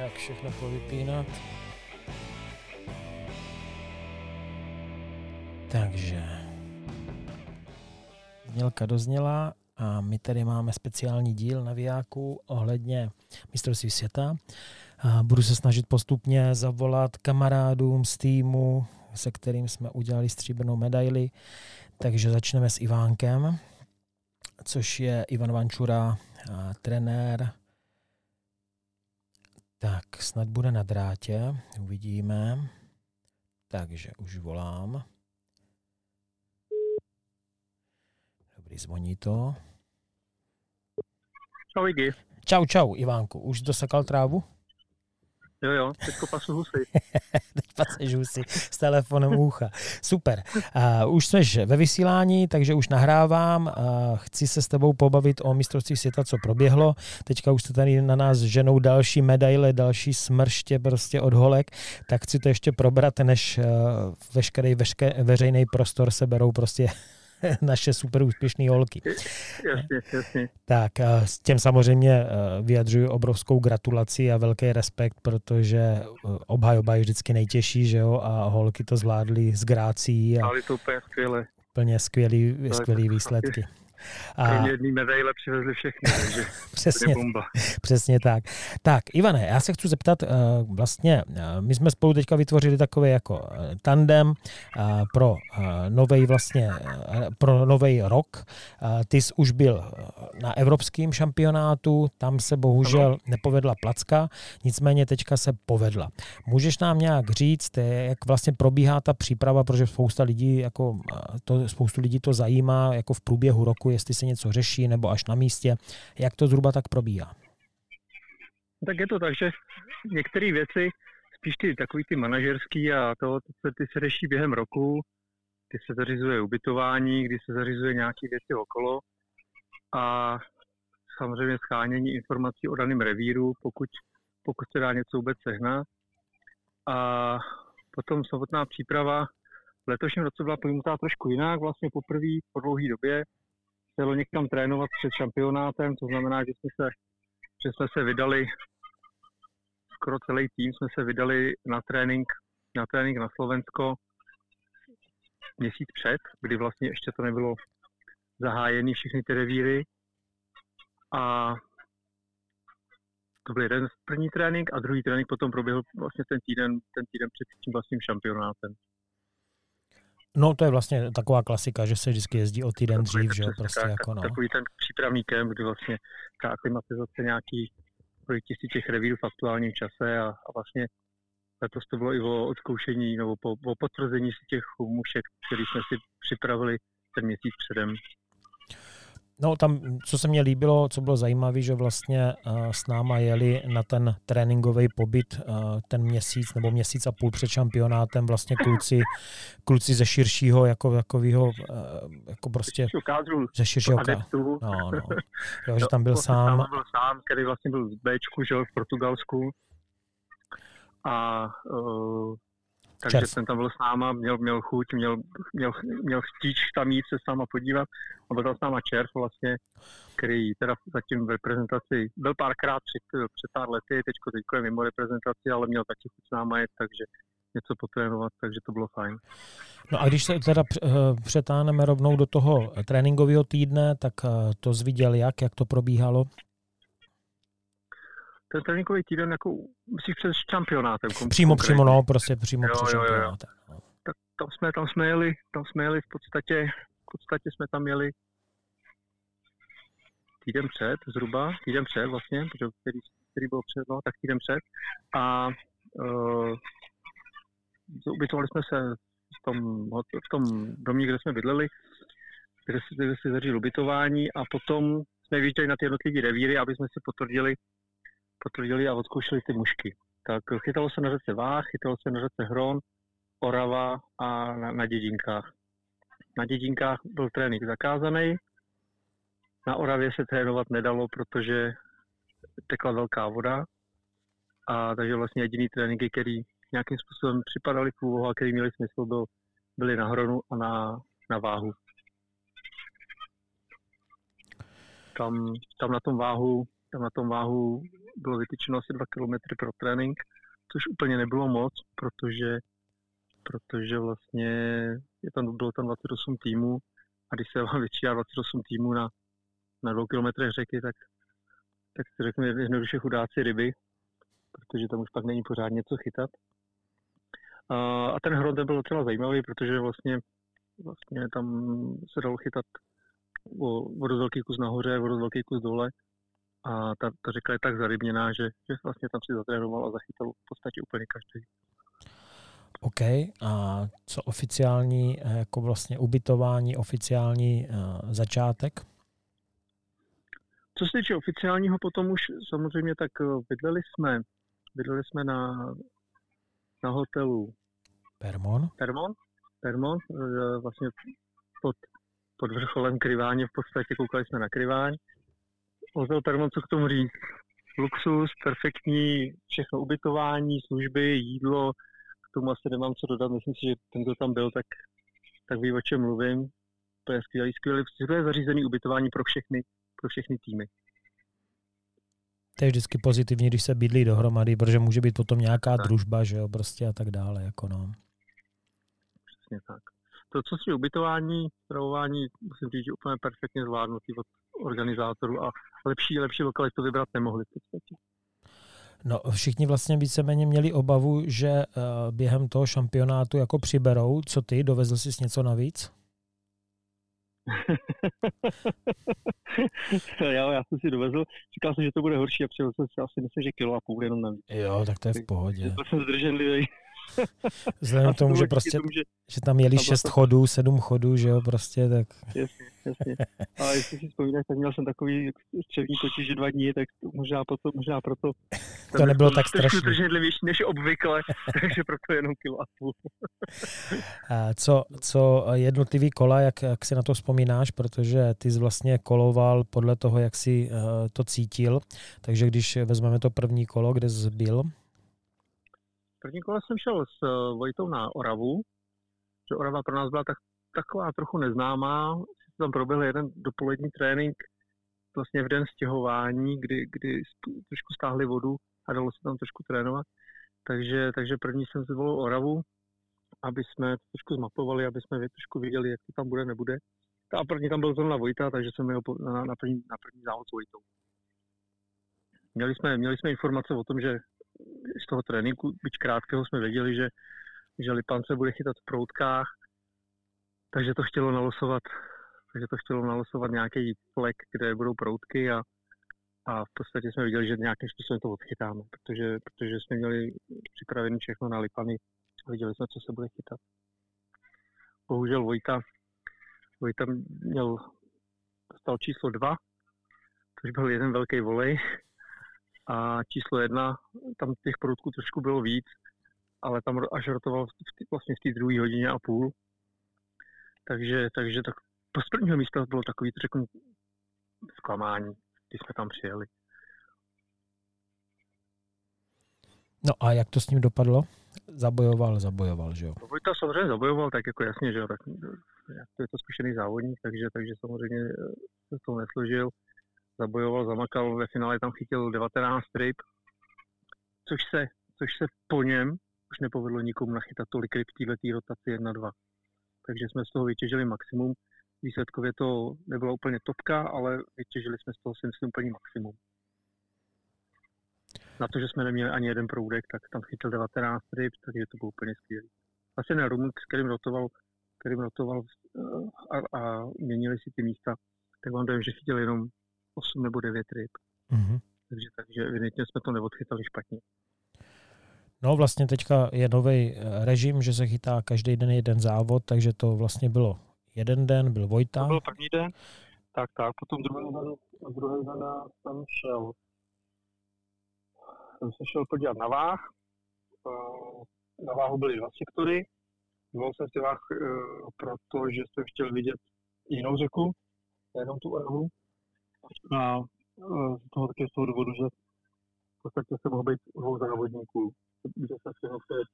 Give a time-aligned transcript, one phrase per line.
[0.00, 1.26] Jak všechno povypínat.
[5.72, 6.24] Takže
[8.52, 13.10] znělka dozněla a my tady máme speciální díl na Viáku ohledně
[13.52, 14.36] mistrovství světa.
[15.22, 21.30] Budu se snažit postupně zavolat kamarádům z týmu, se kterým jsme udělali stříbrnou medaili.
[21.98, 23.58] Takže začneme s Ivánkem,
[24.64, 26.18] což je Ivan Vančura,
[26.82, 27.52] trenér.
[29.82, 32.70] Tak, snad bude na drátě, uvidíme.
[33.68, 35.04] Takže už volám.
[38.56, 39.54] Dobrý, zvoní to.
[41.72, 42.10] Čau, Igi.
[42.44, 43.40] Čau, čau, Ivánku.
[43.40, 44.44] Už dosekal trávu?
[45.62, 46.86] Jo, jo, teďko pasu husy.
[47.54, 49.70] Teď paseš husy s telefonem ucha.
[50.02, 50.42] Super.
[51.04, 53.66] Uh, už jsme ve vysílání, takže už nahrávám.
[53.66, 56.94] Uh, chci se s tebou pobavit o mistrovství světa, co proběhlo.
[57.24, 61.70] Teďka už se tady na nás ženou další medaile, další smrště prostě od holek.
[62.08, 63.64] Tak chci to ještě probrat, než uh,
[64.34, 66.88] veškerý veške, veřejný prostor se berou prostě
[67.62, 69.02] naše super úspěšné holky.
[69.06, 70.48] Jasně, jasně.
[70.64, 70.92] Tak
[71.24, 72.26] s těm samozřejmě eh,
[72.62, 76.04] vyjadřuji obrovskou gratulaci a velký respekt, protože eh,
[76.46, 80.38] obhajoba je vždycky nejtěžší, že jo, a holky to zvládly s grácí.
[80.38, 81.46] A Ale to úplně skvěle.
[81.72, 83.64] Plně skvělý, skvělý výsledky.
[84.36, 84.48] A...
[84.48, 87.44] Kromě jedné medaile přivezli všechny, takže přesně, bomba.
[87.82, 88.44] přesně tak.
[88.82, 90.26] Tak, Ivane, já se chci zeptat, eh,
[90.68, 94.34] vlastně eh, my jsme spolu teďka vytvořili takový jako eh, tandem
[95.12, 95.36] pro
[95.88, 96.70] nový vlastně,
[97.38, 98.44] pro nový rok.
[99.08, 99.92] Ty jsi už byl
[100.42, 103.16] na evropském šampionátu, tam se bohužel ano.
[103.26, 104.28] nepovedla placka,
[104.64, 106.08] nicméně teďka se povedla.
[106.46, 110.98] Můžeš nám nějak říct, jak vlastně probíhá ta příprava, protože spousta lidí, jako
[111.44, 115.24] to, spoustu lidí to zajímá, jako v průběhu roku, jestli se něco řeší nebo až
[115.24, 115.76] na místě.
[116.18, 117.34] Jak to zhruba tak probíhá?
[118.86, 119.50] Tak je to tak, že
[120.04, 120.90] některé věci,
[121.36, 123.38] spíš ty takový ty manažerský a to,
[123.76, 125.00] ty se řeší během roku,
[125.70, 129.00] kdy se zařizuje ubytování, kdy se zařizuje nějaké věci okolo
[129.94, 130.38] a
[131.18, 133.88] samozřejmě schánění informací o daném revíru, pokud,
[134.42, 135.86] pokud se dá něco vůbec sehnat.
[136.88, 137.38] A
[137.90, 139.26] potom samotná příprava
[139.86, 143.24] v letošním roce byla pojmutá trošku jinak, vlastně poprvé po dlouhé době
[143.92, 146.90] chtělo někam trénovat před šampionátem, to znamená, že jsme se,
[147.64, 148.46] že jsme se vydali,
[149.94, 152.28] skoro celý tým jsme se vydali na trénink,
[152.76, 153.94] na trénink na Slovensko
[155.58, 157.54] měsíc před, kdy vlastně ještě to nebylo
[158.38, 159.84] zahájený všechny ty revíry.
[161.14, 161.54] A
[163.46, 167.28] to byl jeden první trénink a druhý trénink potom proběhl vlastně ten týden, ten týden
[167.32, 168.74] před tím vlastním šampionátem.
[170.36, 173.50] No to je vlastně taková klasika, že se vždycky jezdí o týden dřív, že jo,
[173.56, 174.22] prostě tak, jako no.
[174.22, 175.98] Takový ten přípravný kemp, kdy vlastně
[176.42, 177.72] ta aklimatizace nějaký
[178.44, 180.86] tisíc těch revírů v aktuálním čase a, a vlastně
[181.62, 185.80] letos to bylo i o odzkoušení nebo po, o potvrzení si těch mušek, který jsme
[185.88, 186.78] si připravili
[187.14, 187.94] ten měsíc předem.
[189.42, 193.62] No tam, co se mně líbilo, co bylo zajímavé, že vlastně uh, s náma jeli
[193.66, 199.00] na ten tréninkový pobyt uh, ten měsíc nebo měsíc a půl před šampionátem vlastně kluci,
[199.64, 201.52] kluci ze širšího, jako takového, uh,
[202.28, 202.86] jako prostě
[203.56, 204.58] ze širšího kádru.
[204.62, 205.00] No, no.
[205.68, 206.58] Jo, že tam byl sám.
[206.58, 209.50] Tam byl sám, který vlastně byl z Bčku, že v Portugalsku.
[211.04, 212.34] A uh,
[213.02, 213.30] takže Čas.
[213.30, 215.16] jsem tam byl s náma, měl, měl chuť, měl,
[215.52, 215.72] měl,
[216.02, 217.88] měl chtíč tam jít se s náma podívat.
[218.30, 219.56] A byl tam s náma červ vlastně,
[220.16, 223.04] který teda zatím v reprezentaci byl párkrát před,
[223.36, 226.70] před pár lety, teďko, teďko je mimo reprezentaci, ale měl taky chuť s náma jet,
[226.78, 227.04] takže
[227.54, 229.16] něco potrénovat, takže to bylo fajn.
[229.92, 230.88] No a když se teda eh,
[231.24, 234.28] přetáhneme rovnou do toho tréninkového týdne, tak eh,
[234.60, 236.24] to zviděl jak, jak to probíhalo?
[238.52, 239.50] Ten tréninkový týden jako
[239.96, 241.10] myslíš před šampionátem.
[241.10, 241.56] Přímo, konkrétně.
[241.56, 243.50] přímo, no, prostě přímo jo, před jo, šampionátem.
[243.68, 243.74] Jo.
[243.74, 243.80] No.
[244.06, 246.66] Tak tam jsme, tam jsme jeli, tam jsme jeli v podstatě,
[247.02, 248.10] v podstatě jsme tam jeli
[250.44, 252.98] týden před, zhruba, týden před vlastně, protože který,
[253.30, 254.62] který byl před, no, tak týden před.
[255.14, 255.48] A
[255.92, 256.56] uh,
[258.14, 258.94] ubytovali jsme se
[259.38, 259.56] v tom,
[260.26, 260.42] v tom
[260.78, 261.66] domě, kde jsme bydleli,
[262.66, 266.86] kde kde si zařídil ubytování a potom jsme vyjížděli na ty jednotlivé revíry, aby jsme
[266.86, 267.54] si potvrdili,
[268.44, 269.96] potvrdili a odzkoušeli ty mušky.
[270.26, 272.78] Tak chytalo se na řece Vách, chytalo se na řece Hron,
[273.40, 275.52] Orava a na, na dědinkách.
[276.38, 278.36] Na dědinkách byl trénink zakázaný,
[279.66, 281.72] na Oravě se trénovat nedalo, protože
[282.66, 283.64] tekla velká voda,
[284.68, 286.42] a takže vlastně jediný tréninky, který
[286.72, 289.24] nějakým způsobem připadaly v úvahu a který měli smysl, byl,
[289.78, 291.00] byly na hronu a na,
[291.30, 291.72] na váhu.
[295.16, 297.82] Tam, tam na tom váhu tam na tom váhu
[298.16, 300.18] bylo vytyčeno asi 2 km pro trénink,
[300.72, 302.58] což úplně nebylo moc, protože,
[303.42, 304.48] protože vlastně
[305.22, 306.78] je tam, bylo tam 28 týmů
[307.32, 309.08] a když se vám vyčítá 28 týmů na,
[309.82, 310.96] na dvou kilometrech řeky, tak,
[311.96, 313.72] tak si řeknu jednoduše chudáci ryby,
[314.52, 316.30] protože tam už pak není pořád něco chytat.
[317.68, 320.18] A, a ten hron ten byl docela zajímavý, protože vlastně,
[320.84, 321.46] vlastně tam
[322.12, 322.64] se dalo chytat
[323.60, 325.90] o, o velký kus nahoře, o velký kus dole.
[326.64, 330.32] A ta, ta řeka je tak zarybněná, že, že vlastně tam si zatrénoval a zachytal
[330.32, 331.46] v podstatě úplně každý.
[332.80, 333.00] OK.
[333.42, 338.80] A co oficiální, eh, jako vlastně ubytování, oficiální uh, začátek?
[340.78, 344.20] Co se týče oficiálního, potom už samozřejmě tak eh, bydleli jsme,
[344.74, 345.66] bydleli jsme na,
[346.82, 347.54] na hotelu
[348.18, 348.68] Permon.
[348.78, 349.12] Permon,
[349.60, 349.98] Permon
[350.62, 350.88] vlastně
[351.62, 351.76] pod,
[352.36, 354.96] pod vrcholem Kryváně v podstatě koukali jsme na Kryváň.
[355.94, 357.10] Hotel Permon, co k tomu říct?
[357.78, 361.72] Luxus, perfektní, všechno ubytování, služby, jídlo,
[362.30, 363.32] k tomu asi nemám co dodat.
[363.32, 364.66] Myslím si, že ten, kdo tam byl, tak,
[365.48, 366.48] tak ví, o čem mluvím.
[367.04, 369.62] To je skvělý, skvělý, skvělé zařízený ubytování pro všechny,
[370.00, 370.66] pro všechny týmy.
[372.58, 375.86] To je vždycky pozitivní, když se bydlí dohromady, protože může být potom nějaká tak.
[375.86, 377.92] družba, že jo, prostě a tak dále, jako no.
[379.26, 379.82] Přesně tak.
[380.32, 384.26] To, co si ubytování, stravování, musím říct, že úplně perfektně zvládnutý od
[384.62, 385.50] organizátorů a
[385.86, 387.94] lepší, lepší lokalitu vybrat nemohli v podstatě.
[389.04, 391.62] No, všichni vlastně víceméně měli obavu, že uh,
[392.10, 394.20] během toho šampionátu jako přiberou.
[394.26, 395.92] Co ty, dovezl jsi něco navíc?
[400.20, 401.24] já, já jsem si dovezl,
[401.54, 403.80] říkal jsem, že to bude horší a přijel jsem si asi myslím, že kilo a
[403.86, 404.44] půl jenom navíc.
[404.48, 405.70] Jo, tak to je v pohodě.
[405.70, 406.66] To jsem zdrženlivý.
[407.80, 411.28] Vzhledem k tomu, že prostě, tomu, že, že tam jeli šest chodů, sedm chodů, že
[411.28, 412.06] jo, prostě, tak...
[412.26, 413.16] Jasně, jasně.
[413.58, 415.30] A jestli si vzpomínáš, tak měl jsem takový
[415.64, 415.94] střevní
[416.26, 418.30] že dva dní, tak možná proto, možná proto...
[418.96, 419.80] To nebylo tak strašné.
[419.80, 421.20] zdrženlivější než obvykle,
[421.60, 422.92] takže proto jenom kilo a půl.
[424.30, 428.98] a co, co jednotlivý kola, jak, jak si na to vzpomínáš, protože ty jsi vlastně
[428.98, 430.78] koloval podle toho, jak si uh,
[431.12, 431.80] to cítil,
[432.20, 434.62] takže když vezmeme to první kolo, kde jsi byl,
[436.22, 438.62] První kole jsem šel s eh, Vojtou na Oravu,
[439.50, 440.36] že Orava pro nás byla tak,
[440.74, 442.22] taková trochu neznámá.
[442.58, 444.36] Tam proběhl jeden dopolední trénink
[445.16, 447.22] vlastně v den stěhování, kdy, kdy
[447.68, 448.56] trošku stáhli vodu
[448.88, 450.06] a dalo se tam trošku trénovat.
[450.64, 452.60] Takže, takže první jsem zvolil Oravu,
[453.42, 456.78] aby jsme to trošku zmapovali, aby jsme trošku viděli, jak to tam bude, nebude.
[457.32, 460.48] A první tam byl zrovna Vojta, takže jsem měl na, na, první, na první závod
[460.48, 460.78] s Vojtou.
[462.54, 464.18] Měli jsme, měli jsme informace o tom, že
[465.02, 467.08] z toho tréninku, byť krátkého, jsme věděli, že,
[467.78, 469.48] že Lipan se bude chytat v proutkách,
[470.70, 471.82] takže to chtělo nalosovat,
[472.52, 475.62] takže to chtělo nalosovat nějaký plek, kde budou proutky a,
[476.46, 480.32] a v podstatě jsme viděli, že nějakým způsobem to odchytáme, protože, protože jsme měli
[480.74, 481.96] připravené všechno na Lipany
[482.46, 483.60] a viděli jsme, co se bude chytat.
[485.08, 485.80] Bohužel Vojta,
[486.80, 487.04] Vojta
[487.44, 487.76] měl,
[488.72, 489.56] dostal číslo dva,
[490.60, 491.78] což byl jeden velký volej,
[492.86, 493.96] a číslo jedna,
[494.36, 495.84] tam těch produktů trošku bylo víc,
[496.62, 499.52] ale tam až rotoval v tý, vlastně v té druhé hodině a půl.
[500.84, 501.74] Takže, takže tak
[502.12, 503.64] to z prvního místa bylo takový, řeknu,
[504.76, 505.34] zklamání,
[505.68, 506.46] když jsme tam přijeli.
[510.04, 511.22] No a jak to s ním dopadlo?
[511.66, 513.14] Zabojoval, zabojoval, že jo?
[513.20, 515.20] No, to samozřejmě zabojoval, tak jako jasně, že jo, tak
[516.16, 518.28] to je to zkušený závodník, takže, takže samozřejmě
[518.88, 519.68] se to nesložil
[520.40, 523.16] zabojoval, zamakal, ve finále tam chytil 19 ryb,
[524.48, 524.86] což se,
[525.18, 526.08] což se po něm
[526.52, 529.30] už nepovedlo nikomu nachytat tolik ryb v této rotaci 1-2.
[530.06, 531.52] Takže jsme z toho vytěžili maximum.
[532.02, 536.34] Výsledkově to nebyla úplně topka, ale vytěžili jsme z toho si myslím úplně maximum.
[538.60, 541.96] Na to, že jsme neměli ani jeden proudek, tak tam chytil 19 ryb, takže to
[542.00, 542.68] bylo úplně skvělé.
[543.16, 544.46] Asi na Rumuk, s kterým rotoval,
[545.00, 546.00] kterým rotoval eh,
[546.56, 548.14] a, a měnili si ty místa,
[548.64, 549.68] tak vám dojem, že chytil jenom
[550.20, 551.10] 8 nebo 9 ryb.
[551.52, 551.78] Mm-hmm.
[552.08, 554.18] Takže, takže evidentně jsme to neodchytali špatně.
[555.62, 559.92] No vlastně teďka je nový eh, režim, že se chytá každý den jeden závod, takže
[559.92, 560.78] to vlastně bylo
[561.14, 562.20] jeden den, byl Vojta.
[562.20, 562.92] To byl první den,
[563.54, 564.74] tak tak, potom druhý den,
[565.14, 565.62] druhý den
[566.00, 566.72] jsem šel,
[568.78, 570.00] jsem se šel podívat na váh,
[570.86, 573.06] eh, na váhu byly dva sektory,
[573.72, 574.56] zvolil jsem si váh, eh,
[575.16, 576.60] protože jsem chtěl vidět
[577.08, 577.72] jinou řeku,
[578.38, 579.08] jenom tu Oravu,
[580.12, 580.40] a
[581.26, 582.24] z toho taky z toho důvodu, že
[583.18, 585.12] v podstatě se mohl být dvou závodníků.
[585.56, 586.46] Že se všechno před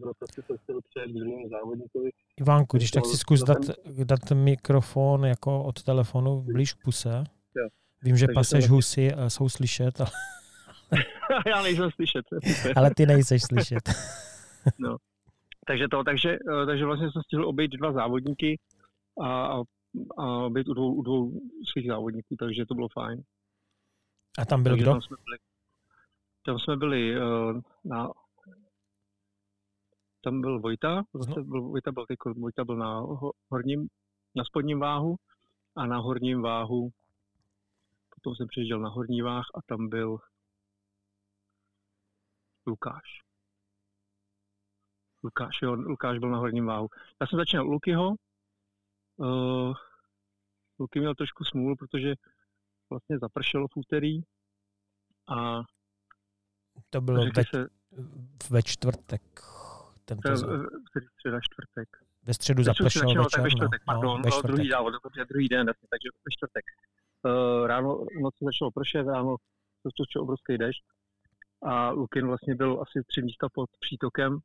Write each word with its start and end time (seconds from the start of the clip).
v 0.00 0.02
rotaci 0.04 0.42
se 0.42 0.58
chtěl 0.62 0.80
před 0.90 1.12
druhým 1.12 1.48
závodníkovi. 1.48 2.10
Ivánku, 2.40 2.76
když 2.76 2.90
tak 2.90 3.06
si 3.06 3.16
zkus 3.16 3.42
dát, 3.42 3.58
dát 4.04 4.30
mikrofon 4.34 5.24
jako 5.26 5.64
od 5.64 5.82
telefonu 5.82 6.42
blíž 6.42 6.72
k 6.72 6.82
puse. 6.84 7.24
Vím, 8.02 8.16
že 8.16 8.26
paseš 8.34 8.68
husy 8.68 9.12
a 9.12 9.30
jsou 9.30 9.48
slyšet, 9.48 10.00
ale... 10.00 10.10
Já 11.46 11.62
nejsem 11.62 11.90
slyšet. 11.90 12.24
ale 12.76 12.90
ty 12.96 13.06
nejseš 13.06 13.42
slyšet. 13.42 13.90
no. 14.78 14.96
Takže 15.66 15.88
to, 15.90 16.04
takže, 16.04 16.30
eh, 16.32 16.66
takže 16.66 16.84
vlastně 16.84 17.12
jsem 17.12 17.22
stihl 17.22 17.48
obejít 17.48 17.72
dva 17.72 17.92
závodníky 17.92 18.58
a, 19.22 19.46
a 19.46 19.62
být 20.48 20.68
u 20.68 20.74
dvou, 20.74 20.94
u 20.94 21.02
dvou 21.02 21.40
svých 21.72 21.86
závodníků, 21.86 22.36
takže 22.38 22.66
to 22.66 22.74
bylo 22.74 22.88
fajn. 22.88 23.22
A 24.38 24.44
tam 24.44 24.62
byl 24.62 24.72
takže 24.72 24.82
kdo? 24.82 24.92
Tam 24.92 25.02
jsme 25.02 25.16
byli, 25.24 25.38
tam 26.46 26.58
jsme 26.58 26.76
byli 26.76 27.20
uh, 27.20 27.60
na 27.84 28.08
tam 30.24 30.40
byl 30.40 30.60
Vojta, 30.60 31.02
zase 31.14 31.42
byl, 31.42 31.62
Vojta 31.62 31.92
byl, 31.92 32.04
Vojta 32.36 32.64
byl 32.64 32.76
na 32.76 33.02
horním, 33.50 33.88
na 34.34 34.44
spodním 34.44 34.78
váhu 34.78 35.16
a 35.76 35.86
na 35.86 35.98
horním 35.98 36.42
váhu 36.42 36.90
potom 38.24 38.36
jsem 38.36 38.48
přijížděl 38.48 38.80
na 38.80 38.88
horní 38.88 39.22
váh 39.22 39.46
a 39.54 39.58
tam 39.66 39.88
byl 39.88 40.18
Lukáš. 42.66 43.22
Lukáš, 45.24 45.62
jo, 45.62 45.74
Lukáš 45.74 46.18
byl 46.18 46.30
na 46.30 46.38
horním 46.38 46.66
váhu. 46.66 46.88
Já 47.20 47.26
jsem 47.26 47.36
začínal 47.36 47.68
u 47.68 47.72
Lukyho. 47.72 48.14
Uh, 49.16 49.74
Luky 50.78 51.00
měl 51.00 51.14
trošku 51.14 51.44
smůlu, 51.44 51.76
protože 51.76 52.14
vlastně 52.90 53.18
zapršelo 53.18 53.68
v 53.68 53.76
úterý 53.76 54.22
a 55.28 55.62
to 56.90 57.00
bylo 57.00 57.24
ve, 57.36 57.44
se, 57.44 57.68
ve 58.50 58.62
čtvrtek. 58.62 59.22
Tento 60.04 60.28
to, 60.28 60.36
středa, 61.18 61.40
čtvrtek. 61.40 61.88
Ve 62.22 62.34
středu 62.34 62.62
zapršelo 62.62 63.08
večer, 63.08 63.30
tak 63.32 63.42
ve 63.42 63.50
čtvrtek, 63.50 63.80
no, 63.80 63.84
pardon, 63.94 64.16
no, 64.16 64.22
ve 64.24 64.30
čtvrtek. 64.30 64.50
druhý 64.50 64.70
závod, 64.70 64.94
druhý 65.28 65.48
den, 65.48 65.66
takže 65.66 66.08
ve 66.26 66.30
čtvrtek. 66.30 66.64
Uh, 67.22 67.66
ráno 67.66 68.06
noci 68.22 68.44
začalo 68.44 68.70
pršet, 68.70 69.06
ráno 69.06 69.36
to 69.82 70.20
obrovský 70.22 70.58
dešť 70.58 70.84
a 71.62 71.90
Lukin 71.90 72.26
vlastně 72.26 72.54
byl 72.54 72.82
asi 72.82 73.04
tři 73.06 73.22
místa 73.22 73.48
pod 73.54 73.70
přítokem, 73.80 74.38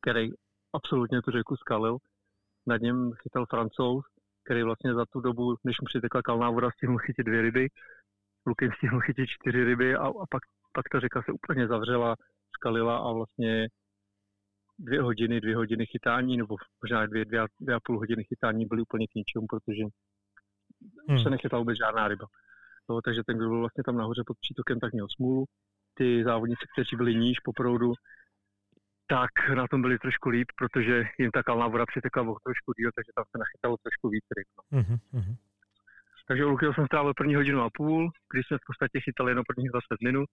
který 0.00 0.30
absolutně 0.72 1.22
tu 1.22 1.30
řeku 1.30 1.56
skalil. 1.56 1.98
Nad 2.66 2.80
něm 2.80 3.12
chytal 3.22 3.46
francouz, 3.46 4.04
který 4.44 4.62
vlastně 4.62 4.94
za 4.94 5.04
tu 5.12 5.20
dobu, 5.20 5.56
než 5.64 5.80
mu 5.80 5.84
přitekla 5.84 6.22
kalná 6.22 6.50
voda, 6.50 6.70
stihl 6.70 6.98
chytit 6.98 7.26
dvě 7.26 7.42
ryby. 7.42 7.68
Lukin 8.46 8.70
stihl 8.76 9.00
chytit 9.00 9.26
čtyři 9.28 9.64
ryby 9.64 9.94
a, 9.94 10.06
a 10.06 10.24
pak, 10.30 10.42
pak 10.72 10.88
ta 10.92 11.00
řeka 11.00 11.22
se 11.22 11.32
úplně 11.32 11.68
zavřela, 11.68 12.16
skalila 12.56 12.96
a 12.98 13.12
vlastně 13.12 13.68
dvě 14.78 15.02
hodiny, 15.02 15.40
dvě 15.40 15.56
hodiny 15.56 15.86
chytání, 15.86 16.36
nebo 16.36 16.56
možná 16.82 17.06
dvě, 17.06 17.24
dvě, 17.24 17.44
dvě 17.60 17.74
a 17.74 17.80
půl 17.84 17.98
hodiny 17.98 18.24
chytání 18.24 18.66
byly 18.66 18.82
úplně 18.82 19.06
k 19.06 19.14
ničemu, 19.14 19.46
protože 19.46 19.82
hmm. 21.08 21.18
se 21.18 21.30
nechytala 21.30 21.60
vůbec 21.60 21.78
žádná 21.78 22.08
ryba. 22.08 22.26
No, 22.90 23.00
takže 23.02 23.22
ten, 23.26 23.36
kdo 23.36 23.48
byl 23.48 23.60
vlastně 23.60 23.84
tam 23.84 23.96
nahoře 23.96 24.22
pod 24.26 24.36
přítokem, 24.40 24.80
tak 24.80 24.92
měl 24.92 25.06
smůlu. 25.16 25.44
Ty 25.94 26.24
závodníci, 26.24 26.66
kteří 26.72 26.96
byli 26.96 27.14
níž 27.14 27.40
po 27.40 27.52
proudu, 27.52 27.92
tak 29.06 29.30
na 29.54 29.66
tom 29.68 29.82
byli 29.82 29.98
trošku 29.98 30.28
líp, 30.28 30.48
protože 30.58 31.04
jim 31.18 31.30
ta 31.30 31.42
kalná 31.42 31.68
voda 31.68 31.86
přitekla 31.86 32.22
o 32.22 32.36
trošku 32.44 32.72
díl, 32.78 32.90
takže 32.94 33.12
tam 33.14 33.24
se 33.30 33.38
nachytalo 33.38 33.76
trošku 33.76 34.08
víc 34.08 34.24
ryb. 34.36 34.48
No. 34.56 34.80
Mm-hmm. 34.80 35.36
Takže 36.28 36.44
u 36.44 36.48
Lukyho 36.48 36.74
jsem 36.74 36.86
strávil 36.86 37.14
první 37.14 37.34
hodinu 37.34 37.60
a 37.62 37.70
půl, 37.74 38.10
když 38.32 38.46
jsme 38.46 38.58
v 38.58 38.66
podstatě 38.66 39.00
chytali 39.00 39.30
jenom 39.30 39.44
prvních 39.44 39.70
20 39.70 39.86
minut. 40.04 40.28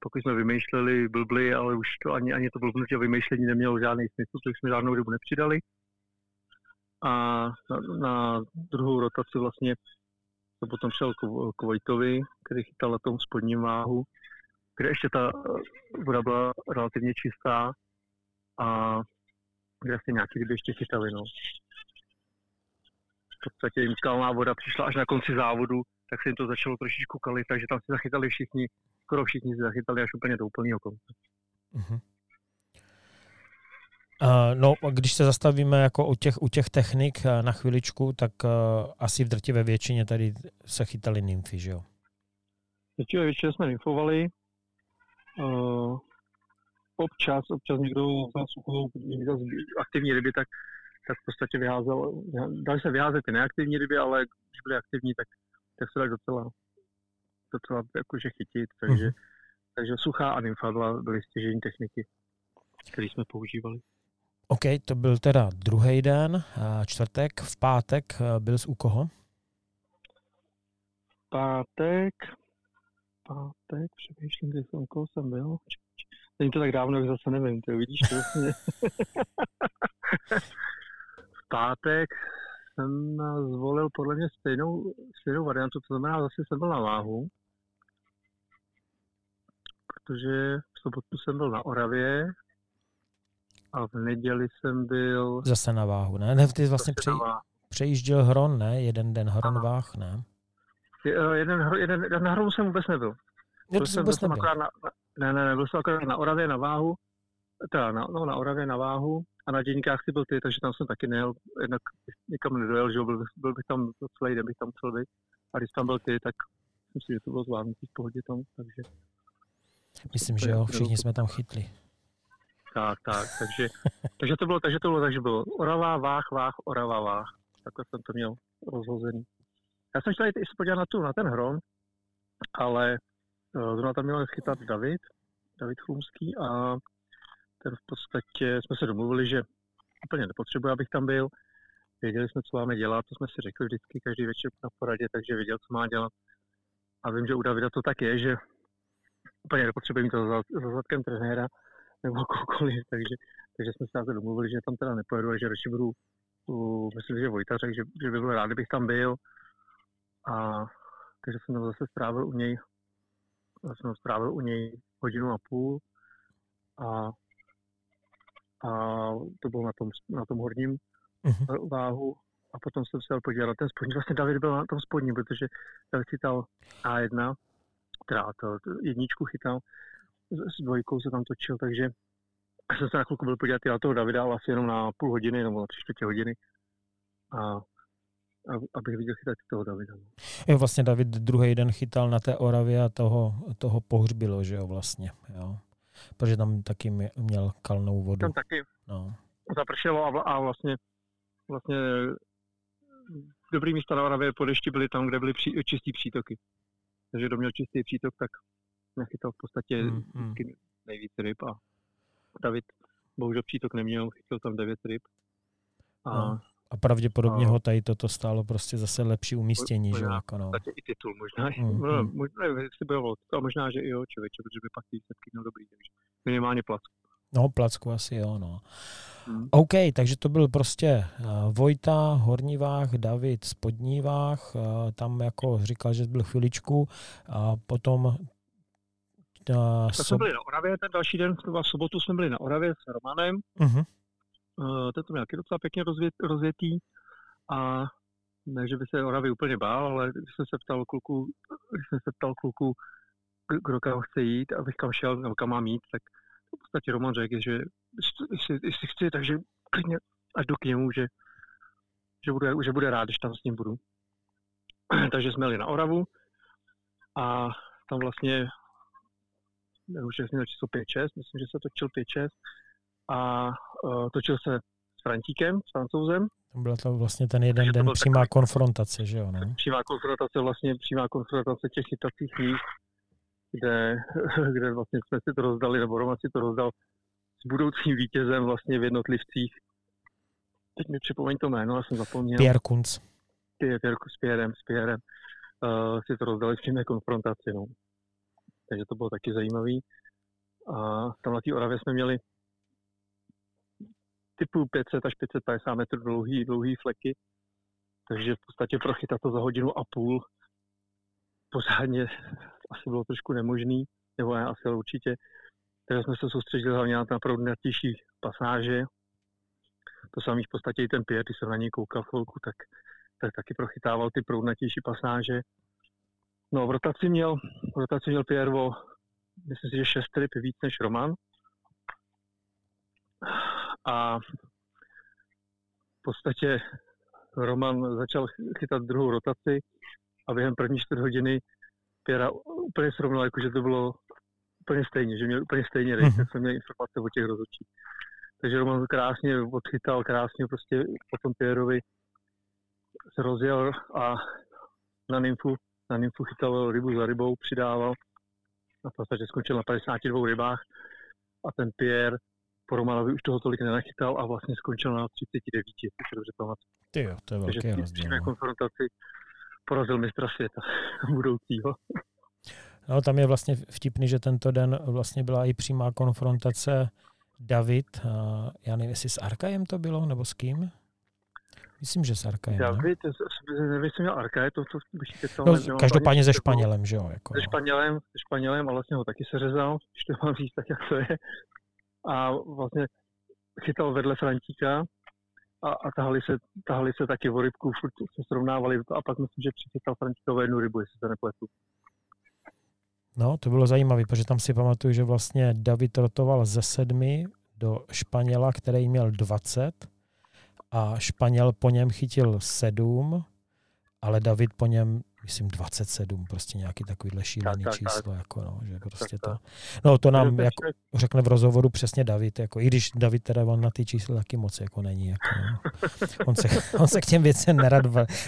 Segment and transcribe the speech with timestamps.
[0.00, 4.06] Pokud jsme vymýšleli blbly, ale už to ani, ani to blbnutí a vymýšlení nemělo žádný
[4.08, 5.58] smysl, takže jsme žádnou rybu nepřidali.
[7.04, 7.10] A
[7.70, 8.40] na, na
[8.72, 9.74] druhou rotaci vlastně
[10.60, 11.12] to potom šel
[11.56, 14.02] k Vojtovi, který chytal na tom spodním váhu,
[14.76, 15.32] kde ještě ta
[16.06, 17.72] voda byla relativně čistá
[18.58, 18.98] a
[19.84, 21.10] kde asi nějaký ryby ještě chytali.
[21.12, 21.22] No.
[23.40, 26.76] V podstatě jim skalná voda přišla až na konci závodu, tak se jim to začalo
[26.76, 28.66] trošičku kalit, takže tam se zachytali všichni,
[29.02, 31.04] skoro všichni se zachytali až úplně do úplného konce.
[31.74, 32.00] Uh-huh.
[34.22, 38.32] Uh, no, když se zastavíme jako u těch, u těch technik uh, na chviličku, tak
[38.44, 38.50] uh,
[38.98, 40.32] asi v drtivé většině tady
[40.66, 41.84] se chytali nymfy, že jo?
[42.98, 44.28] Drtivé většině jsme nymfovali.
[45.38, 45.98] Uh,
[46.96, 48.02] občas, občas někdo
[48.36, 49.38] za suchovou, někdo
[49.80, 50.48] aktivní ryby, tak,
[51.08, 52.22] tak v podstatě vyházel,
[52.62, 55.28] dali se vyházet ty neaktivní ryby, ale když byly aktivní, tak,
[55.78, 56.50] tak se dali docela,
[57.52, 59.22] docela jakože chytit, takže, uh-huh.
[59.74, 62.06] takže suchá a nymfa byla, byly stěžení techniky,
[62.92, 63.78] které jsme používali.
[64.48, 66.44] OK, to byl teda druhý den,
[66.86, 67.40] čtvrtek.
[67.40, 68.04] V pátek
[68.38, 69.08] byl z u koho?
[71.28, 72.14] Pátek,
[73.22, 75.56] pátek, přemýšlím, kde jsem, koho jsem byl.
[76.38, 78.52] Není to tak dávno, jak zase nevím, to vidíš to vlastně.
[81.32, 82.10] v pátek
[82.74, 83.16] jsem
[83.50, 87.28] zvolil podle mě stejnou, stejnou variantu, to znamená, zase jsem byl na váhu,
[89.94, 92.34] protože v sobotu jsem byl na Oravě,
[93.74, 95.42] a v neděli jsem byl...
[95.44, 96.34] Zase na váhu, ne?
[96.34, 97.10] ne ty vlastně pře...
[97.68, 98.82] přejížděl Hron, ne?
[98.82, 100.22] Jeden den Hron váh, ne?
[101.06, 103.14] Eh, jeden, jeden, jeden, na Hronu jsem vůbec nebyl.
[103.70, 104.36] Byl jsem, vůbec nebyl.
[104.36, 104.68] Na,
[105.18, 106.94] ne, ne, ne, byl jsem akorát na Oravě na váhu,
[107.70, 110.72] teda na, no, na Oravě na váhu a na děníkách si byl ty, takže tam
[110.72, 111.82] jsem taky nejel, jednak
[112.28, 115.08] nikam nedojel, že byl, byl bych tam celý den, bych tam musel být.
[115.54, 116.34] A když tam byl ty, tak
[116.94, 118.82] myslím, že to bylo zvládnutý v pohodě tam, takže...
[120.12, 121.70] Myslím, že jo, všichni jsme tam chytli.
[122.74, 123.68] Tak, tak, takže,
[124.20, 127.28] takže to bylo, takže to bylo, takže bylo Orava, Váh, Váh, Orava, Váh.
[127.64, 128.34] Takhle jsem to měl
[128.72, 129.22] rozhozený.
[129.94, 131.58] Já jsem chtěl jít i se podívat na, tu, na ten hrom,
[132.54, 132.98] ale
[133.54, 135.00] zrovna tam měl chytat David,
[135.60, 136.76] David Chlumský a
[137.62, 139.42] ten v podstatě jsme se domluvili, že
[140.06, 141.28] úplně nepotřebuje, abych tam byl.
[142.02, 145.34] Věděli jsme, co máme dělat, to jsme si řekli vždycky každý večer na poradě, takže
[145.34, 146.12] věděl, co má dělat.
[147.04, 148.36] A vím, že u Davida to tak je, že
[149.42, 151.46] úplně nepotřebuje mít to za, za zadkem trenéra,
[152.02, 153.14] nebo kohokoliv, takže,
[153.56, 155.90] takže jsme se domluvili, že tam teda nepojedu a že radši budu,
[156.48, 159.14] u, myslím, že Vojta řekl, že, že by byl rád, kdybych tam byl.
[160.32, 160.64] A
[161.24, 162.58] takže jsem tam zase strávil u něj,
[163.74, 165.78] jsem strávil u něj hodinu a půl
[166.78, 167.10] a,
[168.68, 168.70] a
[169.40, 170.76] to bylo na tom, na tom horním
[171.24, 171.68] uh-huh.
[171.68, 172.14] váhu
[172.54, 173.94] a potom jsem se podívat na ten spodní.
[173.94, 175.46] Vlastně David byl na tom spodním, protože
[175.92, 176.44] David chytal
[176.82, 177.34] A1,
[178.06, 179.58] teda to, to jedničku chytal
[180.30, 181.88] s dvojkou se tam točil, takže
[182.78, 185.42] jsem se na chvilku byl podívat na toho Davida, ale asi jenom na půl hodiny
[185.42, 186.36] nebo na tři čtvrtě hodiny.
[187.32, 187.60] A
[188.74, 189.94] abych viděl chytat toho Davida.
[190.48, 194.66] Jo, vlastně David druhý den chytal na té Oravě a toho, toho pohřbilo, že jo,
[194.66, 195.10] vlastně.
[195.34, 195.58] Jo.
[196.16, 198.20] Protože tam taky měl kalnou vodu.
[198.20, 199.14] Tam taky no.
[199.56, 200.76] zapršelo a, a vlastně,
[201.48, 201.76] vlastně
[203.52, 206.38] dobrý místa na Oravě po dešti byly tam, kde byly pří, čistý přítoky.
[207.12, 208.30] Takže kdo měl čistý přítok, tak
[208.96, 210.34] nachytal v podstatě hmm, hmm.
[210.86, 211.58] nejvíc ryb a
[212.42, 212.64] David
[213.16, 215.02] bohužel přítok neměl, chytil tam devět ryb.
[216.04, 216.40] A, no.
[216.74, 220.50] A pravděpodobně a, ho tady toto stálo prostě zase lepší umístění, možná, že jako no.
[220.76, 222.16] i titul možná, hmm, no, hmm.
[222.16, 225.64] možná, jestli bylo, to možná, že i jo, člověče, protože by pak výsledky měl dobrý,
[225.66, 225.90] takže
[226.24, 226.94] minimálně placku.
[227.34, 228.60] No, placku asi jo, no.
[229.26, 229.48] Hmm.
[229.50, 234.62] OK, takže to byl prostě uh, Vojta, Hornivách, David, Spodnívách, uh,
[234.94, 236.88] tam jako říkal, že byl chviličku
[237.28, 238.16] a potom uh,
[239.88, 242.92] tak jsme byli na Oravě, ten další den, v sobotu jsme byli na Oravě s
[242.92, 243.36] Romanem.
[243.60, 243.84] Uh-huh.
[244.94, 246.78] Ten to měl taky docela pěkně rozvět, rozjetý
[247.50, 247.84] a
[248.46, 251.32] ne, že by se Oravy úplně bál, ale když jsem se ptal kluku,
[251.70, 252.72] když jsem se ptal kluku,
[253.64, 256.02] kdo kam chce jít, abych kam šel, nebo kam mám jít, tak
[256.56, 257.58] v podstatě Roman řekl, že
[258.62, 259.38] jestli, chci, takže
[259.70, 259.98] klidně
[260.36, 261.06] až do k němu, že,
[262.24, 263.76] že, bude, že bude rád, když tam s ním budu.
[265.12, 266.04] takže jsme jeli na Oravu
[267.18, 267.48] a
[267.88, 268.48] tam vlastně
[270.06, 272.28] už jsem měl číslo 5-6, myslím, že se točil 5-6
[273.08, 274.58] a uh, točil se
[274.98, 276.26] s Frantíkem, s francouzem.
[276.54, 279.30] Byla to vlastně ten jeden den přímá takový, konfrontace, že jo?
[279.30, 279.40] No?
[279.56, 282.68] Přímá konfrontace, vlastně přímá konfrontace těch chytacích míst,
[283.52, 283.96] kde,
[284.52, 286.70] kde vlastně jsme si to rozdali, nebo Roman si to rozdal
[287.44, 289.54] s budoucím vítězem vlastně v jednotlivcích.
[290.74, 292.38] Teď mi připomeň to jméno, já jsem zapomněl.
[292.38, 293.00] Pierre Kunz.
[293.58, 295.00] Pierre, Pierre, s Pierrem, s Pierrem.
[295.60, 297.66] Uh, si to rozdali v přímé konfrontaci, no
[298.68, 299.80] takže to bylo taky zajímavý.
[300.74, 300.76] A
[301.22, 302.18] tam na té Oravě jsme měli
[304.36, 307.16] typu 500 až 550 metrů dlouhý, dlouhý fleky,
[308.08, 310.24] takže v podstatě prochytat to za hodinu a půl
[311.50, 312.06] pořádně
[312.70, 313.84] asi bylo trošku nemožný,
[314.18, 315.16] nebo ne, asi ale určitě.
[315.88, 318.84] Takže jsme se soustředili hlavně na proudnatější pasáže.
[320.10, 322.54] To samý v podstatě i ten Pierre, když jsem na něj koukal chvilku, tak,
[323.20, 325.40] tak taky prochytával ty proudnatější pasáže.
[326.52, 327.36] No, v rotaci měl,
[327.74, 328.70] v rotaci měl Piervo,
[329.48, 331.14] myslím si, že šest ryb víc než Roman.
[333.86, 336.60] A v podstatě
[337.36, 338.26] Roman začal
[338.58, 339.60] chytat druhou rotaci
[340.28, 341.40] a během první čtvrt hodiny
[342.02, 343.94] Pěra úplně srovnal, jakože to bylo
[344.60, 346.30] úplně stejně, že měl úplně stejně ryb, mm-hmm.
[346.30, 347.68] jsem měl informace o těch rozhodčích.
[348.40, 351.80] Takže Roman to krásně odchytal, krásně prostě potom Pierovi
[353.14, 354.14] se rozjel a
[355.10, 355.56] na nymfu
[355.90, 357.92] na nymfu chytal rybu za rybou, přidával
[358.84, 360.62] a v podstatě skončil na 52 rybách
[361.48, 362.16] a ten Pierre
[362.66, 365.64] po Romanovi už toho tolik nenachytal a vlastně skončil na 39,
[365.96, 366.70] což dobře pamatuju.
[366.90, 368.02] Ty jo, to je velký Takže rozdíl.
[368.02, 368.24] Takže no.
[368.24, 368.84] konfrontaci
[369.64, 370.60] porazil mistra světa
[371.14, 371.74] budoucího.
[372.88, 376.90] No, tam je vlastně vtipný, že tento den vlastně byla i přímá konfrontace
[377.40, 377.86] David,
[378.66, 380.70] já nevím, jestli s Arkajem to bylo, nebo s kým?
[381.80, 382.60] Myslím, že s Arkajem.
[382.60, 382.94] Já vím,
[383.60, 385.46] nevím, jestli měl Arkaje, to, co bych kecal.
[385.46, 387.08] No, každopádně se Španělem, že jo?
[387.12, 390.70] Jako, se Španělem, se Španělem, a vlastně ho taky seřezal, když to mám říct tak,
[390.70, 391.18] jak to je.
[392.06, 392.86] A vlastně
[393.64, 394.84] chytal vedle Frantíka
[395.62, 396.36] a, a tahali, se,
[396.66, 400.60] tahali se taky o rybku, furt se srovnávali a pak myslím, že přichytal Frantíkovi jednu
[400.60, 401.46] rybu, jestli to nepletu.
[403.16, 407.84] No, to bylo zajímavé, protože tam si pamatuju, že vlastně David rotoval ze sedmi do
[407.92, 409.88] Španěla, který měl 20
[410.70, 413.24] a Španěl po něm chytil sedm,
[414.02, 418.18] ale David po něm, myslím, 27, prostě nějaký takovýhle šílený tak, tak, číslo, tak.
[418.18, 419.48] jako no, že prostě tak, to.
[419.84, 420.62] No to nám jako,
[420.94, 424.36] řekne v rozhovoru přesně David, jako, i když David teda on na ty čísla taky
[424.36, 425.58] moc jako není, jako, no.
[426.26, 427.86] on, se, on se k těm věcem nerad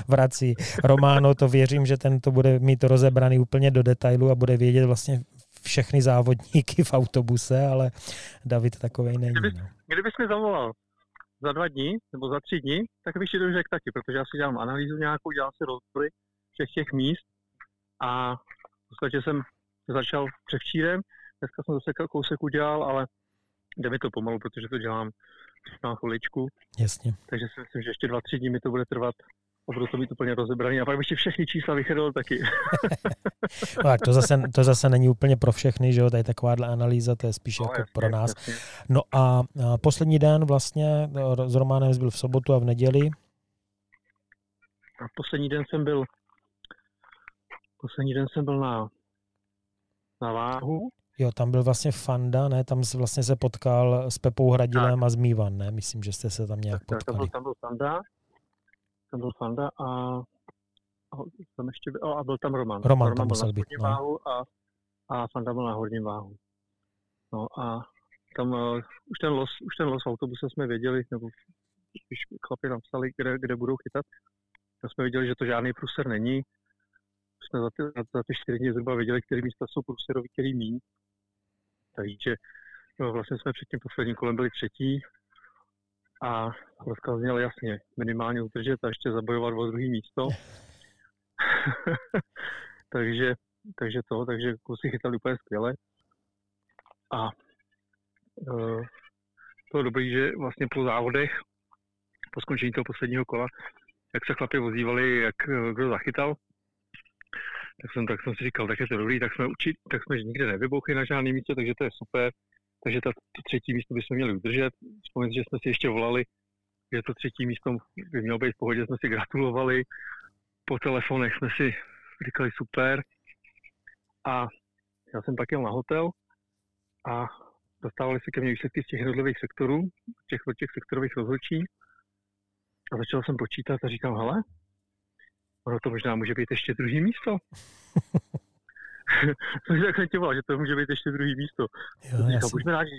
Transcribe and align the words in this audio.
vrací. 0.09 0.55
Románo, 0.85 1.35
to 1.35 1.49
věřím, 1.49 1.87
že 1.87 1.97
ten 1.97 2.21
to 2.21 2.31
bude 2.31 2.59
mít 2.59 2.85
rozebraný 2.85 3.39
úplně 3.39 3.71
do 3.71 3.83
detailu 3.83 4.31
a 4.31 4.35
bude 4.35 4.57
vědět 4.57 4.87
vlastně 4.87 5.21
všechny 5.63 6.03
závodníky 6.03 6.85
v 6.85 6.93
autobuse, 6.93 7.67
ale 7.67 7.91
David 8.45 8.79
takovej 8.79 9.19
není. 9.19 9.33
Kdyby, 9.33 9.59
no. 9.61 9.69
kdybys 9.87 10.13
mi 10.21 10.27
zavolal, 10.29 10.73
za 11.43 11.53
dva 11.53 11.69
dní 11.69 11.97
nebo 12.13 12.29
za 12.29 12.41
tři 12.41 12.61
dny, 12.61 12.85
tak 13.05 13.17
bych 13.17 13.31
ti 13.31 13.39
to 13.39 13.53
řekl 13.53 13.69
taky, 13.71 13.91
protože 13.95 14.19
já 14.19 14.25
si 14.25 14.37
dělám 14.37 14.59
analýzu 14.59 14.97
nějakou, 14.97 15.31
dělám 15.31 15.51
si 15.57 15.65
rozbory 15.65 16.09
všech 16.57 16.71
těch 16.71 16.93
míst 16.93 17.27
a 18.01 18.37
v 18.37 18.89
podstatě 18.89 19.23
jsem 19.23 19.43
začal 19.89 20.27
převčírem, 20.47 21.01
dneska 21.41 21.63
jsem 21.63 21.75
zase 21.75 22.09
kousek 22.11 22.43
udělal, 22.43 22.85
ale 22.85 23.07
jde 23.77 23.91
mi 23.91 23.99
to 23.99 24.11
pomalu, 24.11 24.39
protože 24.39 24.69
to 24.69 24.79
dělám 24.79 25.11
na 25.85 25.95
chviličku. 25.95 26.49
Jasně. 26.79 27.13
Takže 27.31 27.47
si 27.55 27.61
myslím, 27.61 27.83
že 27.83 27.91
ještě 27.91 28.09
dva, 28.09 28.21
tři 28.21 28.39
dny 28.39 28.51
mi 28.51 28.61
to 28.61 28.71
bude 28.71 28.85
trvat 28.89 29.15
a 29.69 29.73
budu 29.73 29.87
to 29.87 29.97
mít 29.97 30.13
úplně 30.13 30.35
rozebraný. 30.35 30.81
A 30.81 30.85
pak 30.85 30.99
bych 30.99 31.07
všechny 31.17 31.47
čísla 31.47 31.75
vychytal 31.75 32.13
taky. 32.13 32.43
no, 33.77 33.83
tak 33.83 34.01
to 34.01 34.13
zase, 34.13 34.43
to 34.55 34.65
zase 34.65 34.89
není 34.89 35.09
úplně 35.09 35.37
pro 35.37 35.53
všechny, 35.53 35.93
že 35.93 36.01
jo, 36.01 36.11
tady 36.11 36.25
takováhle 36.25 36.69
analýza, 36.69 37.17
to 37.17 37.27
je 37.27 37.33
spíš 37.33 37.59
no, 37.59 37.65
jako 37.65 37.81
jasně, 37.81 37.93
pro 37.93 38.09
nás. 38.09 38.35
Jasně. 38.37 38.55
No 38.89 39.03
a, 39.15 39.41
a 39.41 39.43
poslední 39.79 40.19
den 40.19 40.45
vlastně 40.45 41.09
s 41.47 41.55
Románem 41.55 41.99
byl 41.99 42.11
v 42.11 42.19
sobotu 42.19 42.55
a 42.55 42.59
v 42.59 42.65
neděli. 42.65 43.11
A 45.01 45.07
poslední 45.17 45.49
den 45.49 45.65
jsem 45.71 45.85
byl 45.85 46.05
poslední 47.87 48.15
den 48.15 48.27
jsem 48.33 48.45
byl 48.45 48.61
na, 48.61 48.89
na 50.23 50.33
váhu. 50.33 50.91
Jo, 51.19 51.31
tam 51.33 51.51
byl 51.51 51.63
vlastně 51.63 51.93
Fanda, 51.93 52.49
ne? 52.49 52.65
Tam 52.65 52.81
vlastně 52.97 53.23
se 53.23 53.37
potkal 53.37 54.11
s 54.11 54.19
Pepou 54.19 54.51
Hradilem 54.51 55.01
tak. 55.01 55.07
a 55.07 55.11
s 55.11 55.17
Mívan, 55.17 55.59
ne? 55.59 55.71
Myslím, 55.71 56.03
že 56.03 56.13
jste 56.13 56.31
se 56.31 56.47
tam 56.47 56.61
nějak 56.61 56.85
potkali. 56.85 57.05
Tam 57.05 57.17
byl, 57.17 57.29
tam 57.29 57.43
byl 57.43 57.55
Fanda, 57.61 58.01
tam 59.11 59.21
byl 59.21 59.31
Fanda 59.39 59.71
a, 59.81 59.87
a 61.13 61.17
tam 61.57 61.67
ještě 61.67 61.91
byl, 61.91 62.19
a 62.19 62.25
byl 62.25 62.39
tam 62.39 62.55
Roman. 62.55 62.83
Roman, 62.83 63.09
Roman 63.09 63.17
tam 63.17 63.29
musel 63.29 63.53
být. 63.53 63.65
No. 63.79 63.83
Váhu 63.83 64.29
a, 64.29 64.45
a 65.09 65.27
Fanda 65.33 65.55
byl 65.55 65.65
na 65.65 65.75
horním 65.75 66.05
váhu. 66.05 66.37
No 67.33 67.61
a 67.61 67.87
tam 68.37 68.51
uh, 68.53 68.77
už 69.13 69.19
ten 69.21 69.33
los, 69.33 69.51
už 69.67 69.77
ten 69.79 69.89
los 69.89 70.03
v 70.05 70.09
autobuse 70.09 70.47
jsme 70.53 70.67
věděli, 70.67 71.03
nebo 71.11 71.27
když 72.09 72.19
chlapi 72.47 72.69
nám 72.69 72.81
psali, 72.81 73.11
kde, 73.17 73.39
kde 73.39 73.57
budou 73.57 73.77
chytat, 73.77 74.05
tak 74.83 74.93
jsme 74.93 75.05
věděli, 75.05 75.27
že 75.27 75.35
to 75.39 75.45
žádný 75.45 75.73
průser 75.73 76.07
není. 76.09 76.43
Jsme 77.47 77.61
za 77.61 77.71
ty, 77.71 77.83
za 78.15 78.23
ty 78.27 78.35
čtyři 78.35 78.59
dny 78.59 78.73
zhruba 78.73 78.95
věděli, 78.95 79.23
které 79.23 79.43
místa 79.43 79.67
jsou 79.69 79.83
průserový, 79.83 80.29
který 80.29 80.55
míň. 80.55 80.79
Takže 81.97 82.35
no, 83.01 83.13
vlastně 83.13 83.39
jsme 83.39 83.53
před 83.53 83.69
tím 83.69 83.81
posledním 83.81 84.17
kolem 84.17 84.37
byli 84.37 84.51
třetí 84.51 85.01
a 86.23 86.51
rozkaz 86.87 87.19
zněl 87.19 87.39
jasně, 87.39 87.81
minimálně 87.97 88.43
udržet 88.43 88.85
a 88.85 88.89
ještě 88.89 89.13
zabojovat 89.13 89.55
o 89.55 89.67
druhé 89.67 89.89
místo. 89.89 90.29
takže, 92.93 93.35
takže 93.79 94.01
to, 94.09 94.27
takže 94.27 94.55
kluci 94.63 94.91
chytali 94.91 95.17
úplně 95.17 95.37
skvěle. 95.37 95.75
A 97.13 97.31
uh, 98.35 98.83
to 99.73 99.83
dobrý, 99.83 100.11
že 100.11 100.33
vlastně 100.37 100.67
po 100.75 100.85
závodech, 100.85 101.31
po 102.33 102.41
skončení 102.41 102.73
toho 102.73 102.85
posledního 102.85 103.25
kola, 103.25 103.47
jak 104.15 104.27
se 104.27 104.35
chlapi 104.35 104.59
vozívali, 104.59 105.21
jak 105.21 105.35
eh, 105.49 105.73
kdo 105.75 105.89
zachytal, 105.89 106.35
tak 107.83 107.93
jsem, 107.93 108.07
tak 108.07 108.23
jsem 108.23 108.35
si 108.35 108.45
říkal, 108.45 108.67
tak 108.67 108.81
je 108.81 108.87
to 108.87 108.97
dobrý, 108.97 109.21
tak 109.21 109.35
jsme, 109.35 109.47
učit, 109.47 109.77
tak 109.91 110.03
jsme 110.05 110.17
nikde 110.17 110.47
nevybouchli 110.47 110.95
na 110.95 111.05
žádném 111.05 111.35
místě, 111.35 111.55
takže 111.55 111.73
to 111.79 111.85
je 111.85 111.91
super. 111.93 112.33
Takže 112.85 113.01
ta, 113.01 113.11
to 113.11 113.43
třetí 113.45 113.75
místo 113.75 113.95
bychom 113.95 114.17
měli 114.17 114.37
udržet. 114.37 114.73
Vzpomnět, 115.05 115.33
že 115.33 115.43
jsme 115.49 115.59
si 115.63 115.69
ještě 115.69 115.89
volali, 115.89 116.25
že 116.93 117.03
to 117.07 117.15
třetí 117.15 117.47
místo 117.47 117.77
by 118.13 118.23
mělo 118.23 118.39
být 118.39 118.53
v 118.53 118.59
pohodě, 118.59 118.87
jsme 118.87 118.97
si 119.01 119.09
gratulovali. 119.09 119.83
Po 120.65 120.79
telefonech 120.79 121.33
jsme 121.35 121.49
si 121.57 121.75
říkali 122.27 122.51
super. 122.55 123.03
A 124.27 124.47
já 125.15 125.23
jsem 125.23 125.37
pak 125.37 125.53
jel 125.53 125.63
na 125.63 125.71
hotel 125.71 126.11
a 127.09 127.27
dostávali 127.83 128.21
se 128.21 128.31
ke 128.31 128.41
mně 128.41 128.51
výsledky 128.51 128.83
z 128.83 128.87
těch 128.87 129.01
jednotlivých 129.01 129.39
sektorů, 129.39 129.89
těch, 130.31 130.41
těch 130.59 130.71
sektorových 130.75 131.17
rozhodčí. 131.17 131.65
A 132.93 132.97
začal 132.97 133.23
jsem 133.23 133.37
počítat 133.37 133.85
a 133.85 133.89
říkám, 133.89 134.17
hele, 134.17 134.43
ono 135.67 135.79
to 135.83 135.91
možná 135.91 136.15
může 136.15 136.35
být 136.35 136.51
ještě 136.51 136.75
druhý 136.75 137.01
místo. 137.01 137.37
jsem 139.67 139.77
si 139.81 139.87
tak 139.87 139.99
netěval, 139.99 140.35
že 140.35 140.41
to 140.47 140.59
může 140.59 140.77
být 140.77 140.89
ještě 140.91 141.11
druhý 141.11 141.37
místo. 141.37 141.67
Jo, 142.13 142.49
buďme 142.53 142.73
rádi, 142.73 142.91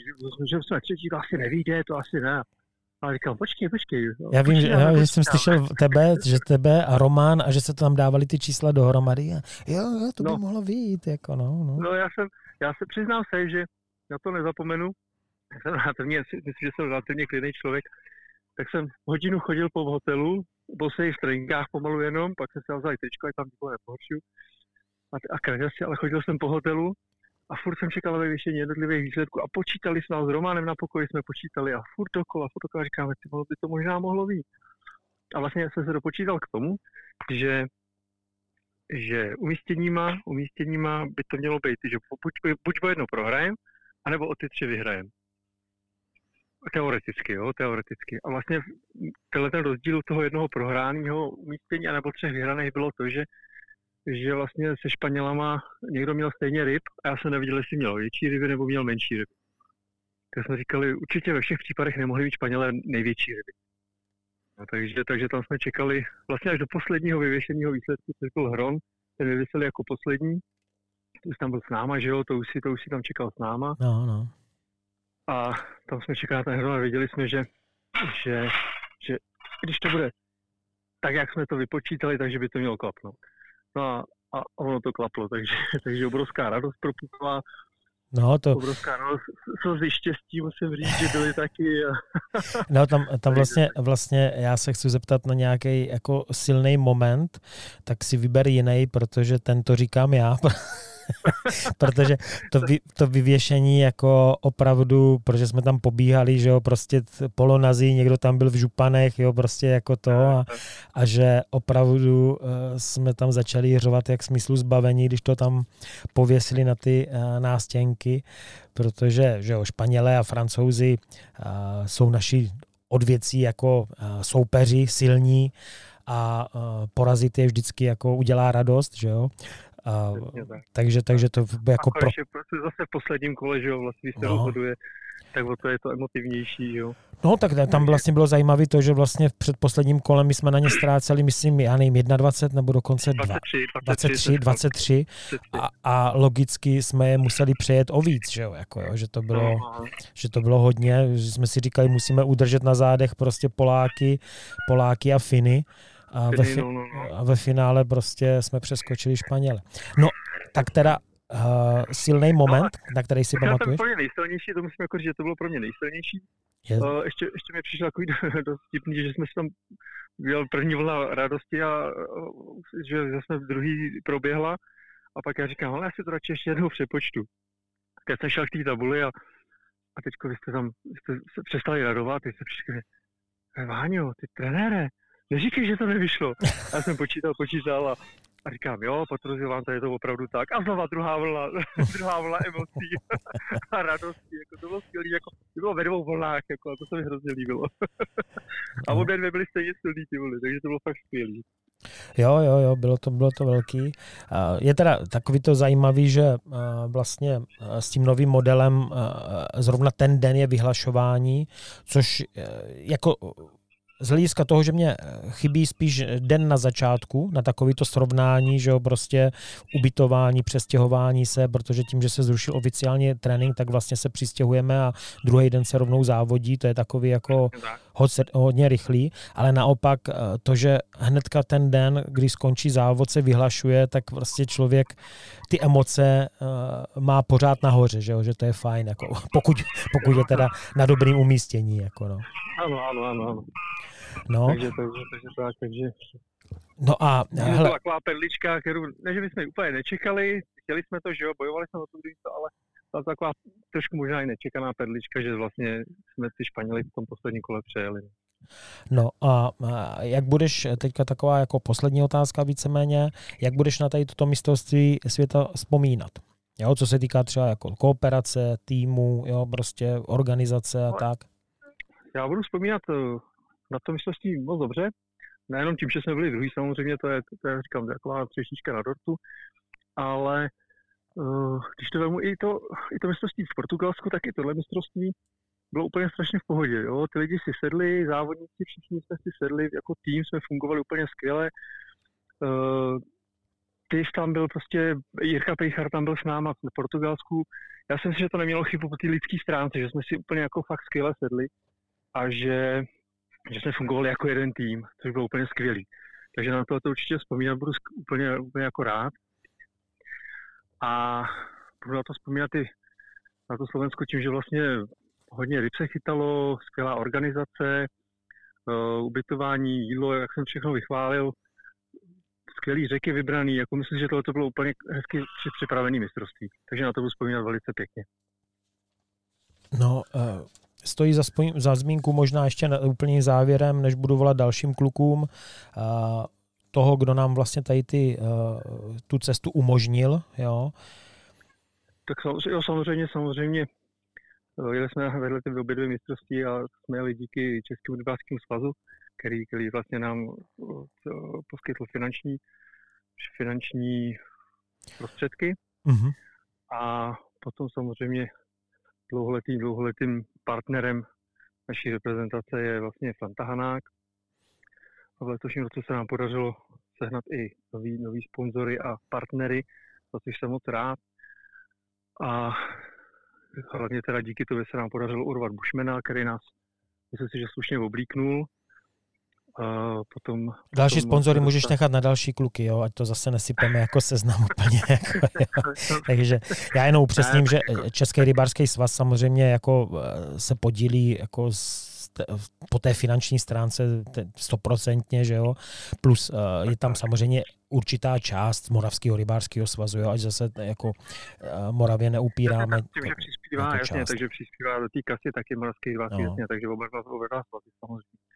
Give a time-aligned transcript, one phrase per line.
[0.50, 2.44] že jsme třetí, to asi nevíde, to asi ne.
[3.02, 4.16] A říkám, počkej, počkej.
[4.34, 7.74] Já vím, že, já, že jsem slyšel tebe, že tebe a Román a že se
[7.74, 9.22] tam dávali ty čísla dohromady.
[9.22, 10.38] A jo, jo, to by no.
[10.38, 11.08] mohlo být.
[11.08, 11.78] Jako no, no.
[11.80, 12.28] no já, jsem,
[12.62, 13.66] já se přiznám se, že
[14.10, 14.92] na to nezapomenu.
[15.54, 17.86] Já jsem relativně, myslím, že jsem relativně klidný člověk,
[18.58, 20.44] tak jsem hodinu chodil po hotelu,
[20.78, 24.20] bosej v trenkách pomalu jenom, pak jsem si vzal tričko, ať tam nikoho nepohoršuju.
[25.14, 26.94] A, a kražasy, ale chodil jsem po hotelu
[27.50, 31.08] a furt jsem čekal ve vyvěšení jednotlivých výsledků a počítali jsme s Románem na pokoji,
[31.08, 34.46] jsme počítali a furt dokola, furt dokola říkáme, ty by to možná mohlo být.
[35.36, 36.76] A vlastně jsem se dopočítal k tomu,
[37.32, 37.66] že
[38.94, 43.56] že umístěníma, umístěníma by to mělo být, že buď, buď o jedno prohrajem,
[44.06, 45.10] anebo o ty tři vyhrajem.
[46.74, 48.20] Teoreticky, jo, teoreticky.
[48.24, 48.60] A vlastně
[49.30, 53.24] tenhle ten rozdíl toho jednoho prohráného umístění a nebo třech vyhraných bylo to, že,
[54.14, 58.30] že vlastně se Španělama někdo měl stejně ryb a já jsem neviděl, jestli měl větší
[58.30, 59.34] ryby nebo měl menší ryby.
[60.36, 63.52] Tak jsme říkali, určitě ve všech případech nemohli být Španělé největší ryby.
[64.60, 68.78] No, takže, takže tam jsme čekali vlastně až do posledního vyvěšeného výsledku, což byl Hron,
[69.18, 70.40] ten vyvěsili jako poslední.
[71.24, 73.04] To už tam byl s náma, že jo, to už si, to už si tam
[73.04, 73.76] čekal s náma.
[73.82, 74.30] No, no.
[75.28, 75.54] A
[75.90, 77.44] tam jsme čekali ten hru a věděli jsme, že,
[78.24, 78.48] že,
[79.08, 79.18] že
[79.64, 80.12] když to bude
[81.00, 83.16] tak, jak jsme to vypočítali, takže by to mělo klapnout.
[83.76, 87.42] No a, a ono to klaplo, takže, takže obrovská radost propukla.
[88.14, 88.52] No, to...
[88.52, 89.22] Obrovská radost,
[89.62, 91.64] slzy štěstí, musím říct, že byly taky.
[92.70, 97.40] no, tam, tam vlastně, vlastně já se chci zeptat na nějaký jako silný moment,
[97.84, 100.36] tak si vyber jiný, protože ten to říkám já.
[101.78, 102.18] protože
[102.52, 107.02] to, vy, to vyvěšení jako opravdu, protože jsme tam pobíhali, že jo, prostě
[107.36, 110.46] polonazí, někdo tam byl v županech, jo, prostě jako to a,
[110.94, 115.64] a že opravdu uh, jsme tam začali řovat jak smyslu zbavení, když to tam
[116.14, 118.24] pověsili na ty uh, nástěnky,
[118.74, 122.52] protože, že jo, Španělé a Francouzi uh, jsou naši
[122.90, 125.52] odvěcí jako uh, soupeři silní
[126.08, 126.62] a uh,
[126.94, 129.30] porazit je vždycky jako udělá radost, že jo.
[129.88, 130.14] A,
[130.72, 131.90] takže, takže to jako...
[131.96, 132.10] A pro...
[132.32, 134.38] prostě zase v posledním kole, že jo, vlastně se no.
[134.38, 134.76] rozhoduje,
[135.34, 136.94] tak o to je to emotivnější, jo.
[137.24, 140.60] No, tak tam vlastně bylo zajímavé to, že vlastně v předposledním kole my jsme na
[140.60, 145.06] ně ztráceli, myslím, já nevím, 21 nebo dokonce 23, 23, 23, 23
[145.54, 149.22] a, a, logicky jsme je museli přejet o víc, že jo, jako jo, že to
[149.22, 153.50] bylo, no, že to bylo hodně, že jsme si říkali, musíme udržet na zádech prostě
[153.50, 154.20] Poláky,
[154.68, 155.64] Poláky a Finy,
[156.18, 157.14] a ve, fi- no, no, no.
[157.14, 159.62] a ve finále prostě jsme přeskočili Španěle.
[159.98, 160.08] No,
[160.54, 160.98] tak teda
[161.34, 163.78] uh, silný moment, no, na který si pamatuješ?
[163.78, 166.18] To pro mě nejsilnější, to musím jako říct, že to bylo pro mě nejsilnější.
[166.70, 166.78] Je...
[166.78, 168.06] Uh, ještě, ještě mi přišlo takový
[168.46, 169.48] dost vtipný, že jsme si tam
[170.20, 174.58] byl první vlna radosti a uh, že, že jsme v druhý proběhla
[175.16, 177.24] a pak já říkám, ale já si to radši ještě jednou přepočtu.
[178.06, 179.08] Když jsem šel k té tabuli a,
[179.98, 182.82] a teď vy jste tam jste se přestali radovat, vy jste přišli,
[183.68, 184.88] Váňo, ty trenére,
[185.30, 186.34] neříkej, že to nevyšlo.
[186.74, 187.96] Já jsem počítal, počítal a,
[188.46, 190.52] a říkám, jo, potvrzuji vám, to je to opravdu tak.
[190.52, 191.48] A znova druhá vlna,
[191.94, 192.88] druhá vlna emocí
[193.72, 194.36] a radosti.
[194.36, 197.04] Jako to bylo skvělé, jako, to bylo ve dvou vlnách, jako, a to se mi
[197.04, 197.64] hrozně líbilo.
[198.88, 201.40] a obě dvě byly stejně silný ty vlny, takže to bylo fakt skvělé.
[202.18, 203.92] Jo, jo, jo, bylo to, bylo to velký.
[204.62, 206.24] Je teda takový to zajímavý, že
[206.88, 207.42] vlastně
[207.80, 208.90] s tím novým modelem
[209.58, 211.48] zrovna ten den je vyhlašování,
[211.86, 212.24] což
[212.68, 213.16] jako
[214.00, 214.96] z hlediska toho, že mě
[215.30, 219.32] chybí spíš den na začátku, na takovýto srovnání, že jo, prostě
[219.80, 224.94] ubytování, přestěhování se, protože tím, že se zrušil oficiálně trénink, tak vlastně se přistěhujeme a
[225.26, 227.50] druhý den se rovnou závodí, to je takový jako
[228.34, 233.88] hodně rychlý, ale naopak eh, to, že hnedka ten den, kdy skončí závod, se vyhlašuje,
[233.88, 234.96] tak vlastně člověk
[235.50, 238.24] ty emoce uh, má pořád nahoře, že, jo?
[238.24, 239.58] že to je fajn, jako, pokud,
[239.94, 241.78] pokud je teda na dobrým umístění.
[241.78, 242.18] Jako, no.
[242.66, 243.30] Ano, ano, ano.
[243.30, 243.44] ano.
[244.30, 244.48] No.
[244.48, 245.86] Takže, takže, takže tak, takže...
[246.88, 247.26] No a...
[247.32, 247.70] Hele.
[247.70, 251.32] To taková perlička, kterou, ne, že bychom ji úplně nečekali, chtěli jsme to, že jo,
[251.38, 251.98] bojovali jsme o to
[252.38, 252.50] ale
[252.92, 253.32] to taková
[253.72, 258.02] trošku možná i nečekaná perlička, že vlastně jsme si Španěli v tom posledním kole přejeli.
[258.92, 259.52] No a
[260.02, 263.10] jak budeš, teďka taková jako poslední otázka víceméně,
[263.42, 266.12] jak budeš na tady toto mistrovství světa vzpomínat?
[266.60, 271.18] Jo, co se týká třeba jako kooperace, týmu, jo, prostě organizace a tak.
[272.16, 273.20] Já budu vzpomínat eh,
[273.72, 274.90] na to mistrovství moc dobře.
[275.50, 278.82] Nejenom tím, že jsme byli druhý, samozřejmě to je, to je říkám, taková třešnička na
[278.82, 279.16] dortu,
[279.96, 280.50] ale
[281.16, 282.60] uh, když to vemu i to,
[282.96, 285.12] i to mistrovství v Portugalsku, tak i tohle mistrovství
[285.72, 286.82] bylo úplně strašně v pohodě.
[286.82, 287.06] Jo?
[287.14, 291.50] Ty lidi si sedli, závodníci, všichni jsme si sedli, jako tým jsme fungovali úplně skvěle.
[292.40, 293.00] Uh,
[293.88, 297.44] ty tam byl prostě, Jirka Pejchar tam byl s náma v Portugalsku.
[297.90, 300.42] Já si myslím, že to nemělo chybu po té lidské stránce, že jsme si úplně
[300.42, 301.48] jako fakt skvěle sedli
[302.14, 302.84] a že,
[303.52, 305.86] že jsme fungovali jako jeden tým, což bylo úplně skvělý.
[306.36, 309.14] Takže na to, to určitě vzpomínat budu úplně, úplně jako rád.
[310.82, 311.24] A
[311.86, 312.70] budu na to vzpomínat i
[313.50, 314.62] na to Slovensko tím, že vlastně
[315.32, 317.88] hodně ryb se chytalo, skvělá organizace,
[318.66, 321.32] uh, ubytování, jídlo, jak jsem všechno vychválil,
[322.58, 325.24] skvělý řeky vybraný, jako myslím, že tohle to bylo úplně hezky
[325.58, 326.48] připravený mistrovství.
[326.70, 328.04] Takže na to budu vzpomínat velice pěkně.
[329.80, 330.48] No, uh,
[330.84, 335.22] stojí za, spoj- za zmínku možná ještě na úplně závěrem, než budu volat dalším klukům,
[335.22, 336.26] uh,
[336.72, 340.72] toho, kdo nám vlastně tady ty, uh, tu cestu umožnil, jo.
[342.08, 343.68] Tak samozřejmě, samozřejmě, samozřejmě
[344.72, 348.72] Jeli jsme vedle ty obě dvě mistrovství a jsme jeli díky Českému rybářskému svazu,
[349.20, 350.36] který, který vlastně nám
[351.50, 352.38] poskytl finanční,
[353.38, 354.18] finanční
[354.98, 355.56] prostředky.
[355.86, 356.12] Mm-hmm.
[356.82, 358.30] A potom samozřejmě
[359.12, 361.04] dlouholetým, dlouholetým partnerem
[361.70, 363.84] naší reprezentace je vlastně Fanta Hanák.
[365.22, 366.56] A v letošním roce se nám podařilo
[366.98, 369.64] sehnat i nový, nový sponzory a partnery,
[370.14, 371.00] za což jsem moc rád.
[372.22, 372.52] A
[373.72, 376.42] hlavně teda díky tomu se nám podařilo urvat Bushmana, který nás,
[377.12, 378.46] myslím si, že slušně oblíknul.
[379.60, 383.80] A potom, další potom sponzory můžeš nechat na další kluky, jo, ať to zase nesypeme
[383.80, 384.82] jako seznam úplně.
[385.40, 385.74] Jako,
[386.08, 386.40] Takže
[386.76, 391.98] já jenom upřesním, že jako- Český rybářský svaz samozřejmě jako eh, se podílí jako s
[392.70, 394.04] po té finanční stránce
[394.36, 395.54] stoprocentně, že jo,
[396.02, 400.94] plus uh, je tam samozřejmě určitá část Moravského rybářského svazu, jo, ať zase jako uh,
[401.72, 402.82] Moravě neupíráme.
[402.82, 404.08] Tím, že přispívá, jasně, část.
[404.08, 406.30] takže přispívá do té kasy taky Moravský rybářský, no.
[406.30, 408.27] jasně, takže oba dva, oba dva svazy samozřejmě.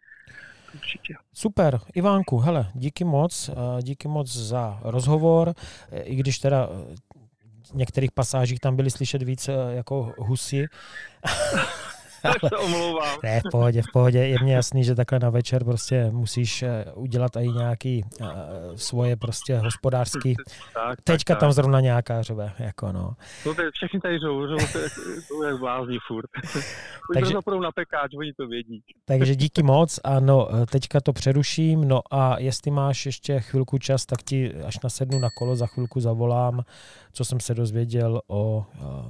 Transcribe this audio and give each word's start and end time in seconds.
Určitě. 0.74 1.14
Super, 1.34 1.80
Ivánku, 1.94 2.38
hele, 2.38 2.72
díky 2.76 3.04
moc, 3.04 3.50
díky 3.82 4.08
moc 4.08 4.28
za 4.34 4.80
rozhovor, 4.84 5.54
i 6.04 6.16
když 6.16 6.40
teda 6.40 6.70
v 7.72 7.74
některých 7.74 8.12
pasážích 8.12 8.60
tam 8.60 8.76
byly 8.76 8.92
slyšet 8.92 9.24
více 9.24 9.52
jako 9.70 10.14
husy. 10.18 10.68
se 12.50 12.58
omlouvám. 12.58 13.18
Ne, 13.24 13.40
v 13.40 13.52
pohodě, 13.52 13.82
v 13.82 13.92
pohodě. 13.94 14.20
Je 14.20 14.38
mně 14.42 14.56
jasný, 14.56 14.84
že 14.84 14.96
takhle 14.96 15.20
na 15.20 15.30
večer 15.30 15.64
prostě 15.64 16.12
musíš 16.12 16.64
eh, 16.64 16.86
udělat 16.96 17.36
i 17.36 17.48
nějaký 17.48 18.04
uh, 18.22 18.28
svoje 18.76 19.16
prostě 19.16 19.58
hospodářský. 19.58 20.36
Tak, 20.74 21.02
Teďka 21.02 21.34
tak, 21.34 21.40
tam 21.40 21.50
tak. 21.50 21.56
zrovna 21.56 21.80
nějaká 21.80 22.22
řve, 22.22 22.54
jako 22.60 22.92
no. 22.92 23.16
No 23.46 23.56
to 23.56 23.62
všechny 23.74 24.00
tady 24.00 24.20
to, 24.20 24.48
to 25.28 25.44
je 25.44 25.56
blázní 25.58 25.98
furt. 26.08 26.30
takže, 27.14 27.34
to 27.46 27.60
na 27.60 27.72
pekáč, 27.72 28.12
oni 28.18 28.34
to 28.34 28.48
vědí. 28.48 28.84
takže 29.06 29.36
díky 29.36 29.64
moc, 29.64 30.00
ano, 30.04 30.48
eh, 30.56 30.66
teďka 30.66 31.02
to 31.02 31.14
přeruším, 31.14 31.88
no 31.88 32.02
a 32.12 32.40
jestli 32.40 32.72
máš 32.72 33.06
ještě 33.06 33.40
chvilku 33.40 33.78
čas, 33.78 34.06
tak 34.06 34.22
ti 34.22 34.54
až 34.54 34.80
nasednu 34.84 35.20
na 35.20 35.30
kolo, 35.38 35.56
za 35.56 35.68
chvilku 35.68 36.00
zavolám, 36.00 36.64
co 37.12 37.26
jsem 37.26 37.39
se 37.39 37.54
dozvěděl 37.54 38.21
o 38.28 38.65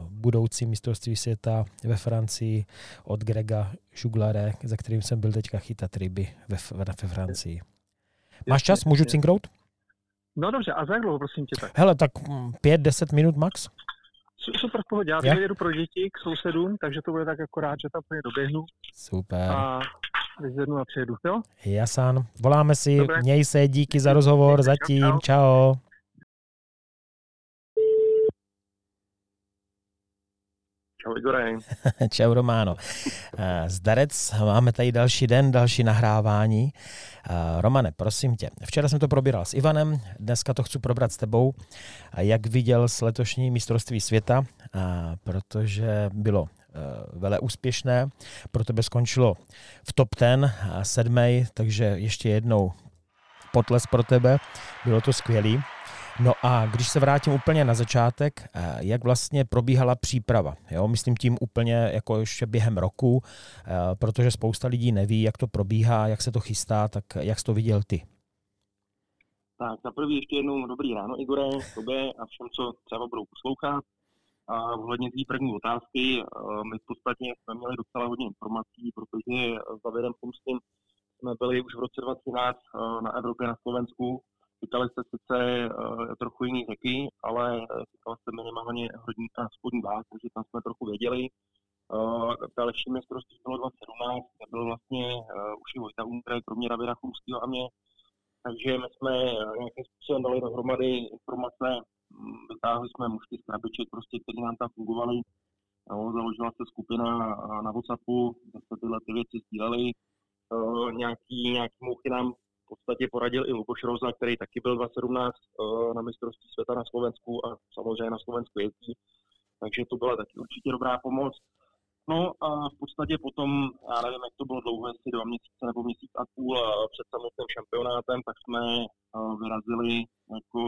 budoucí 0.10 0.66
mistrovství 0.66 1.16
světa 1.16 1.66
ve 1.84 1.96
Francii 1.96 2.66
od 3.04 3.24
Grega 3.24 3.72
Žuglare, 3.92 4.54
za 4.64 4.78
kterým 4.78 5.02
jsem 5.02 5.20
byl 5.20 5.32
teďka 5.32 5.58
chytat 5.58 5.98
ryby 5.98 6.28
ve, 6.50 6.58
ve 6.74 7.08
Francii. 7.08 7.62
Máš 8.50 8.64
čas? 8.64 8.86
Můžu 8.86 9.06
cinknout? 9.06 9.48
No 10.36 10.52
dobře, 10.52 10.72
a 10.72 10.86
za 10.86 10.94
jak 10.94 11.02
dlouho, 11.02 11.20
prosím 11.20 11.46
tě 11.46 11.56
tak? 11.62 11.78
Hele, 11.78 11.96
tak 11.96 12.12
5-10 12.64 13.16
minut 13.16 13.36
max. 13.36 13.68
Super, 14.60 14.82
v 14.82 14.90
pohodě. 14.90 15.12
Já 15.24 15.40
jedu 15.40 15.56
pro 15.56 15.72
děti 15.72 16.10
k 16.14 16.20
sousedům, 16.24 16.78
takže 16.82 17.00
to 17.06 17.12
bude 17.12 17.26
tak 17.26 17.40
akorát, 17.40 17.76
že 17.84 17.88
tam 17.94 18.02
doběhnu. 18.24 18.66
Super. 18.96 19.52
A 19.52 19.80
vyzvednu 20.42 20.78
a 20.78 20.86
přijedu, 20.86 21.16
jo? 21.26 21.42
Jasan. 21.66 22.26
Voláme 22.44 22.76
si, 22.76 22.98
Dobré. 22.98 23.22
měj 23.22 23.46
se, 23.46 23.68
díky 23.68 24.00
za 24.00 24.14
rozhovor, 24.14 24.62
zatím, 24.64 25.06
čau. 25.24 25.76
Čau. 31.04 31.18
Igore. 31.18 31.58
Čau 32.10 32.34
Románo. 32.34 32.76
Eh, 33.38 33.70
zdarec, 33.70 34.34
máme 34.40 34.72
tady 34.72 34.92
další 34.92 35.28
den, 35.28 35.52
další 35.52 35.84
nahrávání. 35.84 36.74
Eh, 37.30 37.62
Romane, 37.62 37.92
prosím 37.92 38.36
tě, 38.36 38.50
včera 38.66 38.90
jsem 38.90 39.00
to 39.00 39.08
probíral 39.08 39.46
s 39.46 39.54
Ivanem, 39.54 40.00
dneska 40.20 40.54
to 40.54 40.64
chci 40.64 40.80
probrat 40.80 41.12
s 41.12 41.18
tebou. 41.18 41.54
Jak 42.18 42.48
viděl 42.48 42.88
s 42.88 43.02
letošní 43.02 43.52
mistrovství 43.52 44.02
světa, 44.02 44.44
protože 45.24 46.10
bylo 46.14 46.48
eh, 46.50 46.80
vele 47.14 47.40
úspěšné, 47.40 48.10
pro 48.52 48.64
tebe 48.64 48.84
skončilo 48.84 49.36
v 49.88 49.94
top 49.94 50.10
10, 50.20 50.52
sedmej, 50.84 51.46
takže 51.54 51.84
ještě 51.84 52.30
jednou 52.30 52.72
potles 53.54 53.88
pro 53.88 54.04
tebe, 54.04 54.38
bylo 54.86 55.02
to 55.02 55.14
skvělý. 55.14 55.62
No 56.20 56.32
a 56.44 56.66
když 56.66 56.90
se 56.90 57.00
vrátím 57.00 57.34
úplně 57.34 57.66
na 57.66 57.74
začátek, 57.74 58.50
eh, 58.54 58.78
jak 58.80 59.04
vlastně 59.04 59.46
probíhala 59.46 59.96
příprava? 59.96 60.56
Jo, 60.72 60.88
myslím 60.88 61.16
tím 61.16 61.38
úplně 61.42 61.74
jako 61.94 62.20
ještě 62.20 62.46
během 62.46 62.78
roku, 62.78 63.22
eh, 63.24 63.96
protože 63.96 64.32
spousta 64.32 64.68
lidí 64.68 64.92
neví, 64.92 65.22
jak 65.22 65.38
to 65.38 65.48
probíhá, 65.48 66.08
jak 66.08 66.22
se 66.22 66.32
to 66.32 66.40
chystá, 66.40 66.88
tak 66.88 67.04
jak 67.20 67.40
jsi 67.40 67.46
to 67.46 67.54
viděl 67.54 67.82
ty? 67.88 68.04
Tak 69.58 69.80
za 69.84 69.92
prvý 69.92 70.16
ještě 70.16 70.36
jednou 70.36 70.68
dobrý 70.68 70.94
ráno, 70.94 71.22
Igore, 71.22 71.50
tobě 71.76 72.14
a 72.14 72.26
všem, 72.26 72.48
co 72.56 72.74
třeba 72.86 73.08
budou 73.08 73.26
poslouchat. 73.26 73.84
A 74.48 74.74
ohledně 74.74 75.10
té 75.12 75.22
první 75.28 75.56
otázky, 75.56 76.04
eh, 76.20 76.26
my 76.72 76.78
v 76.78 76.86
podstatě 76.86 77.26
jsme 77.44 77.54
měli 77.56 77.76
docela 77.78 78.06
hodně 78.06 78.26
informací, 78.26 78.92
protože 78.96 79.38
Davidem 79.86 80.14
Pomstým 80.22 80.60
jsme 81.20 81.32
byli 81.40 81.62
už 81.62 81.76
v 81.76 81.80
roce 81.80 82.02
2013 82.02 82.60
na 83.04 83.12
Evropě 83.18 83.48
na 83.48 83.56
Slovensku 83.62 84.22
Chytali 84.62 84.88
se 84.90 85.02
sice 85.14 85.38
uh, 85.70 86.16
trochu 86.20 86.46
jiný 86.46 86.66
řeky, 86.70 87.10
ale 87.24 87.46
chytali 87.92 88.18
se 88.24 88.30
minimálně 88.40 88.90
hodní 89.06 89.28
a 89.38 89.50
spodní 89.50 89.82
váh, 89.82 90.04
takže 90.12 90.28
tam 90.34 90.44
jsme 90.44 90.62
trochu 90.62 90.86
věděli. 90.86 91.22
Uh, 91.94 92.34
další 92.58 92.88
mistrovství 92.92 93.38
bylo 93.46 93.58
2017, 93.58 94.26
kde 94.36 94.46
byl 94.54 94.64
vlastně 94.66 95.06
uh, 95.16 95.62
už 95.64 95.70
i 95.76 95.80
Vojta 95.80 96.04
Umtre, 96.04 96.42
kromě 96.42 96.70
Davida 96.70 96.96
Chumského 96.96 97.44
a 97.44 97.48
mě. 97.48 97.66
Takže 98.44 98.78
my 98.78 98.88
jsme 98.92 99.14
nějakým 99.62 99.86
způsobem 99.90 100.24
dali 100.24 100.42
dohromady 100.42 100.90
informace, 101.16 101.68
mm, 102.10 102.42
vytáhli 102.54 102.88
jsme 102.90 103.08
mužky 103.16 103.38
z 103.38 103.46
krabiček, 103.48 103.88
prostě, 103.92 104.16
které 104.20 104.42
nám 104.46 104.56
tam 104.56 104.70
fungovaly. 104.76 105.18
No, 105.90 105.96
založila 106.18 106.52
se 106.52 106.64
skupina 106.72 107.08
na 107.66 107.72
WhatsAppu, 107.72 108.36
kde 108.46 108.60
se 108.68 108.74
tyhle 108.82 109.00
ty 109.06 109.14
věci 109.14 109.38
sdílely. 109.46 109.86
Uh, 110.56 110.92
nějaký, 110.92 111.40
nějaký 111.58 111.80
mouchy 111.82 112.10
nám 112.10 112.34
podstatě 112.72 113.08
poradil 113.12 113.44
i 113.48 113.52
Luboš 113.52 113.84
Roza, 113.84 114.12
který 114.12 114.38
taky 114.38 114.60
byl 114.66 114.76
2017 114.76 115.36
eh, 115.36 115.94
na 115.98 116.02
mistrovství 116.02 116.48
světa 116.54 116.74
na 116.74 116.86
Slovensku 116.92 117.46
a 117.46 117.58
samozřejmě 117.76 118.10
na 118.10 118.24
Slovensku 118.26 118.60
jezdí. 118.60 118.94
Takže 119.62 119.82
to 119.90 119.96
byla 120.02 120.16
taky 120.22 120.36
určitě 120.44 120.70
dobrá 120.72 120.94
pomoc. 121.08 121.34
No 122.14 122.20
a 122.46 122.48
v 122.74 122.76
podstatě 122.82 123.16
potom, 123.28 123.50
já 123.92 123.98
nevím, 124.06 124.24
jak 124.28 124.36
to 124.38 124.46
bylo 124.50 124.62
dlouho, 124.62 124.88
jestli 124.88 125.12
dva 125.12 125.26
měsíce 125.32 125.64
nebo 125.70 125.80
měsíc 125.84 126.12
a 126.22 126.24
půl 126.36 126.52
eh, 126.58 126.64
před 126.94 127.08
samotným 127.14 127.50
šampionátem, 127.56 128.20
tak 128.28 128.36
jsme 128.40 128.62
eh, 128.86 129.36
vyrazili 129.42 129.96
jako 130.38 130.62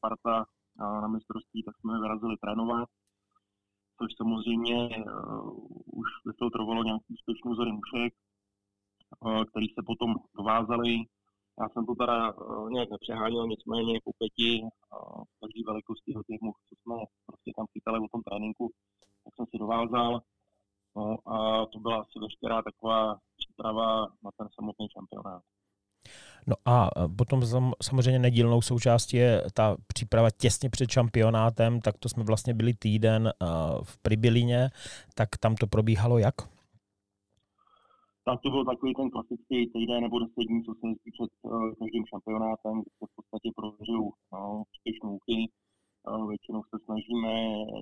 parta 0.00 0.36
na 0.78 1.08
mistrovství, 1.08 1.62
tak 1.62 1.74
jsme 1.76 2.00
vyrazili 2.00 2.36
trénovat, 2.36 2.88
což 3.98 4.10
samozřejmě 4.20 4.78
už 6.00 6.08
vyfiltrovalo 6.26 6.82
nějaký 6.84 7.10
úspěšný 7.16 7.52
vzory 7.52 7.72
mušek, 7.72 8.12
který 9.50 9.66
se 9.66 9.82
potom 9.86 10.14
dovázali 10.38 10.92
já 11.60 11.68
jsem 11.68 11.86
to 11.86 11.94
teda 11.94 12.32
uh, 12.32 12.70
nějak 12.70 12.90
nepřeháněl, 12.90 13.46
nicméně 13.46 14.00
po 14.04 14.10
pěti 14.18 14.62
uh, 14.62 15.24
v 15.30 15.34
každé 15.40 15.60
velikosti 15.66 16.10
much, 16.42 16.60
co 16.68 16.74
jsme 16.80 16.96
prostě 17.26 17.50
tam 17.56 17.66
chytali 17.72 17.98
o 17.98 18.08
tom 18.12 18.22
tréninku, 18.22 18.70
tak 19.24 19.34
jsem 19.34 19.46
si 19.50 19.58
dovázal. 19.58 20.20
No 20.96 21.16
a 21.32 21.66
to 21.66 21.78
byla 21.78 21.96
asi 21.96 22.18
veškerá 22.20 22.62
taková 22.62 23.18
příprava 23.36 24.00
na 24.00 24.30
ten 24.38 24.48
samotný 24.54 24.86
šampionát. 24.88 25.42
No 26.46 26.56
a 26.64 26.90
potom 27.16 27.42
samozřejmě 27.82 28.18
nedílnou 28.18 28.62
součástí 28.62 29.16
je 29.16 29.42
ta 29.54 29.76
příprava 29.86 30.30
těsně 30.30 30.70
před 30.70 30.90
šampionátem, 30.90 31.80
tak 31.80 31.98
to 31.98 32.08
jsme 32.08 32.24
vlastně 32.24 32.54
byli 32.54 32.74
týden 32.74 33.32
v 33.82 33.98
Pribilině, 33.98 34.70
tak 35.14 35.28
tam 35.40 35.54
to 35.54 35.66
probíhalo 35.66 36.18
jak? 36.18 36.34
Tak 38.28 38.38
to 38.42 38.50
byl 38.50 38.64
takový 38.64 38.92
ten 38.94 39.10
klasický 39.10 39.58
týden 39.74 40.00
nebo 40.02 40.18
deset 40.18 40.44
dní, 40.48 40.60
co 40.64 40.72
se 40.74 40.86
jezdí 40.88 41.10
před 41.16 41.30
uh, 41.42 41.74
každým 41.80 42.04
šampionátem, 42.12 42.74
kde 42.82 42.92
se 42.98 43.04
v 43.10 43.14
podstatě 43.16 43.48
prověřují 43.58 44.08
no, 44.32 44.62
úky. 45.18 45.38
Uh, 46.08 46.28
většinou 46.30 46.60
se 46.70 46.76
snažíme 46.86 47.32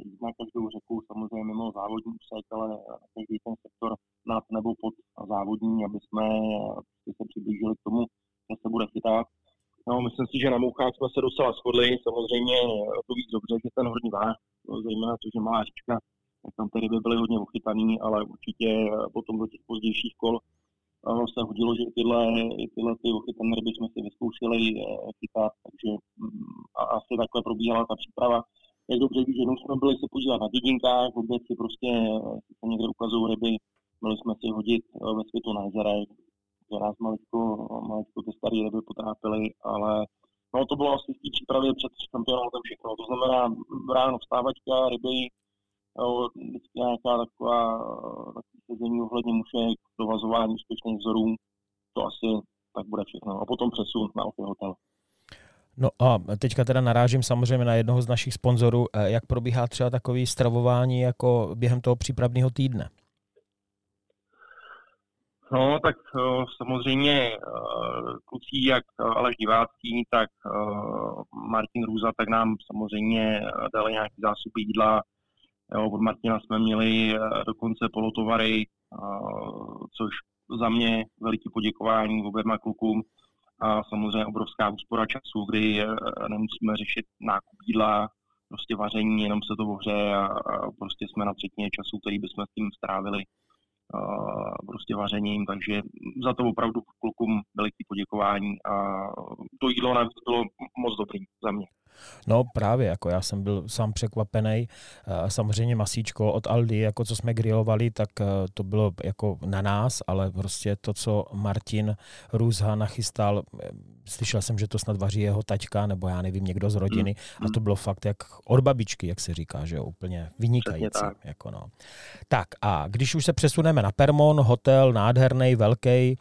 jít 0.06 0.20
na 0.26 0.30
každou 0.38 0.64
řeku, 0.76 0.94
samozřejmě 1.08 1.44
mimo 1.52 1.64
závodní 1.78 2.12
úsek, 2.20 2.44
ale 2.56 2.68
každý 3.14 3.36
ten 3.44 3.54
sektor 3.64 3.90
nad 4.32 4.44
nebo 4.56 4.68
pod 4.82 4.94
závodní, 5.32 5.76
aby 5.84 5.98
jsme 6.04 6.26
uh, 6.40 6.80
se 7.18 7.24
přiblížili 7.30 7.74
k 7.76 7.84
tomu, 7.86 8.00
že 8.48 8.54
se 8.62 8.68
bude 8.74 8.86
chytat. 8.92 9.26
No, 9.88 9.94
myslím 10.06 10.26
si, 10.30 10.36
že 10.42 10.54
na 10.54 10.58
mouchách 10.64 10.92
jsme 10.94 11.08
se 11.14 11.20
docela 11.28 11.50
shodli. 11.52 11.88
Samozřejmě 12.06 12.58
to 13.06 13.12
víc 13.18 13.28
dobře, 13.36 13.54
že 13.64 13.76
ten 13.76 13.86
horní 13.92 14.10
váh, 14.18 14.36
zejména 14.86 15.14
to, 15.22 15.26
že 15.34 15.40
má 15.48 15.58
tak 16.44 16.54
tam 16.56 16.68
ty 16.68 16.80
ryby 16.80 17.00
byly 17.00 17.16
hodně 17.16 17.38
uchytaný, 17.38 18.00
ale 18.00 18.24
určitě 18.24 18.68
potom 19.12 19.38
do 19.38 19.46
těch 19.46 19.60
pozdějších 19.66 20.14
kol 20.16 20.38
eh, 20.38 21.26
se 21.34 21.40
hodilo, 21.48 21.74
že 21.76 21.84
tyhle, 21.94 22.20
tyhle 22.74 22.92
ty 23.02 23.08
uchytané 23.20 23.52
ryby 23.56 23.70
jsme 23.70 23.88
si 23.92 23.98
vyzkoušeli 24.02 24.58
eh, 24.70 24.82
chytat, 25.18 25.52
takže 25.64 25.90
mm, 26.16 26.60
a 26.80 26.82
asi 26.96 27.12
takhle 27.22 27.40
probíhala 27.42 27.86
ta 27.86 27.96
příprava. 27.96 28.38
Jak 28.90 29.00
dobře 29.00 29.24
víš, 29.24 29.36
jednou 29.36 29.56
jsme 29.56 29.74
byli 29.82 29.94
se 29.94 30.06
podívat 30.14 30.40
na 30.40 30.48
dědinkách, 30.54 31.14
vůbec 31.14 31.42
si 31.46 31.54
prostě 31.62 31.88
eh, 31.88 32.38
se 32.58 32.64
někde 32.70 32.86
ukazují 32.94 33.24
ryby, 33.32 33.52
měli 34.00 34.16
jsme 34.18 34.34
si 34.40 34.46
hodit 34.58 34.84
ve 35.18 35.22
světu 35.28 35.52
na 35.52 35.62
jezerech, 35.64 36.08
že 36.68 36.76
nás 36.84 36.96
maličko, 37.04 37.38
maličko 37.88 38.18
ty 38.22 38.32
staré 38.38 38.56
ryby 38.66 38.80
potrápily, 38.90 39.42
ale 39.72 40.06
no 40.54 40.66
to 40.66 40.76
bylo 40.76 40.90
asi 40.94 41.12
v 41.12 41.20
té 41.22 41.28
přípravě 41.34 41.74
před 41.74 41.92
šampionátem 42.10 42.60
všechno. 42.64 42.88
To 43.00 43.04
znamená 43.08 43.40
ráno 43.94 44.18
vstávačka, 44.18 44.74
ryby, 44.88 45.16
vždycky 46.36 46.74
nějaká 46.74 47.24
taková 47.24 47.60
sezení 48.70 49.00
ohledně 49.00 49.32
mušek, 49.32 49.78
dovazování 50.00 50.54
úspěšných 50.54 50.98
vzorů, 50.98 51.34
to 51.94 52.06
asi 52.06 52.26
tak 52.74 52.86
bude 52.86 53.02
všechno. 53.06 53.40
A 53.40 53.46
potom 53.46 53.70
přesun 53.70 54.08
na 54.16 54.24
Opel 54.24 54.46
Hotel. 54.46 54.74
No 55.76 55.88
a 55.98 56.18
teďka 56.38 56.64
teda 56.64 56.80
narážím 56.80 57.22
samozřejmě 57.22 57.64
na 57.64 57.74
jednoho 57.74 58.02
z 58.02 58.08
našich 58.08 58.34
sponzorů. 58.34 58.86
Eh, 58.92 59.10
jak 59.10 59.26
probíhá 59.26 59.66
třeba 59.66 59.90
takový 59.90 60.26
stravování 60.26 61.00
jako 61.00 61.50
během 61.54 61.80
toho 61.80 61.96
přípravného 61.96 62.50
týdne? 62.50 62.88
No, 65.52 65.78
tak 65.82 65.96
uh, 66.14 66.44
samozřejmě 66.56 67.30
uh, 67.30 68.16
kluci, 68.24 68.68
jak 68.68 68.84
Aleš 68.98 69.36
Divácký, 69.36 70.06
tak 70.10 70.30
Martin 71.50 71.84
Růza, 71.84 72.12
tak 72.16 72.28
nám 72.28 72.56
samozřejmě 72.66 73.40
dali 73.74 73.92
nějaký 73.92 74.14
zásoby 74.18 74.60
jídla, 74.60 75.02
Jo, 75.72 75.90
od 75.90 76.00
Martina 76.00 76.40
jsme 76.40 76.58
měli 76.58 77.14
eh, 77.14 77.18
dokonce 77.46 77.88
polotovary, 77.92 78.62
eh, 78.62 78.66
což 79.96 80.10
za 80.60 80.68
mě 80.68 81.04
veliký 81.20 81.50
poděkování 81.54 82.24
oběma 82.24 82.58
klukům 82.58 83.02
a 83.60 83.82
samozřejmě 83.84 84.26
obrovská 84.26 84.68
úspora 84.70 85.06
času, 85.06 85.44
kdy 85.48 85.80
eh, 85.80 85.86
nemusíme 86.28 86.76
řešit 86.76 87.06
nákup 87.20 87.58
jídla, 87.66 88.08
prostě 88.48 88.76
vaření, 88.76 89.22
jenom 89.22 89.40
se 89.42 89.54
to 89.58 89.64
ohřeje 89.68 90.16
a, 90.16 90.28
prostě 90.78 91.06
jsme 91.08 91.24
na 91.24 91.34
třetině 91.34 91.68
času, 91.70 91.98
který 91.98 92.18
bychom 92.18 92.44
s 92.46 92.54
tím 92.54 92.68
strávili 92.76 93.24
prostě 94.66 94.96
vařením, 94.96 95.46
takže 95.46 95.82
za 96.24 96.34
to 96.34 96.44
opravdu 96.44 96.80
klukům 97.00 97.42
veliký 97.56 97.84
poděkování 97.88 98.62
a 98.64 98.74
to 99.60 99.68
jídlo 99.68 99.94
bylo 100.26 100.44
moc 100.78 100.96
dobrý 100.98 101.18
za 101.44 101.50
mě. 101.50 101.66
No 102.26 102.44
právě, 102.44 102.86
jako 102.86 103.10
já 103.10 103.22
jsem 103.22 103.42
byl 103.42 103.64
sám 103.66 103.92
překvapený. 103.92 104.68
Eh, 105.06 105.30
samozřejmě 105.30 105.76
masíčko 105.76 106.32
od 106.32 106.46
Aldi, 106.46 106.78
jako 106.78 107.04
co 107.04 107.16
jsme 107.16 107.34
grilovali, 107.34 107.90
tak 107.90 108.20
eh, 108.20 108.24
to 108.54 108.62
bylo 108.62 108.92
jako 109.04 109.38
na 109.46 109.62
nás, 109.62 110.02
ale 110.06 110.30
prostě 110.30 110.76
to, 110.76 110.94
co 110.94 111.26
Martin 111.32 111.96
Růzha 112.32 112.74
nachystal, 112.74 113.42
eh, 113.62 113.68
slyšel 114.04 114.42
jsem, 114.42 114.58
že 114.58 114.68
to 114.68 114.78
snad 114.78 114.96
vaří 114.96 115.20
jeho 115.20 115.42
taťka, 115.42 115.86
nebo 115.86 116.08
já 116.08 116.22
nevím, 116.22 116.44
někdo 116.44 116.70
z 116.70 116.74
rodiny 116.74 117.14
mm. 117.40 117.46
a 117.46 117.50
to 117.54 117.60
bylo 117.60 117.74
fakt 117.76 118.04
jak 118.04 118.16
od 118.44 118.60
babičky, 118.60 119.06
jak 119.06 119.20
se 119.20 119.34
říká, 119.34 119.64
že 119.64 119.76
jo, 119.76 119.84
úplně 119.84 120.30
vynikající. 120.38 121.00
Tak. 121.00 121.16
Jako 121.24 121.50
no. 121.50 121.66
tak 122.28 122.48
a 122.62 122.88
když 122.88 123.14
už 123.14 123.24
se 123.24 123.32
přesuneme 123.32 123.82
na 123.82 123.92
Permon, 123.92 124.40
hotel 124.40 124.92
nádherný, 124.92 125.56
velký, 125.56 126.18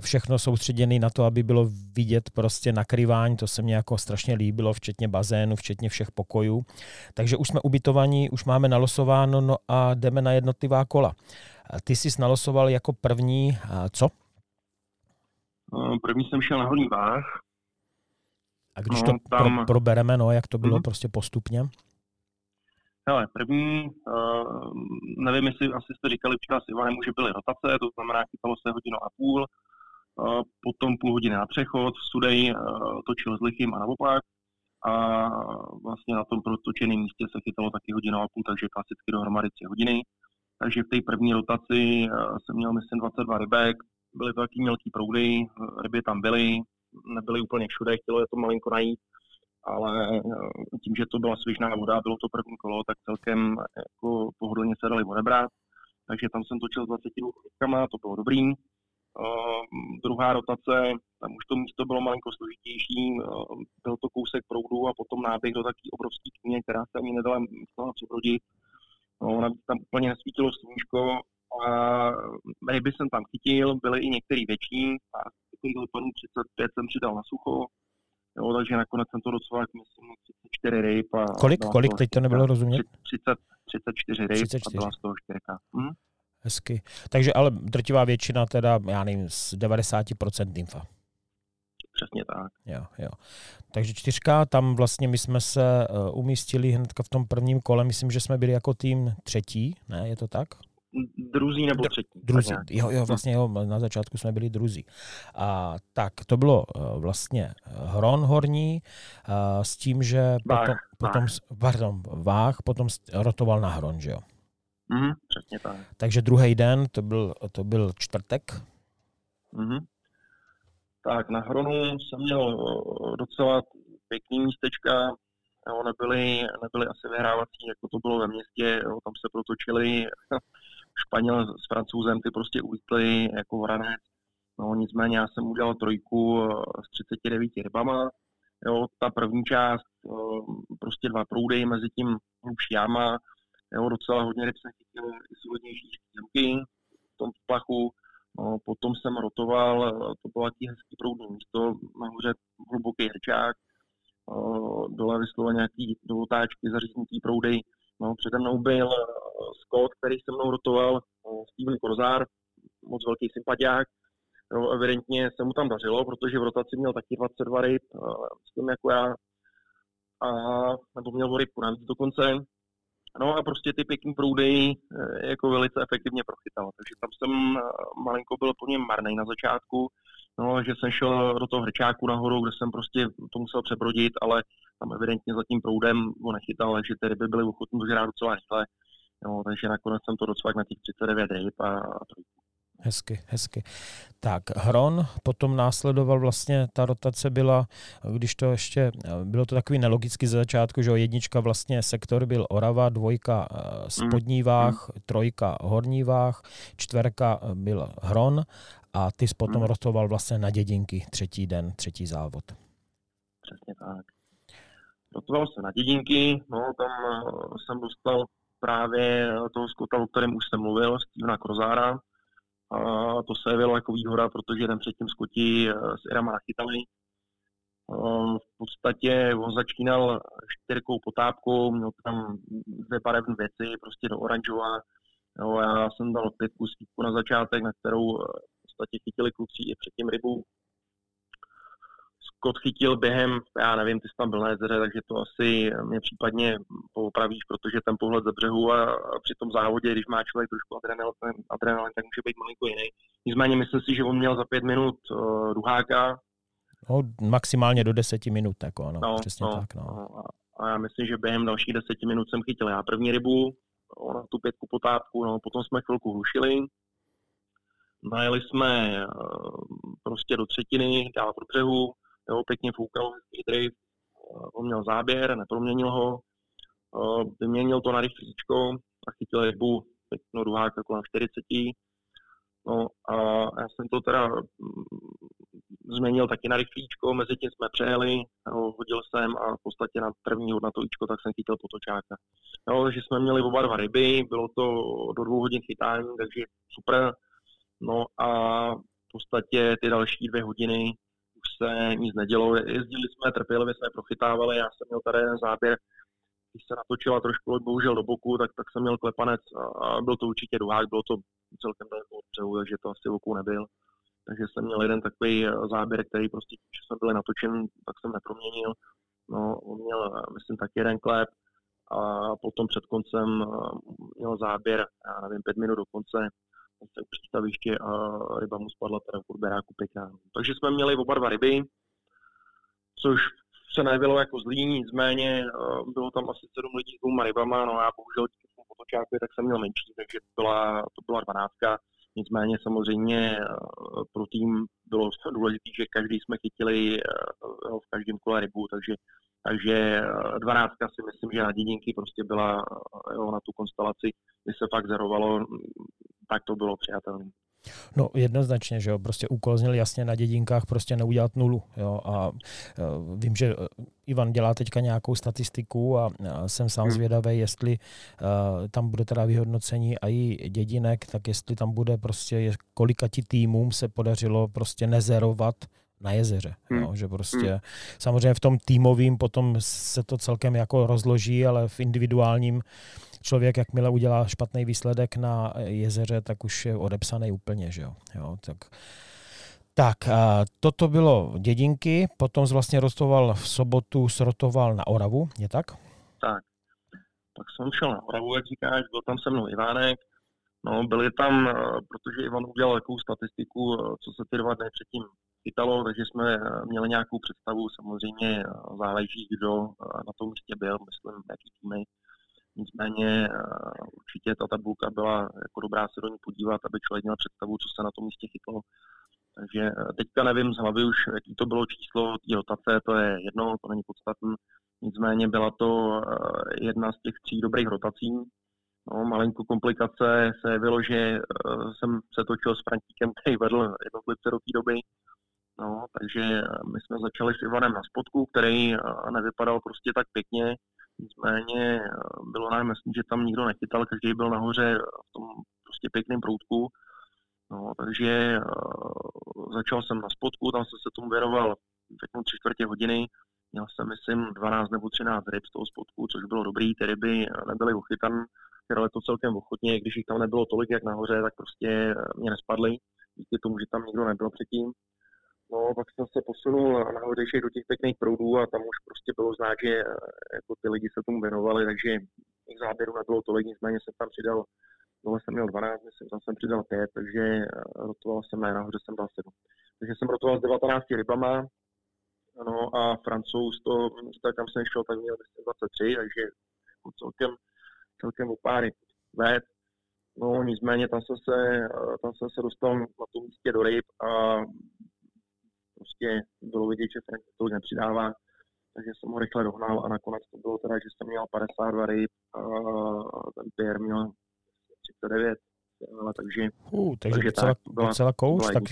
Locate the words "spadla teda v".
328.70-329.38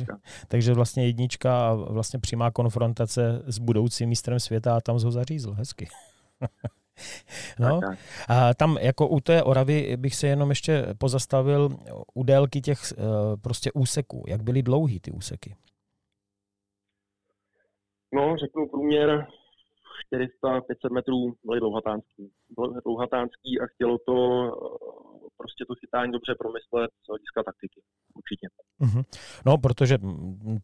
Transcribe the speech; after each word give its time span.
takže 0.49 0.75
vlastně 0.75 1.07
jednička 1.07 1.69
a 1.69 1.75
vlastně 1.75 2.19
přímá 2.19 2.51
konfrontace 2.51 3.43
s 3.47 3.59
budoucím 3.59 4.09
mistrem 4.09 4.41
světa 4.41 4.77
a 4.77 4.81
tam 4.81 4.95
ho 5.05 5.11
zařízl, 5.11 5.53
hezky. 5.53 5.89
No, 7.59 7.81
a 8.29 8.55
tam 8.55 8.77
jako 8.81 9.09
u 9.09 9.21
té 9.21 9.43
Oravy 9.43 9.97
bych 9.97 10.15
se 10.15 10.27
jenom 10.27 10.51
ještě 10.51 10.87
pozastavil 10.99 11.77
u 12.15 12.23
délky 12.23 12.61
těch 12.61 12.79
uh, 12.97 13.05
prostě 13.41 13.73
úseků. 13.73 14.25
Jak 14.29 14.43
byly 14.43 14.63
dlouhý 14.63 15.01
ty 15.01 15.11
úseky? 15.11 15.57
No, 18.15 18.37
řeknu 18.37 18.69
průměr 18.69 19.27
400-500 20.13 20.61
metrů 20.93 21.35
byly 21.45 21.61
dlouhatánský. 21.61 22.31
Byly 22.59 22.81
dlouhatánský 22.85 23.61
a 23.61 23.67
chtělo 23.67 23.99
to 24.07 24.15
eh, 24.47 25.29
prostě 25.37 25.65
to 25.69 25.75
chytání 25.75 26.13
dobře 26.13 26.35
promyslet 26.39 26.91
z 27.05 27.09
hlediska 27.09 27.43
taktiky. 27.43 27.81
Určitě. 28.15 28.47
Mm-hmm. 28.81 29.05
No, 29.47 29.59
protože 29.59 29.99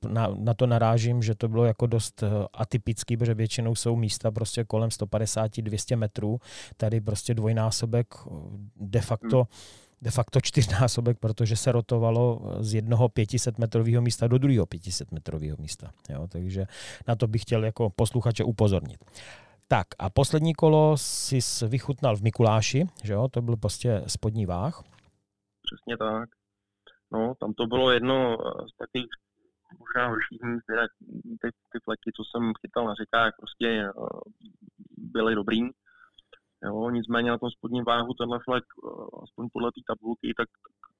na, 0.08 0.28
na 0.38 0.54
to 0.54 0.66
narážím, 0.66 1.22
že 1.22 1.34
to 1.34 1.48
bylo 1.48 1.64
jako 1.64 1.86
dost 1.86 2.22
eh, 2.22 2.28
atypický, 2.52 3.16
protože 3.16 3.34
většinou 3.34 3.74
jsou 3.74 3.96
místa 3.96 4.30
prostě 4.30 4.64
kolem 4.64 4.88
150-200 4.88 5.96
metrů. 5.96 6.38
Tady 6.76 7.00
prostě 7.00 7.34
dvojnásobek 7.34 8.06
eh, 8.26 8.30
de 8.76 9.00
facto 9.00 9.38
mm 9.38 9.44
de 10.02 10.10
facto 10.10 10.40
čtyřnásobek, 10.40 11.18
protože 11.18 11.56
se 11.56 11.72
rotovalo 11.72 12.40
z 12.60 12.74
jednoho 12.74 13.08
500 13.08 13.58
metrového 13.58 14.02
místa 14.02 14.26
do 14.26 14.38
druhého 14.38 14.66
500 14.66 15.12
metrového 15.12 15.56
místa. 15.60 15.90
Jo, 16.08 16.28
takže 16.28 16.66
na 17.08 17.16
to 17.16 17.26
bych 17.26 17.42
chtěl 17.42 17.64
jako 17.64 17.90
posluchače 17.90 18.44
upozornit. 18.44 19.04
Tak 19.68 19.86
a 19.98 20.10
poslední 20.10 20.54
kolo 20.54 20.96
si 20.96 21.38
vychutnal 21.68 22.16
v 22.16 22.22
Mikuláši, 22.22 22.86
že 23.02 23.12
jo? 23.12 23.28
to 23.28 23.42
byl 23.42 23.56
prostě 23.56 24.02
spodní 24.06 24.46
váh. 24.46 24.82
Přesně 25.62 25.96
tak. 25.96 26.28
No, 27.12 27.34
tam 27.40 27.52
to 27.52 27.66
bylo 27.66 27.90
jedno 27.90 28.36
z 28.72 28.76
takových 28.76 29.08
možná 29.78 30.08
horších 30.08 30.42
míst, 30.42 30.64
ty, 31.40 31.48
ty 31.72 31.78
fleky, 31.84 32.10
co 32.16 32.22
jsem 32.24 32.52
chytal 32.60 32.84
na 32.86 32.94
řekách, 32.94 33.32
prostě 33.40 33.66
eh, 33.66 33.92
byly 34.96 35.34
dobrý. 35.34 35.60
Jo, 36.64 36.90
nicméně 36.90 37.30
na 37.30 37.38
tom 37.38 37.50
spodním 37.50 37.84
váhu 37.84 38.14
tenhle 38.14 38.38
flek, 38.44 38.64
eh, 38.64 39.20
aspoň 39.22 39.48
podle 39.52 39.72
té 39.72 39.80
tabulky, 39.86 40.34
tak 40.36 40.48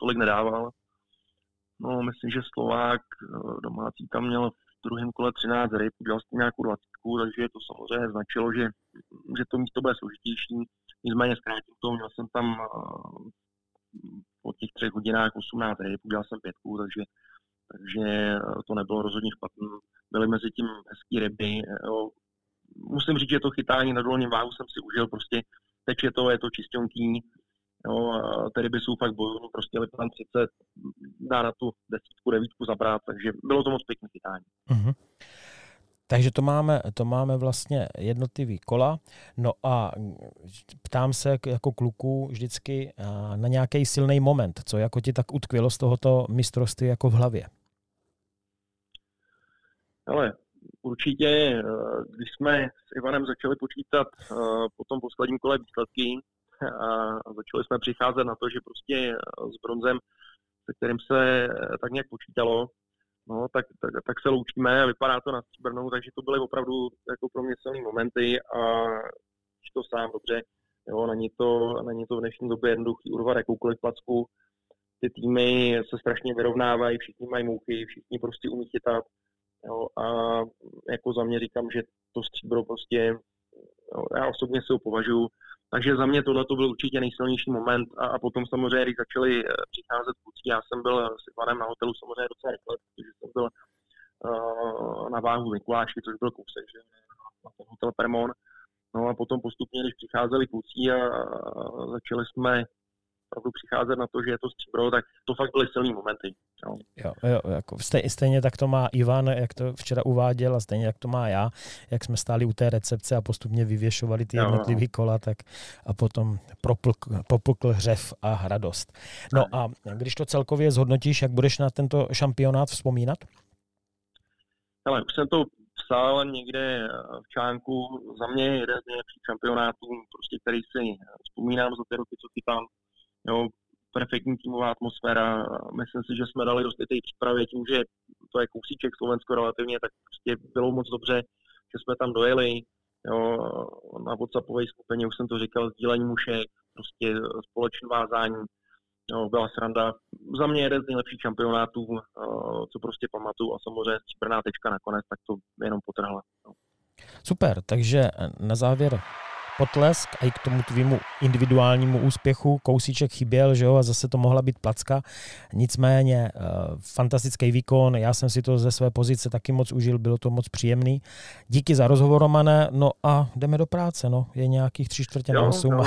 tolik 0.00 0.18
nedával. 0.18 0.70
No, 1.80 2.02
myslím, 2.02 2.30
že 2.30 2.50
Slovák 2.52 3.00
eh, 3.00 3.60
domácí 3.62 4.08
tam 4.10 4.26
měl 4.26 4.50
v 4.50 4.88
druhém 4.88 5.10
kole 5.12 5.32
13 5.32 5.72
ryb, 5.72 5.92
udělal 5.98 6.20
s 6.20 6.28
tím 6.28 6.38
nějakou 6.38 6.62
20, 6.62 6.80
takže 7.22 7.48
to 7.52 7.58
samozřejmě 7.68 8.08
značilo, 8.08 8.52
že, 8.52 8.64
že 9.38 9.44
to 9.50 9.58
místo 9.58 9.80
bude 9.80 9.94
složitější. 9.98 10.54
Nicméně 11.04 11.36
zkrátím 11.36 11.74
to, 11.82 11.92
měl 11.92 12.08
jsem 12.10 12.26
tam 12.32 12.46
eh, 12.60 13.30
po 14.42 14.52
těch 14.52 14.70
třech 14.74 14.92
hodinách 14.92 15.32
18 15.36 15.80
ryb, 15.80 16.00
udělal 16.04 16.24
jsem 16.24 16.40
pětku, 16.40 16.78
takže, 16.78 17.02
takže 17.72 18.38
to 18.66 18.74
nebylo 18.74 19.02
rozhodně 19.02 19.30
špatné. 19.36 19.68
Byly 20.12 20.26
mezi 20.26 20.50
tím 20.56 20.66
hezký 20.90 21.18
ryby, 21.18 21.62
jo, 21.86 22.10
musím 22.76 23.18
říct, 23.18 23.30
že 23.30 23.40
to 23.40 23.50
chytání 23.50 23.92
na 23.92 24.02
dolním 24.02 24.30
váhu 24.30 24.52
jsem 24.52 24.66
si 24.68 24.80
užil, 24.80 25.08
prostě 25.08 25.42
teče 25.84 26.10
to, 26.10 26.30
je 26.30 26.38
to 26.38 26.50
čistionký, 26.50 27.22
jo, 27.86 28.22
ty 28.54 28.62
ryby 28.62 28.78
jsou 28.80 28.96
fakt 28.96 29.14
bojovní, 29.14 29.48
prostě 29.52 29.78
Lipman 29.78 30.10
30 30.10 30.50
dá 31.20 31.42
na 31.42 31.52
tu 31.52 31.72
desítku, 31.90 32.30
devítku 32.30 32.64
zabrat, 32.64 33.02
takže 33.06 33.30
bylo 33.44 33.62
to 33.62 33.70
moc 33.70 33.82
pěkné 33.84 34.08
chytání. 34.12 34.44
Mm-hmm. 34.70 34.94
Takže 36.10 36.30
to 36.30 36.42
máme, 36.42 36.82
to 36.94 37.04
máme 37.04 37.36
vlastně 37.36 37.88
jednotlivý 37.98 38.58
kola. 38.58 38.98
No 39.36 39.52
a 39.62 39.92
ptám 40.82 41.12
se 41.12 41.38
jako 41.46 41.72
kluku 41.72 42.28
vždycky 42.30 42.92
na 43.36 43.48
nějaký 43.48 43.86
silný 43.86 44.20
moment, 44.20 44.60
co 44.64 44.78
jako 44.78 45.00
ti 45.00 45.12
tak 45.12 45.34
utkvělo 45.34 45.70
z 45.70 45.78
tohoto 45.78 46.26
mistrovství 46.30 46.86
jako 46.86 47.10
v 47.10 47.12
hlavě? 47.12 47.46
Ale 50.06 50.32
určitě, 50.82 51.28
eh, 51.28 51.62
když 52.16 52.28
jsme 52.36 52.68
s 52.86 52.96
Ivanem 52.96 53.26
začali 53.26 53.56
počítat 53.56 54.08
eh, 54.20 54.34
po 54.76 54.84
tom 54.88 55.00
posledním 55.00 55.38
kole 55.38 55.58
výsledky 55.58 56.08
a 56.62 56.88
začali 57.40 57.64
jsme 57.64 57.78
přicházet 57.78 58.24
na 58.24 58.34
to, 58.34 58.48
že 58.48 58.60
prostě 58.64 58.96
eh, 59.12 59.50
s 59.54 59.56
bronzem 59.62 59.98
se 60.64 60.74
kterým 60.76 60.98
se 61.12 61.48
tak 61.82 61.90
nějak 61.92 62.08
počítalo, 62.08 62.66
no, 63.28 63.46
tak, 63.52 63.64
tak, 63.80 63.90
tak 64.06 64.16
se 64.20 64.28
loučíme 64.28 64.82
a 64.82 64.86
vypadá 64.86 65.20
to 65.20 65.32
na 65.32 65.42
stříbrnou, 65.42 65.90
takže 65.90 66.10
to 66.14 66.22
byly 66.22 66.38
opravdu 66.38 66.74
jako 67.10 67.28
pro 67.32 67.42
mě 67.42 67.54
silné 67.62 67.80
momenty 67.82 68.40
a 68.40 68.60
to 69.74 69.82
sám 69.96 70.10
dobře, 70.12 70.42
jo, 70.88 71.06
není 71.06 71.28
to, 71.38 71.74
není 71.82 72.06
to 72.06 72.16
v 72.16 72.20
dnešní 72.20 72.48
době 72.48 72.70
jednoduchý 72.70 73.10
urvat 73.10 73.36
jakoukoliv 73.36 73.80
placku, 73.80 74.26
ty 75.00 75.10
týmy 75.10 75.80
se 75.90 75.98
strašně 75.98 76.34
vyrovnávají, 76.34 76.98
všichni 76.98 77.26
mají 77.26 77.44
mouchy, 77.44 77.86
všichni 77.86 78.18
prostě 78.18 78.48
umí 78.48 78.68
chytat, 78.68 79.04
jo, 79.64 79.86
a 79.98 80.04
jako 80.90 81.12
za 81.12 81.24
mě 81.24 81.38
říkám, 81.40 81.70
že 81.70 81.82
to 82.12 82.22
stříbro 82.22 82.64
prostě, 82.64 83.18
jo, 83.94 84.04
já 84.16 84.28
osobně 84.28 84.60
si 84.60 84.72
ho 84.72 84.78
považuji, 84.78 85.28
takže 85.70 85.96
za 85.96 86.06
mě 86.06 86.22
tohle 86.22 86.44
to 86.44 86.54
byl 86.56 86.70
určitě 86.70 87.00
nejsilnější 87.00 87.50
moment 87.50 87.88
a, 87.98 88.06
a 88.06 88.18
potom 88.18 88.46
samozřejmě, 88.46 88.84
když 88.84 88.96
začali 89.04 89.30
eh, 89.40 89.52
přicházet 89.70 90.14
kluci, 90.22 90.42
já 90.46 90.60
jsem 90.62 90.82
byl 90.82 90.96
s 91.22 91.24
Ivanem 91.32 91.58
na 91.58 91.66
hotelu 91.66 91.92
samozřejmě 91.94 92.28
docela 92.34 92.52
rychle, 92.52 92.76
protože 92.84 93.10
jsem 93.18 93.30
byl 93.36 93.46
uh, 93.48 95.10
na 95.10 95.20
váhu 95.20 95.50
Mikuláši, 95.50 96.00
což 96.04 96.14
byl 96.22 96.30
kousek, 96.30 96.64
že 96.74 96.80
na 97.44 97.50
ten 97.56 97.66
hotel 97.68 97.92
Permon. 97.96 98.30
No 98.94 99.08
a 99.08 99.14
potom 99.14 99.40
postupně, 99.40 99.82
když 99.82 99.94
přicházeli 99.94 100.46
kluci 100.46 100.80
a, 100.92 100.98
a 101.06 101.86
začali 101.96 102.24
jsme 102.26 102.64
opravdu 103.30 103.50
přicházet 103.58 103.96
na 103.98 104.06
to, 104.12 104.18
že 104.22 104.30
je 104.30 104.38
to 104.38 104.50
stříbro, 104.50 104.90
tak 104.90 105.04
to 105.24 105.34
fakt 105.34 105.52
byly 105.54 105.66
silné 105.72 105.92
momenty. 105.92 106.28
Jo. 106.66 106.76
Jo, 106.96 107.12
jo, 107.30 107.40
jako 107.50 107.78
stejně, 107.78 108.10
stejně 108.10 108.42
tak 108.42 108.56
to 108.56 108.68
má 108.68 108.86
Ivan, 108.86 109.26
jak 109.26 109.54
to 109.54 109.72
včera 109.72 110.06
uváděl, 110.06 110.56
a 110.56 110.60
stejně 110.60 110.86
jak 110.86 110.98
to 110.98 111.08
má 111.08 111.28
já, 111.28 111.50
jak 111.90 112.04
jsme 112.04 112.16
stáli 112.16 112.44
u 112.44 112.52
té 112.52 112.70
recepce 112.70 113.16
a 113.16 113.20
postupně 113.20 113.64
vyvěšovali 113.64 114.26
ty 114.26 114.36
jednotlivé 114.36 114.86
kola, 114.86 115.18
tak 115.18 115.38
a 115.86 115.92
potom 115.94 116.38
propukl, 116.60 117.10
popukl 117.28 117.72
hřev 117.72 118.14
a 118.22 118.48
radost. 118.48 118.92
No 119.32 119.44
a 119.52 119.68
když 119.94 120.14
to 120.14 120.26
celkově 120.26 120.70
zhodnotíš, 120.70 121.22
jak 121.22 121.30
budeš 121.30 121.58
na 121.58 121.70
tento 121.70 122.08
šampionát 122.12 122.68
vzpomínat? 122.68 123.18
Ale 124.84 125.02
už 125.02 125.14
jsem 125.14 125.28
to 125.28 125.44
psal 125.84 126.24
někde 126.24 126.88
v 127.24 127.28
článku, 127.28 127.74
za 128.20 128.26
mě 128.26 128.44
jeden 128.44 128.78
z 128.82 128.86
nejlepších 128.86 129.22
šampionátů, 129.30 129.88
prostě, 130.12 130.38
který 130.42 130.58
si 130.62 130.98
vzpomínám 131.24 131.72
za 131.74 131.84
ty 131.88 131.96
roky, 131.96 132.16
co 132.20 132.28
chytám 132.34 132.64
Jo, 133.28 133.48
perfektní 133.92 134.36
týmová 134.36 134.70
atmosféra. 134.70 135.26
Myslím 135.80 136.02
si, 136.04 136.12
že 136.16 136.24
jsme 136.26 136.44
dali 136.44 136.64
dost 136.64 136.80
i 136.80 136.86
té 136.86 136.98
přípravě 137.06 137.46
tím, 137.46 137.62
že 137.72 137.78
to 138.32 138.40
je 138.40 138.46
kousíček 138.54 138.92
Slovensko 138.96 139.34
relativně, 139.34 139.76
tak 139.80 139.90
prostě 140.06 140.30
bylo 140.54 140.72
moc 140.72 140.86
dobře, 140.90 141.16
že 141.72 141.76
jsme 141.82 141.94
tam 142.00 142.12
dojeli. 142.12 142.50
Jo, 143.10 143.20
na 144.06 144.14
WhatsAppové 144.14 144.62
skupině 144.66 145.06
už 145.06 145.16
jsem 145.16 145.28
to 145.28 145.38
říkal, 145.38 145.70
sdílení 145.70 146.04
mušek, 146.04 146.46
prostě 146.74 147.06
společné 147.48 147.86
vázání. 147.90 148.42
Jo, 149.12 149.28
byla 149.28 149.48
sranda. 149.48 149.94
Za 150.40 150.46
mě 150.46 150.62
jeden 150.62 150.82
z 150.82 150.86
nejlepších 150.86 151.20
šampionátů, 151.20 151.86
co 152.72 152.78
prostě 152.82 153.06
pamatuju 153.12 153.54
a 153.54 153.58
samozřejmě 153.62 153.98
stříbrná 154.00 154.42
tečka 154.42 154.70
nakonec, 154.70 155.04
tak 155.10 155.18
to 155.26 155.34
jenom 155.64 155.80
potrhla. 155.84 156.22
Super, 157.24 157.62
takže 157.66 158.02
na 158.40 158.54
závěr 158.54 159.00
potlesk 159.58 160.08
a 160.20 160.26
i 160.26 160.30
k 160.30 160.38
tomu 160.44 160.62
tvýmu 160.62 161.00
individuálnímu 161.22 161.98
úspěchu 161.98 162.58
kousíček 162.62 163.12
chyběl, 163.12 163.54
že 163.54 163.64
jo, 163.64 163.74
a 163.74 163.82
zase 163.82 164.08
to 164.08 164.18
mohla 164.18 164.42
být 164.42 164.58
placka. 164.58 165.02
Nicméně 165.52 166.32
uh, 166.34 166.42
fantastický 166.94 167.52
výkon, 167.52 167.96
já 167.96 168.14
jsem 168.14 168.30
si 168.30 168.42
to 168.42 168.58
ze 168.58 168.70
své 168.70 168.90
pozice 168.90 169.30
taky 169.30 169.52
moc 169.52 169.72
užil, 169.72 169.98
bylo 169.98 170.18
to 170.18 170.30
moc 170.30 170.48
příjemný. 170.48 171.02
Díky 171.48 171.74
za 171.74 171.88
rozhovor, 171.88 172.22
Romane, 172.22 172.68
no 172.70 172.90
a 173.02 173.26
jdeme 173.36 173.58
do 173.58 173.66
práce, 173.66 174.08
no, 174.08 174.26
je 174.34 174.46
nějakých 174.46 174.88
tři 174.88 175.04
čtvrtě 175.04 175.32
na 175.32 175.42
osm. 175.42 175.70
No. 175.70 175.84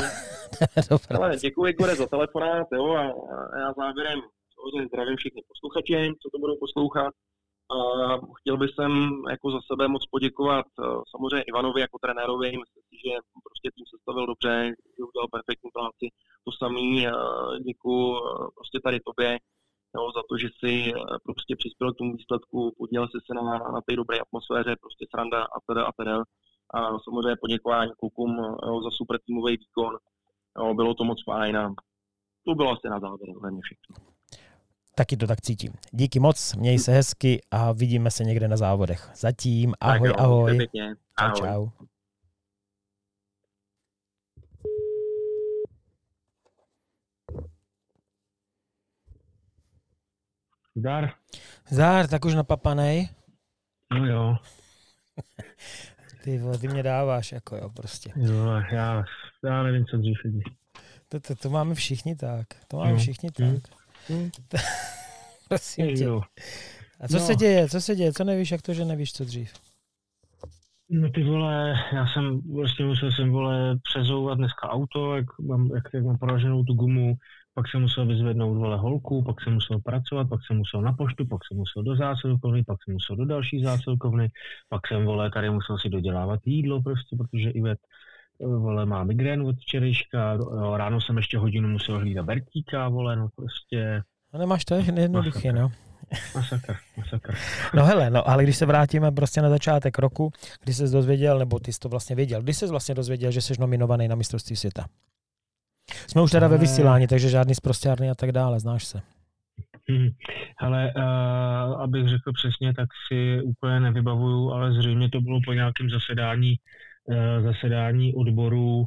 Ale 1.16 1.38
děkuji, 1.38 1.66
Igore, 1.66 1.96
za 1.96 2.08
telefonát, 2.08 2.68
jo, 2.72 2.96
a, 2.96 3.04
já 3.60 3.74
závěrem 3.78 4.20
zdravím 4.88 5.18
všechny 5.18 5.42
posluchače, 5.48 6.14
co 6.22 6.30
to 6.30 6.40
budou 6.40 6.56
poslouchat. 6.60 7.14
Uh, 7.76 8.34
chtěl 8.40 8.58
bych 8.58 8.72
sem 8.76 8.92
jako 9.30 9.52
za 9.52 9.60
sebe 9.72 9.88
moc 9.88 10.06
poděkovat 10.06 10.66
uh, 10.80 11.02
samozřejmě 11.12 11.44
Ivanovi 11.44 11.82
jako 11.82 11.98
trenérovi. 12.00 12.48
Myslím 12.48 12.84
si, 12.90 12.96
že 13.06 13.14
prostě 13.48 13.68
tým 13.76 13.86
sestavil 13.94 14.26
dobře, 14.28 14.54
že 14.96 15.04
udělal 15.10 15.28
perfektní 15.32 15.70
práci. 15.78 16.06
To 16.46 16.52
samý 16.52 17.08
uh, 17.08 17.12
děkuji 17.70 18.08
uh, 18.12 18.48
prostě 18.58 18.80
tady 18.86 19.00
tobě 19.00 19.30
jo, 19.96 20.04
za 20.16 20.22
to, 20.30 20.38
že 20.38 20.50
si 20.60 20.94
prostě 21.24 21.56
přispěl 21.56 21.94
k 21.94 21.98
tomu 21.98 22.12
výsledku, 22.16 22.74
podílel 22.78 23.08
si 23.08 23.20
se 23.26 23.34
na, 23.34 23.44
na 23.76 23.82
té 23.88 23.96
dobré 23.96 24.20
atmosféře, 24.20 24.76
prostě 24.84 25.06
sranda 25.12 25.42
a 25.44 25.58
teda 25.68 25.84
a 25.86 25.92
teda. 26.00 26.18
A 26.74 26.78
samozřejmě 27.06 27.36
poděkování 27.42 27.92
klukům 28.00 28.32
uh, 28.40 28.84
za 28.84 28.92
super 28.92 29.20
týmový 29.26 29.58
výkon. 29.58 29.94
Jo, 30.58 30.74
bylo 30.74 30.94
to 30.94 31.04
moc 31.04 31.24
fajn 31.24 31.58
a 31.58 31.74
to 32.46 32.56
bylo 32.56 32.72
asi 32.72 32.88
na 32.90 33.00
závěr 33.00 33.30
mě 33.52 33.62
všechno. 33.64 34.11
Taky 34.96 35.18
to 35.18 35.28
tak 35.28 35.42
cítím. 35.42 35.74
Díky 35.92 36.20
moc, 36.20 36.56
měj 36.56 36.80
se 36.80 36.92
hezky 36.92 37.42
a 37.52 37.72
vidíme 37.72 38.12
se 38.12 38.24
někde 38.24 38.48
na 38.48 38.58
závodech. 38.58 39.12
Zatím, 39.16 39.74
ahoj, 39.80 40.08
jo, 40.08 40.16
ahoj. 40.18 40.68
Čau, 41.20 41.32
čau. 41.36 41.70
Zdar. 50.76 51.14
Zdar, 51.70 52.08
tak 52.08 52.26
už 52.26 52.36
napapanej. 52.36 53.10
No 53.92 54.06
jo. 54.06 54.36
Ty, 56.24 56.38
vole, 56.38 56.58
ty 56.58 56.68
mě 56.68 56.84
dáváš, 56.84 57.32
jako 57.32 57.56
jo, 57.56 57.70
prostě. 57.70 58.12
Jo, 58.16 58.46
já, 58.72 59.04
já 59.44 59.64
nevím, 59.64 59.86
co 59.86 59.98
dřív. 59.98 60.18
To, 61.10 61.20
to, 61.20 61.36
to 61.36 61.50
máme 61.50 61.76
všichni 61.76 62.16
tak. 62.16 62.48
To 62.68 62.78
máme 62.78 62.92
no. 62.92 62.98
všichni 62.98 63.30
hmm. 63.40 63.60
tak. 63.60 63.81
Hmm. 64.08 64.30
Prosím 65.48 65.96
tě. 65.96 66.08
A 67.00 67.08
co 67.08 67.14
no. 67.14 67.20
se 67.20 67.36
děje? 67.36 67.70
Co 67.70 67.82
se 67.82 67.96
děje? 67.96 68.14
Co 68.14 68.24
nevíš, 68.24 68.52
jak 68.52 68.62
to, 68.62 68.74
že 68.74 68.86
nevíš, 68.86 69.14
co 69.14 69.26
dřív? 69.26 69.54
No 70.90 71.10
ty 71.10 71.24
vole, 71.24 71.76
já 71.94 72.08
jsem 72.08 72.42
vlastně 72.54 72.86
musel 72.86 73.12
jsem 73.12 73.32
vole 73.32 73.80
přezouvat 73.84 74.38
dneska 74.38 74.70
auto, 74.70 75.16
jak 75.16 75.40
mám, 75.40 75.70
jak, 75.76 75.84
jak 75.94 76.04
mám 76.04 76.18
poraženou 76.18 76.64
tu 76.64 76.74
gumu, 76.74 77.18
pak 77.54 77.68
jsem 77.68 77.82
musel 77.82 78.06
vyzvednout 78.06 78.58
vole 78.58 78.78
holku, 78.78 79.24
pak 79.24 79.42
jsem 79.42 79.54
musel 79.54 79.80
pracovat, 79.80 80.30
pak 80.30 80.40
jsem 80.46 80.58
musel 80.58 80.82
na 80.82 80.94
poštu, 80.94 81.26
pak 81.26 81.42
jsem 81.46 81.58
musel 81.58 81.84
do 81.84 81.96
zásilkovny, 81.96 82.64
pak 82.64 82.84
jsem 82.84 82.94
musel 82.94 83.16
do 83.16 83.26
další 83.26 83.64
zásilkovny, 83.64 84.32
pak 84.70 84.88
jsem 84.88 85.06
vole 85.06 85.32
tady 85.32 85.50
musel 85.50 85.78
si 85.78 85.90
dodělávat 85.90 86.40
jídlo 86.46 86.82
prostě, 86.82 87.16
protože 87.16 87.50
Ivet 87.50 87.80
vole, 88.42 88.86
má 88.86 89.04
migrénu 89.04 89.48
od 89.48 89.56
včerejška, 89.60 90.38
ráno 90.76 91.02
jsem 91.02 91.18
ještě 91.18 91.38
hodinu 91.38 91.70
musel 91.70 92.00
hlídat 92.00 92.26
Bertíka, 92.26 92.90
vole, 92.90 93.16
no 93.16 93.30
prostě 93.36 94.04
No 94.34 94.40
nemáš 94.40 94.66
to 94.66 94.76
jednoduché, 94.76 95.54
no. 95.54 95.72
Masakr, 96.36 96.76
masakr. 96.98 97.36
No 97.76 97.86
hele, 97.86 98.10
no 98.10 98.30
ale 98.30 98.44
když 98.44 98.58
se 98.58 98.66
vrátíme 98.66 99.12
prostě 99.12 99.42
na 99.42 99.50
začátek 99.50 99.98
roku, 99.98 100.32
kdy 100.64 100.74
jsi 100.74 100.92
dozvěděl, 100.92 101.40
nebo 101.40 101.60
ty 101.60 101.74
jsi 101.74 101.80
to 101.80 101.90
vlastně 101.90 102.16
věděl, 102.16 102.42
kdy 102.42 102.54
jsi 102.54 102.68
vlastně 102.68 102.96
dozvěděl, 102.96 103.32
že 103.32 103.42
jsi 103.42 103.54
nominovaný 103.60 104.08
na 104.08 104.16
mistrovství 104.16 104.56
světa? 104.56 104.86
Jsme 106.08 106.22
už 106.22 106.32
teda 106.32 106.48
ve 106.48 106.58
vysílání, 106.58 107.08
takže 107.08 107.30
žádný 107.30 107.56
zprostěrný 107.56 108.10
a 108.10 108.16
tak 108.16 108.32
dále, 108.32 108.60
znáš 108.60 108.86
se. 108.86 109.02
Hmm. 109.90 110.10
Ale 110.58 110.94
uh, 110.96 111.82
abych 111.82 112.10
řekl 112.10 112.32
přesně, 112.34 112.74
tak 112.74 112.90
si 113.08 113.42
úplně 113.42 113.80
nevybavuju, 113.80 114.52
ale 114.52 114.74
zřejmě 114.74 115.10
to 115.10 115.22
bylo 115.22 115.40
po 115.46 115.54
nějakém 115.54 115.90
zasedání, 115.90 116.56
zasedání 117.42 118.14
odboru, 118.14 118.78
uh, 118.78 118.86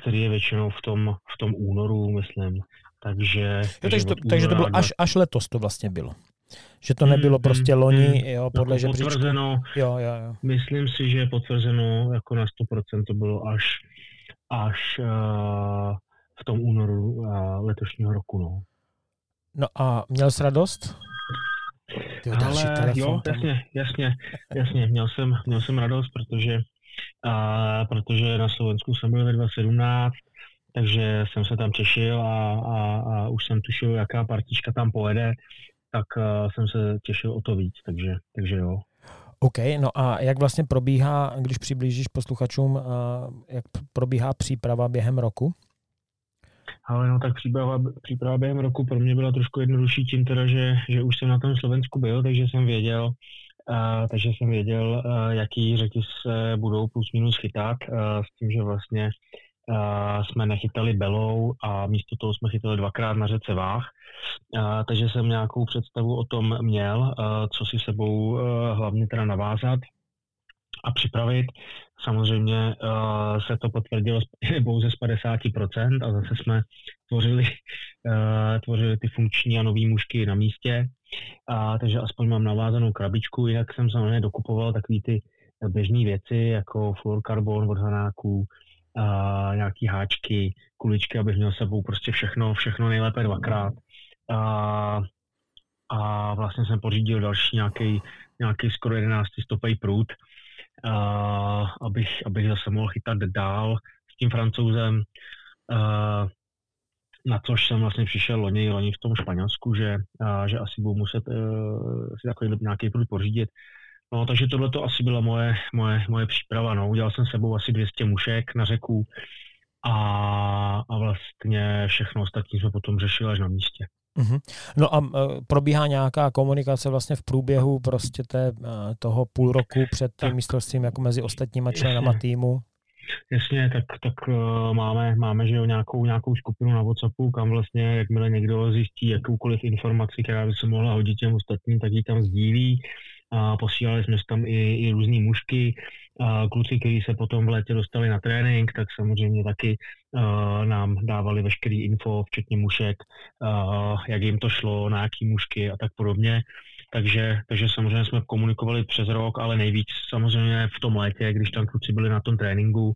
který 0.00 0.22
je 0.22 0.28
většinou 0.28 0.70
v 0.70 0.82
tom, 0.82 1.14
v 1.34 1.38
tom 1.38 1.54
únoru, 1.56 2.10
myslím. 2.10 2.60
Takže, 3.02 3.62
jo, 3.82 3.90
takže, 3.90 4.06
to, 4.06 4.14
takže 4.28 4.48
to 4.48 4.54
bylo 4.54 4.68
až, 4.72 4.92
až 4.98 5.14
letos 5.14 5.48
to 5.48 5.58
vlastně 5.58 5.90
bylo. 5.90 6.14
Že 6.80 6.94
to 6.94 7.06
nebylo 7.06 7.38
hmm, 7.38 7.42
prostě 7.42 7.72
hmm, 7.72 7.82
loni, 7.82 8.06
hmm. 8.06 8.26
jo, 8.26 8.50
podle 8.54 8.76
jako 8.76 8.80
žebříčku. 8.80 9.08
Potvrzeno, 9.08 9.62
jo, 9.76 9.98
jo, 9.98 10.14
jo. 10.24 10.34
Myslím 10.42 10.88
si, 10.88 11.10
že 11.10 11.18
je 11.18 11.26
potvrzeno 11.26 12.12
jako 12.12 12.34
na 12.34 12.44
100% 12.44 13.04
to 13.06 13.14
bylo 13.14 13.46
až, 13.46 13.64
až 14.50 14.98
uh, 14.98 15.96
v 16.40 16.44
tom 16.44 16.60
únoru 16.60 17.12
uh, 17.12 17.66
letošního 17.66 18.12
roku. 18.12 18.38
No. 18.38 18.62
no 19.54 19.66
a 19.78 20.04
měl 20.08 20.30
jsi 20.30 20.42
radost? 20.42 20.96
Tyjo, 22.22 22.36
další 22.36 22.66
Ale 22.66 22.76
telefon, 22.76 23.02
jo, 23.02 23.20
jasně, 23.26 23.64
jasně, 23.74 24.16
jasně, 24.54 24.86
měl 24.86 25.08
jsem, 25.08 25.34
měl 25.46 25.60
jsem 25.60 25.78
radost, 25.78 26.08
protože, 26.08 26.58
uh, 27.26 27.86
protože 27.88 28.38
na 28.38 28.48
Slovensku 28.48 28.94
jsem 28.94 29.10
byl 29.10 29.24
ve 29.24 29.32
2017, 29.32 30.12
takže 30.72 31.24
jsem 31.32 31.44
se 31.44 31.56
tam 31.56 31.72
těšil 31.72 32.22
a, 32.22 32.52
a, 32.52 33.00
a 33.00 33.28
už 33.28 33.46
jsem 33.46 33.60
tušil, 33.60 33.94
jaká 33.94 34.24
partička 34.24 34.72
tam 34.72 34.90
pojede, 34.90 35.32
tak 35.90 36.04
uh, 36.16 36.50
jsem 36.54 36.68
se 36.68 36.98
těšil 37.02 37.32
o 37.32 37.40
to 37.40 37.56
víc, 37.56 37.74
takže, 37.86 38.14
takže 38.34 38.56
jo. 38.56 38.78
OK, 39.40 39.58
no 39.80 39.98
a 39.98 40.20
jak 40.20 40.38
vlastně 40.38 40.64
probíhá, 40.64 41.34
když 41.38 41.58
přiblížíš 41.58 42.08
posluchačům, 42.08 42.72
uh, 42.72 42.82
jak 43.48 43.64
probíhá 43.92 44.34
příprava 44.34 44.88
během 44.88 45.18
roku? 45.18 45.52
Ale 46.84 47.08
no 47.08 47.18
tak 47.18 47.34
příprava, 47.34 47.82
příprava 48.02 48.38
během 48.38 48.58
roku 48.58 48.84
pro 48.84 49.00
mě 49.00 49.14
byla 49.14 49.32
trošku 49.32 49.60
jednodušší 49.60 50.04
tím 50.04 50.24
teda, 50.24 50.46
že, 50.46 50.74
že 50.88 51.02
už 51.02 51.18
jsem 51.18 51.28
na 51.28 51.38
tom 51.38 51.56
Slovensku 51.56 51.98
byl, 51.98 52.22
takže 52.22 52.42
jsem 52.42 52.66
věděl, 52.66 53.10
takže 54.10 54.28
jsem 54.28 54.50
věděl, 54.50 55.02
uh, 55.04 55.30
jaký 55.30 55.76
řeky 55.76 56.00
se 56.22 56.56
budou 56.56 56.88
plus 56.88 57.12
minus 57.14 57.36
chytat, 57.36 57.76
uh, 57.88 57.98
s 57.98 58.38
tím, 58.38 58.50
že 58.50 58.62
vlastně 58.62 59.10
jsme 60.30 60.46
nechytali 60.46 60.92
belou 60.92 61.54
a 61.64 61.86
místo 61.86 62.16
toho 62.16 62.34
jsme 62.34 62.50
chytali 62.50 62.76
dvakrát 62.76 63.12
na 63.12 63.26
řece 63.26 63.54
Váh. 63.54 63.88
takže 64.88 65.08
jsem 65.08 65.28
nějakou 65.28 65.64
představu 65.64 66.16
o 66.16 66.24
tom 66.24 66.58
měl, 66.62 67.14
co 67.52 67.64
si 67.64 67.78
sebou 67.78 68.38
hlavně 68.74 69.06
teda 69.06 69.24
navázat 69.24 69.80
a 70.84 70.92
připravit. 70.92 71.46
Samozřejmě 72.04 72.76
uh, 72.82 73.40
se 73.46 73.56
to 73.56 73.68
potvrdilo 73.68 74.20
pouze 74.64 74.90
z 74.90 74.94
50% 74.94 76.08
a 76.08 76.12
zase 76.12 76.34
jsme 76.36 76.62
tvořili, 77.08 77.42
uh, 77.42 78.60
tvořili 78.64 78.96
ty 78.96 79.08
funkční 79.08 79.58
a 79.58 79.62
nové 79.62 79.86
mužky 79.88 80.26
na 80.26 80.34
místě. 80.34 80.88
A, 81.48 81.78
takže 81.78 81.98
aspoň 81.98 82.28
mám 82.28 82.44
navázanou 82.44 82.92
krabičku, 82.92 83.46
jinak 83.46 83.74
jsem 83.74 83.90
samozřejmě 83.90 84.20
dokupoval 84.20 84.72
takové 84.72 84.98
ty 85.04 85.22
běžné 85.68 86.04
věci, 86.04 86.36
jako 86.36 86.94
fluorkarbon 87.02 87.70
od 87.70 87.78
hanáků, 87.78 88.46
a 88.96 89.54
nějaký 89.54 89.86
háčky, 89.86 90.54
kuličky, 90.76 91.18
abych 91.18 91.36
měl 91.36 91.52
sebou 91.52 91.82
prostě 91.82 92.12
všechno, 92.12 92.54
všechno 92.54 92.88
nejlépe 92.88 93.22
dvakrát. 93.22 93.72
A, 94.30 95.00
a 95.88 96.34
vlastně 96.34 96.64
jsem 96.66 96.80
pořídil 96.80 97.20
další 97.20 97.56
nějaký, 97.56 98.02
nějaký 98.40 98.70
skoro 98.70 98.94
11 98.94 99.28
stopej 99.44 99.76
prut, 99.76 100.12
a, 100.84 101.74
abych, 101.80 102.26
abych 102.26 102.48
zase 102.48 102.70
mohl 102.70 102.88
chytat 102.88 103.18
dál 103.18 103.76
s 104.12 104.16
tím 104.16 104.30
francouzem. 104.30 105.02
A, 105.72 106.26
na 107.26 107.38
což 107.46 107.66
jsem 107.66 107.80
vlastně 107.80 108.04
přišel 108.04 108.40
loni, 108.40 108.70
loni 108.70 108.92
v 108.92 108.98
tom 108.98 109.14
Španělsku, 109.14 109.74
že, 109.74 109.96
a, 110.20 110.48
že 110.48 110.58
asi 110.58 110.74
budu 110.82 110.94
muset 110.94 111.28
uh, 111.28 112.06
si 112.08 112.28
takový 112.28 112.56
nějaký 112.60 112.90
prut 112.90 113.08
pořídit. 113.08 113.48
No, 114.12 114.26
takže 114.26 114.46
tohle 114.46 114.70
to 114.70 114.84
asi 114.84 115.02
byla 115.02 115.20
moje, 115.20 115.54
moje, 115.74 116.04
moje 116.08 116.26
příprava. 116.26 116.74
No. 116.74 116.88
Udělal 116.88 117.10
jsem 117.10 117.26
sebou 117.26 117.54
asi 117.56 117.72
200 117.72 118.04
mušek 118.04 118.54
na 118.54 118.64
řeku 118.64 119.06
a, 119.84 120.84
a 120.88 120.98
vlastně 120.98 121.86
všechno 121.88 122.22
ostatní 122.22 122.60
jsme 122.60 122.70
potom 122.70 122.98
řešili 122.98 123.32
až 123.32 123.38
na 123.38 123.48
místě. 123.48 123.86
Mm-hmm. 124.20 124.40
No 124.76 124.94
a 124.94 124.98
uh, 124.98 125.08
probíhá 125.46 125.86
nějaká 125.86 126.30
komunikace 126.30 126.90
vlastně 126.90 127.16
v 127.16 127.22
průběhu 127.22 127.78
prostě 127.78 128.22
té, 128.22 128.52
uh, 128.52 128.66
toho 128.98 129.26
půl 129.32 129.52
roku 129.52 129.80
před 129.90 130.12
tím 130.20 130.34
mistrovstvím 130.34 130.84
jako 130.84 131.00
mezi 131.00 131.22
ostatníma 131.22 131.72
členama 131.72 132.12
týmu? 132.12 132.58
Jasně, 133.32 133.70
tak, 133.72 133.84
tak 134.02 134.28
uh, 134.28 134.74
máme, 134.74 135.16
máme 135.16 135.48
že 135.48 135.54
jo, 135.54 135.64
nějakou, 135.64 136.04
nějakou 136.04 136.36
skupinu 136.36 136.70
na 136.70 136.82
WhatsAppu, 136.82 137.30
kam 137.30 137.50
vlastně, 137.50 137.96
jakmile 137.96 138.30
někdo 138.30 138.72
zjistí 138.72 139.08
jakoukoliv 139.08 139.64
informaci, 139.64 140.22
která 140.22 140.46
by 140.46 140.52
se 140.60 140.66
mohla 140.66 140.92
hodit 140.92 141.14
těm 141.14 141.34
ostatním, 141.34 141.78
tak 141.80 141.92
ji 141.92 142.02
tam 142.02 142.22
sdílí. 142.22 142.82
A 143.30 143.56
posílali 143.56 144.04
jsme 144.04 144.16
tam 144.28 144.46
i, 144.46 144.76
i 144.76 144.92
různé 144.92 145.20
mužky. 145.20 145.74
A 146.20 146.48
kluci, 146.50 146.78
kteří 146.78 147.02
se 147.02 147.14
potom 147.14 147.46
v 147.46 147.48
létě 147.48 147.74
dostali 147.74 148.08
na 148.08 148.20
trénink, 148.20 148.72
tak 148.72 148.88
samozřejmě 148.96 149.44
taky 149.44 149.78
uh, 150.12 150.64
nám 150.64 151.06
dávali 151.06 151.42
veškerý 151.42 151.84
info, 151.84 152.24
včetně 152.26 152.56
mušek, 152.56 152.96
uh, 153.42 154.00
jak 154.08 154.22
jim 154.22 154.38
to 154.38 154.48
šlo, 154.48 154.88
na 154.88 155.02
jaký 155.02 155.26
mušky 155.26 155.70
a 155.70 155.76
tak 155.76 155.92
podobně. 155.96 156.42
Takže, 156.92 157.40
takže 157.48 157.68
samozřejmě 157.68 158.04
jsme 158.04 158.20
komunikovali 158.26 158.84
přes 158.84 159.08
rok, 159.08 159.38
ale 159.38 159.56
nejvíc 159.56 159.86
samozřejmě 160.08 160.68
v 160.76 160.80
tom 160.80 160.96
létě, 160.96 161.32
když 161.32 161.50
tam 161.50 161.66
kluci 161.66 161.92
byli 161.92 162.08
na 162.08 162.20
tom 162.20 162.36
tréninku 162.36 162.94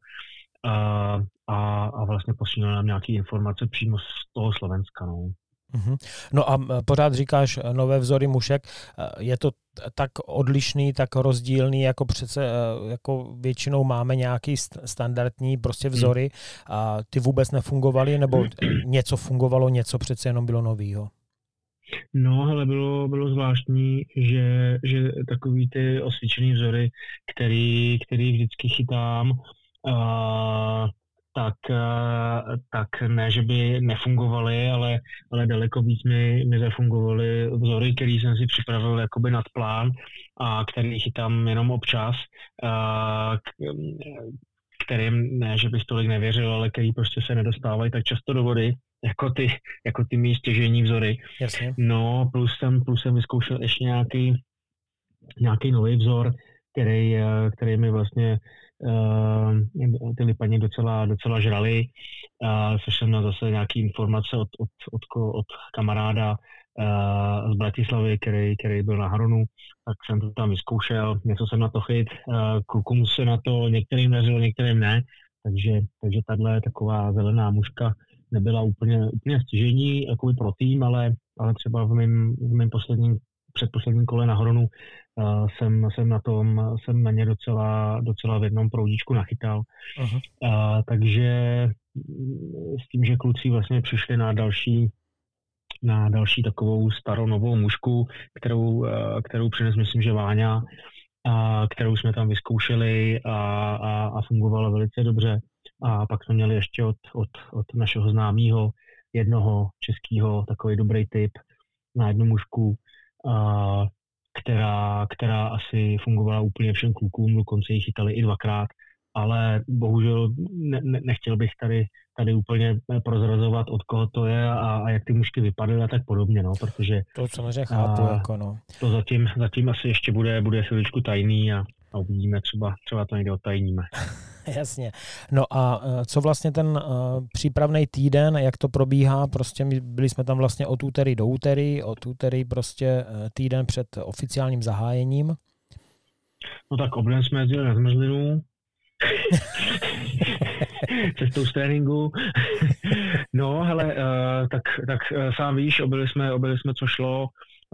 a, 0.64 1.22
a, 1.47 1.85
a 1.85 2.05
vlastně 2.05 2.35
posílali 2.35 2.74
nám 2.74 2.87
nějaké 2.87 3.12
informace 3.12 3.66
přímo 3.66 3.99
z 3.99 4.32
toho 4.32 4.53
Slovenska. 4.53 5.07
No. 5.07 5.30
Mhm. 5.75 5.97
No 6.33 6.51
a 6.51 6.59
pořád 6.85 7.14
říkáš 7.14 7.59
e, 7.59 7.75
nové 7.75 7.99
vzory 7.99 8.27
mušek. 8.27 8.66
E, 8.99 9.25
je 9.25 9.39
to 9.39 9.51
tak 9.95 10.11
odlišný, 10.27 10.93
tak 10.93 11.16
rozdílný, 11.16 11.83
jako 11.83 12.05
přece 12.05 12.49
jako 12.89 13.37
většinou 13.41 13.85
máme 13.85 14.16
nějaký 14.16 14.57
standardní 14.85 15.57
prostě 15.57 15.89
hmm. 15.89 15.97
vzory 15.97 16.31
a 16.66 16.99
ty 17.11 17.20
vůbec 17.20 17.51
nefungovaly, 17.51 18.18
nebo 18.18 18.45
něco 18.85 19.16
fungovalo, 19.16 19.68
něco 19.68 19.99
přece 19.99 20.29
jenom 20.29 20.47
bylo 20.47 20.62
novýho? 20.62 21.09
No, 22.14 22.47
hele, 22.47 22.66
bylo, 22.66 23.09
bylo 23.09 23.29
zvláštní, 23.29 24.03
že, 24.16 24.79
že 24.85 25.12
takový 25.29 25.68
ty 25.68 26.03
osvědčený 26.03 26.53
vzory, 26.53 26.91
který, 27.35 27.99
který 28.07 28.33
vždycky 28.33 28.68
chytám, 28.68 29.31
uh, 29.31 30.89
tak, 31.35 31.55
uh, 31.70 32.57
tak 32.70 32.89
ne, 33.09 33.30
že 33.30 33.43
by 33.43 33.80
nefungovaly, 33.80 34.70
ale, 34.70 35.01
ale 35.32 35.47
daleko 35.47 35.82
víc 35.82 36.03
mi, 36.05 36.45
mi 36.45 36.59
zafungovaly 36.59 37.51
vzory, 37.51 37.95
který 37.95 38.20
jsem 38.20 38.37
si 38.37 38.47
připravil 38.47 38.99
jakoby 38.99 39.30
nad 39.30 39.45
plán 39.53 39.91
a 40.41 40.64
který 40.72 41.01
chytám 41.01 41.49
jenom 41.49 41.70
občas, 41.70 42.16
uh, 42.62 43.37
kterým 44.85 45.39
ne, 45.39 45.59
že 45.59 45.68
bych 45.68 45.85
tolik 45.85 46.09
nevěřil, 46.09 46.53
ale 46.53 46.70
který 46.70 46.93
prostě 46.93 47.20
se 47.22 47.35
nedostávají 47.35 47.91
tak 47.91 48.05
často 48.05 48.32
do 48.32 48.43
vody, 48.43 48.74
jako 49.05 49.30
ty, 49.30 49.47
jako 49.87 50.05
ty 50.05 50.16
mý 50.16 50.35
stěžení 50.35 50.82
vzory. 50.82 51.18
Jasně. 51.41 51.74
No, 51.78 52.30
plus 52.32 52.59
jsem, 52.59 52.85
plus 52.85 53.03
jsem 53.03 53.14
vyzkoušel 53.14 53.62
ještě 53.62 53.85
nějaký, 53.85 54.43
nějaký 55.41 55.70
nový 55.70 55.97
vzor, 55.97 56.35
který, 56.72 57.16
eh, 57.16 57.51
který 57.57 57.76
mi 57.76 57.91
vlastně 57.91 58.39
uh, 58.85 60.14
ty 60.16 60.24
lipaně 60.24 60.59
docela, 60.59 61.07
docela 61.07 61.41
žrali. 61.41 61.85
Uh, 62.45 62.78
slyšel 62.78 63.09
jsem 63.09 63.22
zase 63.22 63.51
nějaké 63.51 63.80
informace 63.80 64.37
od, 64.37 64.49
od, 64.59 64.68
od, 64.93 65.01
od 65.35 65.47
kamaráda 65.74 66.30
uh, 66.30 67.53
z 67.53 67.57
Bratislavy, 67.57 68.18
který, 68.18 68.57
který 68.57 68.82
byl 68.82 68.97
na 68.97 69.09
Hronu, 69.09 69.45
tak 69.85 69.97
jsem 70.07 70.20
to 70.20 70.30
tam 70.30 70.51
vyzkoušel, 70.51 71.20
něco 71.24 71.47
jsem 71.47 71.61
na 71.61 71.68
to 71.68 71.80
chyt, 71.80 72.09
uh, 72.26 72.35
klukům 72.66 73.07
se 73.07 73.24
na 73.24 73.39
to 73.45 73.68
některým 73.68 74.11
dařilo, 74.11 74.39
některým 74.39 74.80
ne, 74.80 75.03
takže, 75.43 75.80
takže 76.03 76.20
tahle 76.26 76.61
taková 76.61 77.12
zelená 77.12 77.51
muška 77.51 77.95
nebyla 78.32 78.62
úplně, 78.62 79.11
úplně 79.11 79.41
stěžení 79.41 80.07
jako 80.07 80.32
pro 80.39 80.53
tým, 80.59 80.82
ale, 80.82 81.14
ale 81.39 81.55
třeba 81.55 81.85
v 81.85 81.91
mém, 81.91 82.37
v 82.37 82.53
mém 82.53 82.70
posledním, 82.70 83.18
předposledním 83.55 84.07
kole 84.07 84.27
na 84.27 84.35
Hronu 84.35 84.61
uh, 84.63 85.49
jsem, 85.49 85.89
jsem, 85.95 86.09
na 86.09 86.21
tom, 86.21 86.77
jsem 86.85 87.03
na 87.03 87.11
ně 87.11 87.27
docela, 87.27 88.01
docela 88.01 88.39
v 88.39 88.45
jednom 88.45 88.71
proudíčku 88.71 89.15
nachytal. 89.15 89.63
Uh-huh. 89.99 90.21
Uh, 90.43 90.83
takže 90.87 91.31
s 92.85 92.89
tím, 92.89 93.05
že 93.05 93.17
kluci 93.17 93.51
vlastně 93.51 93.83
přišli 93.83 94.17
na 94.17 94.33
další 94.33 94.91
na 95.83 96.09
další 96.09 96.43
takovou 96.43 96.91
starou 96.91 97.27
novou 97.27 97.57
mužku, 97.57 98.09
kterou, 98.35 98.87
kterou 99.25 99.49
přines, 99.49 99.77
myslím, 99.77 100.03
že 100.03 100.13
Váňa, 100.13 100.63
a 101.27 101.67
kterou 101.71 101.97
jsme 101.97 102.13
tam 102.13 102.29
vyzkoušeli 102.29 103.21
a, 103.25 103.37
a, 103.77 104.07
a 104.07 104.23
fungovala 104.23 104.71
velice 104.71 105.03
dobře. 105.05 105.41
A 105.83 106.07
pak 106.07 106.25
jsme 106.25 106.35
měli 106.35 106.55
ještě 106.55 106.85
od, 106.85 106.97
od, 107.15 107.29
od 107.53 107.67
našeho 107.75 108.11
známého 108.11 108.71
jednoho 109.13 109.69
českého 109.81 110.45
takový 110.49 110.77
dobrý 110.77 111.07
tip 111.07 111.33
na 111.97 112.09
jednu 112.09 112.25
mužku, 112.25 112.75
a, 112.75 112.84
která, 114.43 115.07
která 115.16 115.47
asi 115.47 115.97
fungovala 116.05 116.41
úplně 116.41 116.72
všem 116.72 116.93
klukům, 116.93 117.35
dokonce 117.35 117.72
ji 117.72 117.81
chytali 117.81 118.12
i 118.12 118.22
dvakrát, 118.22 118.68
ale 119.14 119.64
bohužel 119.68 120.29
ne, 120.53 120.81
ne, 120.83 121.01
nechtěl 121.05 121.37
bych 121.37 121.51
tady, 121.61 121.87
tady 122.16 122.35
úplně 122.35 122.79
prozrazovat, 123.05 123.70
od 123.70 123.83
koho 123.83 124.07
to 124.07 124.27
je 124.27 124.49
a, 124.51 124.83
a 124.85 124.91
jak 124.91 125.05
ty 125.05 125.12
mužky 125.12 125.41
vypadaly 125.41 125.83
a 125.83 125.89
tak 125.89 126.05
podobně, 126.07 126.43
no, 126.43 126.53
protože... 126.61 127.03
To 127.14 127.29
samozřejmě 127.29 127.66
chápu, 127.66 128.03
a, 128.03 128.12
jako 128.12 128.37
no. 128.37 128.59
To 128.81 128.91
zatím, 128.91 129.29
zatím 129.37 129.68
asi 129.68 129.89
ještě 129.89 130.12
bude, 130.12 130.41
bude 130.41 130.62
chviličku 130.62 131.01
tajný 131.01 131.53
a, 131.53 131.64
a 131.93 131.99
uvidíme, 131.99 132.41
třeba, 132.41 132.75
třeba 132.87 133.05
to 133.05 133.16
někde 133.16 133.33
otajníme. 133.33 133.83
Jasně. 134.57 134.92
No 135.32 135.45
a 135.51 135.82
e, 135.84 136.05
co 136.05 136.20
vlastně 136.20 136.53
ten 136.53 136.66
uh, 136.66 136.80
přípravný 137.32 137.86
týden, 137.86 138.36
jak 138.36 138.57
to 138.57 138.68
probíhá? 138.68 139.26
Prostě 139.26 139.64
my 139.64 139.80
byli 139.80 140.09
jsme 140.09 140.24
tam 140.24 140.38
vlastně 140.38 140.66
od 140.66 140.82
úterý 140.82 141.16
do 141.16 141.26
úterý, 141.26 141.82
od 141.82 142.07
úterý 142.07 142.45
prostě 142.45 142.86
e, 142.86 143.07
týden 143.34 143.66
před 143.66 143.86
oficiálním 144.03 144.62
zahájením. 144.62 145.34
No 146.70 146.76
tak 146.76 146.97
obden 146.97 147.22
jsme 147.22 147.40
jezdili 147.40 147.64
na 147.64 147.74
zmrzlinu, 147.74 148.42
cestou 151.18 151.47
z 151.47 151.53
tréninku. 151.53 152.12
no, 153.32 153.64
hele, 153.64 153.95
tak, 154.51 154.62
tak 154.86 154.99
sám 155.36 155.57
víš, 155.57 155.80
obili 155.80 156.09
jsme, 156.09 156.32
obili 156.32 156.59
jsme, 156.59 156.74
co 156.74 156.86
šlo. 156.86 157.28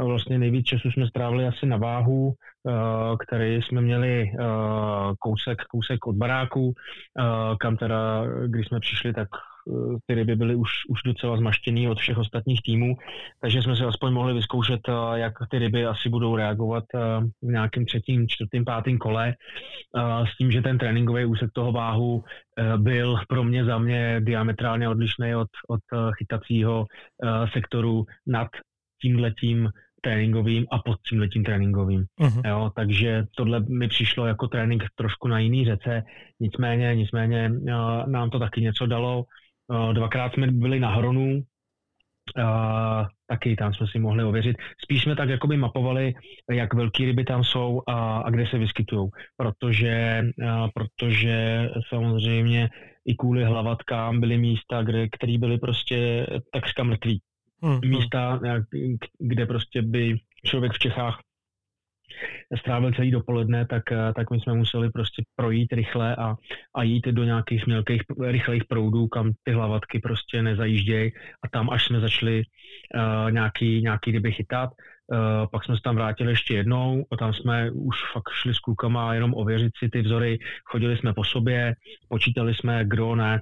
Vlastně 0.04 0.38
nejvíc 0.38 0.66
času 0.66 0.90
jsme 0.90 1.06
strávili 1.06 1.46
asi 1.46 1.66
na 1.66 1.76
váhu, 1.76 2.26
uh, 2.26 3.16
který 3.26 3.62
jsme 3.62 3.80
měli 3.80 4.30
uh, 4.32 5.14
kousek, 5.18 5.58
kousek 5.64 6.06
od 6.06 6.16
baráku, 6.16 6.66
uh, 6.66 7.56
kam 7.60 7.76
teda, 7.76 8.24
když 8.46 8.66
jsme 8.66 8.80
přišli, 8.80 9.12
tak 9.12 9.28
Eh, 9.68 9.96
ty 10.06 10.14
ryby 10.14 10.36
byly 10.36 10.54
už, 10.54 10.70
už 10.88 11.00
docela 11.04 11.36
zmaštěný 11.36 11.88
od 11.88 11.98
všech 11.98 12.18
ostatních 12.18 12.62
týmů, 12.62 12.96
takže 13.40 13.62
jsme 13.62 13.76
si 13.76 13.84
aspoň 13.84 14.12
mohli 14.12 14.34
vyzkoušet, 14.34 14.80
eh, 14.88 15.18
jak 15.18 15.32
ty 15.50 15.58
ryby 15.58 15.86
asi 15.86 16.08
budou 16.08 16.36
reagovat 16.36 16.84
eh, 16.94 16.98
v 17.42 17.46
nějakém 17.46 17.86
třetím, 17.86 18.28
čtvrtým, 18.28 18.64
pátým 18.64 18.98
kole, 18.98 19.34
s 20.32 20.36
tím, 20.36 20.50
že 20.50 20.62
ten 20.62 20.78
tréninkový 20.78 21.24
úsek 21.24 21.50
toho 21.52 21.72
váhu 21.72 22.24
byl 22.76 23.16
pro 23.28 23.44
mě 23.44 23.64
za 23.64 23.78
mě 23.78 24.20
diametrálně 24.20 24.88
odlišný 24.88 25.34
od, 25.34 25.48
od 25.68 25.80
chytacího 26.18 26.86
sektoru 27.52 28.04
nad 28.26 28.48
tímhletím 29.02 29.68
tréninkovým 30.00 30.66
a 30.70 30.78
pod 30.78 30.98
tímhletím 31.08 31.44
tréninkovým. 31.44 32.04
Uh-huh. 32.20 32.48
Jo, 32.48 32.70
takže 32.76 33.26
tohle 33.36 33.60
mi 33.60 33.88
přišlo 33.88 34.26
jako 34.26 34.48
trénink 34.48 34.84
trošku 34.94 35.28
na 35.28 35.38
jiný 35.38 35.64
řece, 35.64 36.02
nicméně, 36.40 36.94
nicméně 36.94 37.52
nám 38.06 38.30
to 38.30 38.38
taky 38.38 38.60
něco 38.60 38.86
dalo. 38.86 39.24
Eh, 39.72 39.94
dvakrát 39.94 40.32
jsme 40.32 40.46
byli 40.46 40.80
na 40.80 40.90
Hronu, 40.90 41.42
Uh, 42.38 43.06
taky 43.26 43.56
tam 43.56 43.74
jsme 43.74 43.86
si 43.86 43.98
mohli 43.98 44.24
ověřit. 44.24 44.56
Spíš 44.82 45.02
jsme 45.02 45.16
tak 45.16 45.28
jakoby 45.28 45.56
mapovali, 45.56 46.14
jak 46.50 46.74
velké 46.74 47.04
ryby 47.04 47.24
tam 47.24 47.44
jsou 47.44 47.82
a, 47.86 48.18
a 48.18 48.30
kde 48.30 48.46
se 48.46 48.58
vyskytují, 48.58 49.08
protože, 49.36 50.24
uh, 50.42 50.68
protože 50.74 51.68
samozřejmě 51.88 52.68
i 53.06 53.14
kvůli 53.14 53.44
hlavatkám 53.44 54.20
byly 54.20 54.38
místa, 54.38 54.82
kde, 54.82 55.08
které 55.08 55.38
byly 55.38 55.58
prostě 55.58 56.26
takřka 56.52 56.82
mrtví. 56.82 57.20
Hmm. 57.62 57.80
Místa, 57.84 58.40
kde 59.18 59.46
prostě 59.46 59.82
by 59.82 60.16
člověk 60.44 60.72
v 60.72 60.78
Čechách 60.78 61.20
strávil 62.58 62.92
celý 62.92 63.10
dopoledne, 63.10 63.66
tak, 63.66 63.82
tak 64.16 64.30
my 64.30 64.40
jsme 64.40 64.54
museli 64.54 64.90
prostě 64.90 65.22
projít 65.36 65.72
rychle 65.72 66.16
a, 66.16 66.36
a 66.74 66.82
jít 66.82 67.06
do 67.06 67.24
nějakých 67.24 67.66
mělkých 67.66 68.02
rychlých 68.20 68.64
proudů, 68.64 69.08
kam 69.08 69.32
ty 69.44 69.52
hlavatky 69.52 69.98
prostě 69.98 70.42
nezajíždějí 70.42 71.12
a 71.44 71.48
tam 71.52 71.70
až 71.70 71.86
jsme 71.86 72.00
začali 72.00 72.42
uh, 72.42 73.32
nějaký, 73.32 73.82
nějaký 73.82 74.10
ryby 74.10 74.32
chytat. 74.32 74.70
Uh, 75.10 75.46
pak 75.52 75.64
jsme 75.64 75.76
se 75.76 75.82
tam 75.82 75.94
vrátili 75.94 76.32
ještě 76.32 76.54
jednou, 76.54 77.06
a 77.10 77.16
tam 77.16 77.34
jsme 77.34 77.70
už 77.70 77.96
fakt 78.12 78.30
šli 78.30 78.54
s 78.54 78.58
klukama 78.58 79.14
jenom 79.14 79.34
ověřit 79.34 79.72
si 79.78 79.88
ty 79.88 80.02
vzory, 80.02 80.38
chodili 80.64 80.96
jsme 80.96 81.12
po 81.12 81.24
sobě, 81.24 81.74
počítali 82.08 82.54
jsme, 82.54 82.84
kdo 82.84 83.14
na, 83.14 83.40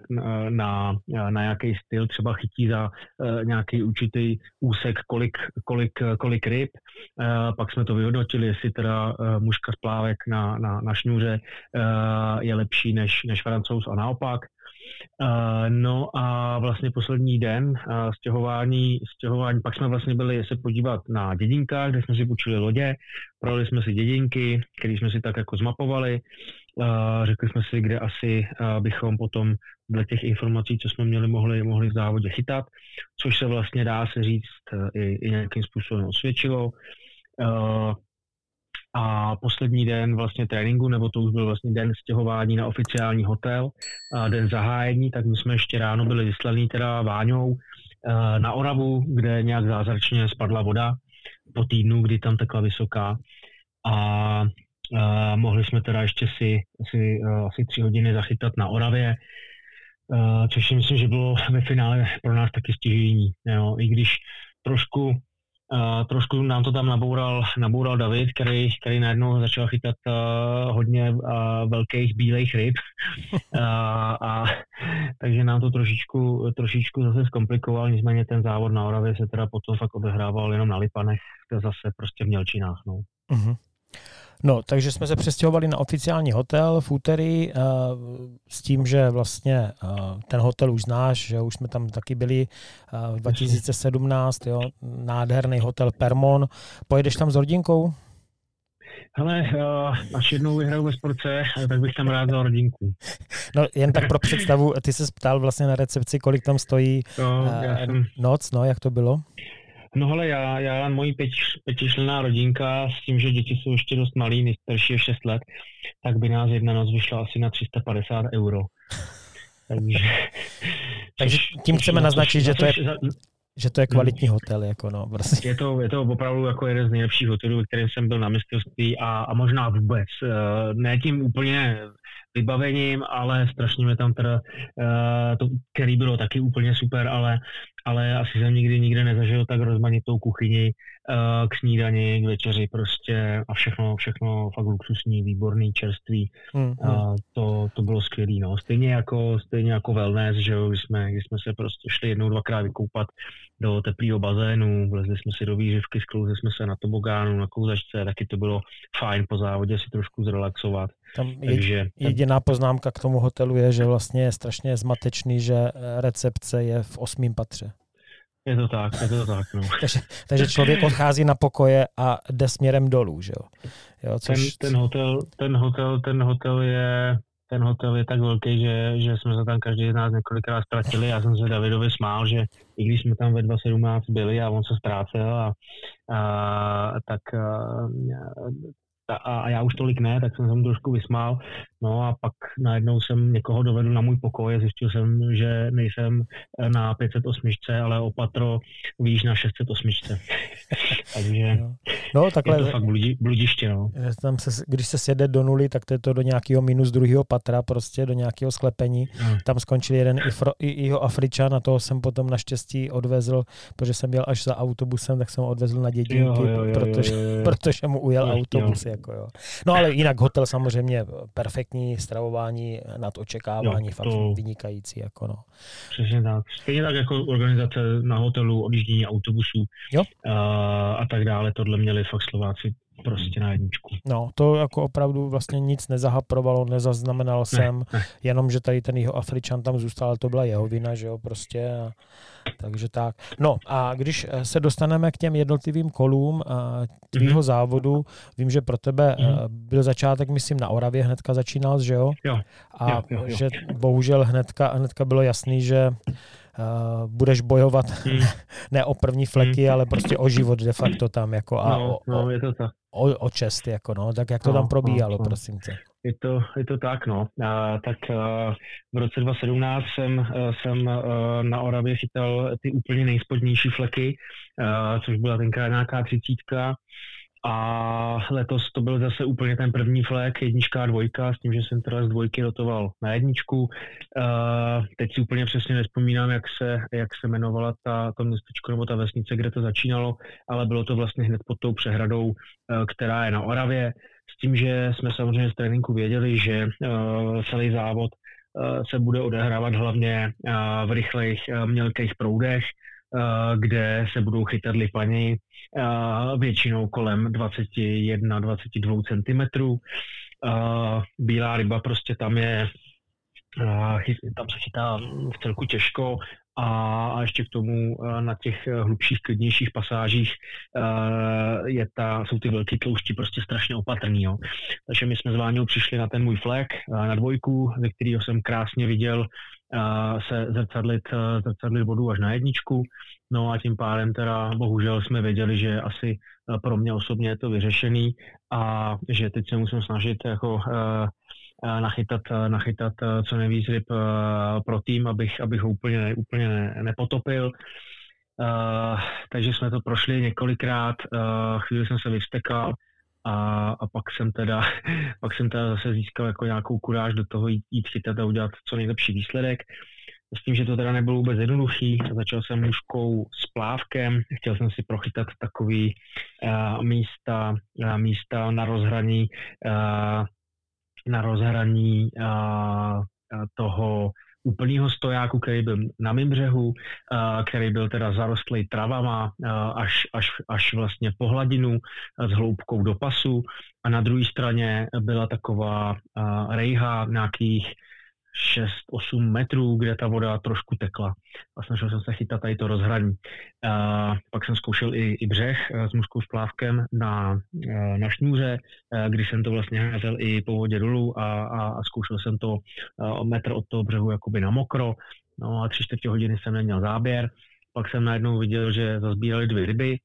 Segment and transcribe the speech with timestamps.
[0.48, 6.70] na, na nějaký styl třeba chytí za uh, nějaký určitý úsek, kolik, kolik, kolik ryb,
[7.20, 11.40] uh, pak jsme to vyhodnotili, jestli teda mužka splávek na, na, na šňůře
[12.40, 14.40] je lepší než, než francouz a naopak.
[15.20, 17.74] Uh, no a vlastně poslední den uh,
[18.18, 22.94] stěhování, stěhování, pak jsme vlastně byli se podívat na dědinkách, kde jsme si půjčili lodě,
[23.40, 26.20] projeli jsme si dědinky, které jsme si tak jako zmapovali,
[26.74, 26.86] uh,
[27.24, 28.46] řekli jsme si, kde asi
[28.80, 29.54] bychom potom
[29.88, 32.64] dle těch informací, co jsme měli, mohli, mohli v závodě chytat,
[33.20, 36.70] což se vlastně dá se říct i, i nějakým způsobem osvědčilo.
[38.96, 43.24] Uh, a poslední den vlastně tréninku, nebo to už byl vlastně den stěhování na oficiální
[43.24, 43.70] hotel,
[44.14, 49.04] a den zahájení, tak my jsme ještě ráno byli vyslaný teda Váňou eh, na Oravu,
[49.14, 50.94] kde nějak zázračně spadla voda
[51.54, 53.18] po týdnu, kdy tam tekla vysoká
[53.86, 56.60] a eh, mohli jsme teda ještě si,
[56.90, 59.14] si uh, asi tři hodiny zachytat na Oravě,
[60.08, 63.30] uh, což si myslím, že bylo ve finále pro nás taky stěžení.
[63.78, 64.16] I když
[64.62, 65.20] trošku
[65.72, 71.10] Uh, trošku nám to tam naboural, naboural David, který, který najednou začal chytat uh, hodně
[71.10, 71.20] uh,
[71.70, 72.74] velkých bílejch ryb.
[73.32, 73.60] uh,
[74.20, 74.44] a,
[75.18, 79.76] takže nám to trošičku, trošičku zase zkomplikoval, nicméně ten závod na Oravě se teda potom
[79.76, 81.20] fakt odehrával jenom na Lipanech,
[81.52, 82.82] zase prostě v Mělčinách.
[82.86, 83.00] No.
[83.30, 83.56] Uh-huh.
[84.42, 87.62] No, takže jsme se přestěhovali na oficiální hotel v úterý uh,
[88.48, 92.46] s tím, že vlastně uh, ten hotel už znáš, že už jsme tam taky byli
[92.92, 96.48] uh, v 2017, jo, nádherný hotel Permon.
[96.88, 97.92] Pojedeš tam s rodinkou?
[99.12, 99.42] Hele,
[100.14, 102.94] až jednou vyhraju ve sportce, tak bych tam rád dal rodinku.
[103.56, 107.44] No jen tak pro představu, ty se ptal vlastně na recepci, kolik tam stojí no,
[107.62, 108.04] já jsem...
[108.18, 109.20] noc, no jak to bylo?
[109.94, 114.16] No hele, já, já mojí pěti, pětičlená rodinka s tím, že děti jsou ještě dost
[114.16, 115.42] malý, nejstarší je 6 let,
[116.02, 118.60] tak by nás jedna noc vyšla asi na 350 euro.
[119.68, 119.98] Takže,
[121.18, 122.72] Takže tím chceme naznačit, že to je
[123.58, 124.64] že to je kvalitní hotel.
[124.64, 125.48] Jako no, prostě.
[125.48, 128.28] je, to, je to opravdu jako jeden z nejlepších hotelů, ve kterém jsem byl na
[128.28, 130.08] mistrovství a, a možná vůbec.
[130.22, 131.78] Eh, ne tím úplně
[132.34, 137.38] vybavením, ale strašně mi tam teda, uh, to, který bylo taky úplně super, ale,
[137.84, 143.44] ale asi jsem nikdy nikde nezažil tak rozmanitou kuchyni uh, k snídani, k večeři prostě
[143.48, 146.30] a všechno, všechno fakt luxusní, výborný, čerstvý.
[146.54, 148.32] Mm, uh, to, to bylo skvělé.
[148.40, 148.58] No.
[148.58, 152.28] Stejně jako, stejně jako wellness, že jo, když jsme, když jsme se prostě šli jednou,
[152.28, 153.06] dvakrát vykoupat
[153.60, 158.04] do teplého bazénu, vlezli jsme si do výživky, sklouzli jsme se na tobogánu, na kouzačce,
[158.04, 158.60] taky to bylo
[158.98, 160.90] fajn po závodě si trošku zrelaxovat.
[161.16, 166.00] Tam Takže, jediná poznámka k tomu hotelu je, že vlastně je strašně zmatečný, že eh,
[166.00, 167.72] recepce je v osmém patře.
[168.46, 169.46] Je to tak, je to tak.
[169.54, 169.62] No.
[169.80, 173.70] takže, takže člověk odchází na pokoje a jde směrem dolů, že jo?
[174.02, 174.56] jo což...
[174.56, 177.18] ten, ten, hotel, ten, hotel, ten hotel je
[177.50, 181.08] ten hotel je tak velký, že, že jsme se tam každý z nás několikrát ztratili.
[181.08, 182.44] Já jsem se Davidovi smál, že
[182.76, 185.52] i když jsme tam ve 2.17 byli a on se ztrácel, a,
[186.10, 187.20] a, tak
[189.08, 191.38] a, a, já už tolik ne, tak jsem se mu trošku vysmál.
[191.82, 196.22] No a pak najednou jsem někoho dovedl na můj pokoj a zjistil jsem, že nejsem
[196.74, 197.50] na 508,
[197.84, 198.58] ale opatro
[198.98, 199.90] výš na 608.
[201.14, 201.74] Takže no.
[202.14, 203.68] no, takhle, je to fakt bludi, bludiště.
[203.68, 203.90] No.
[204.22, 207.24] Tam se, když se sjede do nuly, tak to je to do nějakého minus druhého
[207.24, 209.08] patra, prostě do nějakého sklepení.
[209.22, 209.38] No.
[209.44, 213.42] Tam skončil jeden ifro, i, jeho Afričan a toho jsem potom naštěstí odvezl,
[213.76, 216.74] protože jsem jel až za autobusem, tak jsem ho odvezl na dědinky, jo, jo, jo,
[216.74, 217.44] protože, jo, jo, jo.
[217.44, 218.86] protože mu ujel jo, autobus.
[218.86, 218.90] Jo.
[218.90, 219.28] Jako, jo.
[219.66, 221.04] No ale jinak hotel samozřejmě
[221.34, 224.34] perfektní perfektní stravování nad očekávání, jo, fakt to...
[224.34, 225.00] vynikající.
[225.00, 225.34] Jako no.
[225.90, 226.44] Přesně tak.
[226.60, 230.02] Stejně tak jako organizace na hotelu, odjíždění autobusů jo?
[230.26, 232.74] A, a tak dále, tohle měli fakt Slováci
[233.04, 233.88] prostě na jedničku.
[234.06, 238.02] No, to jako opravdu vlastně nic nezahaprovalo, nezaznamenal ne, jsem, ne.
[238.22, 241.70] jenom, že tady ten jeho Afričan tam zůstal, to byla jeho vina, že jo, prostě.
[241.70, 241.90] A,
[242.56, 243.16] takže tak.
[243.38, 246.52] No a když eh, se dostaneme k těm jednotlivým kolům eh,
[247.10, 247.42] tvýho mm-hmm.
[247.42, 248.04] závodu,
[248.38, 249.48] vím, že pro tebe mm-hmm.
[249.48, 252.12] byl začátek, myslím, na Oravě hnedka začínal, že jo?
[252.24, 252.40] Jo.
[252.78, 253.36] A jo, jo, jo.
[253.36, 255.90] že bohužel hnedka, hnedka bylo jasný, že
[257.06, 258.20] budeš bojovat hmm.
[258.70, 259.72] ne o první fleky, hmm.
[259.72, 262.70] ale prostě o život de facto tam jako a no, o, no, je to tak.
[262.94, 265.24] O, o čest, jako no, tak jak to no, tam probíhalo, no, no.
[265.24, 265.76] prosím tě.
[266.04, 267.26] Je to, je to tak, no.
[267.44, 268.54] A, tak a,
[268.94, 270.26] v roce 2017 jsem,
[270.62, 271.02] jsem a,
[271.42, 274.16] na Oravě chytal ty úplně nejspodnější fleky,
[274.64, 276.74] a, což byla tenkrát nějaká třicítka
[277.46, 281.60] a letos to byl zase úplně ten první flek, jednička a dvojka, s tím, že
[281.60, 283.62] jsem teda z dvojky rotoval na jedničku.
[283.62, 288.86] Uh, teď si úplně přesně nespomínám, jak se, jak se jmenovala ta, to městečko nebo
[288.86, 290.16] ta vesnice, kde to začínalo,
[290.48, 292.34] ale bylo to vlastně hned pod tou přehradou, uh,
[292.94, 293.92] která je na Oravě.
[294.30, 298.10] S tím, že jsme samozřejmě z tréninku věděli, že uh, celý závod
[298.90, 300.32] se bude odehrávat hlavně
[300.86, 302.64] v rychlejch mělkých proudech,
[303.56, 305.36] kde se budou chytat lipani
[306.38, 309.42] většinou kolem 21-22 cm.
[311.18, 312.68] Bílá ryba prostě tam je,
[314.36, 315.00] tam se chytá
[315.34, 316.16] v celku těžko
[316.60, 320.32] a ještě k tomu na těch hlubších, klidnějších pasážích
[321.66, 324.22] je ta, jsou ty velké tloušti prostě strašně opatrný.
[324.22, 324.36] Jo.
[324.86, 328.42] Takže my jsme s Váňou přišli na ten můj flek, na dvojku, ze kterého jsem
[328.42, 329.26] krásně viděl
[330.28, 331.02] se zrcadlit,
[331.44, 332.82] zrcadlit vodu až na jedničku.
[333.30, 337.38] No a tím pádem teda bohužel jsme věděli, že asi eh, pro mě osobně je
[337.38, 338.14] to vyřešený
[338.52, 342.92] a že teď se musím snažit jako eh, nachytat, nachytat
[343.28, 343.84] co nejvíc ryb
[344.66, 347.52] pro tým, abych, abych ho úplně, úplně ne, nepotopil.
[348.40, 349.00] Uh,
[349.30, 352.74] takže jsme to prošli několikrát, uh, chvíli jsem se vyvstekal
[353.26, 354.60] a, a pak jsem teda,
[355.20, 358.50] pak jsem teda zase získal jako nějakou kuráž do toho jít, jít chytat a udělat
[358.68, 359.62] co nejlepší výsledek.
[360.36, 364.70] S tím, že to teda nebylo vůbec jednoduchý, začal jsem mužkou s plávkem, chtěl jsem
[364.70, 365.94] si prochytat takový
[366.42, 369.26] uh, místa, uh, místa na rozhraní,
[369.66, 370.26] uh,
[371.06, 373.04] na rozhraní uh,
[373.54, 374.10] toho
[374.48, 376.72] úplného stojáku, který byl na mém břehu,
[377.46, 379.32] který byl teda zarostlý travama
[379.76, 381.78] až, až, až vlastně po hladinu
[382.16, 383.42] s hloubkou do pasu.
[383.84, 385.96] A na druhé straně byla taková
[386.50, 387.66] rejha nějakých
[389.12, 391.14] 6-8 metrů, kde ta voda trošku tekla.
[391.56, 393.14] A snažil jsem se chytat tady to rozhraní.
[393.64, 398.58] A pak jsem zkoušel i, i břeh eh, s mužskou splávkem na, eh, na šňůře,
[398.94, 402.38] eh, když jsem to vlastně házel i po vodě dolů a, a, a zkoušel jsem
[402.38, 402.58] to
[403.24, 404.94] metr od toho břehu jakoby na mokro.
[405.38, 407.30] No a tři čtvrtě hodiny jsem neměl záběr.
[407.72, 409.98] Pak jsem najednou viděl, že zazbírali dvě ryby,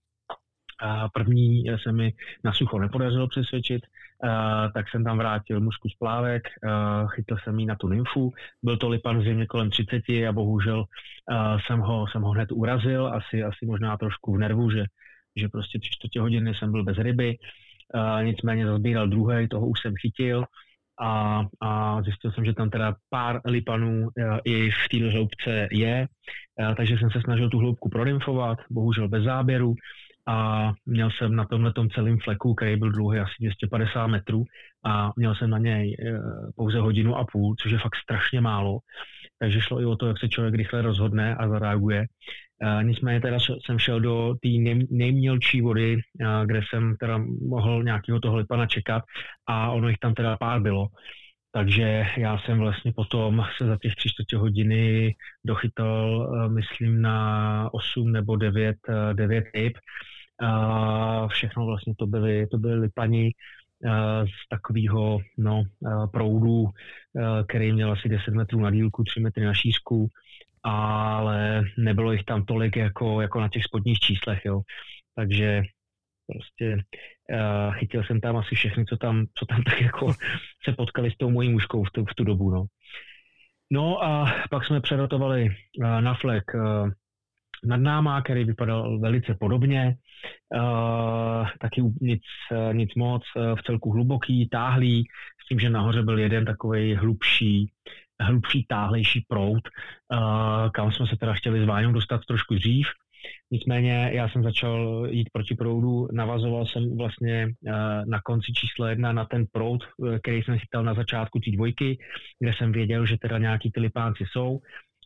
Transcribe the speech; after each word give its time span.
a 0.80 1.10
první 1.10 1.64
se 1.84 1.92
mi 1.92 2.14
na 2.44 2.54
sucho 2.54 2.80
nepodařilo 2.80 3.28
přesvědčit, 3.28 3.82
Uh, 4.24 4.72
tak 4.74 4.90
jsem 4.90 5.04
tam 5.04 5.18
vrátil 5.18 5.60
mužku 5.60 5.90
z 5.90 5.96
plávek, 5.96 6.44
uh, 6.64 7.10
chytil 7.10 7.38
jsem 7.44 7.60
ji 7.60 7.66
na 7.66 7.76
tu 7.76 7.88
nymfu, 7.88 8.34
byl 8.64 8.78
to 8.78 8.90
lipan 8.90 9.22
zřejmě 9.22 9.46
kolem 9.46 9.70
30 9.70 10.02
a 10.28 10.32
bohužel 10.32 10.80
uh, 10.80 11.60
jsem, 11.68 11.80
ho, 11.80 12.06
jsem 12.08 12.22
ho 12.22 12.30
hned 12.30 12.52
urazil, 12.52 13.08
asi, 13.08 13.44
asi 13.44 13.66
možná 13.66 13.98
trošku 13.98 14.34
v 14.34 14.38
nervu, 14.38 14.72
že, 14.72 14.86
že 15.36 15.50
prostě 15.50 15.80
tři 15.80 15.90
čtvrtě 15.92 16.20
hodiny 16.22 16.56
jsem 16.56 16.72
byl 16.72 16.84
bez 16.84 16.98
ryby, 16.98 17.38
uh, 17.96 18.24
nicméně 18.24 18.66
zazbíral 18.66 19.08
druhý, 19.08 19.48
toho 19.48 19.68
už 19.68 19.82
jsem 19.82 19.94
chytil. 20.02 20.46
A, 21.02 21.44
a 21.62 22.02
zjistil 22.02 22.32
jsem, 22.32 22.46
že 22.46 22.54
tam 22.54 22.70
teda 22.70 22.96
pár 23.10 23.42
lipanů 23.46 24.02
uh, 24.02 24.38
i 24.46 24.72
v 24.72 24.90
této 24.92 25.12
hloubce 25.12 25.68
je, 25.72 26.08
uh, 26.60 26.76
takže 26.76 26.98
jsem 26.98 27.12
se 27.12 27.22
snažil 27.22 27.50
tu 27.50 27.60
hloubku 27.60 27.90
prodymfovat, 27.90 28.60
bohužel 28.70 29.08
bez 29.08 29.24
záběru, 29.24 29.76
a 30.28 30.72
měl 30.86 31.10
jsem 31.12 31.36
na 31.36 31.46
tomhle 31.46 31.74
celém 31.94 32.18
fleku, 32.20 32.54
který 32.54 32.76
byl 32.76 32.92
dlouhý 32.92 33.20
asi 33.20 33.34
250 33.40 34.08
metrů 34.08 34.44
a 34.86 35.12
měl 35.16 35.36
jsem 35.36 35.50
na 35.50 35.58
něj 35.58 35.96
eh, 36.00 36.20
pouze 36.56 36.80
hodinu 36.80 37.16
a 37.16 37.26
půl, 37.32 37.56
což 37.56 37.72
je 37.72 37.80
fakt 37.80 37.96
strašně 37.96 38.42
málo. 38.42 38.80
Takže 39.40 39.62
šlo 39.62 39.82
i 39.82 39.86
o 39.86 39.96
to, 39.96 40.08
jak 40.08 40.20
se 40.20 40.30
člověk 40.30 40.56
rychle 40.56 40.82
rozhodne 40.82 41.36
a 41.36 41.48
zareaguje. 41.50 42.06
E, 42.62 42.84
nicméně 42.84 43.22
teda 43.22 43.38
jsem 43.66 43.80
šel 43.80 44.00
do 44.00 44.36
té 44.42 44.50
nej, 44.50 44.88
nejmělčí 44.92 45.62
vody, 45.62 45.98
e, 45.98 46.46
kde 46.46 46.62
jsem 46.70 46.96
teda 47.00 47.18
mohl 47.48 47.84
nějakého 47.84 48.20
toho 48.20 48.38
lipana 48.38 48.66
čekat 48.66 49.04
a 49.48 49.72
ono 49.72 49.88
jich 49.88 49.98
tam 49.98 50.14
teda 50.14 50.38
pár 50.38 50.62
bylo. 50.62 50.88
Takže 51.52 52.06
já 52.18 52.38
jsem 52.38 52.60
vlastně 52.60 52.94
potom 52.96 53.46
se 53.58 53.66
za 53.66 53.78
těch 53.82 53.96
tři 53.96 54.10
čtvrtě 54.10 54.38
hodiny 54.38 55.16
dochytal, 55.46 56.30
myslím, 56.50 57.02
na 57.02 57.70
8 57.74 58.12
nebo 58.12 58.36
9, 58.36 58.78
9 59.14 59.46
ryb 59.56 59.74
všechno 61.28 61.66
vlastně 61.66 61.94
to 61.98 62.08
byly, 62.08 62.48
to 62.48 62.58
byly 62.58 62.76
lipani 62.80 63.32
z 64.24 64.50
takového 64.50 65.20
no, 65.38 65.64
proudu, 66.12 66.66
který 67.48 67.74
měl 67.74 67.92
asi 67.92 68.10
10 68.10 68.32
metrů 68.32 68.60
na 68.60 68.72
dílku, 68.72 69.04
3 69.04 69.20
metry 69.20 69.46
na 69.46 69.54
šířku, 69.54 70.08
ale 70.64 71.64
nebylo 71.78 72.12
jich 72.12 72.24
tam 72.24 72.46
tolik 72.46 72.76
jako, 72.76 73.22
jako 73.22 73.40
na 73.40 73.50
těch 73.50 73.64
spodních 73.64 74.00
číslech. 74.00 74.46
Jo. 74.46 74.62
Takže 75.16 75.64
prostě 76.28 76.84
chytil 77.72 78.04
jsem 78.04 78.22
tam 78.22 78.38
asi 78.38 78.56
všechny, 78.56 78.86
co 78.86 78.98
tam, 78.98 79.26
co 79.34 79.46
tam 79.46 79.64
tak 79.70 79.82
jako 79.82 80.14
se 80.64 80.72
potkali 80.78 81.12
s 81.12 81.18
tou 81.18 81.30
mojí 81.30 81.50
mužkou 81.50 81.84
v 81.84 81.92
tu, 81.92 82.06
v 82.06 82.16
tu 82.16 82.24
dobu. 82.24 82.52
No. 82.52 82.66
no 83.72 84.04
a 84.04 84.34
pak 84.50 84.66
jsme 84.66 84.82
přerotovali 84.82 85.56
na 86.00 86.14
flek 86.14 86.44
nad 87.66 87.78
náma, 87.78 88.22
který 88.22 88.44
vypadal 88.44 89.00
velice 89.00 89.36
podobně. 89.40 89.96
Uh, 90.56 91.48
taky 91.60 91.82
nic, 92.02 92.22
uh, 92.52 92.74
nic 92.74 92.96
moc, 92.96 93.24
uh, 93.36 93.56
v 93.56 93.64
celku 93.64 93.92
hluboký, 93.92 94.50
táhlý, 94.50 95.04
s 95.46 95.48
tím, 95.48 95.60
že 95.60 95.70
nahoře 95.70 96.04
byl 96.04 96.20
jeden 96.20 96.46
takový 96.46 96.96
hlubší, 96.96 97.72
hlubší, 98.20 98.66
táhlejší 98.70 99.26
prout, 99.28 99.62
uh, 100.14 100.70
kam 100.72 100.92
jsme 100.92 101.08
se 101.08 101.16
teda 101.18 101.34
chtěli 101.34 101.62
s 101.62 101.66
Váňou 101.66 101.92
dostat 101.92 102.26
trošku 102.26 102.56
dřív. 102.56 102.88
Nicméně 103.52 104.10
já 104.14 104.30
jsem 104.30 104.44
začal 104.44 105.08
jít 105.10 105.30
proti 105.34 105.56
proudu, 105.56 106.08
navazoval 106.12 106.66
jsem 106.66 106.98
vlastně 106.98 107.48
na 108.08 108.22
konci 108.22 108.54
číslo 108.54 108.88
jedna 108.88 109.14
na 109.14 109.26
ten 109.26 109.46
proud, 109.52 109.84
který 110.22 110.44
jsem 110.44 110.60
chytal 110.60 110.84
na 110.84 110.94
začátku 110.94 111.40
té 111.40 111.52
dvojky, 111.52 111.98
kde 112.40 112.52
jsem 112.58 112.72
věděl, 112.72 113.06
že 113.06 113.18
teda 113.18 113.38
nějaký 113.38 113.72
ty 113.72 113.80
lipánci 113.80 114.24
jsou 114.32 114.60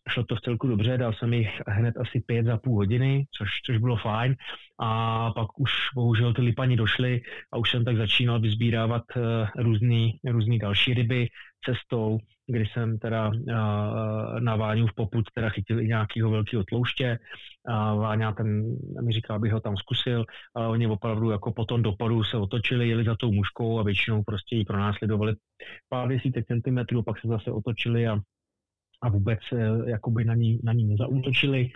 šlo 0.10 0.24
to 0.24 0.36
v 0.36 0.42
celku 0.42 0.68
dobře, 0.68 0.98
dal 0.98 1.14
jsem 1.14 1.34
jich 1.34 1.62
hned 1.68 1.98
asi 1.98 2.20
pět 2.20 2.46
za 2.46 2.58
půl 2.58 2.76
hodiny, 2.76 3.26
což, 3.38 3.50
což 3.66 3.78
bylo 3.78 3.98
fajn. 3.98 4.36
A 4.80 5.32
pak 5.32 5.60
už 5.60 5.72
bohužel 5.96 6.34
ty 6.34 6.42
lipani 6.42 6.76
došly 6.76 7.22
a 7.54 7.58
už 7.58 7.72
jsem 7.72 7.86
tak 7.86 7.98
začínal 7.98 8.40
vyzbírávat 8.40 9.04
uh, 9.16 9.24
různý, 9.64 10.20
různý 10.26 10.60
další 10.60 10.94
ryby 10.94 11.28
cestou, 11.66 12.18
kdy 12.48 12.66
jsem 12.66 13.00
teda 13.00 13.28
uh, 13.30 14.40
na 14.40 14.56
Váňu 14.56 14.88
v 14.88 14.96
poput 14.96 15.26
teda 15.36 15.50
chytil 15.50 15.82
i 15.82 15.88
nějakého 15.88 16.30
velkého 16.30 16.64
tlouště. 16.64 17.20
A 17.68 17.96
Váňa 17.96 18.32
ten 18.32 18.78
mi 19.06 19.12
říkal, 19.12 19.36
abych 19.36 19.52
ho 19.52 19.60
tam 19.60 19.78
zkusil, 19.78 20.26
ale 20.56 20.68
oni 20.68 20.88
opravdu 20.88 21.32
jako 21.32 21.52
po 21.52 21.66
tom 21.66 21.82
dopadu 21.82 22.24
se 22.24 22.38
otočili, 22.38 22.90
jeli 22.90 23.04
za 23.04 23.16
tou 23.16 23.32
mužkou 23.32 23.80
a 23.80 23.84
většinou 23.84 24.24
prostě 24.24 24.56
ji 24.56 24.66
pronásledovali 24.66 25.36
pár 25.90 26.08
desítek 26.08 26.46
centimetrů, 26.48 27.04
pak 27.04 27.20
se 27.20 27.28
zase 27.28 27.52
otočili 27.52 28.08
a 28.08 28.20
a 29.02 29.10
vůbec 29.10 29.40
jakoby 29.86 30.26
na 30.26 30.36
ní, 30.36 30.60
na 30.64 30.74
ní 30.74 30.86
nezautočili. 30.86 31.72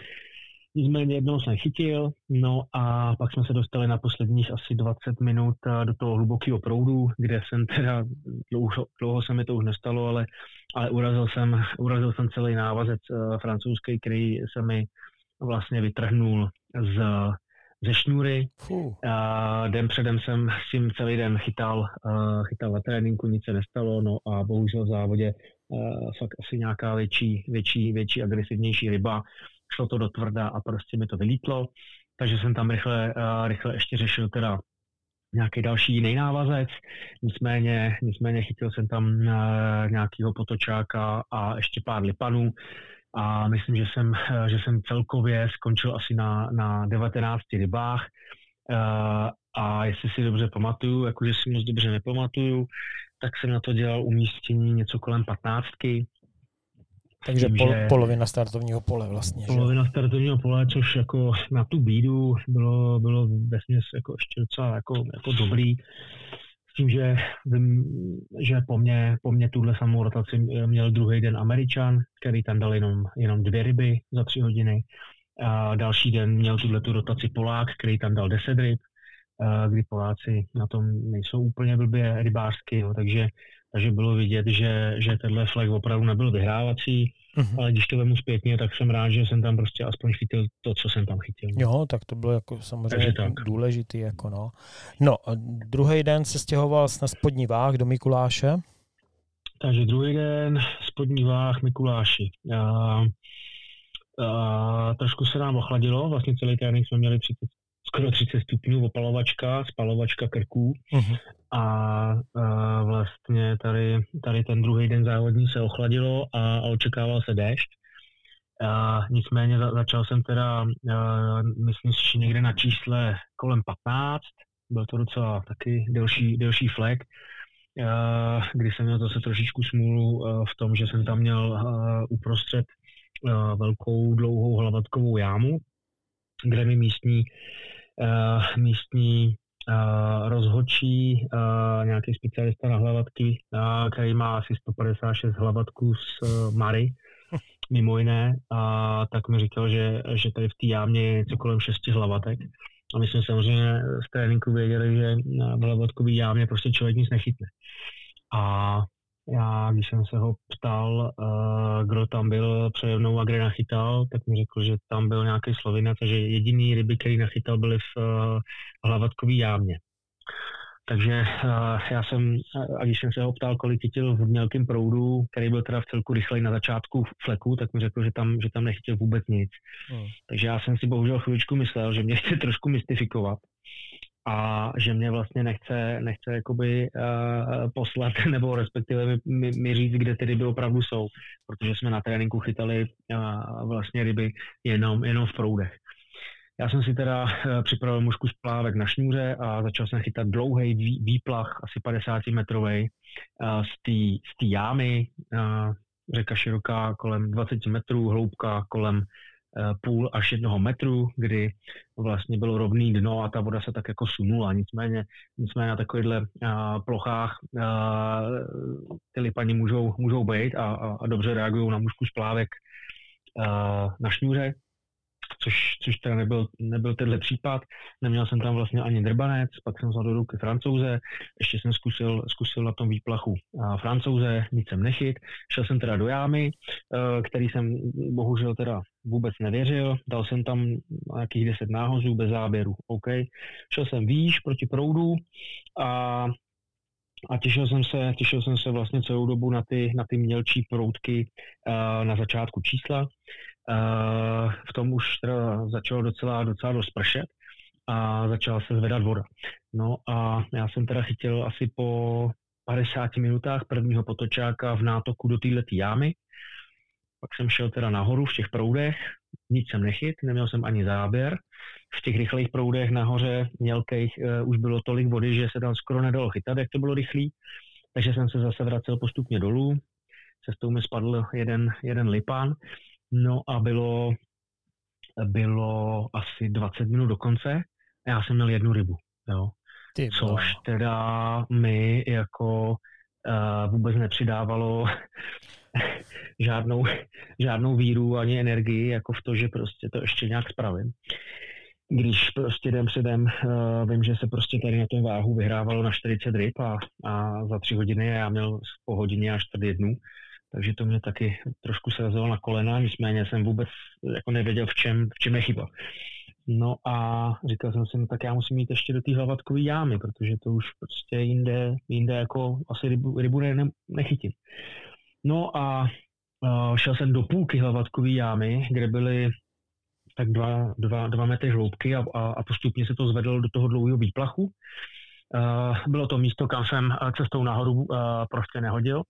Nicméně 0.76 1.15
jednou 1.15 1.39
jsem 1.39 1.57
chytil, 1.57 2.11
no 2.30 2.63
a 2.74 3.15
pak 3.15 3.34
jsme 3.34 3.43
se 3.43 3.53
dostali 3.53 3.88
na 3.88 3.97
posledních 3.97 4.51
asi 4.51 4.76
20 4.76 5.22
minut 5.22 5.55
do 5.84 5.93
toho 5.93 6.15
hlubokého 6.15 6.59
proudu, 6.59 7.07
kde 7.17 7.41
jsem 7.49 7.65
teda, 7.65 8.05
dlouho, 8.51 8.86
dlouho 9.01 9.22
se 9.22 9.34
mi 9.34 9.45
to 9.45 9.55
už 9.55 9.65
nestalo, 9.65 10.07
ale, 10.07 10.26
ale 10.76 10.89
urazil, 10.89 11.28
jsem, 11.28 11.63
urazil 11.80 12.13
jsem 12.13 12.30
celý 12.30 12.55
návazec 12.55 12.99
uh, 13.09 13.38
francouzský, 13.38 13.99
který 13.99 14.38
se 14.53 14.61
mi 14.61 14.86
vlastně 15.41 15.82
vytrhnul 15.82 16.49
z, 16.76 17.01
ze 17.86 17.93
šňůry. 17.93 18.47
A 19.07 19.67
den 19.67 19.88
předem 19.88 20.19
jsem 20.19 20.49
s 20.49 20.72
tím 20.72 20.91
celý 20.97 21.17
den 21.17 21.38
chytal, 21.38 21.86
chytal 22.49 22.72
na 22.72 22.80
tréninku, 22.80 23.28
nic 23.28 23.45
se 23.45 23.53
nestalo, 23.53 24.01
no 24.01 24.17
a 24.28 24.43
bohužel 24.43 24.84
v 24.86 24.88
závodě 24.88 25.34
fakt 26.19 26.36
asi 26.39 26.57
nějaká 26.57 26.95
větší, 26.95 27.45
větší, 27.47 27.93
větší 27.93 28.24
agresivnější 28.24 28.89
ryba. 28.89 29.24
Šlo 29.76 29.88
to 29.88 29.97
do 29.97 30.09
tvrda 30.09 30.47
a 30.47 30.61
prostě 30.61 30.97
mi 30.97 31.07
to 31.07 31.17
vylítlo, 31.17 31.67
takže 32.17 32.38
jsem 32.38 32.53
tam 32.53 32.69
rychle, 32.69 33.13
uh, 33.15 33.47
rychle 33.47 33.76
ještě 33.76 33.97
řešil 33.97 34.30
teda 34.30 34.59
nějaký 35.34 35.61
další 35.61 35.93
jiný 35.93 36.15
návazec, 36.15 36.69
nicméně, 37.22 37.97
nicméně 38.01 38.43
chytil 38.43 38.72
jsem 38.72 38.88
tam 38.88 39.05
uh, 39.05 39.91
nějakého 39.91 40.34
potočáka 40.34 41.24
a 41.32 41.55
ještě 41.55 41.82
pár 41.86 42.03
lipanů. 42.03 42.51
A 43.15 43.47
myslím, 43.47 43.76
že 43.76 43.84
jsem, 43.93 44.13
že 44.47 44.57
jsem 44.63 44.82
celkově 44.82 45.49
skončil 45.53 45.95
asi 45.95 46.13
na, 46.13 46.51
na 46.51 46.86
19 46.86 47.41
rybách. 47.53 48.07
A 49.57 49.86
jestli 49.86 50.09
si 50.09 50.24
dobře 50.24 50.47
pamatuju, 50.47 51.05
jakože 51.05 51.34
si 51.34 51.49
moc 51.49 51.63
dobře 51.63 51.91
nepamatuju, 51.91 52.67
tak 53.22 53.32
jsem 53.38 53.49
na 53.49 53.59
to 53.59 53.74
dělal 53.74 54.03
umístění 54.03 54.74
něco 54.74 54.99
kolem 54.99 55.24
15 55.26 55.65
takže 57.26 57.45
tím, 57.45 57.57
pol, 57.57 57.74
polovina 57.89 58.26
startovního 58.26 58.82
pole 58.82 59.07
vlastně. 59.07 59.45
Polovina 59.45 59.84
že? 59.84 59.89
startovního 59.89 60.38
pole, 60.38 60.67
což 60.67 60.95
jako 60.95 61.32
na 61.51 61.65
tu 61.65 61.80
bídu 61.80 62.36
bylo, 62.47 62.99
bylo 62.99 63.28
vesměs 63.28 63.84
jako 63.95 64.15
ještě 64.19 64.41
docela 64.41 64.76
jako, 64.76 64.93
jako 65.13 65.32
dobrý. 65.32 65.76
S 66.69 66.74
tím, 66.78 66.89
že 66.89 67.15
vím, 67.45 67.86
že 68.39 68.61
po 68.67 68.78
mně, 68.78 69.17
po 69.22 69.32
mně 69.32 69.49
tuhle 69.49 69.76
samou 69.78 70.03
rotaci 70.03 70.38
měl 70.65 70.91
druhý 70.91 71.22
den 71.22 71.38
Američan, 71.38 71.99
který 72.22 72.43
tam 72.43 72.59
dal 72.59 72.74
jenom, 72.74 73.03
jenom 73.17 73.43
dvě 73.43 73.63
ryby 73.63 73.99
za 74.11 74.24
tři 74.24 74.41
hodiny. 74.41 74.84
A 75.43 75.76
další 75.76 76.11
den 76.11 76.32
měl 76.36 76.57
tuhle 76.57 76.82
tu 76.82 76.91
rotaci 76.91 77.30
Polák, 77.36 77.67
který 77.80 77.99
tam 77.99 78.15
dal 78.15 78.30
deset 78.30 78.59
ryb, 78.59 78.80
kdy 79.69 79.83
Poláci 79.89 80.47
na 80.55 80.67
tom 80.67 81.11
nejsou 81.11 81.41
úplně 81.41 81.77
blbě 81.77 82.23
rybářsky, 82.23 82.81
no, 82.81 82.93
takže 82.93 83.27
takže 83.71 83.91
bylo 83.91 84.15
vidět, 84.15 84.47
že, 84.47 84.95
že 84.97 85.17
tenhle 85.17 85.45
flag 85.45 85.69
opravdu 85.69 86.05
nebyl 86.05 86.31
vyhrávací, 86.31 87.13
uh-huh. 87.37 87.59
ale 87.59 87.71
když 87.71 87.87
to 87.87 87.97
vemu 87.97 88.15
zpětně, 88.15 88.57
tak 88.57 88.75
jsem 88.75 88.89
rád, 88.89 89.09
že 89.09 89.21
jsem 89.21 89.41
tam 89.41 89.57
prostě 89.57 89.83
aspoň 89.83 90.13
chytil 90.13 90.47
to, 90.61 90.73
co 90.73 90.89
jsem 90.89 91.05
tam 91.05 91.19
chytil. 91.19 91.49
No. 91.49 91.61
Jo, 91.61 91.85
tak 91.89 92.05
to 92.05 92.15
bylo 92.15 92.31
jako 92.31 92.61
samozřejmě 92.61 93.13
tak. 93.13 93.33
důležitý. 93.45 93.99
Jako 93.99 94.29
no. 94.29 94.49
no, 94.99 95.17
druhý 95.67 96.03
den 96.03 96.25
se 96.25 96.39
stěhoval 96.39 96.87
na 97.01 97.07
spodní 97.07 97.47
váh 97.47 97.75
do 97.75 97.85
Mikuláše. 97.85 98.55
Takže 99.61 99.85
druhý 99.85 100.13
den 100.13 100.59
spodní 100.87 101.23
váh 101.23 101.61
Mikuláši. 101.61 102.31
A, 102.55 103.03
a, 104.25 104.93
trošku 104.93 105.25
se 105.25 105.39
nám 105.39 105.55
ochladilo, 105.55 106.09
vlastně 106.09 106.35
celý 106.35 106.57
trénink 106.57 106.87
jsme 106.87 106.97
měli 106.97 107.19
30, 107.19 107.39
skoro 107.88 108.11
30 108.11 108.41
stupňů, 108.41 108.86
opalovačka, 108.86 109.63
spalovačka 109.65 110.27
krků 110.27 110.73
uh-huh. 110.93 111.19
a, 111.51 111.61
a 112.36 112.84
vlastně 112.84 113.57
tady, 113.57 113.99
tady 114.23 114.43
ten 114.43 114.61
druhý 114.61 114.88
den 114.88 115.05
závodní 115.05 115.47
se 115.47 115.61
ochladilo 115.61 116.25
a, 116.34 116.57
a 116.57 116.61
očekával 116.61 117.21
se 117.21 117.34
déšť. 117.34 117.69
A 118.61 119.01
nicméně 119.09 119.59
za, 119.59 119.71
začal 119.71 120.05
jsem 120.05 120.23
teda, 120.23 120.65
a, 120.93 121.41
myslím 121.65 121.93
si, 121.93 122.17
někde 122.17 122.41
na 122.41 122.53
čísle 122.53 123.15
kolem 123.36 123.61
15, 123.65 124.21
byl 124.69 124.86
to 124.86 124.97
docela 124.97 125.41
taky 125.47 125.86
delší, 125.89 126.38
delší 126.38 126.67
flek, 126.67 127.03
a, 127.88 128.41
kdy 128.53 128.71
jsem 128.71 128.86
měl 128.86 128.99
zase 128.99 129.19
trošičku 129.19 129.63
smůlu 129.63 130.25
v 130.45 130.55
tom, 130.57 130.75
že 130.75 130.88
jsem 130.88 131.05
tam 131.05 131.19
měl 131.19 131.53
a, 131.53 132.05
uprostřed 132.09 132.65
a, 133.29 133.55
velkou 133.55 134.15
dlouhou 134.15 134.57
hlavatkovou 134.57 135.17
jámu, 135.17 135.57
kde 136.43 136.65
mi 136.65 136.75
místní 136.75 137.23
místní 138.57 139.35
uh, 139.69 140.29
rozhodčí, 140.29 141.27
uh, 141.33 141.85
nějaký 141.85 142.13
specialista 142.13 142.69
na 142.69 142.77
hlavatky, 142.77 143.37
uh, 143.53 143.89
který 143.89 144.13
má 144.13 144.37
asi 144.37 144.55
156 144.55 145.35
hlavatků 145.35 145.93
z 145.95 146.27
Mary, 146.55 146.93
mimo 147.71 147.97
jiné, 147.97 148.35
a 148.51 149.05
tak 149.11 149.27
mi 149.29 149.39
říkal, 149.39 149.69
že, 149.69 150.03
že 150.15 150.31
tady 150.31 150.47
v 150.47 150.57
té 150.61 150.67
jámě 150.67 151.01
je 151.01 151.17
něco 151.17 151.37
kolem 151.37 151.59
6 151.59 151.87
hlavatek. 151.87 152.39
A 152.95 152.99
my 152.99 153.07
jsme 153.07 153.21
samozřejmě 153.23 153.81
z 154.07 154.09
tréninku 154.11 154.51
věděli, 154.51 154.95
že 154.95 155.15
v 155.57 155.61
hlavatkový 155.61 156.15
jámě 156.15 156.47
prostě 156.47 156.71
člověk 156.71 156.97
nic 156.97 157.09
nechytne. 157.09 157.47
A 158.33 158.83
já, 159.32 159.71
když 159.73 159.89
jsem 159.89 160.05
se 160.05 160.17
ho 160.17 160.36
ptal, 160.47 161.13
uh, 161.19 161.88
kdo 161.88 162.07
tam 162.07 162.29
byl 162.29 162.69
přede 162.73 162.99
mnou 162.99 163.19
a 163.19 163.23
kde 163.23 163.39
nachytal, 163.39 164.05
tak 164.11 164.21
mi 164.27 164.36
řekl, 164.36 164.63
že 164.63 164.75
tam 164.89 165.09
byl 165.09 165.23
nějaký 165.23 165.53
slovinec 165.61 165.97
a 166.01 166.05
že 166.05 166.19
jediný 166.19 166.75
ryby, 166.75 166.97
který 166.97 167.17
nachytal, 167.17 167.57
byly 167.57 167.77
v 167.77 167.97
uh, 167.97 168.39
hlavatkový 168.86 169.38
jámě. 169.38 169.79
Takže 170.86 171.23
uh, 171.43 171.79
já 171.91 172.03
jsem, 172.03 172.38
a 172.79 172.86
když 172.86 172.99
jsem 172.99 173.13
se 173.13 173.21
ho 173.21 173.34
ptal, 173.34 173.57
kolik 173.57 173.82
chytil 173.82 174.15
v 174.15 174.25
mělkém 174.25 174.65
proudu, 174.65 175.23
který 175.32 175.49
byl 175.49 175.61
teda 175.61 175.82
v 175.82 175.86
celku 175.86 176.13
rychlej 176.13 176.41
na 176.41 176.51
začátku 176.51 177.03
fleku, 177.25 177.55
tak 177.55 177.73
mi 177.73 177.79
řekl, 177.79 178.03
že 178.03 178.11
tam, 178.15 178.41
že 178.41 178.49
tam 178.53 178.63
nechytil 178.63 178.97
vůbec 178.97 179.23
nic. 179.27 179.49
Hmm. 179.89 180.05
Takže 180.29 180.47
já 180.47 180.59
jsem 180.59 180.77
si 180.77 180.88
bohužel 180.88 181.19
chvíličku 181.19 181.55
myslel, 181.55 181.93
že 181.93 182.03
mě 182.03 182.15
chce 182.15 182.36
trošku 182.36 182.69
mystifikovat 182.69 183.39
a 184.28 184.72
že 184.78 184.93
mě 184.93 185.11
vlastně 185.11 185.43
nechce, 185.43 185.99
nechce 186.01 186.34
jakoby 186.34 186.89
uh, 186.95 187.72
poslat, 187.76 188.13
nebo 188.30 188.55
respektive 188.55 189.17
mi, 189.26 189.51
mi 189.51 189.76
říct, 189.76 189.93
kde 189.93 190.15
ty 190.15 190.26
ryby 190.26 190.45
opravdu 190.45 190.82
jsou, 190.82 191.07
protože 191.47 191.74
jsme 191.76 191.89
na 191.89 192.01
tréninku 192.01 192.39
chytali 192.39 192.86
uh, 193.13 193.69
vlastně 193.69 194.03
ryby 194.03 194.32
jenom, 194.63 195.03
jenom 195.03 195.26
v 195.26 195.34
proudech. 195.34 195.78
Já 196.59 196.69
jsem 196.69 196.84
si 196.84 196.93
teda 196.93 197.24
uh, 197.24 197.63
připravil 197.63 198.01
mužku 198.01 198.28
z 198.28 198.34
plávek 198.41 198.76
na 198.76 198.86
šňůře 198.86 199.36
a 199.39 199.63
začal 199.63 199.88
jsem 199.88 200.01
chytat 200.01 200.28
dlouhý 200.28 200.74
vý, 200.74 200.99
výplach, 201.03 201.59
asi 201.63 201.80
50 201.84 202.28
metrový 202.28 202.88
z 203.63 204.38
té 204.38 204.45
jámy, 204.45 205.07
řeka 206.13 206.36
široká 206.36 206.95
kolem 206.95 207.32
20 207.32 207.65
metrů, 207.65 208.09
hloubka 208.09 208.65
kolem 208.69 208.97
Eh, 208.99 209.05
půl 209.82 210.10
až 210.14 210.32
jednoho 210.32 210.60
metru, 210.60 211.08
kdy 211.16 211.54
vlastně 211.97 212.38
bylo 212.38 212.58
rovný 212.58 212.93
dno 212.93 213.24
a 213.24 213.30
ta 213.30 213.41
voda 213.41 213.62
se 213.62 213.72
tak 213.72 213.88
jako 213.88 214.08
sunula. 214.08 214.54
Nicméně, 214.54 215.06
nicméně 215.38 215.68
na 215.68 215.76
takovýchhle 215.76 216.20
uh, 216.20 216.28
plochách 216.86 217.39
uh, 217.52 218.97
ty 219.12 219.22
lipani 219.22 219.54
můžou, 219.54 219.95
můžou 219.98 220.23
být 220.23 220.56
a, 220.56 220.65
a, 220.65 220.98
a 221.02 221.07
dobře 221.07 221.34
reagují 221.34 221.69
na 221.69 221.78
mužku 221.78 222.06
splávek 222.06 222.49
na 223.99 224.10
šňůře 224.10 224.53
což, 225.40 225.78
což 225.82 225.98
teda 225.98 226.15
nebyl, 226.15 226.48
nebyl 226.60 226.95
tenhle 226.95 227.18
případ. 227.18 227.61
Neměl 228.02 228.26
jsem 228.26 228.40
tam 228.40 228.56
vlastně 228.56 228.82
ani 228.82 229.03
drbanec, 229.03 229.49
pak 229.64 229.80
jsem 229.80 229.90
vzal 229.90 230.03
do 230.03 230.14
ruky 230.14 230.38
francouze, 230.38 230.99
ještě 231.40 231.60
jsem 231.60 231.73
zkusil, 231.73 232.23
zkusil 232.28 232.64
na 232.64 232.72
tom 232.72 232.90
výplachu 232.90 233.36
a 233.64 233.78
francouze, 233.78 234.45
nic 234.52 234.69
jsem 234.69 234.84
nechyt. 234.84 235.19
Šel 235.52 235.65
jsem 235.65 235.80
teda 235.80 235.98
do 235.98 236.07
jámy, 236.07 236.52
eh, 236.52 237.22
který 237.22 237.49
jsem 237.49 237.91
bohužel 237.94 238.56
teda 238.56 238.82
vůbec 239.03 239.34
nevěřil, 239.40 239.98
dal 240.07 240.26
jsem 240.26 240.44
tam 240.44 240.78
nějakých 241.15 241.45
10 241.45 241.69
náhozů 241.69 242.15
bez 242.15 242.30
záběru, 242.30 242.76
OK. 242.88 243.07
Šel 243.73 243.86
jsem 243.86 244.06
výš 244.06 244.40
proti 244.40 244.65
proudu 244.65 245.15
a 245.80 246.28
a 247.30 247.38
těšil 247.38 247.68
jsem 247.68 247.84
se, 247.84 248.14
těšil 248.18 248.41
jsem 248.41 248.57
se 248.57 248.72
vlastně 248.72 249.02
celou 249.03 249.26
dobu 249.26 249.49
na 249.49 249.64
ty, 249.69 249.91
na 249.95 250.06
ty 250.10 250.18
mělčí 250.18 250.65
proutky 250.69 251.30
uh, 251.68 252.06
na 252.06 252.15
začátku 252.15 252.61
čísla 252.61 253.07
v 254.69 254.73
tom 254.73 254.94
už 254.94 255.18
teda 255.18 255.69
začalo 255.69 256.02
docela, 256.02 256.44
docela 256.44 256.73
dost 256.73 256.90
pršet 256.90 257.26
a 257.88 258.28
začala 258.28 258.61
se 258.61 258.78
zvedat 258.78 259.03
voda. 259.03 259.23
No 259.73 259.98
a 260.10 260.45
já 260.53 260.69
jsem 260.69 260.86
teda 260.86 261.02
chytil 261.02 261.44
asi 261.44 261.72
po 261.76 262.32
50 262.65 263.18
minutách 263.18 263.65
prvního 263.68 264.03
potočáka 264.03 264.76
v 264.76 264.82
nátoku 264.82 265.28
do 265.28 265.38
této 265.38 265.61
jámy. 265.72 266.14
Pak 267.22 267.35
jsem 267.35 267.49
šel 267.49 267.69
teda 267.69 267.89
nahoru 267.89 268.26
v 268.26 268.34
těch 268.34 268.49
proudech, 268.49 268.95
nic 269.49 269.69
jsem 269.69 269.81
nechyt, 269.81 270.15
neměl 270.23 270.48
jsem 270.48 270.65
ani 270.65 270.85
záběr. 270.85 271.38
V 271.95 272.02
těch 272.02 272.15
rychlých 272.15 272.49
proudech 272.49 272.91
nahoře 272.91 273.49
mělkých 273.60 274.19
uh, 274.41 274.49
už 274.49 274.57
bylo 274.57 274.81
tolik 274.85 275.07
vody, 275.07 275.35
že 275.35 275.48
se 275.52 275.60
tam 275.60 275.76
skoro 275.76 276.02
nedalo 276.02 276.30
chytat, 276.30 276.57
jak 276.57 276.69
to 276.69 276.80
bylo 276.80 276.93
rychlý. 276.93 277.34
Takže 277.93 278.14
jsem 278.14 278.30
se 278.30 278.39
zase 278.39 278.64
vracel 278.64 278.98
postupně 278.98 279.39
dolů. 279.39 279.77
Cestou 280.45 280.72
mi 280.72 280.81
spadl 280.81 281.26
jeden, 281.34 281.69
jeden 281.84 282.10
lipan 282.10 282.56
No 283.11 283.41
a 283.48 283.60
bylo, 283.60 284.14
bylo 285.26 286.10
asi 286.14 286.49
20 286.49 286.85
minut 286.85 287.06
do 287.06 287.18
konce 287.18 287.64
a 288.07 288.10
já 288.10 288.23
jsem 288.23 288.35
měl 288.35 288.49
jednu 288.49 288.73
rybu. 288.73 288.95
Jo. 289.30 289.49
Ty 289.95 290.10
což 290.10 290.53
teda 290.65 291.45
mi 291.49 292.03
jako 292.07 292.69
uh, 292.69 293.72
vůbec 293.72 293.95
nepřidávalo 293.95 294.85
žádnou, 296.39 296.84
žádnou 297.39 297.76
víru 297.76 298.18
ani 298.18 298.39
energii 298.39 298.88
jako 298.88 299.14
v 299.14 299.22
to, 299.23 299.35
že 299.35 299.48
prostě 299.48 299.89
to 299.91 300.02
ještě 300.02 300.27
nějak 300.27 300.49
spravím. 300.49 300.91
Když 301.89 302.30
prostě 302.30 302.72
den 302.72 302.85
předem 302.85 303.26
uh, 303.26 303.89
vím, 303.89 304.03
že 304.03 304.15
se 304.15 304.27
prostě 304.27 304.60
tady 304.64 304.80
na 304.80 304.85
tom 304.91 305.03
váhu 305.03 305.35
vyhrávalo 305.35 305.84
na 305.84 305.91
40 305.91 306.35
ryb 306.35 306.60
a, 306.60 306.77
a 307.06 307.45
za 307.45 307.60
tři 307.60 307.76
hodiny 307.76 308.07
já 308.07 308.30
měl 308.30 308.60
po 308.85 308.95
hodině 308.95 309.34
až 309.34 309.45
tady 309.45 309.68
jednu, 309.68 309.95
takže 310.52 310.73
to 310.73 310.85
mě 310.85 310.99
taky 311.02 311.39
trošku 311.61 311.91
srazilo 311.91 312.27
na 312.27 312.38
kolena, 312.38 312.80
nicméně 312.80 313.26
jsem 313.26 313.43
vůbec 313.43 313.69
jako 314.14 314.31
nevěděl, 314.31 314.65
v 314.65 314.73
čem, 314.73 315.10
v 315.15 315.19
čem 315.19 315.35
je 315.35 315.41
chyba. 315.41 315.68
No 316.48 316.76
a 316.88 317.34
říkal 317.49 317.72
jsem 317.72 317.85
si, 317.85 317.98
no 317.98 318.07
tak 318.07 318.23
já 318.23 318.34
musím 318.34 318.57
jít 318.57 318.69
ještě 318.69 318.93
do 318.93 319.02
té 319.02 319.15
hlavatkové 319.15 319.61
jámy, 319.61 319.98
protože 319.98 320.35
to 320.43 320.52
už 320.52 320.65
prostě 320.80 321.15
jinde, 321.15 321.76
jinde 321.89 322.14
jako 322.14 322.60
asi 322.69 322.89
rybu, 322.89 323.19
rybu 323.19 323.39
ne, 323.39 323.69
nechytím. 323.89 324.31
No 325.23 325.57
a 325.57 325.81
uh, 325.81 326.76
šel 326.76 326.95
jsem 326.95 327.14
do 327.14 327.23
půlky 327.23 327.60
hlavatkové 327.60 328.10
jámy, 328.10 328.68
kde 328.72 328.88
byly 328.88 329.30
tak 330.18 330.31
dva, 330.31 330.73
dva, 330.77 331.07
dva 331.07 331.26
metry 331.26 331.49
hloubky 331.49 331.95
a, 331.95 332.06
a, 332.14 332.19
a 332.19 332.43
postupně 332.43 332.85
se 332.85 332.93
to 332.98 333.07
zvedlo 333.07 333.41
do 333.41 333.49
toho 333.53 333.68
dlouhého 333.68 333.98
výplachu. 333.98 334.43
Uh, 334.43 335.77
bylo 335.88 336.07
to 336.07 336.18
místo, 336.18 336.48
kam 336.48 336.65
jsem 336.65 336.89
cestou 337.18 337.43
nahoru 337.43 337.73
uh, 337.73 337.98
prostě 338.30 338.61
nehodil. 338.61 339.03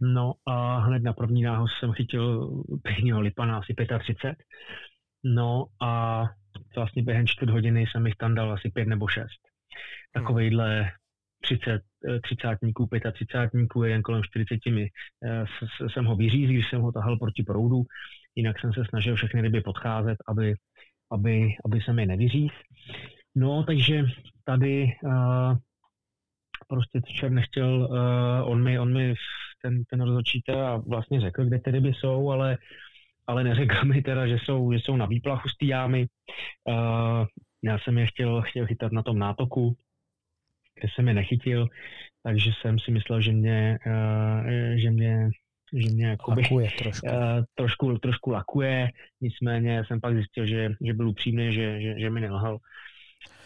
No 0.00 0.32
a 0.46 0.78
hned 0.78 1.02
na 1.02 1.12
první 1.12 1.42
nához 1.42 1.70
jsem 1.78 1.92
chytil 1.92 2.50
pěkného 2.82 3.20
lipa 3.20 3.46
na 3.46 3.58
asi 3.58 3.74
35. 3.98 4.36
No 5.24 5.66
a 5.82 6.24
vlastně 6.76 7.02
během 7.02 7.26
čtvrt 7.26 7.50
hodiny 7.50 7.86
jsem 7.86 8.06
jich 8.06 8.16
tam 8.16 8.34
dal 8.34 8.52
asi 8.52 8.70
pět 8.70 8.88
nebo 8.88 9.08
šest. 9.08 9.40
Takovejhle 10.12 10.92
30, 11.42 11.82
30 12.22 12.58
35 13.12 13.68
jeden 13.84 14.02
kolem 14.02 14.22
40 14.22 14.70
mi, 14.70 14.88
eh, 15.24 15.44
jsem 15.88 16.04
ho 16.04 16.16
vyříz, 16.16 16.50
když 16.50 16.70
jsem 16.70 16.80
ho 16.80 16.92
tahal 16.92 17.16
proti 17.16 17.42
proudu, 17.42 17.82
jinak 18.34 18.60
jsem 18.60 18.72
se 18.72 18.84
snažil 18.88 19.16
všechny 19.16 19.40
ryby 19.42 19.60
podcházet, 19.60 20.18
aby, 20.28 20.54
aby, 21.10 21.48
aby 21.64 21.80
se 21.80 21.92
mi 21.92 22.06
nevyříz. 22.06 22.52
No, 23.34 23.64
takže 23.64 24.04
tady 24.44 24.92
uh, 25.04 25.56
prostě 26.68 27.00
čert 27.00 27.32
nechtěl, 27.32 27.88
uh, 27.90 28.50
on 28.50 28.62
mi, 28.62 28.78
on 28.78 28.92
mi 28.92 29.14
ten, 29.62 29.84
ten 29.84 30.00
rozhodčíte 30.00 30.66
a 30.66 30.76
vlastně 30.76 31.20
řekl, 31.20 31.44
kde 31.44 31.58
ty 31.58 31.70
ryby 31.70 31.94
jsou, 31.94 32.30
ale 32.30 32.58
ale 33.26 33.44
neřekl 33.44 33.86
mi 33.86 34.02
teda, 34.02 34.26
že 34.26 34.38
jsou, 34.44 34.72
že 34.72 34.78
jsou 34.78 34.96
na 34.96 35.06
výplachu 35.06 35.48
z 35.48 35.56
té 35.56 35.66
jámy. 35.66 36.06
Uh, 36.68 37.26
já 37.62 37.78
jsem 37.78 37.98
je 37.98 38.06
chtěl, 38.06 38.42
chtěl 38.42 38.66
chytat 38.66 38.92
na 38.92 39.02
tom 39.02 39.18
nátoku, 39.18 39.76
jsem 40.88 41.08
je 41.08 41.14
nechytil, 41.14 41.66
takže 42.22 42.50
jsem 42.60 42.78
si 42.78 42.90
myslel, 42.90 43.20
že 43.20 43.32
mě, 43.32 43.78
uh, 43.86 44.76
že 44.76 44.90
mě 44.90 45.30
že 45.72 45.88
mě 45.92 46.06
jakoby, 46.06 46.42
lakuje 46.42 46.70
trošku. 46.78 47.06
Uh, 47.06 47.44
trošku, 47.54 47.98
trošku 47.98 48.30
lakuje, 48.30 48.88
nicméně 49.20 49.84
jsem 49.84 50.00
pak 50.00 50.14
zjistil, 50.14 50.46
že, 50.46 50.70
že 50.80 50.94
byl 50.94 51.08
upřímný, 51.08 51.52
že, 51.52 51.80
že, 51.80 52.00
že 52.00 52.10
mi 52.10 52.20
nelhal 52.20 52.58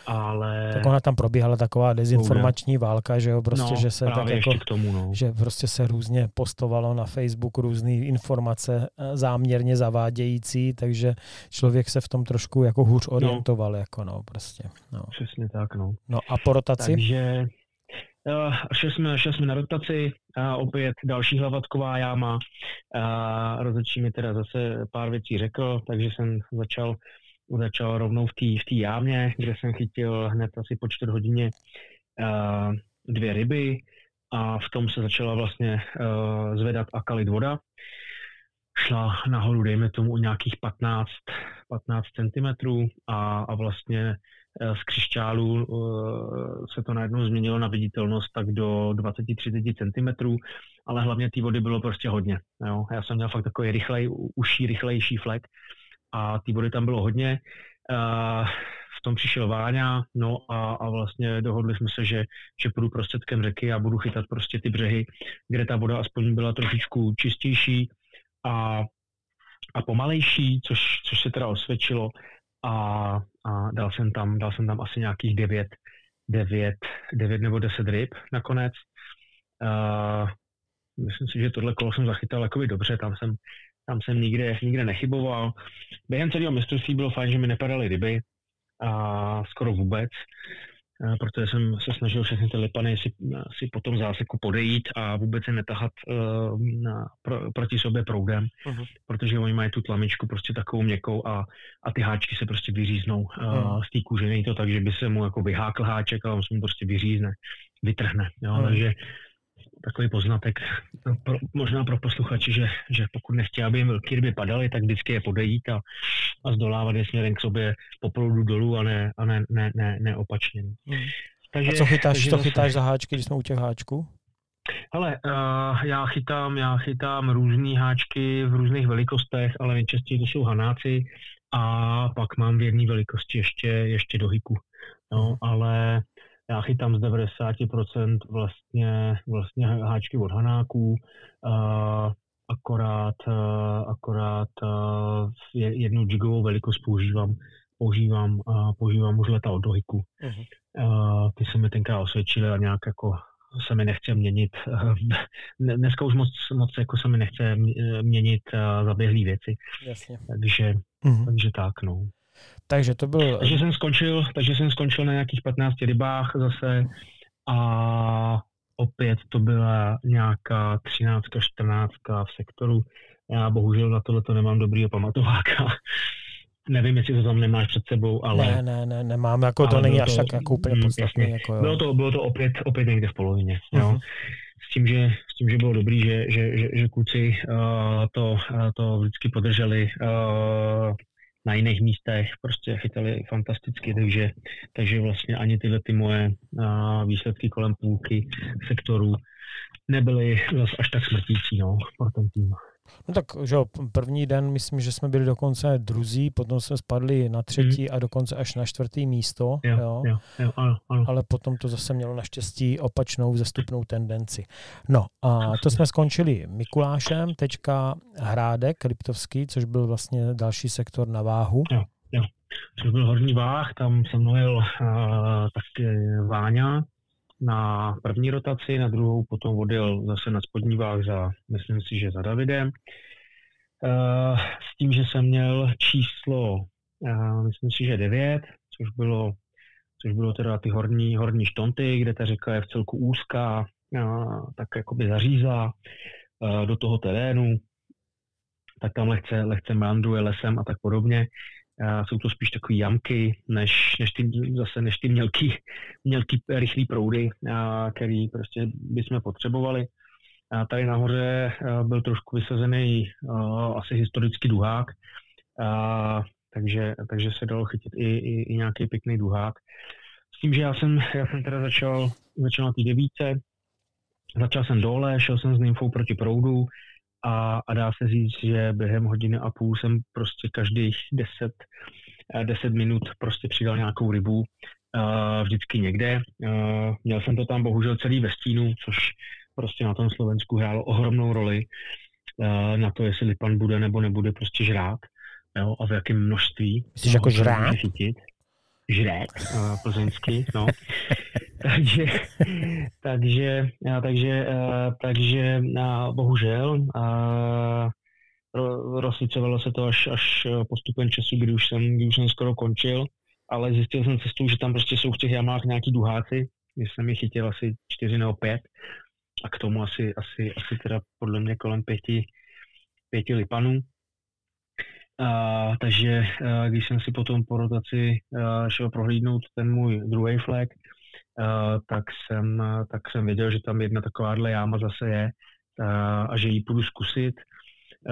ale... 0.07 0.71
Tak 0.73 0.87
ona 0.87 1.01
tam 1.01 1.15
probíhala 1.15 1.57
taková 1.57 1.93
dezinformační 1.93 2.79
válka, 2.79 3.19
že 3.19 3.31
jo, 3.31 3.43
prostě, 3.43 3.75
no, 3.75 3.81
že 3.81 3.91
se 3.91 4.05
tak 4.05 4.29
jako, 4.29 4.55
k 4.59 4.65
tomu, 4.65 4.93
no. 4.93 5.11
že 5.13 5.33
prostě 5.33 5.69
se 5.69 5.87
různě 5.87 6.29
postovalo 6.35 6.95
na 6.95 7.05
Facebook 7.05 7.59
různé 7.59 7.93
informace 7.93 8.89
eh, 8.99 9.17
záměrně 9.17 9.77
zavádějící, 9.77 10.75
takže 10.75 11.15
člověk 11.51 11.89
se 11.89 12.01
v 12.01 12.09
tom 12.09 12.25
trošku 12.25 12.63
jako 12.63 12.85
hůř 12.85 13.09
no. 13.09 13.17
orientoval, 13.17 13.73
no. 13.73 13.79
jako 13.79 14.05
no, 14.05 14.23
prostě. 14.25 14.65
No. 14.93 15.03
Přesně 15.11 15.49
tak, 15.49 15.75
no. 15.75 15.95
No 16.09 16.19
a 16.29 16.35
po 16.45 16.53
rotaci? 16.53 16.93
Takže 16.93 17.47
Uh, 18.29 18.55
šli, 18.73 18.91
jsme, 18.91 19.19
šli 19.19 19.33
jsme 19.33 19.47
na 19.47 19.55
rotaci, 19.55 20.13
uh, 20.37 20.63
opět 20.63 20.95
další 21.05 21.39
hlavatková 21.39 21.99
jáma. 21.99 22.35
Uh, 22.35 23.63
rozhodčí 23.63 24.01
mi 24.01 24.11
teda 24.11 24.35
zase 24.35 24.87
pár 24.93 25.11
věcí 25.11 25.39
řekl, 25.39 25.81
takže 25.87 26.09
jsem 26.17 26.41
začal 26.53 26.97
začal 27.51 27.99
rovnou 27.99 28.27
v 28.27 28.35
té 28.35 28.47
v 28.47 28.73
jámě, 28.73 29.35
kde 29.39 29.55
jsem 29.61 29.73
chytil 29.73 30.29
hned 30.29 30.59
asi 30.59 30.77
po 30.81 30.89
čtvrt 30.89 31.11
hodině 31.11 31.51
uh, 32.21 32.75
dvě 33.09 33.33
ryby 33.33 33.79
a 34.33 34.59
v 34.59 34.71
tom 34.73 34.89
se 34.89 35.03
začala 35.03 35.35
vlastně 35.35 35.83
uh, 36.01 36.57
zvedat 36.57 36.89
a 36.93 37.03
kalit 37.03 37.29
voda. 37.29 37.59
Šla 38.79 39.13
nahoru, 39.29 39.63
dejme 39.63 39.91
tomu, 39.91 40.13
o 40.13 40.19
nějakých 40.19 40.57
15, 40.61 41.09
15 41.69 42.07
cm 42.07 42.47
a, 43.07 43.41
a 43.41 43.55
vlastně 43.55 44.17
uh, 44.61 44.77
z 44.77 44.85
křišťálu 44.85 45.67
se 46.75 46.83
to 46.83 46.95
najednou 46.95 47.27
změnilo 47.27 47.59
na 47.59 47.69
viditelnost 47.69 48.33
tak 48.33 48.53
do 48.53 48.91
20-30 48.91 49.75
cm, 49.79 50.37
ale 50.87 51.03
hlavně 51.03 51.31
té 51.31 51.43
vody 51.43 51.61
bylo 51.61 51.81
prostě 51.81 52.09
hodně. 52.09 52.39
Jo? 52.67 52.85
Já 52.93 53.03
jsem 53.03 53.17
měl 53.17 53.29
fakt 53.29 53.45
takový 53.45 53.71
rychlej, 53.71 54.11
uší, 54.37 54.67
rychlejší 54.67 55.17
flek 55.17 55.49
a 56.17 56.39
té 56.39 56.53
vody 56.53 56.71
tam 56.71 56.85
bylo 56.85 57.03
hodně. 57.03 57.41
V 58.99 59.03
tom 59.03 59.15
přišel 59.15 59.49
Váňa, 59.49 60.05
no 60.15 60.39
a, 60.49 60.75
a 60.75 60.91
vlastně 60.91 61.43
dohodli 61.43 61.77
jsme 61.77 61.87
se, 61.95 62.05
že, 62.05 62.25
že 62.63 62.71
půjdu 62.75 62.91
prostředkem 62.91 63.43
řeky 63.43 63.73
a 63.73 63.79
budu 63.79 63.99
chytat 63.99 64.27
prostě 64.31 64.61
ty 64.61 64.71
břehy, 64.71 65.07
kde 65.49 65.67
ta 65.67 65.77
voda 65.77 65.99
aspoň 65.99 66.35
byla 66.35 66.53
trošičku 66.53 67.15
čistější 67.19 67.91
a, 68.47 68.85
a 69.75 69.83
pomalejší, 69.83 70.61
což, 70.65 70.81
což 71.05 71.21
se 71.21 71.31
teda 71.31 71.47
osvědčilo 71.49 72.11
a, 72.65 72.73
a 73.45 73.71
dal, 73.73 73.91
jsem 73.93 74.13
tam, 74.13 74.39
dal 74.39 74.53
jsem 74.53 74.67
tam 74.67 74.81
asi 74.81 75.01
nějakých 75.01 75.37
9, 75.37 75.69
9, 76.29 76.77
9 77.13 77.41
nebo 77.41 77.59
10 77.59 77.89
ryb 77.89 78.15
nakonec. 78.33 78.73
Uh, 79.63 80.29
myslím 81.07 81.29
si, 81.29 81.39
že 81.39 81.51
tohle 81.51 81.75
kolo 81.75 81.93
jsem 81.93 82.07
zachytal 82.07 82.43
jakoby 82.43 82.67
dobře, 82.67 82.97
tam 82.97 83.17
jsem 83.17 83.35
tam 83.87 84.01
jsem 84.03 84.21
nikde, 84.21 84.59
nikde 84.63 84.85
nechyboval. 84.85 85.53
Během 86.09 86.31
celého 86.31 86.53
mistrovství 86.53 86.95
bylo 86.95 87.11
fajn, 87.11 87.33
že 87.33 87.39
mi 87.39 87.47
nepadaly 87.47 87.89
ryby, 87.89 88.21
a 88.81 89.45
skoro 89.45 89.73
vůbec, 89.73 90.11
protože 91.21 91.47
jsem 91.47 91.77
se 91.81 91.93
snažil 91.99 92.23
všechny 92.23 92.49
ty 92.49 92.57
lipany 92.57 92.99
si, 92.99 93.13
si 93.59 93.69
po 93.73 93.81
tom 93.81 93.99
záseku 93.99 94.39
podejít 94.43 94.89
a 94.97 95.17
vůbec 95.17 95.45
se 95.45 95.53
netahat 95.53 95.93
uh, 96.07 96.61
na, 96.83 97.07
pro, 97.23 97.53
proti 97.53 97.79
sobě 97.79 98.05
proudem, 98.05 98.47
uh-huh. 98.67 98.87
protože 99.07 99.39
oni 99.39 99.53
mají 99.53 99.71
tu 99.71 99.81
tlamičku 99.81 100.27
prostě 100.27 100.53
takovou 100.53 100.83
měkkou 100.83 101.27
a, 101.27 101.45
a 101.83 101.93
ty 101.93 102.01
háčky 102.01 102.37
se 102.37 102.47
prostě 102.47 102.73
vyříznou 102.73 103.21
uh, 103.21 103.29
uh-huh. 103.29 103.83
z 103.85 103.91
té 103.91 103.99
kůže. 104.07 104.27
Není 104.27 104.45
to 104.45 104.55
tak, 104.55 104.71
že 104.71 104.81
by 104.81 104.93
se 104.93 105.09
mu 105.09 105.25
jako 105.25 105.43
vyhákl 105.43 105.83
háček, 105.83 106.25
ale 106.25 106.35
on 106.35 106.43
se 106.43 106.55
mu 106.55 106.61
prostě 106.61 106.87
vyřízne, 106.87 107.33
vytrhne. 107.83 108.29
Jo? 108.43 108.53
Uh-huh. 108.53 108.65
Takže 108.65 108.93
takový 109.87 110.09
poznatek 110.09 110.59
pro, 111.23 111.39
možná 111.55 111.85
pro 111.85 111.99
posluchači, 111.99 112.53
že, 112.53 112.67
že 112.91 113.07
pokud 113.13 113.33
nechtějí, 113.33 113.65
aby 113.65 113.79
jim 113.79 113.89
velké 113.89 114.15
ryby 114.15 114.33
padaly, 114.33 114.69
tak 114.69 114.83
vždycky 114.83 115.13
je 115.13 115.21
podejít 115.21 115.69
a, 115.69 115.81
a 116.45 116.53
zdolávat 116.53 116.97
je 116.97 117.05
směrem 117.05 117.35
k 117.35 117.41
sobě 117.41 117.75
po 118.01 118.11
proudu 118.11 118.43
dolů 118.43 118.77
a 118.77 118.83
ne, 118.83 119.13
a 119.17 119.25
ne, 119.25 119.45
ne, 119.51 119.71
ne, 119.75 119.99
ne 120.01 120.17
opačně. 120.17 120.63
Hmm. 120.63 121.05
Takže, 121.51 121.73
a 121.73 121.75
co 121.75 121.87
chytáš, 121.87 122.15
takže 122.15 122.31
co 122.31 122.39
chytáš 122.39 122.73
za 122.73 122.83
háčky, 122.83 123.17
když 123.17 123.25
jsme 123.25 123.37
u 123.37 123.43
těch 123.43 123.59
háčků? 123.59 124.07
Hele, 124.95 125.19
uh, 125.25 125.85
já 125.85 126.07
chytám, 126.07 126.59
já 126.59 126.77
chytám 126.77 127.31
různé 127.31 127.79
háčky 127.79 128.45
v 128.45 128.55
různých 128.55 128.87
velikostech, 128.87 129.53
ale 129.61 129.75
nejčastěji 129.75 130.21
to 130.21 130.27
jsou 130.27 130.43
hanáci 130.43 131.05
a 131.53 132.09
pak 132.09 132.37
mám 132.37 132.59
v 132.59 132.63
jedné 132.63 132.87
velikosti 132.87 133.39
ještě, 133.39 133.69
ještě 133.69 134.19
do 134.19 134.29
hyku. 134.29 134.55
No, 135.13 135.27
hmm. 135.27 135.37
ale 135.41 136.03
já 136.51 136.61
chytám 136.61 136.97
z 136.97 137.01
90% 137.01 138.19
vlastně, 138.31 139.15
vlastně 139.29 139.67
háčky 139.67 140.17
od 140.17 140.33
hanáků, 140.33 140.95
uh, 141.47 142.13
akorát, 142.49 143.15
uh, 143.29 143.91
akorát 143.91 144.49
uh, 144.63 145.31
jednu 145.55 146.07
jigovou 146.09 146.43
velikost 146.43 146.79
používám, 146.79 147.35
používám, 147.79 148.41
uh, 148.47 148.73
používám 148.79 149.19
už 149.19 149.29
leta 149.29 149.51
od 149.51 149.59
dohyku. 149.59 150.03
Uh-huh. 150.23 150.47
Uh, 150.79 151.31
ty 151.35 151.45
se 151.53 151.59
mi 151.59 151.71
tenkrát 151.71 152.01
osvědčily 152.01 152.49
a 152.49 152.57
nějak 152.57 152.81
jako 152.87 153.13
se 153.67 153.75
mi 153.75 153.85
nechce 153.85 154.15
měnit. 154.15 154.57
Dneska 155.77 156.05
už 156.05 156.15
moc, 156.15 156.29
moc 156.55 156.71
jako 156.79 156.97
se 156.97 157.09
mi 157.09 157.19
nechce 157.19 157.57
měnit 158.03 158.43
zaběhlý 158.85 159.25
věci. 159.25 159.57
Jasně. 159.87 160.19
Takže, 160.29 160.75
uh-huh. 161.05 161.25
takže 161.25 161.51
tak, 161.55 161.83
no. 161.83 162.09
Takže 162.67 162.95
to 162.95 163.07
byl... 163.07 163.39
Takže 163.39 163.59
jsem 163.59 163.73
skončil, 163.73 164.25
takže 164.35 164.55
jsem 164.55 164.71
skončil 164.71 165.05
na 165.05 165.13
nějakých 165.13 165.43
15 165.43 165.75
rybách 165.81 166.33
zase 166.35 166.87
a 167.49 168.43
opět 168.77 169.19
to 169.29 169.39
byla 169.39 169.99
nějaká 170.05 170.81
13, 170.83 171.25
14 171.41 171.93
v 172.09 172.37
sektoru. 172.37 172.81
Já 173.31 173.51
bohužel 173.51 173.91
na 173.91 174.01
tohle 174.01 174.23
to 174.23 174.35
nemám 174.35 174.59
dobrýho 174.59 174.89
pamatováka. 174.89 175.67
Nevím, 176.69 176.97
jestli 176.97 177.15
to 177.15 177.23
tam 177.23 177.41
nemáš 177.41 177.67
před 177.69 177.83
sebou, 177.89 178.25
ale... 178.25 178.47
Ne, 178.47 178.63
ne, 178.63 178.87
ne, 178.87 179.05
nemám, 179.05 179.43
jako 179.43 179.67
to 179.67 179.81
není 179.81 179.97
to, 179.97 180.03
až 180.03 180.17
tak 180.17 180.33
jako 180.33 180.55
úplně 180.55 180.75
mm, 180.75 180.83
podstatné. 180.83 181.31
Jako, 181.31 181.55
jo. 181.55 181.61
Bylo, 181.61 181.77
to, 181.77 181.95
bylo 181.95 182.11
to 182.11 182.23
opět, 182.23 182.53
opět 182.65 182.85
někde 182.85 183.09
v 183.09 183.15
polovině, 183.15 183.61
uh-huh. 183.75 183.81
jo. 183.81 183.89
Mhm. 183.89 183.99
S 184.71 184.75
tím, 184.75 184.87
že, 184.87 185.11
s 185.35 185.37
tím, 185.39 185.51
že 185.51 185.57
bylo 185.57 185.73
dobrý, 185.73 186.01
že, 186.01 186.31
že, 186.31 186.59
že, 186.59 186.69
že 186.73 186.89
kluci 186.89 187.37
uh, 187.49 187.57
to, 188.13 188.33
uh, 188.33 188.71
to 188.77 188.99
vždycky 188.99 189.29
podrželi 189.29 189.89
uh, 190.03 190.95
na 191.47 191.55
jiných 191.55 191.81
místech 191.81 192.27
prostě 192.43 192.77
chytali 192.77 193.23
fantasticky, 193.29 193.95
takže, 193.95 194.31
takže 194.73 195.01
vlastně 195.01 195.37
ani 195.37 195.59
tyhle 195.59 195.81
ty 195.85 195.93
moje 195.93 196.33
výsledky 197.07 197.49
kolem 197.49 197.75
půlky 197.75 198.29
sektoru 198.69 199.15
nebyly 199.89 200.41
až 200.79 200.89
tak 200.89 201.05
smrtící 201.05 201.59
no, 201.59 201.79
pro 201.99 202.11
ten 202.11 202.29
tým. 202.29 202.51
No 203.09 203.15
tak, 203.15 203.25
že 203.45 203.57
první 203.93 204.27
den 204.27 204.51
myslím, 204.51 204.81
že 204.81 204.93
jsme 204.93 205.09
byli 205.09 205.25
dokonce 205.25 205.79
druzí, 205.79 206.31
potom 206.31 206.61
jsme 206.61 206.77
spadli 206.77 207.29
na 207.29 207.43
třetí 207.43 207.83
mm. 207.83 207.89
a 207.93 207.99
dokonce 207.99 208.37
až 208.37 208.55
na 208.55 208.65
čtvrtý 208.65 209.07
místo. 209.07 209.59
Jo, 209.65 209.79
jo. 209.79 210.03
Jo, 210.07 210.19
jo, 210.39 210.53
ano, 210.57 210.77
ano. 210.89 211.05
Ale 211.09 211.23
potom 211.29 211.57
to 211.57 211.69
zase 211.69 211.95
mělo 211.95 212.17
naštěstí 212.17 212.81
opačnou 212.81 213.33
vzestupnou 213.33 213.85
tendenci. 213.85 214.45
No 214.89 215.07
a 215.23 215.53
to 215.63 215.71
jsme 215.71 215.87
skončili 215.87 216.47
Mikulášem, 216.49 217.35
teďka 217.35 217.95
Hrádek 218.19 218.85
Liptovský, 218.85 219.47
což 219.47 219.65
byl 219.65 219.87
vlastně 219.87 220.35
další 220.35 220.69
sektor 220.69 221.09
na 221.09 221.23
váhu. 221.23 221.63
Jo, 221.73 221.83
jo. 222.13 222.23
Což 222.83 222.91
byl 222.91 223.07
horní 223.07 223.35
váh, 223.35 223.75
tam 223.75 224.03
jsem 224.05 224.23
mluvil 224.23 224.57
uh, 224.57 224.65
taky 225.55 225.87
Váňa, 226.29 226.85
na 227.41 227.93
první 228.03 228.31
rotaci, 228.31 228.79
na 228.79 228.89
druhou 228.89 229.25
potom 229.25 229.59
odjel 229.59 230.07
zase 230.07 230.31
na 230.31 230.41
spodní 230.41 230.77
váh 230.77 231.05
za, 231.05 231.31
myslím 231.51 231.81
si, 231.81 231.99
že 231.99 232.11
za 232.11 232.23
Davidem. 232.23 232.71
Uh, 233.83 234.39
s 234.39 234.77
tím, 234.79 234.93
že 234.93 235.03
jsem 235.05 235.25
měl 235.25 235.73
číslo, 235.79 236.57
uh, 236.99 237.47
myslím 237.47 237.71
si, 237.71 237.85
že 237.85 237.97
9, 237.97 238.43
což 238.77 238.89
bylo, 238.97 239.33
což 240.03 240.13
bylo 240.13 240.33
teda 240.33 240.59
ty 240.59 240.71
horní, 240.71 241.17
horní 241.17 241.45
štonty, 241.47 241.99
kde 241.99 242.15
ta 242.15 242.25
řeka 242.25 242.55
je 242.55 242.61
v 242.61 242.67
celku 242.67 242.97
úzká, 242.99 243.67
uh, 243.91 244.51
tak 244.57 244.69
jakoby 244.77 245.09
zařízla 245.09 245.73
uh, 246.41 246.67
do 246.67 246.77
toho 246.77 246.99
terénu, 246.99 247.57
tak 248.81 248.93
tam 248.93 249.09
lehce, 249.09 249.45
lehce 249.45 249.75
meandruje 249.75 250.21
lesem 250.21 250.59
a 250.59 250.65
tak 250.65 250.77
podobně 250.83 251.27
jsou 252.09 252.19
to 252.19 252.31
spíš 252.31 252.51
takové 252.51 252.77
jamky, 252.77 253.39
než, 253.49 253.97
než 254.01 254.11
ty, 254.11 254.31
zase 254.57 254.83
než 254.83 254.97
ty 254.97 255.09
mělký, 255.09 255.55
mělký 256.05 256.43
rychlý 256.49 256.87
proudy, 256.87 257.31
který 257.95 258.29
prostě 258.29 258.67
bychom 258.75 259.21
potřebovali. 259.21 259.87
A 260.51 260.67
tady 260.67 260.87
nahoře 260.87 261.53
byl 261.83 262.03
trošku 262.03 262.37
vysazený 262.37 263.11
asi 263.77 263.95
historický 263.95 264.49
duhák, 264.49 264.87
a, 265.61 266.23
takže, 266.55 266.95
takže 267.11 267.31
se 267.39 267.47
dalo 267.47 267.65
chytit 267.65 267.93
i, 267.97 268.05
i, 268.05 268.43
i 268.43 268.57
nějaký 268.57 268.87
pěkný 268.87 269.19
duhák. 269.19 269.55
S 270.37 270.41
tím, 270.41 270.55
že 270.55 270.63
já 270.63 270.75
jsem, 270.75 270.99
já 271.15 271.27
jsem 271.27 271.43
teda 271.43 271.61
začal, 271.61 272.11
začal 272.37 272.67
na 272.67 272.73
té 272.73 272.83
devíce, 272.83 273.41
začal 274.41 274.65
jsem 274.65 274.81
dole, 274.81 275.21
šel 275.21 275.39
jsem 275.39 275.57
s 275.57 275.59
nymfou 275.59 275.91
proti 275.91 276.15
proudu, 276.15 276.67
a, 277.27 277.63
a 277.67 277.75
dá 277.75 277.91
se 278.03 278.09
říct, 278.09 278.41
že 278.45 278.73
během 278.73 279.05
hodiny 279.05 279.39
a 279.39 279.51
půl 279.51 279.77
jsem 279.77 279.99
prostě 280.13 280.49
každých 280.53 280.97
10, 281.13 281.53
10 282.45 282.65
eh, 282.65 282.71
minut 282.71 283.03
prostě 283.19 283.49
přidal 283.49 283.77
nějakou 283.77 284.11
rybu, 284.11 284.39
uh, 284.39 285.43
vždycky 285.43 285.79
někde. 285.79 286.21
Uh, 286.39 286.95
měl 287.05 287.21
jsem 287.21 287.37
to 287.37 287.47
tam 287.47 287.63
bohužel 287.63 287.97
celý 287.97 288.21
ve 288.21 288.31
stínu, 288.31 288.75
což 288.85 288.97
prostě 289.55 289.85
na 289.85 289.95
tom 289.95 290.11
Slovensku 290.11 290.57
hrálo 290.57 290.85
ohromnou 290.85 291.33
roli 291.33 291.65
na 292.77 292.91
to, 292.91 293.05
jestli 293.05 293.35
pan 293.35 293.59
bude 293.59 293.81
nebo 293.81 294.01
nebude 294.01 294.33
prostě 294.33 294.65
žrát 294.65 294.99
jo, 295.57 295.77
a 295.81 295.87
v 295.87 295.91
jakém 295.91 296.27
množství. 296.27 296.85
Myslíš 296.95 297.15
jako 297.15 297.31
žrát? 297.31 297.75
Chytit 297.75 298.17
žrát 298.89 299.29
plzeňsky, 299.83 300.45
no. 300.55 300.67
takže, 301.67 302.07
takže, 303.01 303.69
takže, 304.03 304.47
takže 305.01 305.63
bohužel 306.13 306.87
rozsvícovalo 309.01 309.61
se 309.61 309.73
to 309.73 309.85
až, 309.85 310.07
až 310.07 310.47
postupem 310.69 311.11
času, 311.11 311.37
kdy 311.37 311.53
už, 311.53 311.69
jsem, 311.69 311.97
kdy 311.97 312.07
už 312.07 312.15
jsem 312.15 312.29
skoro 312.29 312.55
končil, 312.55 313.07
ale 313.51 313.73
zjistil 313.73 314.05
jsem 314.05 314.19
cestou, 314.19 314.49
že 314.49 314.59
tam 314.59 314.73
prostě 314.73 314.97
jsou 314.97 315.13
v 315.13 315.17
těch 315.17 315.31
jamách 315.31 315.65
nějaký 315.65 315.93
duháci, 315.93 316.49
když 316.75 316.95
jsem 316.95 317.09
je 317.09 317.15
chytil 317.15 317.49
asi 317.49 317.75
čtyři 317.89 318.19
nebo 318.19 318.35
pět 318.35 318.61
a 319.45 319.49
k 319.49 319.59
tomu 319.59 319.83
asi, 319.83 320.15
asi, 320.15 320.55
asi 320.55 320.79
teda 320.83 321.01
podle 321.19 321.41
mě 321.41 321.57
kolem 321.57 321.83
pěti, 321.83 322.27
pěti 323.11 323.35
lipanů. 323.35 323.81
A, 325.19 325.73
takže 325.81 326.23
a, 326.47 326.69
když 326.69 326.89
jsem 326.89 327.01
si 327.01 327.13
potom 327.13 327.45
po 327.45 327.57
rotaci 327.57 328.19
a, 328.43 328.69
šel 328.69 328.91
prohlídnout 328.91 329.43
ten 329.55 329.73
můj 329.73 330.01
druhý 330.07 330.39
flag, 330.39 330.69
tak, 331.87 332.05
jsem, 332.27 332.63
tak 332.91 333.03
jsem 333.11 333.27
věděl, 333.27 333.51
že 333.51 333.59
tam 333.65 333.81
jedna 333.81 334.01
takováhle 334.01 334.51
jáma 334.51 334.79
zase 334.79 335.11
je 335.11 335.31
a, 335.81 336.23
a 336.23 336.37
že 336.37 336.49
ji 336.49 336.63
půjdu 336.63 336.83
zkusit. 336.83 337.35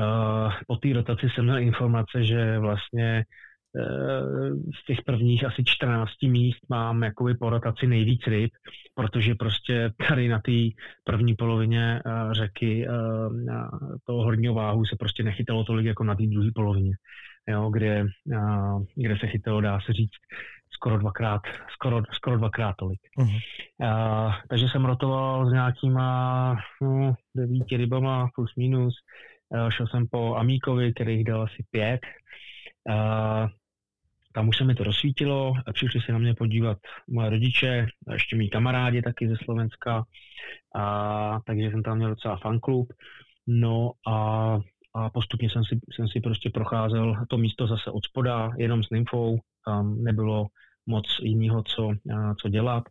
A, 0.03 0.51
po 0.67 0.77
té 0.77 0.93
rotaci 0.93 1.29
jsem 1.31 1.45
měl 1.45 1.59
informace, 1.59 2.25
že 2.25 2.59
vlastně 2.59 3.25
z 4.81 4.85
těch 4.87 5.03
prvních 5.07 5.45
asi 5.45 5.65
14 5.65 6.11
míst 6.23 6.61
mám 6.69 7.03
jakoby 7.03 7.35
po 7.35 7.51
rotaci 7.51 7.87
nejvíc 7.87 8.27
ryb, 8.27 8.51
protože 8.95 9.35
prostě 9.35 9.91
tady 10.09 10.29
na 10.29 10.39
té 10.39 10.53
první 11.05 11.35
polovině 11.35 12.01
eh, 12.07 12.35
řeky 12.35 12.87
eh, 12.87 12.91
toho 14.07 14.23
horního 14.23 14.55
váhu 14.55 14.85
se 14.85 14.97
prostě 14.99 15.23
nechytalo 15.23 15.65
tolik 15.65 15.87
jako 15.87 16.05
na 16.05 16.15
té 16.15 16.23
druhé 16.27 16.51
polovině, 16.55 16.93
jo, 17.49 17.71
kde, 17.71 18.07
eh, 18.33 18.79
kde 18.95 19.17
se 19.19 19.27
chytalo, 19.27 19.61
dá 19.61 19.81
se 19.81 19.93
říct, 19.93 20.13
skoro 20.75 20.99
dvakrát, 20.99 21.43
skoro, 21.73 22.03
skoro 22.13 22.39
dvakrát 22.39 22.77
tolik. 22.77 23.01
Uh-huh. 23.19 23.41
A, 23.89 24.31
takže 24.49 24.67
jsem 24.69 24.85
rotoval 24.85 25.49
s 25.49 25.53
nějakýma 25.53 26.57
no, 26.83 27.15
devíti 27.37 27.77
rybama 27.77 28.29
plus 28.35 28.53
minus. 28.57 28.95
A, 29.55 29.71
šel 29.71 29.87
jsem 29.87 30.07
po 30.11 30.37
Amíkovi, 30.37 30.93
kterých 30.93 31.25
dal 31.25 31.43
asi 31.43 31.65
pět. 31.71 32.01
A, 32.91 33.49
tam 34.33 34.49
už 34.49 34.57
se 34.57 34.65
mi 34.65 34.75
to 34.75 34.85
rozsvítilo, 34.85 35.53
přišli 35.73 36.01
se 36.01 36.13
na 36.13 36.19
mě 36.19 36.35
podívat 36.35 36.79
moje 37.11 37.31
rodiče, 37.31 37.87
a 38.09 38.13
ještě 38.13 38.37
mý 38.37 38.51
kamarádi 38.51 39.03
taky 39.03 39.29
ze 39.29 39.37
Slovenska, 39.45 40.05
a, 40.77 41.41
takže 41.47 41.71
jsem 41.71 41.83
tam 41.83 41.97
měl 41.97 42.11
docela 42.11 42.37
fanklub. 42.37 42.93
No 43.47 43.91
a, 44.09 44.59
a 44.95 45.11
postupně 45.11 45.51
jsem 45.51 45.65
si, 45.65 45.81
jsem 45.93 46.09
si 46.09 46.21
prostě 46.21 46.51
procházel 46.51 47.15
to 47.29 47.39
místo 47.39 47.67
zase 47.67 47.91
od 47.91 48.05
spoda, 48.05 48.51
jenom 48.59 48.83
s 48.83 48.91
nymfou, 48.91 49.39
tam 49.67 50.03
nebylo 50.03 50.47
moc 50.87 51.07
jiného, 51.23 51.63
co, 51.63 51.93
co 52.41 52.49
dělat. 52.49 52.85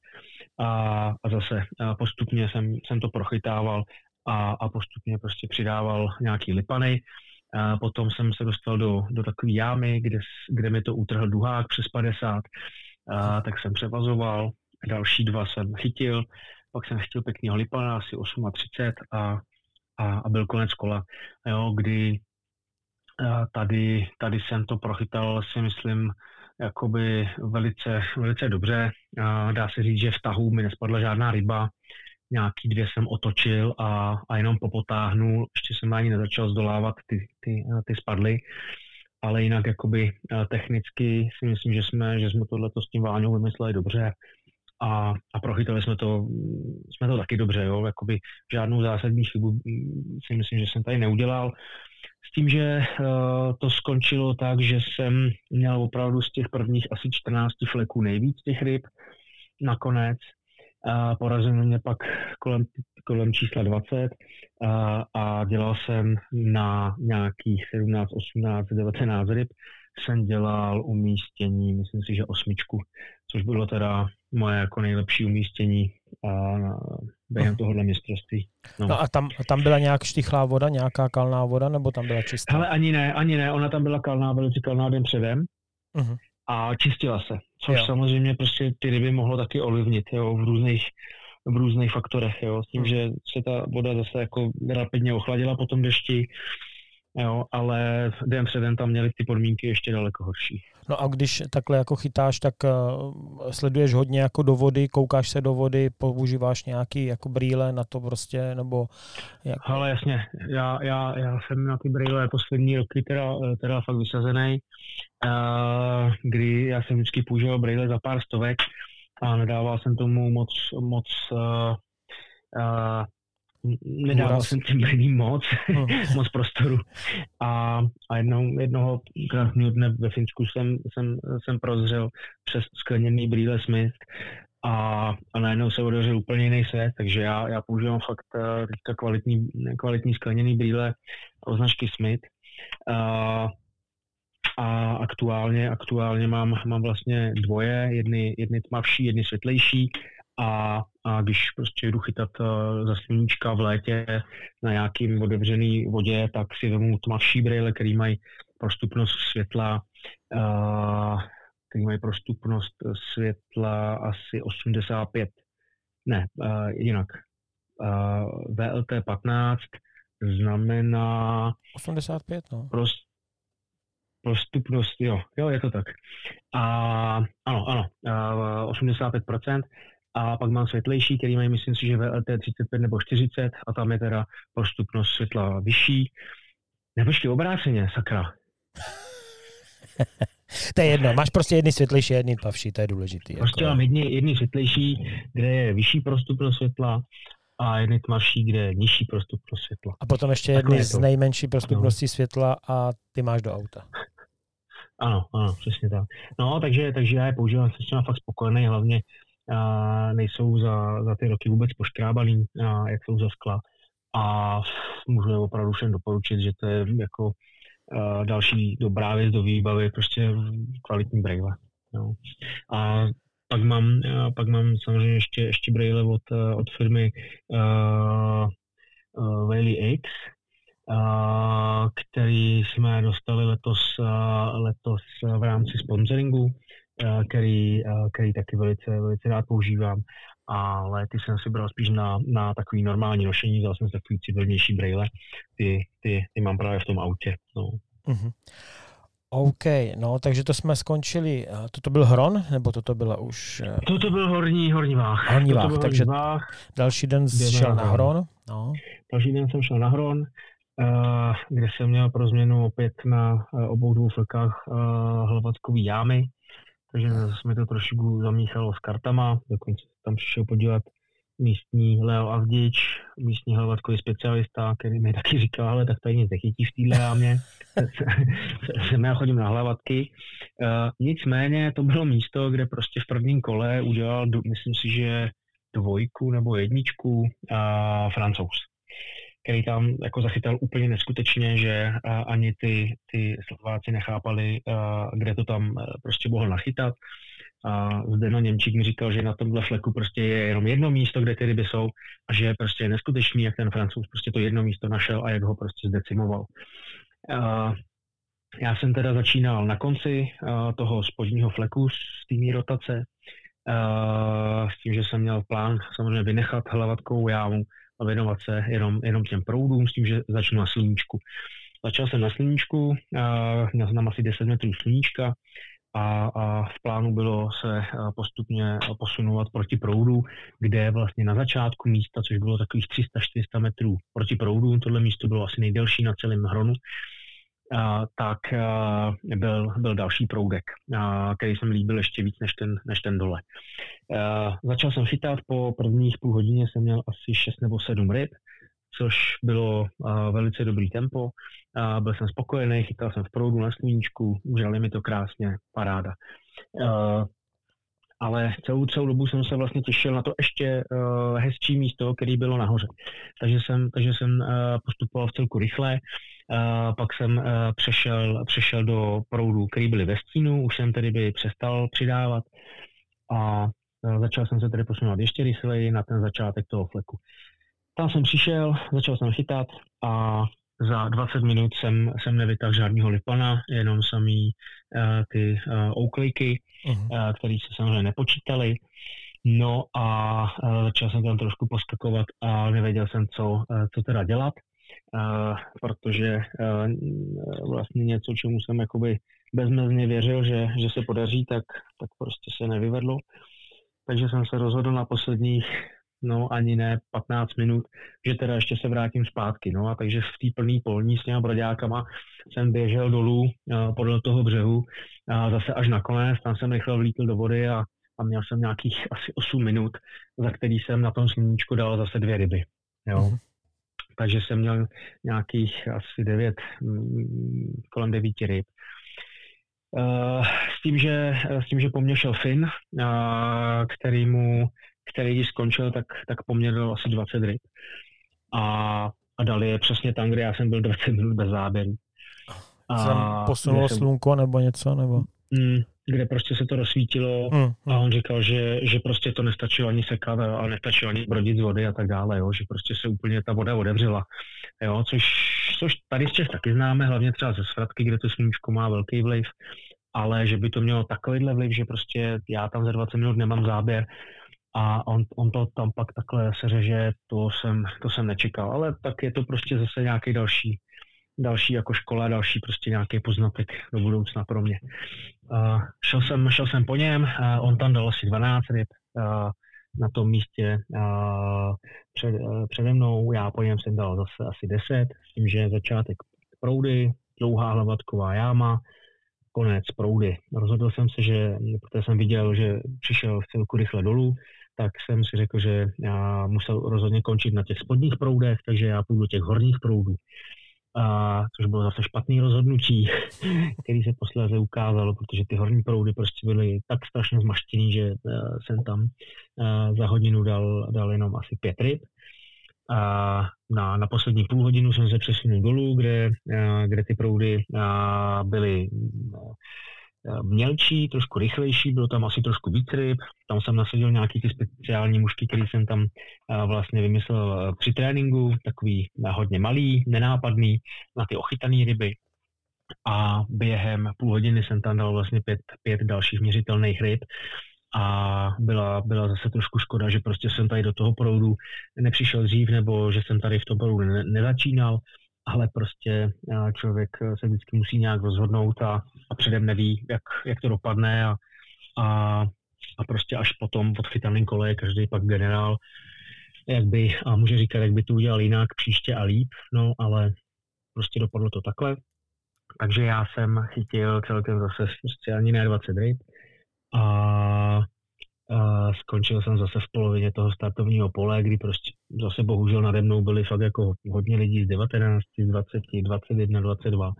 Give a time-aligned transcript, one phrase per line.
[0.60, 1.64] A, a zase
[1.98, 3.84] postupně jsem, jsem to prochytával
[4.28, 7.02] a, a postupně prostě přidával nějaký lipany.
[7.54, 11.68] A potom jsem se dostal do, do takové jámy, kde, kde mi to utrhl duhák
[11.68, 12.44] přes 50,
[13.10, 14.52] a, tak jsem převazoval,
[14.88, 16.24] další dva jsem chytil,
[16.72, 18.16] pak jsem chytil pěkný lipana, asi
[18.54, 19.42] 38 a,
[19.98, 21.04] a, a byl konec kola,
[21.48, 22.20] jo, kdy
[23.20, 26.12] a tady, tady jsem to prochytal, si myslím,
[26.62, 28.92] jakoby velice, velice dobře.
[29.52, 31.70] Dá se říct, že v tahu mi nespadla žádná ryba,
[32.32, 37.66] nějaký, kde jsem otočil a, a jenom popotáhnul, ještě jsem ani nezačal zdolávat ty, ty,
[37.86, 38.38] ty spadly,
[39.22, 43.34] ale jinak jakoby eh, technicky si myslím, že jsme, že jsme tohle s tím Váňou
[43.34, 44.14] vymysleli dobře.
[44.82, 46.28] A, a prochytali jsme to,
[46.96, 48.20] jsme to taky dobře, jo, jakoby
[48.54, 51.52] žádnou zásadní chybu mm, si myslím, že jsem tady neudělal.
[52.26, 53.06] S tím, že uh,
[53.60, 58.62] to skončilo tak, že jsem měl opravdu z těch prvních asi 14 fleků nejvíc těch
[58.62, 58.82] ryb
[59.62, 60.18] nakonec.
[60.86, 61.98] A porazil mě pak
[62.40, 62.66] kolem,
[63.06, 64.10] kolem čísla 20
[64.62, 69.48] a, a dělal jsem na nějakých 17, 18, 19 ryb
[70.00, 72.80] jsem dělal umístění, myslím si, že osmičku,
[73.32, 75.92] což bylo teda moje jako nejlepší umístění
[76.30, 76.58] a
[77.30, 78.48] během tohohle mistrovství.
[78.80, 78.88] No.
[78.88, 82.56] no a tam, tam byla nějak štichlá voda, nějaká kalná voda, nebo tam byla čistá?
[82.56, 85.46] Ale ani ne, ani ne, ona tam byla kalná, velice kalná den předem.
[85.98, 87.86] Uh-huh a čistila se, což jo.
[87.86, 90.88] samozřejmě prostě ty ryby mohlo taky ovlivnit jo, v různých
[91.46, 92.90] v různých faktorech, jo, s tím, hmm.
[92.90, 96.28] že se ta voda zase jako rapidně ochladila po tom dešti
[97.18, 100.62] jo, ale den před den tam měli ty podmínky ještě daleko horší.
[100.90, 105.42] No a když takhle jako chytáš, tak uh, sleduješ hodně jako do vody, koukáš se
[105.42, 108.86] do vody, používáš nějaký jako brýle na to prostě, nebo...
[109.44, 109.58] Jak...
[109.66, 114.60] Ale jasně, já, já, já jsem na ty brýle poslední roky teda, teda fakt vysazený,
[115.26, 118.58] uh, kdy já jsem vždycky používal brýle za pár stovek
[119.22, 120.50] a nedával jsem tomu moc,
[120.80, 123.06] moc uh, uh,
[123.84, 125.88] nedával jsem těm brýlím moc, no.
[126.16, 126.80] moc prostoru.
[127.40, 132.10] A, a jednou, jednoho krásného dne ve Finsku jsem, jsem, jsem prozřel
[132.44, 133.94] přes skleněný brýle Smith
[134.66, 138.96] a, a najednou se otevřel úplně jiný svět, takže já, já používám fakt uh, teďka
[138.96, 140.94] kvalitní, kvalitní skleněný brýle
[141.46, 142.22] od značky Smith.
[142.90, 143.50] Uh,
[144.58, 149.90] a aktuálně, aktuálně mám, mám vlastně dvoje, jedny, jedny tmavší, jedny světlejší
[150.40, 152.48] a, a když prostě jdu chytat uh,
[152.88, 154.06] za sluníčka v létě
[154.64, 158.20] na nějakým otevřený vodě, tak si vemu tmavší brýle, který mají
[158.58, 159.82] prostupnost světla,
[160.36, 161.22] uh,
[161.70, 162.74] který mají prostupnost
[163.14, 165.30] světla asi 85,
[166.06, 167.08] ne, uh, jinak.
[168.50, 169.62] VLT 15
[170.22, 171.54] znamená...
[171.76, 172.68] 85, no.
[172.72, 172.96] Prost,
[174.22, 175.86] prostupnost, jo, jo, je to tak.
[176.54, 176.62] A
[177.46, 179.62] ano, ano, uh, 85%.
[180.14, 183.92] A pak mám světlejší, který mají, myslím si, že VLT 35 nebo 40 a tam
[183.92, 186.12] je teda prostupnost světla vyšší.
[186.96, 188.34] Nebo ještě obráceně, sakra.
[190.76, 193.34] to je jedno, máš prostě jedny světlejší a jedny tmavší, to je důležité.
[193.34, 193.70] Prostě jako...
[193.70, 197.02] mám jedny, jedny světlejší, kde je vyšší prostupnost světla
[197.60, 199.96] a jedny tmavší, kde je nižší prostupnost světla.
[200.00, 203.86] A potom ještě jedny z nejmenší prostupností světla a ty máš do auta.
[205.00, 206.04] Ano, ano, přesně tak.
[206.40, 209.02] No, takže, takže já je používám, jsem s těma fakt spokojený, hlavně
[210.14, 213.60] nejsou za, za ty roky vůbec poškrábaný, a jak jsou za skla.
[214.16, 214.62] A
[215.08, 217.32] můžu opravdu všem doporučit, že to je jako
[218.24, 220.36] další dobrá věc do výbavy, prostě
[220.84, 221.58] kvalitní brejle.
[221.94, 222.14] No.
[222.74, 223.08] A
[223.48, 224.02] pak mám,
[224.36, 226.22] pak mám samozřejmě ještě, ještě brejle od,
[226.56, 227.12] od firmy
[227.48, 228.50] uh,
[229.18, 230.10] uh, Valley X,
[230.90, 235.02] uh, který jsme dostali letos, uh, letos
[235.38, 236.52] v rámci sponsoringu
[237.30, 240.02] který, eh, který taky velice, velice rád používám.
[240.48, 244.20] Ale ty jsem si bral spíš na, na takový normální nošení, vzal jsem si takový
[244.20, 245.06] civilnější brejle,
[245.58, 247.36] ty, ty, ty mám právě v tom autě.
[247.56, 247.70] No.
[248.08, 248.32] Mm-hmm.
[249.30, 249.66] OK,
[249.98, 251.48] no takže to jsme skončili.
[251.72, 253.62] Toto byl Hron, nebo toto byla už...
[253.66, 255.32] Eh, toto byl horní, horní váh.
[255.32, 258.24] Horní váh, takže váh, další den šel na Hron.
[258.50, 258.74] No.
[259.12, 260.24] Další den jsem šel na Hron,
[261.50, 264.64] kde jsem měl pro změnu opět na obou dvou flekách
[265.26, 266.28] hlavatkový jámy
[266.94, 267.10] takže
[267.42, 270.84] jsme to trošku zamíchalo s kartama, dokonce tam přišel podívat
[271.40, 272.76] místní Leo Avdič,
[273.20, 277.38] místní hlavatkový specialista, který mi taky říkal, ale tak tady nic nechytí v téhle jámě,
[278.90, 280.12] jsem já chodím na hlavatky.
[280.62, 285.30] Uh, nicméně to bylo místo, kde prostě v prvním kole udělal, myslím si, že
[285.76, 287.28] dvojku nebo jedničku uh,
[288.14, 288.73] francouz
[289.44, 291.92] který tam jako zachytal úplně neskutečně, že
[292.28, 294.62] ani ty, ty Slováci nechápali,
[295.14, 296.94] kde to tam e, prostě mohl nachytat.
[297.66, 301.36] A Zdeno Němčík mi říkal, že na tomhle fleku prostě je jenom jedno místo, kde
[301.36, 301.90] ty ryby jsou
[302.30, 305.44] a že je prostě neskutečný, jak ten francouz prostě to jedno místo našel a jak
[305.44, 306.46] ho prostě zdecimoval.
[308.62, 310.28] Já jsem teda začínal na konci
[310.78, 311.96] toho spodního fleku z
[312.30, 313.04] té rotace,
[314.74, 317.64] s tím, že jsem měl plán samozřejmě vynechat hlavatkou jámu,
[318.04, 321.20] a věnovat se jenom, jenom těm proudům s tím, že začnu na sluníčku.
[321.86, 322.96] Začal jsem na sluníčku,
[323.74, 325.34] měl jsem tam asi 10 metrů sluníčka
[325.96, 327.82] a, a v plánu bylo se
[328.16, 330.22] postupně posunovat proti proudu,
[330.60, 332.86] kde vlastně na začátku místa, což bylo takových
[333.56, 336.74] 300-400 metrů proti proudu, tohle místo bylo asi nejdelší na celém hronu,
[338.16, 338.40] tak
[339.24, 340.64] byl, byl další proudek,
[341.38, 343.42] který jsem líbil ještě víc než ten, než ten dole.
[344.64, 348.32] Začal jsem chytat, po prvních půl hodině jsem měl asi 6 nebo 7 ryb,
[348.98, 349.88] což bylo
[350.32, 351.30] velice dobrý tempo.
[352.00, 356.14] Byl jsem spokojený, chytal jsem v proudu na sluníčku, užali mi to krásně, paráda.
[358.24, 362.38] Ale celou, celou dobu jsem se vlastně těšil na to ještě uh, hezčí místo, který
[362.38, 362.88] bylo nahoře.
[363.42, 364.48] Takže jsem, takže jsem uh,
[364.86, 367.44] postupoval v celku rychle, uh, pak jsem uh,
[367.76, 372.44] přešel, přešel do proudů, který byly ve stínu, už jsem tedy by přestal přidávat
[373.32, 373.64] a
[374.02, 377.18] uh, začal jsem se tedy posunovat ještě rychleji na ten začátek toho fleku.
[377.98, 379.68] Tam jsem přišel, začal jsem chytat
[380.04, 380.44] a
[380.82, 384.52] za 20 minut jsem, jsem nevytáhl žádného lipana, jenom samý
[384.96, 387.28] uh, ty uh, ouklejky, uh-huh.
[387.28, 388.76] uh, které se samozřejmě nepočítaly.
[389.46, 393.64] No a uh, začal jsem tam trošku poskakovat a nevěděl jsem, co, uh,
[393.96, 394.54] co teda dělat.
[395.14, 399.20] uh, protože uh, vlastně něco, čemu jsem jakoby
[399.54, 401.64] bezmezně věřil, že, že se podaří, tak,
[402.00, 403.18] tak prostě se nevyvedlo.
[404.08, 405.66] Takže jsem se rozhodl na posledních,
[406.24, 407.86] no ani ne 15 minut,
[408.28, 409.72] že teda ještě se vrátím zpátky.
[409.72, 412.06] No a takže v té plné polní s těma broďákama
[412.54, 414.84] jsem běžel dolů uh, podle toho břehu
[415.30, 417.84] a zase až nakonec, tam jsem rychle vlítl do vody a,
[418.20, 419.98] a měl jsem nějakých asi 8 minut,
[420.38, 422.64] za který jsem na tom sluníčku dal zase dvě ryby.
[423.08, 423.20] Jo.
[423.20, 423.38] Mm-hmm.
[424.18, 424.88] Takže jsem měl
[425.24, 428.66] nějakých asi 9, mm, kolem 9 ryb.
[429.92, 430.46] Uh,
[430.78, 432.70] s tím, že, s tím, že po mně šel Finn, uh,
[434.00, 434.70] který mu,
[435.14, 437.62] který když skončil, tak, tak po mně dal asi 20 ryb.
[438.54, 441.96] A, a dal je přesně tam, kde já jsem byl 20 minut bez záběru.
[442.98, 444.96] Jsem posunulo jsem, slunko nebo něco?
[444.96, 445.24] Nebo?
[445.52, 447.94] Mm, kde prostě se to rozsvítilo mm, mm.
[447.94, 451.62] a on říkal, že, že prostě to nestačilo ani sekat a nestačilo ani brodit z
[451.62, 454.26] vody a tak dále, jo, že prostě se úplně ta voda odevřela.
[454.82, 455.24] Jo, což,
[455.80, 459.22] což tady z Čech taky známe, hlavně třeba ze Svratky, kde to sluníčko má velký
[459.22, 459.46] vliv,
[460.14, 463.66] ale že by to mělo takovýhle vliv, že prostě já tam za 20 minut nemám
[463.66, 464.06] záběr
[464.74, 469.24] a on, on to tam pak takhle seřeže, to jsem, to jsem nečekal, ale tak
[469.24, 470.80] je to prostě zase nějaký další
[471.38, 474.80] další jako škola, další prostě nějaký poznatek do budoucna pro mě.
[475.52, 479.52] Uh, šel, jsem, šel jsem po něm, uh, on tam dal asi 12 ryb uh,
[480.00, 481.76] na tom místě uh,
[482.14, 485.70] před, uh, přede mnou, já po něm jsem dal zase asi 10, s tím, že
[485.70, 486.18] začátek
[486.60, 488.80] proudy, dlouhá hlavatková jáma,
[489.52, 490.38] konec proudy.
[490.54, 494.36] Rozhodl jsem se, že, protože jsem viděl, že přišel v celku rychle dolů,
[494.76, 499.04] tak jsem si řekl, že já musel rozhodně končit na těch spodních proudech, takže já
[499.04, 500.16] půjdu do těch horních proudů
[500.96, 503.10] a, což bylo zase špatný rozhodnutí,
[503.84, 508.58] který se posléze ukázalo, protože ty horní proudy prostě byly tak strašně zmaštěný, že uh,
[508.66, 512.02] jsem tam uh, za hodinu dal, dal jenom asi pět ryb.
[512.90, 517.64] A na, na poslední půl hodinu jsem se přesunul dolů, kde, uh, kde ty proudy
[517.74, 519.54] uh, byly uh,
[520.42, 523.18] mělčí, trošku rychlejší, bylo tam asi trošku víc ryb,
[523.48, 527.94] tam jsem nasadil nějaký ty speciální mušky, které jsem tam eh, vlastně vymyslel eh, při
[527.94, 530.78] tréninku, takový hodně malý, nenápadný,
[531.18, 532.14] na ty ochytané ryby.
[533.08, 537.20] A během půl hodiny jsem tam dal vlastně pět, pět dalších měřitelných ryb.
[537.96, 541.56] A byla, byla zase trošku škoda, že prostě jsem tady do toho proudu
[541.98, 545.00] nepřišel dřív, nebo že jsem tady v tom proudu ne, nezačínal,
[545.46, 546.34] ale prostě
[546.74, 547.10] člověk
[547.40, 551.36] se vždycky musí nějak rozhodnout a, a předem neví, jak, jak to dopadne a,
[552.00, 552.42] a,
[552.98, 555.78] a prostě až potom odchytaným kole je každý pak generál,
[556.68, 560.34] jak by, a může říkat, jak by to udělal jinak příště a líp, no ale
[560.94, 561.98] prostě dopadlo to takhle.
[562.80, 566.18] Takže já jsem chytil celkem zase prostě ani ne 20 ryb
[566.94, 567.82] a
[568.54, 573.22] a skončil jsem zase v polovině toho startovního pole, kdy prostě zase bohužel nade mnou
[573.22, 577.14] byli fakt jako hodně lidí z 19, z 20, 21, 22.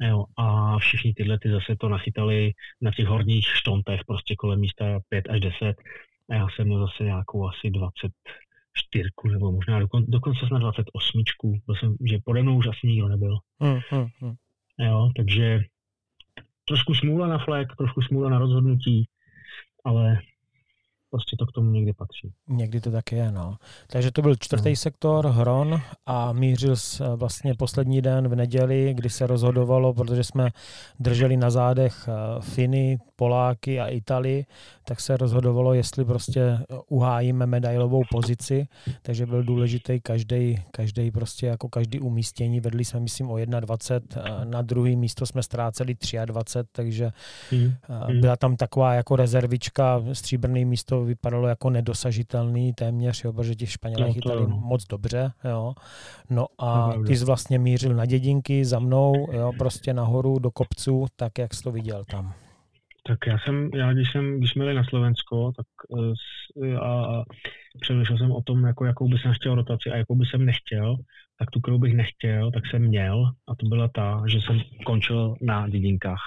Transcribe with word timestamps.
Jo, 0.00 0.24
a 0.38 0.78
všichni 0.78 1.14
tyhle 1.14 1.38
ty 1.38 1.50
zase 1.50 1.76
to 1.80 1.88
nachytali 1.88 2.52
na 2.80 2.90
těch 2.90 3.06
horních 3.06 3.46
štontech, 3.46 4.00
prostě 4.06 4.34
kolem 4.36 4.60
místa 4.60 5.00
5 5.08 5.28
až 5.28 5.40
10. 5.40 5.76
A 6.30 6.34
já 6.34 6.46
jsem 6.48 6.66
měl 6.66 6.86
zase 6.86 7.04
nějakou 7.04 7.48
asi 7.48 7.70
24 7.70 9.08
nebo 9.32 9.52
možná 9.52 9.80
dokon, 9.80 10.04
dokonce 10.08 10.46
na 10.52 10.58
28. 10.58 11.22
Byl 11.66 11.74
jsem, 11.74 11.96
že 12.04 12.18
pode 12.24 12.42
mnou 12.42 12.56
už 12.56 12.66
asi 12.66 12.86
nikdo 12.86 13.08
nebyl. 13.08 13.38
Hmm, 13.60 13.80
hmm, 13.90 14.06
hmm. 14.20 14.34
Jo, 14.78 15.10
takže 15.16 15.60
trošku 16.64 16.94
smůla 16.94 17.26
na 17.26 17.38
flek, 17.38 17.68
trošku 17.78 18.02
smůla 18.02 18.30
na 18.30 18.38
rozhodnutí, 18.38 19.08
ale 19.84 20.18
prostě 21.16 21.36
to 21.38 21.46
k 21.46 21.52
tomu 21.52 21.70
někdy 21.70 21.92
patří. 21.92 22.32
Někdy 22.48 22.80
to 22.80 22.90
tak 22.90 23.12
je, 23.12 23.32
no. 23.32 23.56
Takže 23.86 24.10
to 24.10 24.22
byl 24.22 24.36
čtvrtý 24.36 24.70
no. 24.70 24.76
sektor, 24.76 25.26
Hron 25.26 25.80
a 26.06 26.32
mířil 26.32 26.76
s, 26.76 27.16
vlastně 27.16 27.54
poslední 27.54 28.02
den 28.02 28.28
v 28.28 28.34
neděli, 28.34 28.94
kdy 28.94 29.10
se 29.10 29.26
rozhodovalo, 29.26 29.94
protože 29.94 30.24
jsme 30.24 30.50
drželi 31.00 31.36
na 31.36 31.50
zádech 31.50 32.08
eh, 32.08 32.40
Finy, 32.40 32.98
Poláky 33.16 33.80
a 33.80 33.86
Itali, 33.86 34.44
tak 34.84 35.00
se 35.00 35.16
rozhodovalo, 35.16 35.74
jestli 35.74 36.04
prostě 36.04 36.58
uhájíme 36.88 37.46
medailovou 37.46 38.02
pozici, 38.10 38.68
takže 39.02 39.26
byl 39.26 39.42
důležitý 39.42 40.00
každý, 40.00 40.62
každý 40.70 41.10
prostě 41.10 41.46
jako 41.46 41.68
každý 41.68 42.00
umístění. 42.00 42.60
Vedli 42.60 42.84
jsme, 42.84 43.00
myslím, 43.00 43.30
o 43.30 43.38
21, 43.44 44.44
na 44.44 44.62
druhý 44.62 44.96
místo 44.96 45.26
jsme 45.26 45.42
ztráceli 45.42 45.96
23, 46.24 46.72
takže 46.72 47.10
mm. 47.52 47.72
byla 48.20 48.36
tam 48.36 48.56
taková 48.56 48.94
jako 48.94 49.16
rezervička, 49.16 50.02
stříbrný 50.12 50.64
místo 50.64 51.05
vypadalo 51.06 51.48
jako 51.48 51.70
nedosažitelný 51.70 52.72
téměř, 52.72 53.24
jo, 53.24 53.32
protože 53.32 53.54
ti 53.54 53.66
Španělé 53.66 54.06
no, 54.06 54.12
chytali 54.12 54.46
moc 54.46 54.86
dobře. 54.86 55.32
Jo. 55.44 55.74
No 56.30 56.46
a 56.58 56.92
ty 57.06 57.16
jsi 57.16 57.24
vlastně 57.24 57.58
mířil 57.58 57.94
na 57.94 58.06
dědinky 58.06 58.64
za 58.64 58.78
mnou, 58.78 59.12
jo, 59.32 59.52
prostě 59.58 59.94
nahoru 59.94 60.38
do 60.38 60.50
kopců, 60.50 61.06
tak 61.16 61.38
jak 61.38 61.54
jsi 61.54 61.62
to 61.62 61.72
viděl 61.72 62.04
tam. 62.04 62.34
Tak 63.08 63.18
já 63.26 63.38
jsem, 63.38 63.70
já 63.74 63.92
když 63.92 64.12
jsem, 64.12 64.38
když 64.38 64.50
jsme 64.50 64.64
jeli 64.64 64.74
na 64.74 64.84
Slovensko, 64.84 65.52
tak 65.56 65.66
uh, 65.88 66.14
a, 66.80 67.04
a 67.04 67.24
přemýšlel 67.80 68.18
jsem 68.18 68.32
o 68.32 68.42
tom, 68.42 68.64
jako, 68.64 68.84
jakou 68.84 69.08
bych 69.08 69.20
chtěl 69.32 69.54
rotaci 69.54 69.90
a 69.90 69.96
jakou 69.96 70.14
bych 70.14 70.30
jsem 70.30 70.44
nechtěl, 70.44 70.96
tak 71.38 71.50
tu, 71.50 71.60
kterou 71.60 71.78
bych 71.78 71.96
nechtěl, 71.96 72.50
tak 72.50 72.66
jsem 72.66 72.82
měl 72.82 73.30
a 73.48 73.54
to 73.54 73.66
byla 73.66 73.88
ta, 73.88 74.22
že 74.26 74.38
jsem 74.38 74.60
končil 74.86 75.34
na 75.40 75.68
dědinkách. 75.68 76.20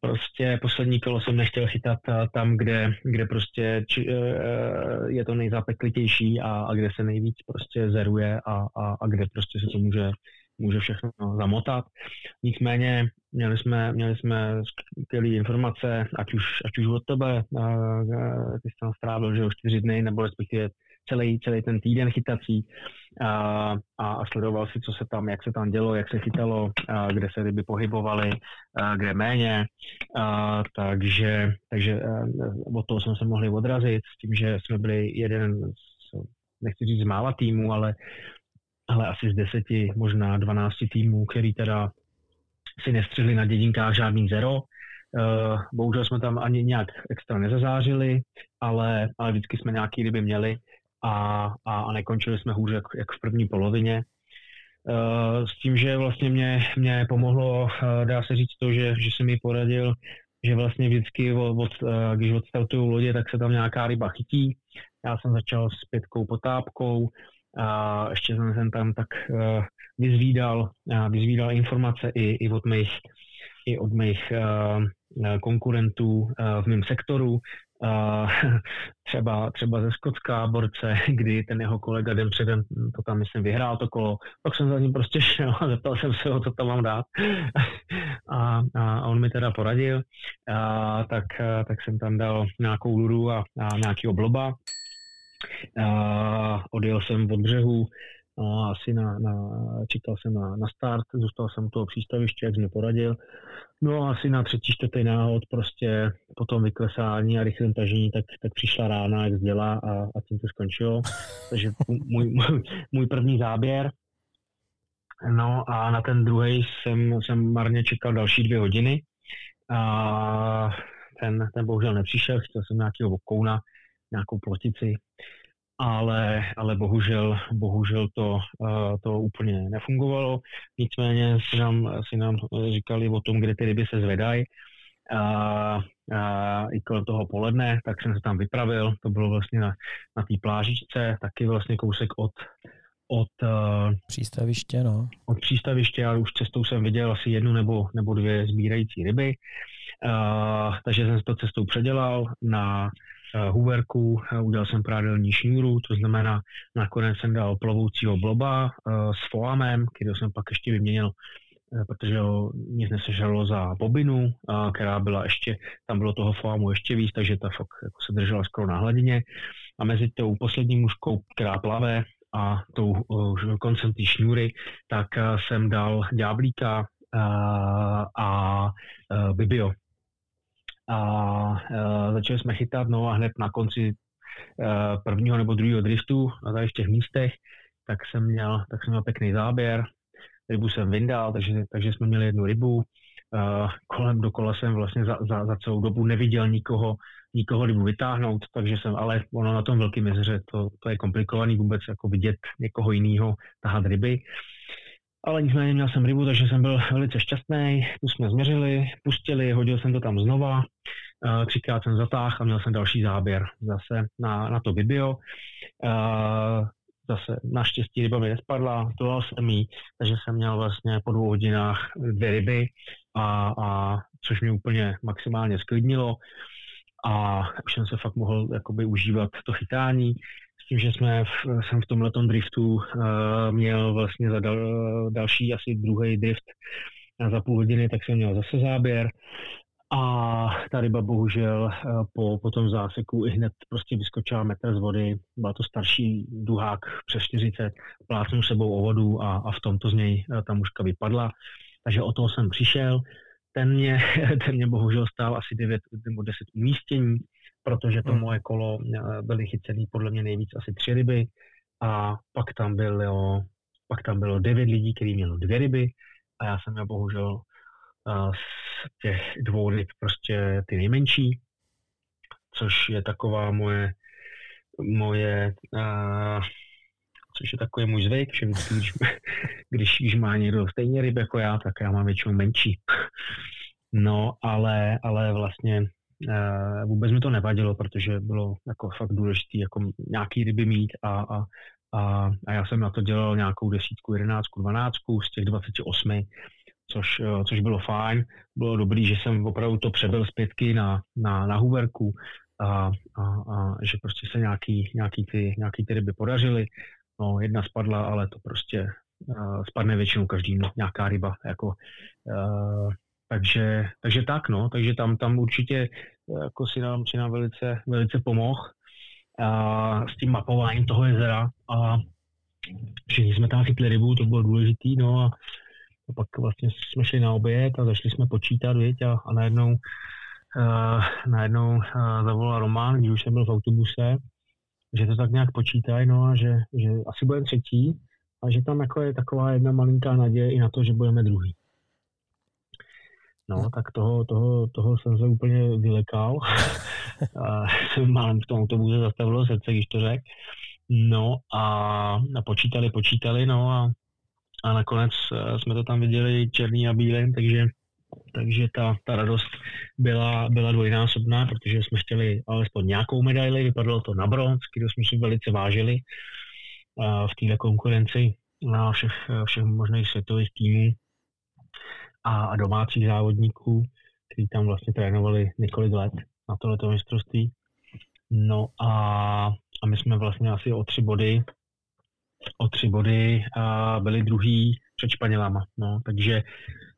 Prostě 0.00 0.58
poslední 0.62 1.00
kolo 1.00 1.20
jsem 1.20 1.36
nechtěl 1.36 1.66
chytat 1.66 1.98
tam, 2.34 2.56
kde, 2.56 2.92
kde 3.04 3.26
prostě 3.26 3.84
či, 3.88 4.08
uh, 4.08 5.10
je 5.10 5.24
to 5.24 5.34
nejzapeklitější 5.34 6.40
a, 6.40 6.50
a 6.50 6.74
kde 6.74 6.88
se 6.96 7.04
nejvíc 7.04 7.36
prostě 7.46 7.90
zeruje 7.90 8.40
a, 8.46 8.66
a, 8.76 8.96
a 9.00 9.06
kde 9.06 9.24
prostě 9.32 9.60
se 9.60 9.66
to 9.72 9.78
může 9.78 10.10
může 10.58 10.80
všechno 10.80 11.10
zamotat. 11.36 11.84
Nicméně 12.42 13.08
měli 13.32 13.58
jsme, 13.58 13.92
měli 13.92 14.16
jsme 14.16 14.62
skvělé 15.04 15.28
informace, 15.28 16.08
ať 16.18 16.34
už, 16.34 16.42
ať 16.64 16.78
už 16.78 16.86
od 16.86 17.04
tebe, 17.04 17.42
ty 18.62 18.68
jsi 18.70 18.76
tam 18.80 18.92
strávil 18.96 19.34
že 19.34 19.40
jo, 19.40 19.50
čtyři 19.50 19.80
dny, 19.80 20.02
nebo 20.02 20.22
respektive 20.22 20.68
celý, 21.08 21.40
celý 21.40 21.62
ten 21.62 21.80
týden 21.80 22.10
chytací 22.10 22.66
a, 23.20 23.74
a 23.98 24.26
sledoval 24.32 24.66
si, 24.66 24.80
co 24.80 24.92
se 24.92 25.04
tam, 25.10 25.28
jak 25.28 25.42
se 25.42 25.52
tam 25.52 25.70
dělo, 25.70 25.94
jak 25.94 26.08
se 26.08 26.18
chytalo, 26.18 26.70
a 26.88 27.12
kde 27.12 27.28
se 27.34 27.42
ryby 27.42 27.62
pohybovaly, 27.62 28.30
a 28.76 28.96
kde 28.96 29.14
méně. 29.14 29.66
A, 30.16 30.62
takže 30.76 31.52
takže 31.70 32.00
od 32.74 32.86
toho 32.86 33.00
jsme 33.00 33.14
se 33.18 33.24
mohli 33.24 33.48
odrazit 33.48 34.02
s 34.14 34.18
tím, 34.18 34.34
že 34.34 34.58
jsme 34.64 34.78
byli 34.78 35.18
jeden 35.18 35.60
z 35.60 35.98
nechci 36.62 36.84
říct 36.84 37.00
z 37.00 37.04
mála 37.04 37.32
týmů, 37.32 37.72
ale, 37.72 37.94
ale 38.88 39.08
asi 39.08 39.30
z 39.30 39.34
deseti, 39.34 39.92
možná 39.96 40.36
12 40.36 40.74
týmů, 40.92 41.26
který 41.26 41.54
teda 41.54 41.90
si 42.84 42.92
nestřihli 42.92 43.34
na 43.34 43.44
dědinkách 43.44 43.94
žádný 43.94 44.28
zero. 44.28 44.60
Uh, 45.10 45.62
bohužel 45.72 46.04
jsme 46.04 46.20
tam 46.20 46.38
ani 46.38 46.64
nějak 46.64 46.88
extra 47.10 47.38
nezazářili, 47.38 48.20
ale, 48.60 49.08
ale 49.18 49.32
vždycky 49.32 49.56
jsme 49.56 49.72
nějaký 49.72 50.02
ryby 50.02 50.22
měli 50.22 50.56
a, 51.02 51.44
a, 51.64 51.80
a 51.80 51.92
nekončili 51.92 52.38
jsme 52.38 52.52
hůře 52.52 52.74
jak, 52.74 52.84
jak 52.96 53.12
v 53.12 53.20
první 53.20 53.48
polovině. 53.48 54.04
Uh, 54.88 55.46
s 55.46 55.58
tím, 55.58 55.76
že 55.76 55.96
vlastně 55.96 56.30
mě, 56.30 56.64
mě 56.76 57.06
pomohlo, 57.08 57.62
uh, 57.62 57.68
dá 58.04 58.22
se 58.22 58.36
říct 58.36 58.56
to, 58.60 58.72
že, 58.72 58.94
že 58.98 59.08
jsem 59.10 59.26
mi 59.26 59.36
poradil, 59.42 59.94
že 60.44 60.54
vlastně 60.54 60.88
vždycky, 60.88 61.32
od, 61.32 61.56
od, 61.58 61.72
když 62.16 62.32
odstartuju 62.32 62.86
lodě, 62.86 63.12
tak 63.12 63.30
se 63.30 63.38
tam 63.38 63.52
nějaká 63.52 63.86
ryba 63.86 64.08
chytí. 64.08 64.56
Já 65.04 65.18
jsem 65.18 65.32
začal 65.32 65.70
s 65.70 65.84
pětkou 65.90 66.26
potápkou 66.26 67.08
a 67.58 68.06
ještě 68.10 68.36
jsem, 68.36 68.54
jsem 68.54 68.70
tam 68.70 68.94
tak 68.94 69.06
vyzvídal, 69.98 70.70
vyzvídal 71.10 71.52
informace 71.52 72.12
i, 72.14 72.44
i 72.44 72.50
od 72.50 72.66
mých, 72.66 72.90
i 73.68 73.78
od 73.78 73.92
mých 73.92 74.32
uh, 74.32 74.84
konkurentů 75.40 76.20
uh, 76.20 76.30
v 76.62 76.66
mém 76.66 76.82
sektoru, 76.84 77.38
třeba, 79.06 79.50
třeba 79.50 79.80
ze 79.80 79.90
Skotska 79.90 80.46
borce, 80.46 80.94
kdy 81.08 81.42
ten 81.42 81.60
jeho 81.60 81.78
kolega 81.78 82.14
den 82.14 82.30
předem 82.30 82.62
to 82.96 83.02
tam, 83.06 83.18
myslím, 83.18 83.42
vyhrál 83.42 83.76
to 83.76 83.88
kolo, 83.88 84.16
pak 84.42 84.54
jsem 84.54 84.68
za 84.68 84.78
ním 84.78 84.92
prostě 84.92 85.20
šel 85.36 85.54
a 85.60 85.68
zeptal 85.68 85.96
jsem 85.96 86.12
se 86.22 86.28
ho, 86.28 86.40
co 86.40 86.50
tam 86.50 86.66
mám 86.66 86.82
dát. 86.82 87.04
a, 88.30 88.62
a, 88.74 89.06
on 89.06 89.20
mi 89.20 89.30
teda 89.30 89.50
poradil, 89.50 90.02
a, 90.52 91.04
tak, 91.04 91.24
tak 91.68 91.82
jsem 91.82 91.98
tam 91.98 92.18
dal 92.18 92.46
nějakou 92.60 92.98
luru 92.98 93.30
a, 93.30 93.44
a 93.60 93.78
nějaký 93.78 94.08
obloba. 94.08 94.54
A, 95.84 96.64
odjel 96.70 97.00
jsem 97.00 97.32
od 97.32 97.40
břehu, 97.40 97.86
a 98.40 98.70
asi 98.70 98.92
na, 98.92 99.18
na, 99.18 99.50
čekal 99.88 100.16
jsem 100.16 100.34
na, 100.34 100.56
na 100.56 100.66
start, 100.76 101.04
zůstal 101.14 101.48
jsem 101.48 101.64
u 101.64 101.70
toho 101.70 101.86
přístaviště, 101.86 102.46
jak 102.46 102.56
mi 102.56 102.68
poradil. 102.68 103.16
No 103.80 104.08
asi 104.08 104.30
na 104.30 104.42
třetí, 104.42 104.72
čtvrtý 104.72 105.04
náhod 105.04 105.46
prostě 105.50 106.12
po 106.36 106.44
tom 106.44 106.62
vyklesání 106.62 107.38
a 107.38 107.44
rychlém 107.44 107.74
tažení, 107.74 108.10
tak, 108.10 108.24
tak 108.42 108.54
přišla 108.54 108.88
rána, 108.88 109.26
jak 109.26 109.40
dělá 109.40 109.74
a, 109.74 110.02
a 110.02 110.20
tím 110.28 110.38
to 110.38 110.48
skončilo. 110.48 111.02
Takže 111.50 111.72
můj, 111.88 112.30
můj, 112.30 112.62
můj 112.92 113.06
první 113.06 113.38
záběr. 113.38 113.92
No 115.30 115.70
a 115.70 115.90
na 115.90 116.02
ten 116.02 116.24
druhý 116.24 116.66
jsem, 116.82 117.22
jsem 117.22 117.52
marně 117.52 117.84
čekal 117.84 118.12
další 118.12 118.42
dvě 118.42 118.58
hodiny. 118.58 119.02
A 119.70 120.70
ten, 121.20 121.48
ten 121.54 121.66
bohužel 121.66 121.94
nepřišel, 121.94 122.40
chtěl 122.40 122.62
jsem 122.66 122.78
nějakého 122.78 123.10
vokouna, 123.10 123.60
nějakou 124.12 124.38
plotici 124.38 124.94
ale, 125.78 126.44
ale 126.56 126.76
bohužel, 126.76 127.38
bohužel 127.52 128.08
to, 128.14 128.38
uh, 128.58 128.96
to 129.02 129.20
úplně 129.20 129.70
nefungovalo. 129.70 130.40
Nicméně 130.78 131.38
si 131.50 131.56
nám, 131.56 132.02
si 132.08 132.16
nám 132.16 132.36
říkali 132.72 133.08
o 133.08 133.20
tom, 133.20 133.40
kde 133.40 133.54
ty 133.54 133.64
ryby 133.64 133.84
se 133.90 134.00
zvedají. 134.00 134.44
A, 135.10 135.80
a 136.14 136.66
i 136.72 136.80
kolem 136.80 137.04
toho 137.04 137.26
poledne, 137.26 137.80
tak 137.84 138.02
jsem 138.02 138.14
se 138.14 138.20
tam 138.20 138.38
vypravil, 138.38 138.94
to 139.02 139.10
bylo 139.10 139.30
vlastně 139.30 139.60
na, 139.60 139.74
na 140.16 140.22
té 140.22 140.34
plážičce, 140.42 141.16
taky 141.20 141.46
vlastně 141.46 141.76
kousek 141.76 142.08
od, 142.16 142.32
od 143.08 143.28
uh, 143.42 143.94
přístaviště, 144.06 144.82
no. 144.82 145.08
Od 145.26 145.40
přístaviště, 145.40 146.06
ale 146.06 146.18
už 146.18 146.32
cestou 146.32 146.64
jsem 146.64 146.82
viděl 146.84 147.12
asi 147.12 147.30
jednu 147.30 147.52
nebo, 147.52 147.88
nebo 147.94 148.14
dvě 148.14 148.46
sbírající 148.46 149.04
ryby. 149.04 149.34
Uh, 150.04 150.76
takže 150.84 151.06
jsem 151.06 151.20
to 151.24 151.36
cestou 151.36 151.64
předělal 151.64 152.24
na 152.42 152.90
huverku, 153.50 154.12
uh, 154.12 154.46
udělal 154.46 154.66
jsem 154.66 154.82
prádelní 154.82 155.32
šňůru, 155.32 155.80
to 155.80 155.94
znamená, 155.94 156.40
nakonec 156.76 157.18
jsem 157.18 157.34
dal 157.34 157.56
plovoucího 157.56 158.16
bloba 158.16 158.64
uh, 158.64 159.12
s 159.12 159.30
foamem, 159.30 159.86
který 159.94 160.10
jsem 160.14 160.32
pak 160.32 160.44
ještě 160.50 160.72
vyměnil 160.72 161.10
protože 161.86 162.18
ho 162.18 162.52
nic 162.54 162.90
nesežralo 162.90 163.46
za 163.46 163.74
bobinu, 163.78 164.32
která 164.74 165.00
byla 165.00 165.24
ještě, 165.24 165.56
tam 165.86 165.98
bylo 165.98 166.12
toho 166.12 166.32
foamu 166.32 166.70
ještě 166.70 166.96
víc, 166.96 167.12
takže 167.12 167.36
ta 167.36 167.48
fakt 167.48 167.68
jako 167.82 168.02
se 168.06 168.12
držela 168.12 168.44
skoro 168.44 168.66
na 168.66 168.78
hladině. 168.78 169.22
A 169.78 169.84
mezi 169.84 170.10
tou 170.14 170.36
poslední 170.40 170.76
mužkou, 170.76 171.20
která 171.34 171.58
plave, 171.58 172.04
a 172.34 172.62
tou 172.74 173.04
koncem 173.60 173.92
té 173.92 174.04
šňůry, 174.04 174.52
tak 174.88 175.06
jsem 175.48 175.68
dal 175.68 176.02
ďáblíka 176.12 176.86
a 178.18 178.64
uh, 178.64 179.36
bibio 179.36 179.72
a 180.88 181.50
uh, 181.50 182.12
začali 182.12 182.38
jsme 182.38 182.54
chytat, 182.54 182.88
no 182.88 183.08
a 183.08 183.14
hned 183.14 183.32
na 183.38 183.50
konci 183.50 183.92
uh, 183.92 185.02
prvního 185.04 185.36
nebo 185.36 185.54
druhého 185.54 185.80
driftu, 185.80 186.30
a 186.46 186.52
tady 186.52 186.68
v 186.68 186.72
těch 186.72 186.88
místech, 186.88 187.32
tak 187.86 187.98
jsem 188.06 188.26
měl, 188.26 188.64
tak 188.70 188.84
jsem 188.84 188.92
měl 188.92 189.02
pěkný 189.02 189.32
záběr, 189.32 189.84
rybu 190.50 190.68
jsem 190.68 190.90
vyndal, 190.90 191.32
takže, 191.32 191.64
takže 191.72 191.92
jsme 191.92 192.06
měli 192.06 192.24
jednu 192.24 192.44
rybu, 192.44 192.76
uh, 192.76 192.82
kolem 193.86 194.20
dokola 194.20 194.54
jsem 194.54 194.74
vlastně 194.74 195.04
za, 195.04 195.18
za, 195.28 195.46
za 195.46 195.56
celou 195.56 195.80
dobu 195.80 196.06
neviděl 196.06 196.48
nikoho, 196.48 196.96
nikoho 197.34 197.66
rybu 197.66 197.82
vytáhnout, 197.82 198.44
takže 198.54 198.76
jsem, 198.82 198.96
ale 198.96 199.24
ono 199.34 199.52
na 199.52 199.62
tom 199.62 199.78
velkém 199.78 200.06
jezeře, 200.06 200.40
to, 200.52 200.68
to 200.80 200.88
je 200.88 200.96
komplikovaný 200.96 201.56
vůbec 201.56 201.80
jako 201.88 202.08
vidět 202.08 202.36
někoho 202.60 202.92
jiného 202.92 203.34
tahat 203.60 203.86
ryby. 203.86 204.20
Ale 205.24 205.42
nicméně 205.42 205.74
měl 205.74 205.88
jsem 205.88 206.04
rybu, 206.04 206.24
takže 206.24 206.44
jsem 206.48 206.62
byl 206.62 206.80
velice 206.92 207.20
šťastný. 207.20 207.86
Tu 208.00 208.08
jsme 208.08 208.30
změřili, 208.30 208.86
pustili, 209.02 209.52
hodil 209.52 209.78
jsem 209.78 209.92
to 209.92 210.00
tam 210.00 210.20
znova. 210.20 210.56
Uh, 210.58 211.44
třikrát 211.46 211.82
jsem 211.82 211.96
zatáhl 211.96 212.36
a 212.40 212.44
měl 212.44 212.60
jsem 212.60 212.72
další 212.72 213.02
záběr 213.02 213.46
zase 213.60 214.06
na, 214.18 214.48
na 214.48 214.60
to 214.60 214.72
video. 214.72 215.16
Uh, 215.84 216.68
zase 217.08 217.40
naštěstí 217.44 218.02
ryba 218.02 218.18
mi 218.18 218.28
nespadla, 218.28 218.92
dojel 219.00 219.22
jsem 219.22 219.50
jí, 219.50 219.68
takže 219.98 220.14
jsem 220.24 220.34
měl 220.34 220.56
vlastně 220.56 221.00
po 221.04 221.12
dvou 221.12 221.28
hodinách 221.28 221.90
dvě 221.96 222.30
ryby, 222.30 222.66
a, 223.14 223.54
a 223.58 223.98
což 224.20 224.40
mě 224.40 224.52
úplně 224.52 224.96
maximálně 225.02 225.58
sklidnilo 225.58 226.16
a 227.04 227.42
už 227.64 227.74
jsem 227.74 227.86
se 227.86 227.96
fakt 227.96 228.16
mohl 228.16 228.48
jakoby 228.52 228.84
užívat 228.84 229.30
to 229.46 229.52
chytání 229.52 230.14
tím, 230.68 230.78
že 230.78 230.92
jsme 230.92 231.24
v, 231.24 231.60
jsem 231.68 231.80
v 231.82 231.86
tomhle 231.86 232.10
driftu 232.26 232.74
uh, 232.74 232.82
měl 233.50 233.94
vlastně 233.94 234.30
za 234.30 234.40
dal, 234.40 234.56
další 235.10 235.54
asi 235.54 235.74
druhý 235.74 236.16
drift 236.16 236.44
za 237.30 237.40
půl 237.40 237.56
hodiny, 237.56 237.88
tak 237.88 238.04
jsem 238.04 238.16
měl 238.16 238.34
zase 238.34 238.58
záběr. 238.60 239.10
A 239.92 240.46
ta 240.70 240.80
ryba 240.80 241.02
bohužel 241.02 241.70
uh, 241.84 242.04
po, 242.12 242.38
po 242.38 242.50
tom 242.50 242.70
záseku 242.70 243.26
i 243.26 243.30
hned 243.30 243.52
prostě 243.68 243.96
vyskočila 243.96 244.42
metr 244.42 244.74
z 244.74 244.78
vody, 244.78 245.16
byla 245.36 245.52
to 245.52 245.62
starší 245.62 246.26
duhák 246.30 246.80
přes 247.06 247.22
40, 247.22 247.72
plácnul 248.06 248.42
sebou 248.42 248.78
o 248.78 248.82
vodu 248.82 249.22
a, 249.22 249.36
a 249.36 249.52
v 249.52 249.60
tomto 249.60 249.90
z 249.90 249.94
něj 249.94 250.24
ta 250.46 250.54
mužka 250.54 250.82
vypadla, 250.82 251.30
takže 251.84 252.02
o 252.02 252.12
toho 252.12 252.28
jsem 252.28 252.50
přišel, 252.50 253.00
ten 253.52 253.74
mě, 253.74 253.98
ten 254.46 254.54
mě 254.54 254.66
bohužel 254.66 255.06
stál 255.06 255.36
asi 255.36 255.54
9 255.54 255.80
nebo 256.06 256.22
10 256.22 256.36
umístění, 256.54 257.18
protože 257.62 258.02
to 258.02 258.12
hmm. 258.12 258.20
moje 258.20 258.40
kolo 258.40 258.78
eh, 258.80 259.22
byly 259.22 259.46
chycený 259.46 259.86
podle 259.90 260.10
mě 260.10 260.22
nejvíc 260.22 260.50
asi 260.56 260.72
tři 260.72 260.94
ryby 260.94 261.26
a 261.82 262.16
pak 262.32 262.54
tam 262.54 262.76
bylo, 262.76 263.44
pak 263.88 264.02
tam 264.02 264.20
bylo 264.20 264.38
devět 264.38 264.68
lidí, 264.68 264.94
kteří 264.94 265.14
měli 265.14 265.38
dvě 265.38 265.58
ryby 265.58 265.86
a 266.38 266.44
já 266.44 266.58
jsem 266.58 266.72
měl 266.72 266.86
bohužel 266.86 267.40
eh, 268.08 268.32
z 268.34 268.98
těch 269.02 269.22
dvou 269.42 269.70
ryb 269.70 269.88
prostě 269.98 270.62
ty 270.66 270.76
nejmenší, 270.76 271.40
což 272.54 272.88
je 272.88 273.02
taková 273.02 273.50
moje, 273.50 273.92
moje 274.80 275.54
uh, 275.72 276.42
což 277.36 277.52
je 277.52 277.58
takový 277.58 277.86
můj 277.86 278.02
zvyk, 278.02 278.34
že 278.34 278.46
když, 278.46 278.92
když, 279.70 279.96
když 280.00 280.14
má 280.14 280.36
někdo 280.36 280.68
stejně 280.68 281.02
ryb 281.02 281.16
jako 281.16 281.38
já, 281.38 281.58
tak 281.58 281.72
já 281.80 281.90
mám 281.90 282.06
většinou 282.06 282.34
menší. 282.34 282.80
No, 283.92 284.34
ale, 284.42 284.98
ale 285.02 285.32
vlastně 285.32 285.80
Eh, 285.80 285.97
vůbec 286.84 287.12
mi 287.12 287.20
to 287.20 287.30
nevadilo, 287.30 287.74
protože 287.74 288.20
bylo 288.20 288.54
jako 288.66 288.90
fakt 288.98 289.12
důležité 289.12 289.58
jako 289.58 289.80
nějaký 290.08 290.44
ryby 290.44 290.66
mít 290.66 290.92
a, 291.02 291.20
a, 291.20 291.44
a, 291.94 292.30
a 292.46 292.52
já 292.52 292.66
jsem 292.66 292.80
na 292.80 292.90
to 292.90 293.02
dělal 293.02 293.36
nějakou 293.36 293.70
desítku, 293.70 294.14
jedenáctku, 294.14 294.60
dvanáctku 294.60 295.20
z 295.20 295.30
těch 295.30 295.44
28, 295.44 296.22
což, 296.90 297.20
eh, 297.20 297.44
což 297.44 297.60
bylo 297.60 297.78
fajn. 297.78 298.24
Bylo 298.56 298.76
dobrý, 298.76 299.06
že 299.06 299.14
jsem 299.22 299.46
opravdu 299.46 299.76
to 299.76 299.90
přebyl 299.90 300.24
zpětky 300.24 300.74
na, 300.74 301.02
na, 301.16 301.46
na 301.46 301.56
huverku 301.56 302.14
a, 302.60 302.90
a, 303.16 303.22
a 303.24 303.76
že 303.82 303.98
prostě 304.02 304.26
se 304.32 304.38
nějaký, 304.38 304.90
nějaký, 304.94 305.24
ty, 305.24 305.54
nějaký 305.58 305.84
ty 305.84 305.94
ryby 305.94 306.12
podařily. 306.12 306.66
No, 307.20 307.40
jedna 307.40 307.62
spadla, 307.62 308.06
ale 308.06 308.28
to 308.28 308.38
prostě 308.38 308.86
uh, 309.26 309.64
spadne 309.64 309.96
většinou 309.96 310.26
každý 310.26 310.58
nějaká 310.76 311.08
ryba. 311.08 311.34
Jako, 311.44 311.66
uh, 311.66 312.92
takže, 313.28 313.84
takže 314.02 314.22
tak, 314.22 314.48
no, 314.48 314.68
takže 314.68 314.94
tam, 314.94 315.16
tam 315.16 315.38
určitě 315.38 315.88
jako 316.42 316.66
si 316.66 316.80
nám, 316.80 317.06
si 317.06 317.16
nám 317.16 317.32
velice, 317.32 317.82
velice 317.86 318.20
pomohl 318.24 318.60
a 319.38 320.06
s 320.08 320.16
tím 320.16 320.30
mapováním 320.30 320.86
toho 320.86 321.04
jezera 321.04 321.48
a 321.70 321.96
všichni 323.08 323.34
jsme 323.34 323.48
tam 323.48 323.64
chytli 323.64 323.88
rybu, 323.88 324.14
to 324.14 324.24
bylo 324.24 324.42
důležitý, 324.42 324.96
no. 324.96 325.20
A, 325.20 325.26
a 326.08 326.12
pak 326.16 326.38
vlastně 326.38 326.68
jsme 326.70 327.04
šli 327.04 327.20
na 327.20 327.32
oběd 327.32 327.78
a 327.78 327.84
začali 327.84 328.10
jsme 328.10 328.26
počítat, 328.26 328.76
věď, 328.76 329.02
a, 329.02 329.12
a 329.26 329.32
najednou, 329.32 329.76
uh, 330.56 331.02
najednou 331.26 331.76
uh, 331.76 331.82
zavolal 332.24 332.58
Roman, 332.58 332.98
když 332.98 333.10
už 333.10 333.22
jsem 333.22 333.34
byl 333.34 333.44
v 333.44 333.50
autobuse 333.50 334.18
že 334.92 335.06
to 335.06 335.16
tak 335.16 335.30
nějak 335.30 335.52
počítají, 335.52 336.06
no 336.06 336.24
a 336.24 336.36
že, 336.36 336.58
že 336.72 336.88
asi 337.06 337.26
budeme 337.26 337.44
třetí 337.44 338.00
a 338.42 338.50
že 338.50 338.62
tam 338.62 338.80
jako 338.80 339.02
je 339.02 339.14
taková 339.14 339.52
jedna 339.52 339.72
malinká 339.72 340.16
naděje 340.16 340.52
i 340.52 340.58
na 340.58 340.68
to, 340.68 340.84
že 340.84 340.92
budeme 340.92 341.22
druhý. 341.22 341.54
No, 343.50 343.62
no. 343.62 343.70
tak 343.70 343.92
toho, 343.92 344.24
toho, 344.24 344.66
toho 344.66 344.98
jsem 344.98 345.18
se 345.18 345.24
úplně 345.24 345.78
vylekal. 345.78 346.38
a 347.46 347.64
málem 348.06 348.40
v 348.40 348.46
tom 348.46 348.60
autobuse 348.60 348.98
zastavilo 348.98 349.46
srdce, 349.46 349.72
když 349.72 349.86
to 349.86 350.00
řekl. 350.00 350.22
No 350.88 351.36
a, 351.54 351.62
a 352.36 352.42
počítali, 352.46 352.90
počítali, 352.90 353.46
no 353.46 353.70
a, 353.70 353.90
a 354.64 354.72
nakonec 354.72 355.12
eh, 355.32 355.58
jsme 355.58 355.74
to 355.74 355.84
tam 355.84 356.00
viděli 356.00 356.50
černý 356.50 356.88
a 356.88 356.92
bílý, 356.92 357.32
takže 357.32 357.66
takže 358.34 358.68
ta, 358.74 358.96
ta 359.04 359.16
radost 359.16 359.48
byla, 359.98 360.48
byla 360.48 360.72
dvojnásobná, 360.72 361.46
protože 361.46 361.78
jsme 361.82 361.98
chtěli 361.98 362.42
alespoň 362.46 362.86
nějakou 362.86 363.22
medaili, 363.22 363.64
vypadalo 363.64 364.00
to 364.00 364.14
na 364.14 364.26
bronz, 364.26 364.60
kterou 364.70 364.88
jsme 364.88 365.04
si 365.08 365.16
velice 365.16 365.50
vážili 365.50 365.98
v 367.26 367.34
této 367.40 367.56
konkurenci 367.56 368.34
na 368.62 368.92
všech, 368.92 369.12
všech 369.46 369.64
možných 369.64 370.08
světových 370.08 370.48
týmů 370.58 370.92
a, 372.28 372.56
domácích 372.56 373.06
závodníků, 373.06 373.82
kteří 374.28 374.48
tam 374.48 374.66
vlastně 374.66 374.92
trénovali 374.92 375.50
několik 375.58 375.92
let 375.92 376.12
na 376.48 376.56
tohleto 376.56 376.90
mistrovství. 376.90 377.52
No 378.30 378.68
a, 378.80 378.92
a 379.82 379.86
my 379.86 379.96
jsme 379.96 380.18
vlastně 380.18 380.50
asi 380.50 380.72
o 380.72 380.84
tři 380.84 381.02
body 381.02 381.44
o 382.58 382.68
tři 382.68 382.88
body 382.88 383.44
a 383.56 383.96
byli 384.02 384.22
druhý 384.22 384.78
před 384.96 385.10
Španělama. 385.10 385.66
No, 385.78 386.00
takže 386.04 386.42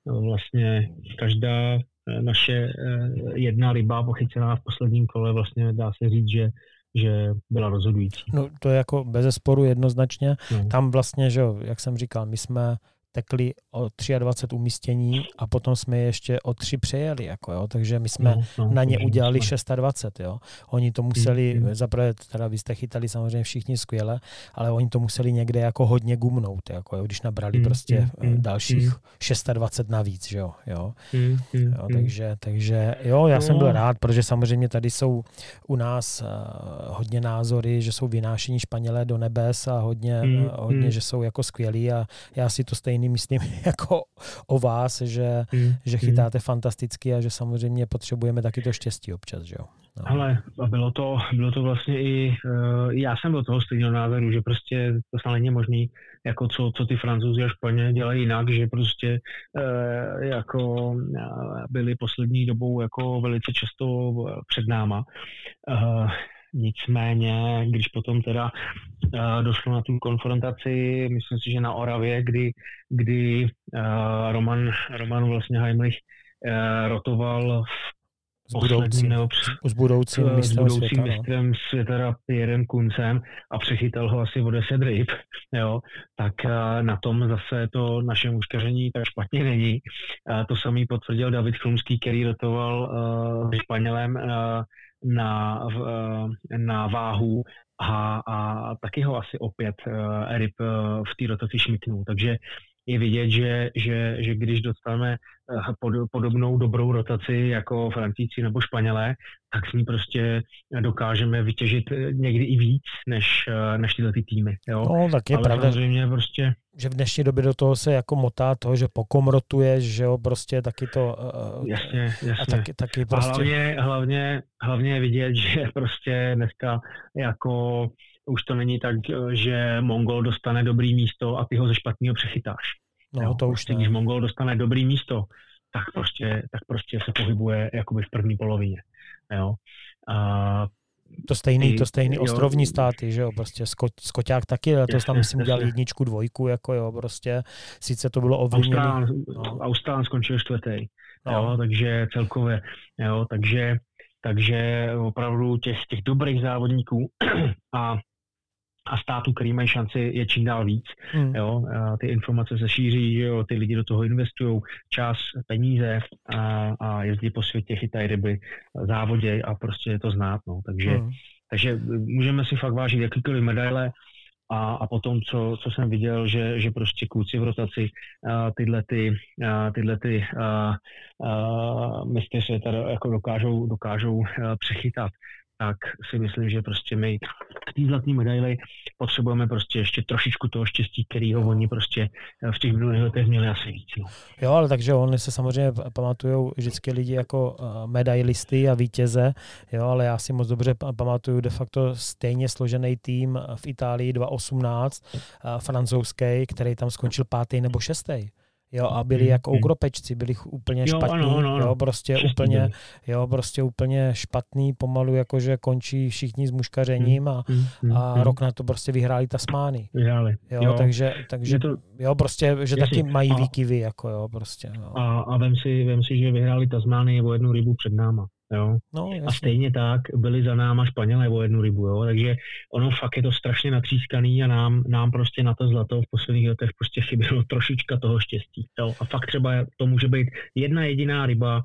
no, 0.06 0.20
vlastně 0.20 0.90
každá 1.18 1.74
eh, 1.74 2.22
naše 2.22 2.52
eh, 2.52 3.38
jedna 3.38 3.72
ryba 3.72 4.02
pochycená 4.02 4.56
v 4.56 4.60
posledním 4.64 5.06
kole 5.06 5.32
vlastně 5.32 5.72
dá 5.72 5.92
se 6.02 6.10
říct, 6.10 6.28
že 6.28 6.50
že 6.94 7.34
byla 7.50 7.68
rozhodující. 7.68 8.22
No 8.34 8.48
to 8.60 8.68
je 8.68 8.76
jako 8.76 9.04
bez 9.04 9.34
sporu 9.34 9.64
jednoznačně. 9.64 10.36
No. 10.52 10.68
Tam 10.68 10.90
vlastně, 10.90 11.30
že 11.30 11.42
jak 11.64 11.80
jsem 11.80 11.96
říkal, 11.96 12.26
my 12.26 12.36
jsme 12.36 12.76
tekli 13.12 13.54
o 13.70 13.88
23 14.18 14.56
umístění 14.56 15.22
a 15.38 15.46
potom 15.46 15.76
jsme 15.76 15.98
je 15.98 16.04
ještě 16.04 16.40
o 16.40 16.54
3 16.54 16.76
přejeli. 16.76 17.24
Jako, 17.24 17.52
jo. 17.52 17.68
Takže 17.68 17.98
my 17.98 18.08
jsme 18.08 18.34
no, 18.36 18.42
no, 18.58 18.70
na 18.72 18.84
ně 18.84 18.98
udělali 18.98 19.40
620. 19.40 20.20
Jo. 20.20 20.38
Oni 20.68 20.92
to 20.92 21.02
museli, 21.02 21.60
mm, 21.60 21.74
zaprvé 21.74 22.14
teda 22.32 22.48
vy 22.48 22.58
jste 22.58 22.74
chytali 22.74 23.08
samozřejmě 23.08 23.44
všichni 23.44 23.78
skvěle, 23.78 24.20
ale 24.54 24.70
oni 24.70 24.88
to 24.88 25.00
museli 25.00 25.32
někde 25.32 25.60
jako 25.60 25.86
hodně 25.86 26.16
gumnout, 26.16 26.70
jako, 26.70 26.96
jo, 26.96 27.04
když 27.04 27.22
nabrali 27.22 27.58
mm, 27.58 27.64
prostě 27.64 28.08
mm, 28.22 28.42
dalších 28.42 28.86
mm. 28.86 28.92
620 29.22 29.88
navíc. 29.88 30.28
Že 30.28 30.38
jo, 30.38 30.52
jo. 30.66 30.92
Mm, 31.12 31.38
jo, 31.52 31.88
takže, 31.92 32.36
takže 32.40 32.94
jo, 33.02 33.26
já 33.26 33.36
no. 33.36 33.42
jsem 33.42 33.58
byl 33.58 33.72
rád, 33.72 33.98
protože 33.98 34.22
samozřejmě 34.22 34.68
tady 34.68 34.90
jsou 34.90 35.22
u 35.68 35.76
nás 35.76 36.22
uh, 36.22 36.28
hodně 36.96 37.20
názory, 37.20 37.82
že 37.82 37.92
jsou 37.92 38.08
vynášení 38.08 38.58
Španělé 38.58 39.04
do 39.04 39.18
nebes 39.18 39.68
a 39.68 39.78
hodně, 39.78 40.22
mm, 40.22 40.50
hodně 40.52 40.90
že 40.90 41.00
jsou 41.00 41.22
jako 41.22 41.42
skvělí 41.42 41.92
a 41.92 42.06
já 42.36 42.48
si 42.48 42.64
to 42.64 42.74
stejně 42.74 42.99
stejný 43.00 43.08
myslím 43.08 43.40
jako 43.66 44.02
o 44.46 44.58
vás, 44.58 45.02
že, 45.02 45.44
mm. 45.52 45.74
že 45.84 45.96
hmm. 45.96 46.06
chytáte 46.06 46.38
mm. 46.38 46.42
fantasticky 46.42 47.14
a 47.14 47.20
že 47.20 47.30
samozřejmě 47.30 47.86
potřebujeme 47.86 48.42
taky 48.42 48.62
to 48.62 48.72
štěstí 48.72 49.12
občas, 49.12 49.42
že 49.42 49.56
jo. 49.58 49.66
No. 49.96 50.04
Ale 50.06 50.42
bylo 50.68 50.90
to, 50.90 51.18
bylo 51.32 51.50
to 51.50 51.62
vlastně 51.62 52.02
i, 52.02 52.36
uh, 52.44 52.90
já 52.90 53.16
jsem 53.16 53.32
byl 53.32 53.44
toho 53.44 53.60
stejného 53.60 53.92
názoru, 53.92 54.32
že 54.32 54.40
prostě 54.40 54.94
to 55.10 55.18
snad 55.18 55.32
není 55.32 55.50
možný, 55.50 55.90
jako 56.26 56.48
co, 56.48 56.72
co 56.76 56.86
ty 56.86 56.96
francouzi 56.96 57.42
a 57.42 57.48
Španě 57.48 57.92
dělají 57.92 58.20
jinak, 58.20 58.50
že 58.50 58.66
prostě 58.66 59.20
uh, 59.58 60.22
jako 60.22 60.92
uh, 60.92 61.64
byli 61.70 61.94
poslední 61.94 62.46
dobou 62.46 62.80
jako 62.80 63.20
velice 63.20 63.52
často 63.52 64.14
před 64.48 64.68
náma. 64.68 65.04
Uh, 65.68 66.10
Nicméně, 66.54 67.66
když 67.70 67.88
potom 67.88 68.22
teda 68.22 68.50
uh, 69.14 69.42
došlo 69.42 69.72
na 69.72 69.82
tu 69.82 69.98
konfrontaci, 69.98 71.08
myslím 71.12 71.38
si, 71.38 71.50
že 71.50 71.60
na 71.60 71.72
Oravě, 71.72 72.22
kdy, 72.22 72.52
kdy 72.88 73.44
uh, 73.44 74.32
Roman, 74.32 74.70
Roman 74.90 75.28
vlastně 75.28 75.60
Heimlich 75.60 75.94
uh, 76.46 76.88
rotoval 76.88 77.62
v 77.62 78.00
s 78.50 78.60
budoucím, 78.60 79.08
nebo 79.08 79.28
s 79.64 79.72
budoucím 79.72 80.34
mistrem, 80.36 80.64
budoucím 80.64 80.88
světa, 80.88 81.00
no. 81.00 81.06
mistrem 81.06 81.48
no. 81.48 81.54
světa 81.68 82.16
Pierrem 82.26 82.66
Kuncem 82.66 83.22
a 83.50 83.58
přechytal 83.58 84.10
ho 84.10 84.20
asi 84.20 84.40
o 84.40 84.50
10 84.50 84.82
ryb, 84.82 85.08
jo, 85.54 85.80
tak 86.16 86.34
na 86.82 86.96
tom 87.02 87.28
zase 87.28 87.68
to 87.72 88.02
naše 88.02 88.30
muškaření 88.30 88.90
tak 88.90 89.04
špatně 89.04 89.44
není. 89.44 89.78
To 90.48 90.56
samý 90.56 90.86
potvrdil 90.86 91.30
David 91.30 91.56
Chlumský, 91.56 92.00
který 92.00 92.24
rotoval 92.24 92.90
uh, 93.44 93.50
Španělem 93.62 94.14
uh, 94.14 94.22
na, 95.04 95.60
eh, 96.50 96.58
na 96.58 96.86
váhu 96.86 97.42
a, 97.80 98.20
a 98.26 98.74
taky 98.74 99.02
ho 99.02 99.16
asi 99.16 99.38
opět 99.38 99.74
uh, 99.86 100.36
ryb 100.36 100.52
uh, 100.60 100.66
v 101.04 101.16
té 101.18 101.26
rotaci 101.26 101.58
šmiknul. 101.58 102.04
Takže 102.06 102.36
je 102.86 102.98
vidět, 102.98 103.30
že, 103.30 103.70
že, 103.76 104.16
že 104.20 104.34
když 104.34 104.60
dostaneme 104.60 105.16
pod, 105.80 105.92
podobnou 106.12 106.58
dobrou 106.58 106.92
rotaci 106.92 107.34
jako 107.34 107.90
Francíci 107.90 108.42
nebo 108.42 108.60
Španělé, 108.60 109.14
tak 109.52 109.66
s 109.70 109.72
ní 109.72 109.84
prostě 109.84 110.42
dokážeme 110.80 111.42
vytěžit 111.42 111.84
někdy 112.12 112.44
i 112.44 112.56
víc 112.56 112.82
než, 113.08 113.48
než 113.76 113.94
tyhle 113.94 114.12
ty 114.12 114.22
týmy. 114.22 114.56
Jo? 114.68 114.84
No, 114.88 115.08
tak 115.12 115.30
je 115.30 115.36
Ale 115.36 115.44
pravda. 115.44 115.72
samozřejmě 115.72 116.06
prostě 116.06 116.54
že 116.76 116.88
v 116.88 116.94
dnešní 116.94 117.24
době 117.24 117.42
do 117.42 117.54
toho 117.54 117.76
se 117.76 117.92
jako 117.92 118.16
motá 118.16 118.54
to, 118.54 118.76
že 118.76 118.86
pokomrotuješ, 118.92 119.84
že 119.84 120.04
jo, 120.04 120.18
prostě 120.18 120.62
taky 120.62 120.86
to... 120.86 121.16
Uh, 121.60 121.68
jasně, 121.68 122.00
jasně. 122.02 122.32
A 122.32 122.46
taky, 122.46 122.74
taky 122.74 123.04
prostě... 123.04 123.30
A 123.30 123.34
hlavně, 123.34 123.76
hlavně, 123.80 124.42
hlavně 124.62 124.94
je 124.94 125.00
vidět, 125.00 125.34
že 125.36 125.64
prostě 125.74 126.32
dneska 126.34 126.80
jako 127.16 127.86
už 128.26 128.42
to 128.42 128.54
není 128.54 128.78
tak, 128.78 128.96
že 129.32 129.80
Mongol 129.80 130.22
dostane 130.22 130.64
dobrý 130.64 130.94
místo 130.94 131.38
a 131.38 131.46
ty 131.50 131.56
ho 131.56 131.68
ze 131.68 131.74
špatného 131.74 132.14
přechytáš. 132.14 132.64
No, 133.14 133.22
jo, 133.22 133.34
to 133.34 133.48
už 133.48 133.50
prostě, 133.50 133.74
Když 133.74 133.88
Mongol 133.88 134.20
dostane 134.20 134.56
dobrý 134.56 134.84
místo, 134.84 135.24
tak 135.72 135.84
prostě, 135.94 136.42
tak 136.52 136.60
prostě 136.66 136.98
se 137.04 137.12
pohybuje 137.12 137.70
jakoby 137.74 138.02
v 138.02 138.10
první 138.10 138.36
polovině. 138.36 138.82
Jo. 139.32 139.54
A 140.08 140.66
to 141.28 141.34
stejný, 141.34 141.76
to 141.76 141.86
stejný 141.86 142.16
jo, 142.16 142.22
ostrovní 142.22 142.66
státy, 142.66 143.12
že 143.12 143.20
jo, 143.20 143.30
prostě 143.36 143.66
Skot, 143.66 143.92
Skoťák 144.00 144.46
taky, 144.46 144.76
ale 144.76 144.86
to 144.86 144.98
tam 145.06 145.16
myslím 145.16 145.40
udělal 145.40 145.62
jedničku, 145.62 146.04
dvojku, 146.04 146.48
jako 146.48 146.74
jo, 146.74 146.92
prostě, 146.92 147.42
sice 147.80 148.10
to 148.10 148.20
bylo 148.20 148.38
ovlivněné. 148.38 148.76
Austrán, 148.76 149.08
no. 149.28 149.58
Austrán 149.58 150.04
skončil 150.04 150.38
čtvrtý, 150.38 150.86
no. 151.26 151.32
jo, 151.32 151.56
takže 151.56 152.06
celkově, 152.12 152.62
jo, 152.98 153.26
takže, 153.30 153.76
takže 154.20 154.90
opravdu 154.98 155.56
těch, 155.56 155.86
těch 155.86 156.02
dobrých 156.02 156.42
závodníků 156.42 157.10
a 157.74 157.98
a 158.86 158.96
států, 158.96 159.32
který 159.32 159.52
mají 159.52 159.68
šanci, 159.68 159.98
je 160.14 160.26
čím 160.26 160.44
dál 160.44 160.64
víc. 160.64 160.84
Hmm. 161.12 161.34
Jo? 161.34 161.64
A 161.76 161.96
ty 161.96 162.06
informace 162.06 162.58
se 162.58 162.68
šíří, 162.68 163.14
že 163.14 163.22
jo? 163.22 163.44
ty 163.44 163.54
lidi 163.54 163.76
do 163.76 163.84
toho 163.84 164.04
investují 164.04 164.60
čas, 164.88 165.18
peníze 165.46 166.00
a, 166.36 166.74
a 166.80 167.04
jezdí 167.04 167.30
po 167.30 167.42
světě, 167.42 167.76
chytají 167.76 168.06
ryby, 168.06 168.38
závodě 168.86 169.42
a 169.42 169.54
prostě 169.54 169.90
je 169.90 169.98
to 169.98 170.10
znát. 170.10 170.40
No. 170.48 170.60
Takže, 170.66 170.90
hmm. 170.90 171.10
takže 171.50 171.80
můžeme 172.04 172.44
si 172.44 172.56
fakt 172.56 172.74
vážit 172.74 173.00
jakýkoliv 173.00 173.42
medaile 173.42 173.90
a, 174.50 174.74
a 174.74 174.86
potom, 174.86 175.20
co, 175.22 175.56
co 175.62 175.70
jsem 175.70 175.90
viděl, 175.90 176.26
že, 176.26 176.60
že 176.60 176.70
prostě 176.70 177.06
kluci 177.06 177.38
v 177.38 177.44
rotaci 177.44 177.88
a, 178.30 178.50
tyhle 178.50 178.82
ty, 178.86 179.16
a, 179.46 179.70
tyhle 179.70 179.98
ty 179.98 180.24
a, 180.40 180.74
a, 181.24 182.04
mistry 182.04 182.42
světa 182.42 182.70
jako 182.70 183.10
dokážou, 183.10 183.66
dokážou 183.66 184.22
přechytat 184.58 185.10
tak 185.60 185.76
si 186.10 186.18
myslím, 186.18 186.50
že 186.50 186.62
prostě 186.62 186.96
my 186.96 187.18
k 187.66 187.72
té 187.76 187.82
zlaté 187.86 188.10
medaily 188.12 188.58
potřebujeme 188.98 189.46
prostě 189.46 189.78
ještě 189.78 190.02
trošičku 190.02 190.48
toho 190.48 190.66
štěstí, 190.66 191.04
kterýho 191.08 191.48
oni 191.48 191.68
prostě 191.68 192.08
v 192.54 192.58
těch 192.58 192.72
minulých 192.72 193.02
letech 193.02 193.26
měli 193.26 193.48
asi 193.48 193.72
víc. 193.72 193.88
No. 193.98 194.04
Jo, 194.42 194.52
ale 194.52 194.68
takže 194.68 194.94
oni 194.94 195.18
se 195.18 195.30
samozřejmě 195.30 195.72
pamatují 195.92 196.50
vždycky 196.56 196.92
lidi 196.92 197.14
jako 197.14 197.56
eh, 197.60 197.86
medailisty 197.86 198.68
a 198.68 198.74
vítěze, 198.74 199.32
jo, 199.72 199.84
ale 199.84 200.04
já 200.04 200.18
si 200.18 200.32
moc 200.32 200.48
dobře 200.48 200.74
pamatuju 200.96 201.40
de 201.40 201.50
facto 201.50 201.96
stejně 201.96 202.48
složený 202.48 202.96
tým 202.96 203.38
v 203.54 203.66
Itálii 203.66 204.12
2018, 204.12 205.02
eh, 205.14 205.60
francouzský, 205.60 206.46
který 206.48 206.76
tam 206.76 206.90
skončil 206.90 207.24
pátý 207.24 207.60
nebo 207.60 207.80
šestý. 207.80 208.28
Jo, 208.72 208.86
a 208.86 209.04
byli 209.04 209.22
mm, 209.22 209.28
jako 209.28 209.52
ukropečci, 209.52 210.14
byli 210.14 210.34
úplně 210.50 210.80
jo, 210.80 210.86
špatní, 210.86 211.08
ano, 211.08 211.36
ano, 211.38 211.58
jo, 211.58 211.76
prostě 211.76 212.18
úplně, 212.32 212.70
jo, 213.06 213.26
prostě 213.26 213.62
úplně 213.62 214.10
špatný, 214.14 214.72
pomalu 214.72 215.14
jakože 215.14 215.56
končí 215.56 216.10
všichni 216.10 216.46
s 216.46 216.50
muškařením 216.50 217.28
a, 217.28 217.44
mm, 217.82 217.92
a 217.96 218.14
mm, 218.14 218.22
rok 218.22 218.40
na 218.40 218.52
to 218.52 218.64
prostě 218.64 218.92
vyhráli 218.92 219.26
Tasmány. 219.26 219.88
Vyhráli. 219.94 220.36
Jo, 220.50 220.60
jo, 220.62 220.74
takže, 220.78 221.14
takže 221.30 221.58
to, 221.58 221.76
jo, 221.98 222.14
prostě, 222.14 222.56
že 222.62 222.76
jasný. 222.78 222.80
taky 222.80 223.02
mají 223.02 223.30
a, 223.30 223.34
výkyvy, 223.34 223.78
jako 223.78 224.08
jo, 224.08 224.28
prostě. 224.28 224.72
Jo. 224.76 224.92
A, 224.94 225.20
a 225.20 225.36
vem 225.36 225.52
si, 225.62 225.84
vem 225.84 226.02
si, 226.02 226.18
že 226.18 226.32
vyhráli 226.32 226.66
Tasmány 226.66 227.22
o 227.22 227.32
jednu 227.32 227.52
rybu 227.52 227.74
před 227.74 227.92
náma. 227.92 228.26
Jo? 228.52 228.78
No, 228.94 229.10
a 229.26 229.32
stejně 229.32 229.70
tak 229.70 230.00
byli 230.14 230.42
za 230.42 230.54
náma 230.54 230.86
Španělé 230.86 231.28
o 231.28 231.42
jednu 231.42 231.62
rybu, 231.62 231.86
jo? 231.86 232.04
takže 232.04 232.36
ono 232.72 232.90
fakt 232.90 233.16
je 233.16 233.22
to 233.22 233.32
strašně 233.32 233.70
natřískaný 233.70 234.42
a 234.42 234.46
nám, 234.46 234.84
nám 234.88 235.10
prostě 235.10 235.42
na 235.42 235.54
to 235.54 235.68
zlato 235.68 236.02
v 236.02 236.10
posledních 236.10 236.48
letech 236.48 236.70
prostě 236.78 237.00
chybělo 237.00 237.42
trošička 237.48 237.98
toho 237.98 238.20
štěstí. 238.20 238.66
Jo? 238.78 238.94
A 239.00 239.04
fakt 239.04 239.26
třeba 239.26 239.50
to 239.76 239.86
může 239.86 240.08
být 240.08 240.28
jedna 240.54 240.84
jediná 240.84 241.26
ryba, 241.26 241.62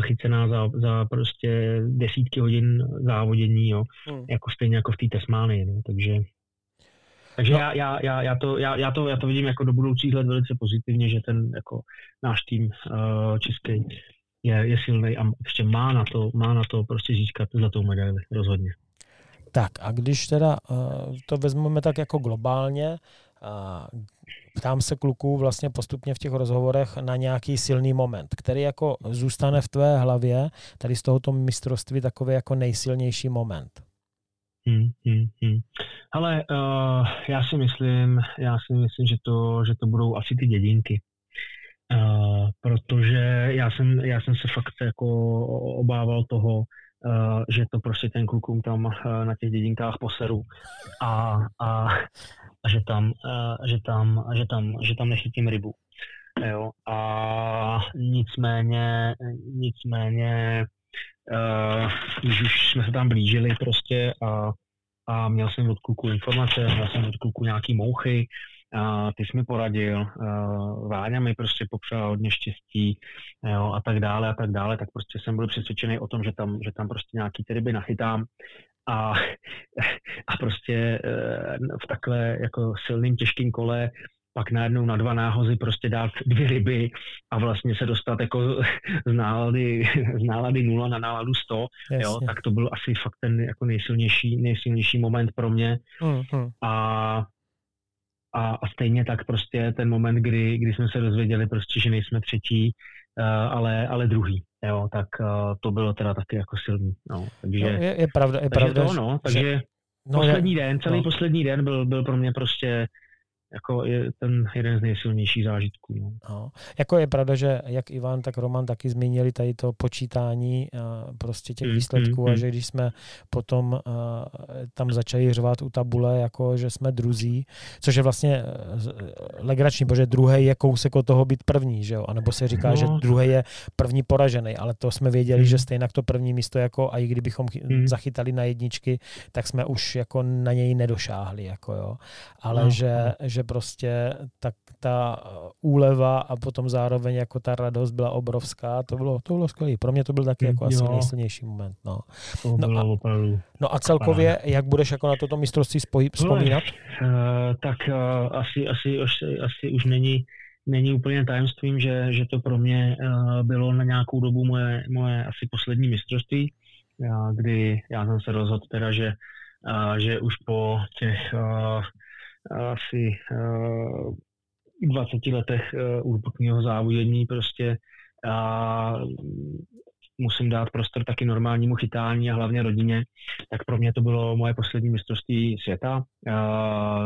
chycená 0.00 0.48
za, 0.48 0.68
za 0.74 1.04
prostě 1.04 1.80
desítky 1.86 2.40
hodin 2.40 2.84
závodění, 3.00 3.68
jo, 3.68 3.84
hmm. 4.08 4.24
jako 4.30 4.50
stejně 4.50 4.76
jako 4.76 4.92
v 4.92 4.96
té 4.96 5.08
Tasmánii, 5.08 5.64
no, 5.64 5.80
takže 5.86 6.18
takže 7.36 7.52
no. 7.52 7.58
já, 7.58 7.72
já, 7.72 7.98
já, 8.02 8.22
já, 8.22 8.36
to, 8.36 8.58
já, 8.58 8.76
já, 8.76 8.90
to, 8.90 9.08
já 9.08 9.16
to 9.16 9.26
vidím 9.26 9.46
jako 9.46 9.64
do 9.64 9.72
budoucích 9.72 10.14
let 10.14 10.26
velice 10.26 10.54
pozitivně, 10.60 11.08
že 11.08 11.20
ten 11.20 11.50
jako 11.54 11.80
náš 12.22 12.42
tým 12.42 12.64
uh, 12.64 13.38
český 13.38 13.84
je, 14.42 14.68
je 14.68 14.76
silný 14.84 15.16
a 15.16 15.24
ještě 15.44 15.64
má 15.64 15.92
na 15.92 16.04
to, 16.12 16.30
má 16.34 16.54
na 16.54 16.62
to 16.70 16.84
prostě 16.84 17.12
získat 17.12 17.48
zlatou 17.54 17.82
medaili, 17.82 18.22
rozhodně. 18.30 18.74
Tak 19.52 19.72
a 19.80 19.92
když 19.92 20.26
teda 20.26 20.56
uh, 20.70 20.76
to 21.26 21.36
vezmeme 21.36 21.80
tak 21.80 21.98
jako 21.98 22.18
globálně, 22.18 22.88
uh, 23.42 24.00
ptám 24.56 24.80
se 24.80 24.96
kluků 24.96 25.38
vlastně 25.38 25.70
postupně 25.70 26.14
v 26.14 26.18
těch 26.18 26.32
rozhovorech 26.32 26.96
na 26.96 27.16
nějaký 27.16 27.58
silný 27.58 27.92
moment, 27.92 28.34
který 28.36 28.60
jako 28.60 28.96
zůstane 29.10 29.60
v 29.60 29.68
tvé 29.68 29.98
hlavě, 29.98 30.50
tady 30.78 30.96
z 30.96 31.02
tohoto 31.02 31.32
mistrovství 31.32 32.00
takový 32.00 32.34
jako 32.34 32.54
nejsilnější 32.54 33.28
moment. 33.28 33.70
Hmm, 34.66 34.90
hmm, 35.06 35.26
hmm. 35.42 35.60
Ale 36.12 36.44
uh, 36.50 37.06
já 37.28 37.42
si 37.50 37.56
myslím, 37.56 38.20
já 38.38 38.56
si 38.66 38.74
myslím, 38.74 39.06
že 39.06 39.16
to, 39.22 39.64
že 39.64 39.74
to 39.74 39.86
budou 39.86 40.16
asi 40.16 40.36
ty 40.38 40.46
dědinky. 40.46 41.00
Uh, 41.92 42.50
protože 42.60 43.48
já 43.48 43.70
jsem, 43.70 44.00
já 44.00 44.20
jsem 44.20 44.34
se 44.34 44.48
fakt 44.54 44.74
jako 44.80 45.06
obával 45.76 46.24
toho, 46.24 46.58
uh, 46.58 47.44
že 47.48 47.64
to 47.70 47.80
prostě 47.80 48.08
ten 48.08 48.26
klukům 48.26 48.60
tam 48.60 48.84
uh, 48.84 48.92
na 49.24 49.34
těch 49.40 49.50
dědinkách 49.50 49.96
poseru 50.00 50.42
a, 51.02 51.38
a, 51.60 51.88
a 52.64 52.68
že, 52.68 52.80
tam, 52.86 53.04
uh, 53.04 53.66
že, 53.66 53.78
tam, 53.84 54.24
že, 54.36 54.44
tam, 54.50 54.76
že 54.82 54.94
tam 54.94 55.08
nechytím 55.08 55.48
rybu. 55.48 55.72
Jo. 56.46 56.70
A 56.88 57.80
nicméně, 57.94 59.14
nicméně 59.54 60.64
uh, 61.32 61.92
když 62.20 62.42
už 62.42 62.70
jsme 62.72 62.84
se 62.84 62.92
tam 62.92 63.08
blížili 63.08 63.54
prostě 63.60 64.14
a, 64.22 64.52
a 65.08 65.28
měl 65.28 65.48
jsem 65.48 65.70
od 65.70 65.78
kluku 65.78 66.08
informace, 66.08 66.64
měl 66.64 66.88
jsem 66.88 67.04
od 67.04 67.16
kluku 67.16 67.44
nějaký 67.44 67.74
mouchy, 67.74 68.26
a 68.74 69.12
ty 69.16 69.24
jsi 69.24 69.36
mi 69.36 69.44
poradil, 69.44 70.06
Váňa 70.88 71.20
mi 71.20 71.34
prostě 71.34 71.66
popřál 71.70 72.08
hodně 72.08 72.30
štěstí 72.30 72.98
jo, 73.52 73.72
a 73.72 73.80
tak 73.84 74.00
dále 74.00 74.28
a 74.28 74.34
tak 74.34 74.50
dále, 74.50 74.76
tak 74.76 74.88
prostě 74.92 75.18
jsem 75.18 75.36
byl 75.36 75.46
přesvědčený 75.46 75.98
o 75.98 76.06
tom, 76.06 76.24
že 76.24 76.32
tam, 76.36 76.58
že 76.64 76.72
tam 76.72 76.88
prostě 76.88 77.10
nějaký 77.14 77.44
ty 77.44 77.54
ryby 77.54 77.72
nachytám 77.72 78.24
a, 78.88 79.12
a 80.26 80.36
prostě 80.40 81.00
uh, 81.04 81.66
v 81.84 81.86
takhle 81.86 82.38
jako 82.40 82.74
silným 82.86 83.16
těžkým 83.16 83.50
kole 83.50 83.90
pak 84.34 84.50
najednou 84.50 84.86
na 84.86 84.96
dva 84.96 85.14
náhozy 85.14 85.56
prostě 85.56 85.88
dát 85.88 86.10
dvě 86.26 86.48
ryby 86.48 86.90
a 87.30 87.38
vlastně 87.38 87.74
se 87.76 87.86
dostat 87.86 88.20
jako 88.20 88.62
z 89.06 89.12
nálady, 89.12 89.82
z 90.20 90.22
nálady 90.22 90.62
0 90.62 90.88
na 90.88 90.98
náladu 90.98 91.34
100, 91.34 91.66
jo, 91.90 92.20
tak 92.26 92.42
to 92.42 92.50
byl 92.50 92.70
asi 92.72 92.94
fakt 93.02 93.16
ten 93.20 93.40
jako 93.40 93.64
nejsilnější, 93.64 94.36
nejsilnější 94.36 94.98
moment 94.98 95.30
pro 95.34 95.50
mě. 95.50 95.78
Mm-hmm. 96.00 96.50
A, 96.62 97.24
a, 98.34 98.50
a 98.50 98.68
stejně 98.72 99.04
tak 99.04 99.24
prostě 99.24 99.72
ten 99.76 99.88
moment, 99.88 100.16
kdy, 100.16 100.58
kdy 100.58 100.74
jsme 100.74 100.88
se 100.88 101.00
dozvěděli 101.00 101.46
prostě, 101.46 101.80
že 101.80 101.90
nejsme 101.90 102.20
třetí, 102.20 102.72
uh, 103.18 103.24
ale, 103.26 103.88
ale 103.88 104.06
druhý. 104.06 104.42
Jo, 104.66 104.88
tak 104.92 105.06
uh, 105.20 105.26
to 105.60 105.70
bylo 105.70 105.92
teda 105.92 106.14
taky 106.14 106.36
jako 106.36 106.56
silný. 106.64 106.92
No, 107.10 107.28
takže, 107.40 107.64
no, 107.64 107.68
je, 107.68 108.00
je 108.00 108.06
pravda, 108.14 108.38
je 108.42 108.50
takže 108.50 108.72
pravda, 108.72 108.84
to, 108.84 108.94
no, 108.94 109.18
takže 109.22 109.40
že... 109.40 109.60
No, 110.08 110.18
poslední 110.18 110.54
den, 110.54 110.80
celý 110.80 110.96
no. 110.96 111.02
poslední 111.02 111.44
den 111.44 111.64
byl, 111.64 111.86
byl 111.86 112.04
pro 112.04 112.16
mě 112.16 112.32
prostě 112.32 112.86
jako 113.52 113.84
je 113.84 114.12
ten 114.18 114.44
jeden 114.54 114.78
z 114.78 114.82
nejsilnějších 114.82 115.44
zážitků. 115.44 115.94
No. 116.00 116.12
No. 116.30 116.50
Jako 116.78 116.98
je 116.98 117.06
pravda, 117.06 117.34
že 117.34 117.60
jak 117.66 117.90
Ivan, 117.90 118.22
tak 118.22 118.38
Roman 118.38 118.66
taky 118.66 118.90
zmínili 118.90 119.32
tady 119.32 119.54
to 119.54 119.72
počítání 119.72 120.68
uh, 120.72 121.16
prostě 121.18 121.54
těch 121.54 121.68
mm, 121.68 121.74
výsledků 121.74 122.22
mm, 122.22 122.28
a 122.28 122.30
mm. 122.30 122.36
že 122.36 122.48
když 122.48 122.66
jsme 122.66 122.90
potom 123.30 123.72
uh, 123.72 123.80
tam 124.74 124.92
začali 124.92 125.32
řvat 125.32 125.62
u 125.62 125.70
tabule, 125.70 126.20
jako 126.20 126.56
že 126.56 126.70
jsme 126.70 126.92
druzí, 126.92 127.46
což 127.80 127.94
je 127.94 128.02
vlastně 128.02 128.42
uh, 128.42 128.90
legrační, 129.38 129.86
protože 129.86 130.06
druhý 130.06 130.44
je 130.44 130.54
kousek 130.54 130.96
od 130.96 131.06
toho 131.06 131.24
být 131.24 131.44
první, 131.44 131.84
že 131.84 131.94
jo? 131.94 132.04
A 132.08 132.12
nebo 132.14 132.32
se 132.32 132.48
říká, 132.48 132.70
no. 132.70 132.76
že 132.76 132.86
druhý 133.02 133.28
je 133.28 133.44
první 133.76 134.02
poražený, 134.02 134.56
ale 134.56 134.74
to 134.74 134.90
jsme 134.90 135.10
věděli, 135.10 135.40
mm. 135.40 135.46
že 135.46 135.58
stejně 135.58 135.88
to 135.92 136.02
první 136.02 136.32
místo 136.32 136.58
jako 136.58 136.92
a 136.92 136.98
i 136.98 137.06
kdybychom 137.06 137.46
mm. 137.64 137.88
zachytali 137.88 138.32
na 138.32 138.44
jedničky, 138.44 138.98
tak 139.32 139.46
jsme 139.46 139.64
už 139.64 139.96
jako 139.96 140.22
na 140.22 140.52
něj 140.52 140.74
nedošáhli, 140.74 141.44
jako 141.44 141.72
jo. 141.72 141.96
Ale 142.40 142.64
no. 142.64 142.70
že, 142.70 143.12
že 143.20 143.41
že 143.42 143.44
prostě 143.44 144.14
tak 144.40 144.54
ta 144.80 145.16
úleva 145.60 146.20
a 146.20 146.36
potom 146.36 146.68
zároveň 146.68 147.14
jako 147.14 147.40
ta 147.40 147.54
radost 147.54 147.90
byla 147.90 148.10
obrovská. 148.10 148.82
To 148.82 148.96
bylo, 148.96 149.18
to 149.22 149.34
bylo 149.34 149.48
skvělé. 149.48 149.76
Pro 149.80 149.92
mě 149.92 150.04
to 150.04 150.12
byl 150.12 150.24
taky 150.24 150.46
jako 150.46 150.64
jo. 150.64 150.68
asi 150.68 150.92
nejsilnější 150.92 151.46
moment. 151.46 151.76
No. 151.84 151.98
To 152.42 152.56
no, 152.56 152.78
a, 152.78 152.84
opravdu 152.84 153.38
no 153.60 153.74
a 153.74 153.78
celkově, 153.78 154.38
jak 154.44 154.64
budeš 154.64 154.90
jako 154.90 155.08
na 155.08 155.14
toto 155.20 155.36
mistrovství 155.36 155.80
spoj, 155.80 156.10
vzpomínat? 156.14 156.62
Uh, 157.02 157.08
tak 157.62 157.76
uh, 157.88 158.36
asi, 158.36 158.68
asi, 158.68 158.98
asi, 158.98 159.38
asi 159.38 159.72
už 159.74 159.84
není 159.84 160.24
není 160.66 160.92
úplně 160.94 161.24
tajemstvím, 161.24 161.80
že, 161.80 162.12
že 162.12 162.24
to 162.30 162.38
pro 162.38 162.58
mě 162.58 162.96
uh, 163.00 163.42
bylo 163.42 163.72
na 163.72 163.84
nějakou 163.84 164.20
dobu 164.20 164.44
moje, 164.44 164.84
moje 164.90 165.24
asi 165.24 165.48
poslední 165.50 165.88
mistrovství, 165.88 166.52
uh, 166.98 167.34
kdy 167.34 167.82
já 167.90 168.06
jsem 168.06 168.20
se 168.20 168.32
rozhodl 168.32 168.66
teda, 168.70 168.92
že, 168.92 169.12
uh, 169.66 169.94
že 169.94 170.20
už 170.20 170.36
po 170.36 170.78
těch 170.98 171.34
uh, 171.34 171.82
asi 172.50 173.10
20 174.82 175.26
letech 175.26 175.74
úrputního 176.02 176.62
závodění 176.62 177.26
prostě. 177.26 177.78
A 178.24 178.94
musím 180.18 180.50
dát 180.50 180.70
prostor 180.70 181.04
taky 181.04 181.24
normálnímu 181.24 181.74
chytání 181.74 182.30
a 182.30 182.34
hlavně 182.34 182.62
rodině, 182.62 183.04
tak 183.50 183.64
pro 183.64 183.78
mě 183.78 183.92
to 183.92 184.00
bylo 184.00 184.36
moje 184.36 184.54
poslední 184.54 184.90
mistrovství 184.90 185.58
světa, 185.58 186.02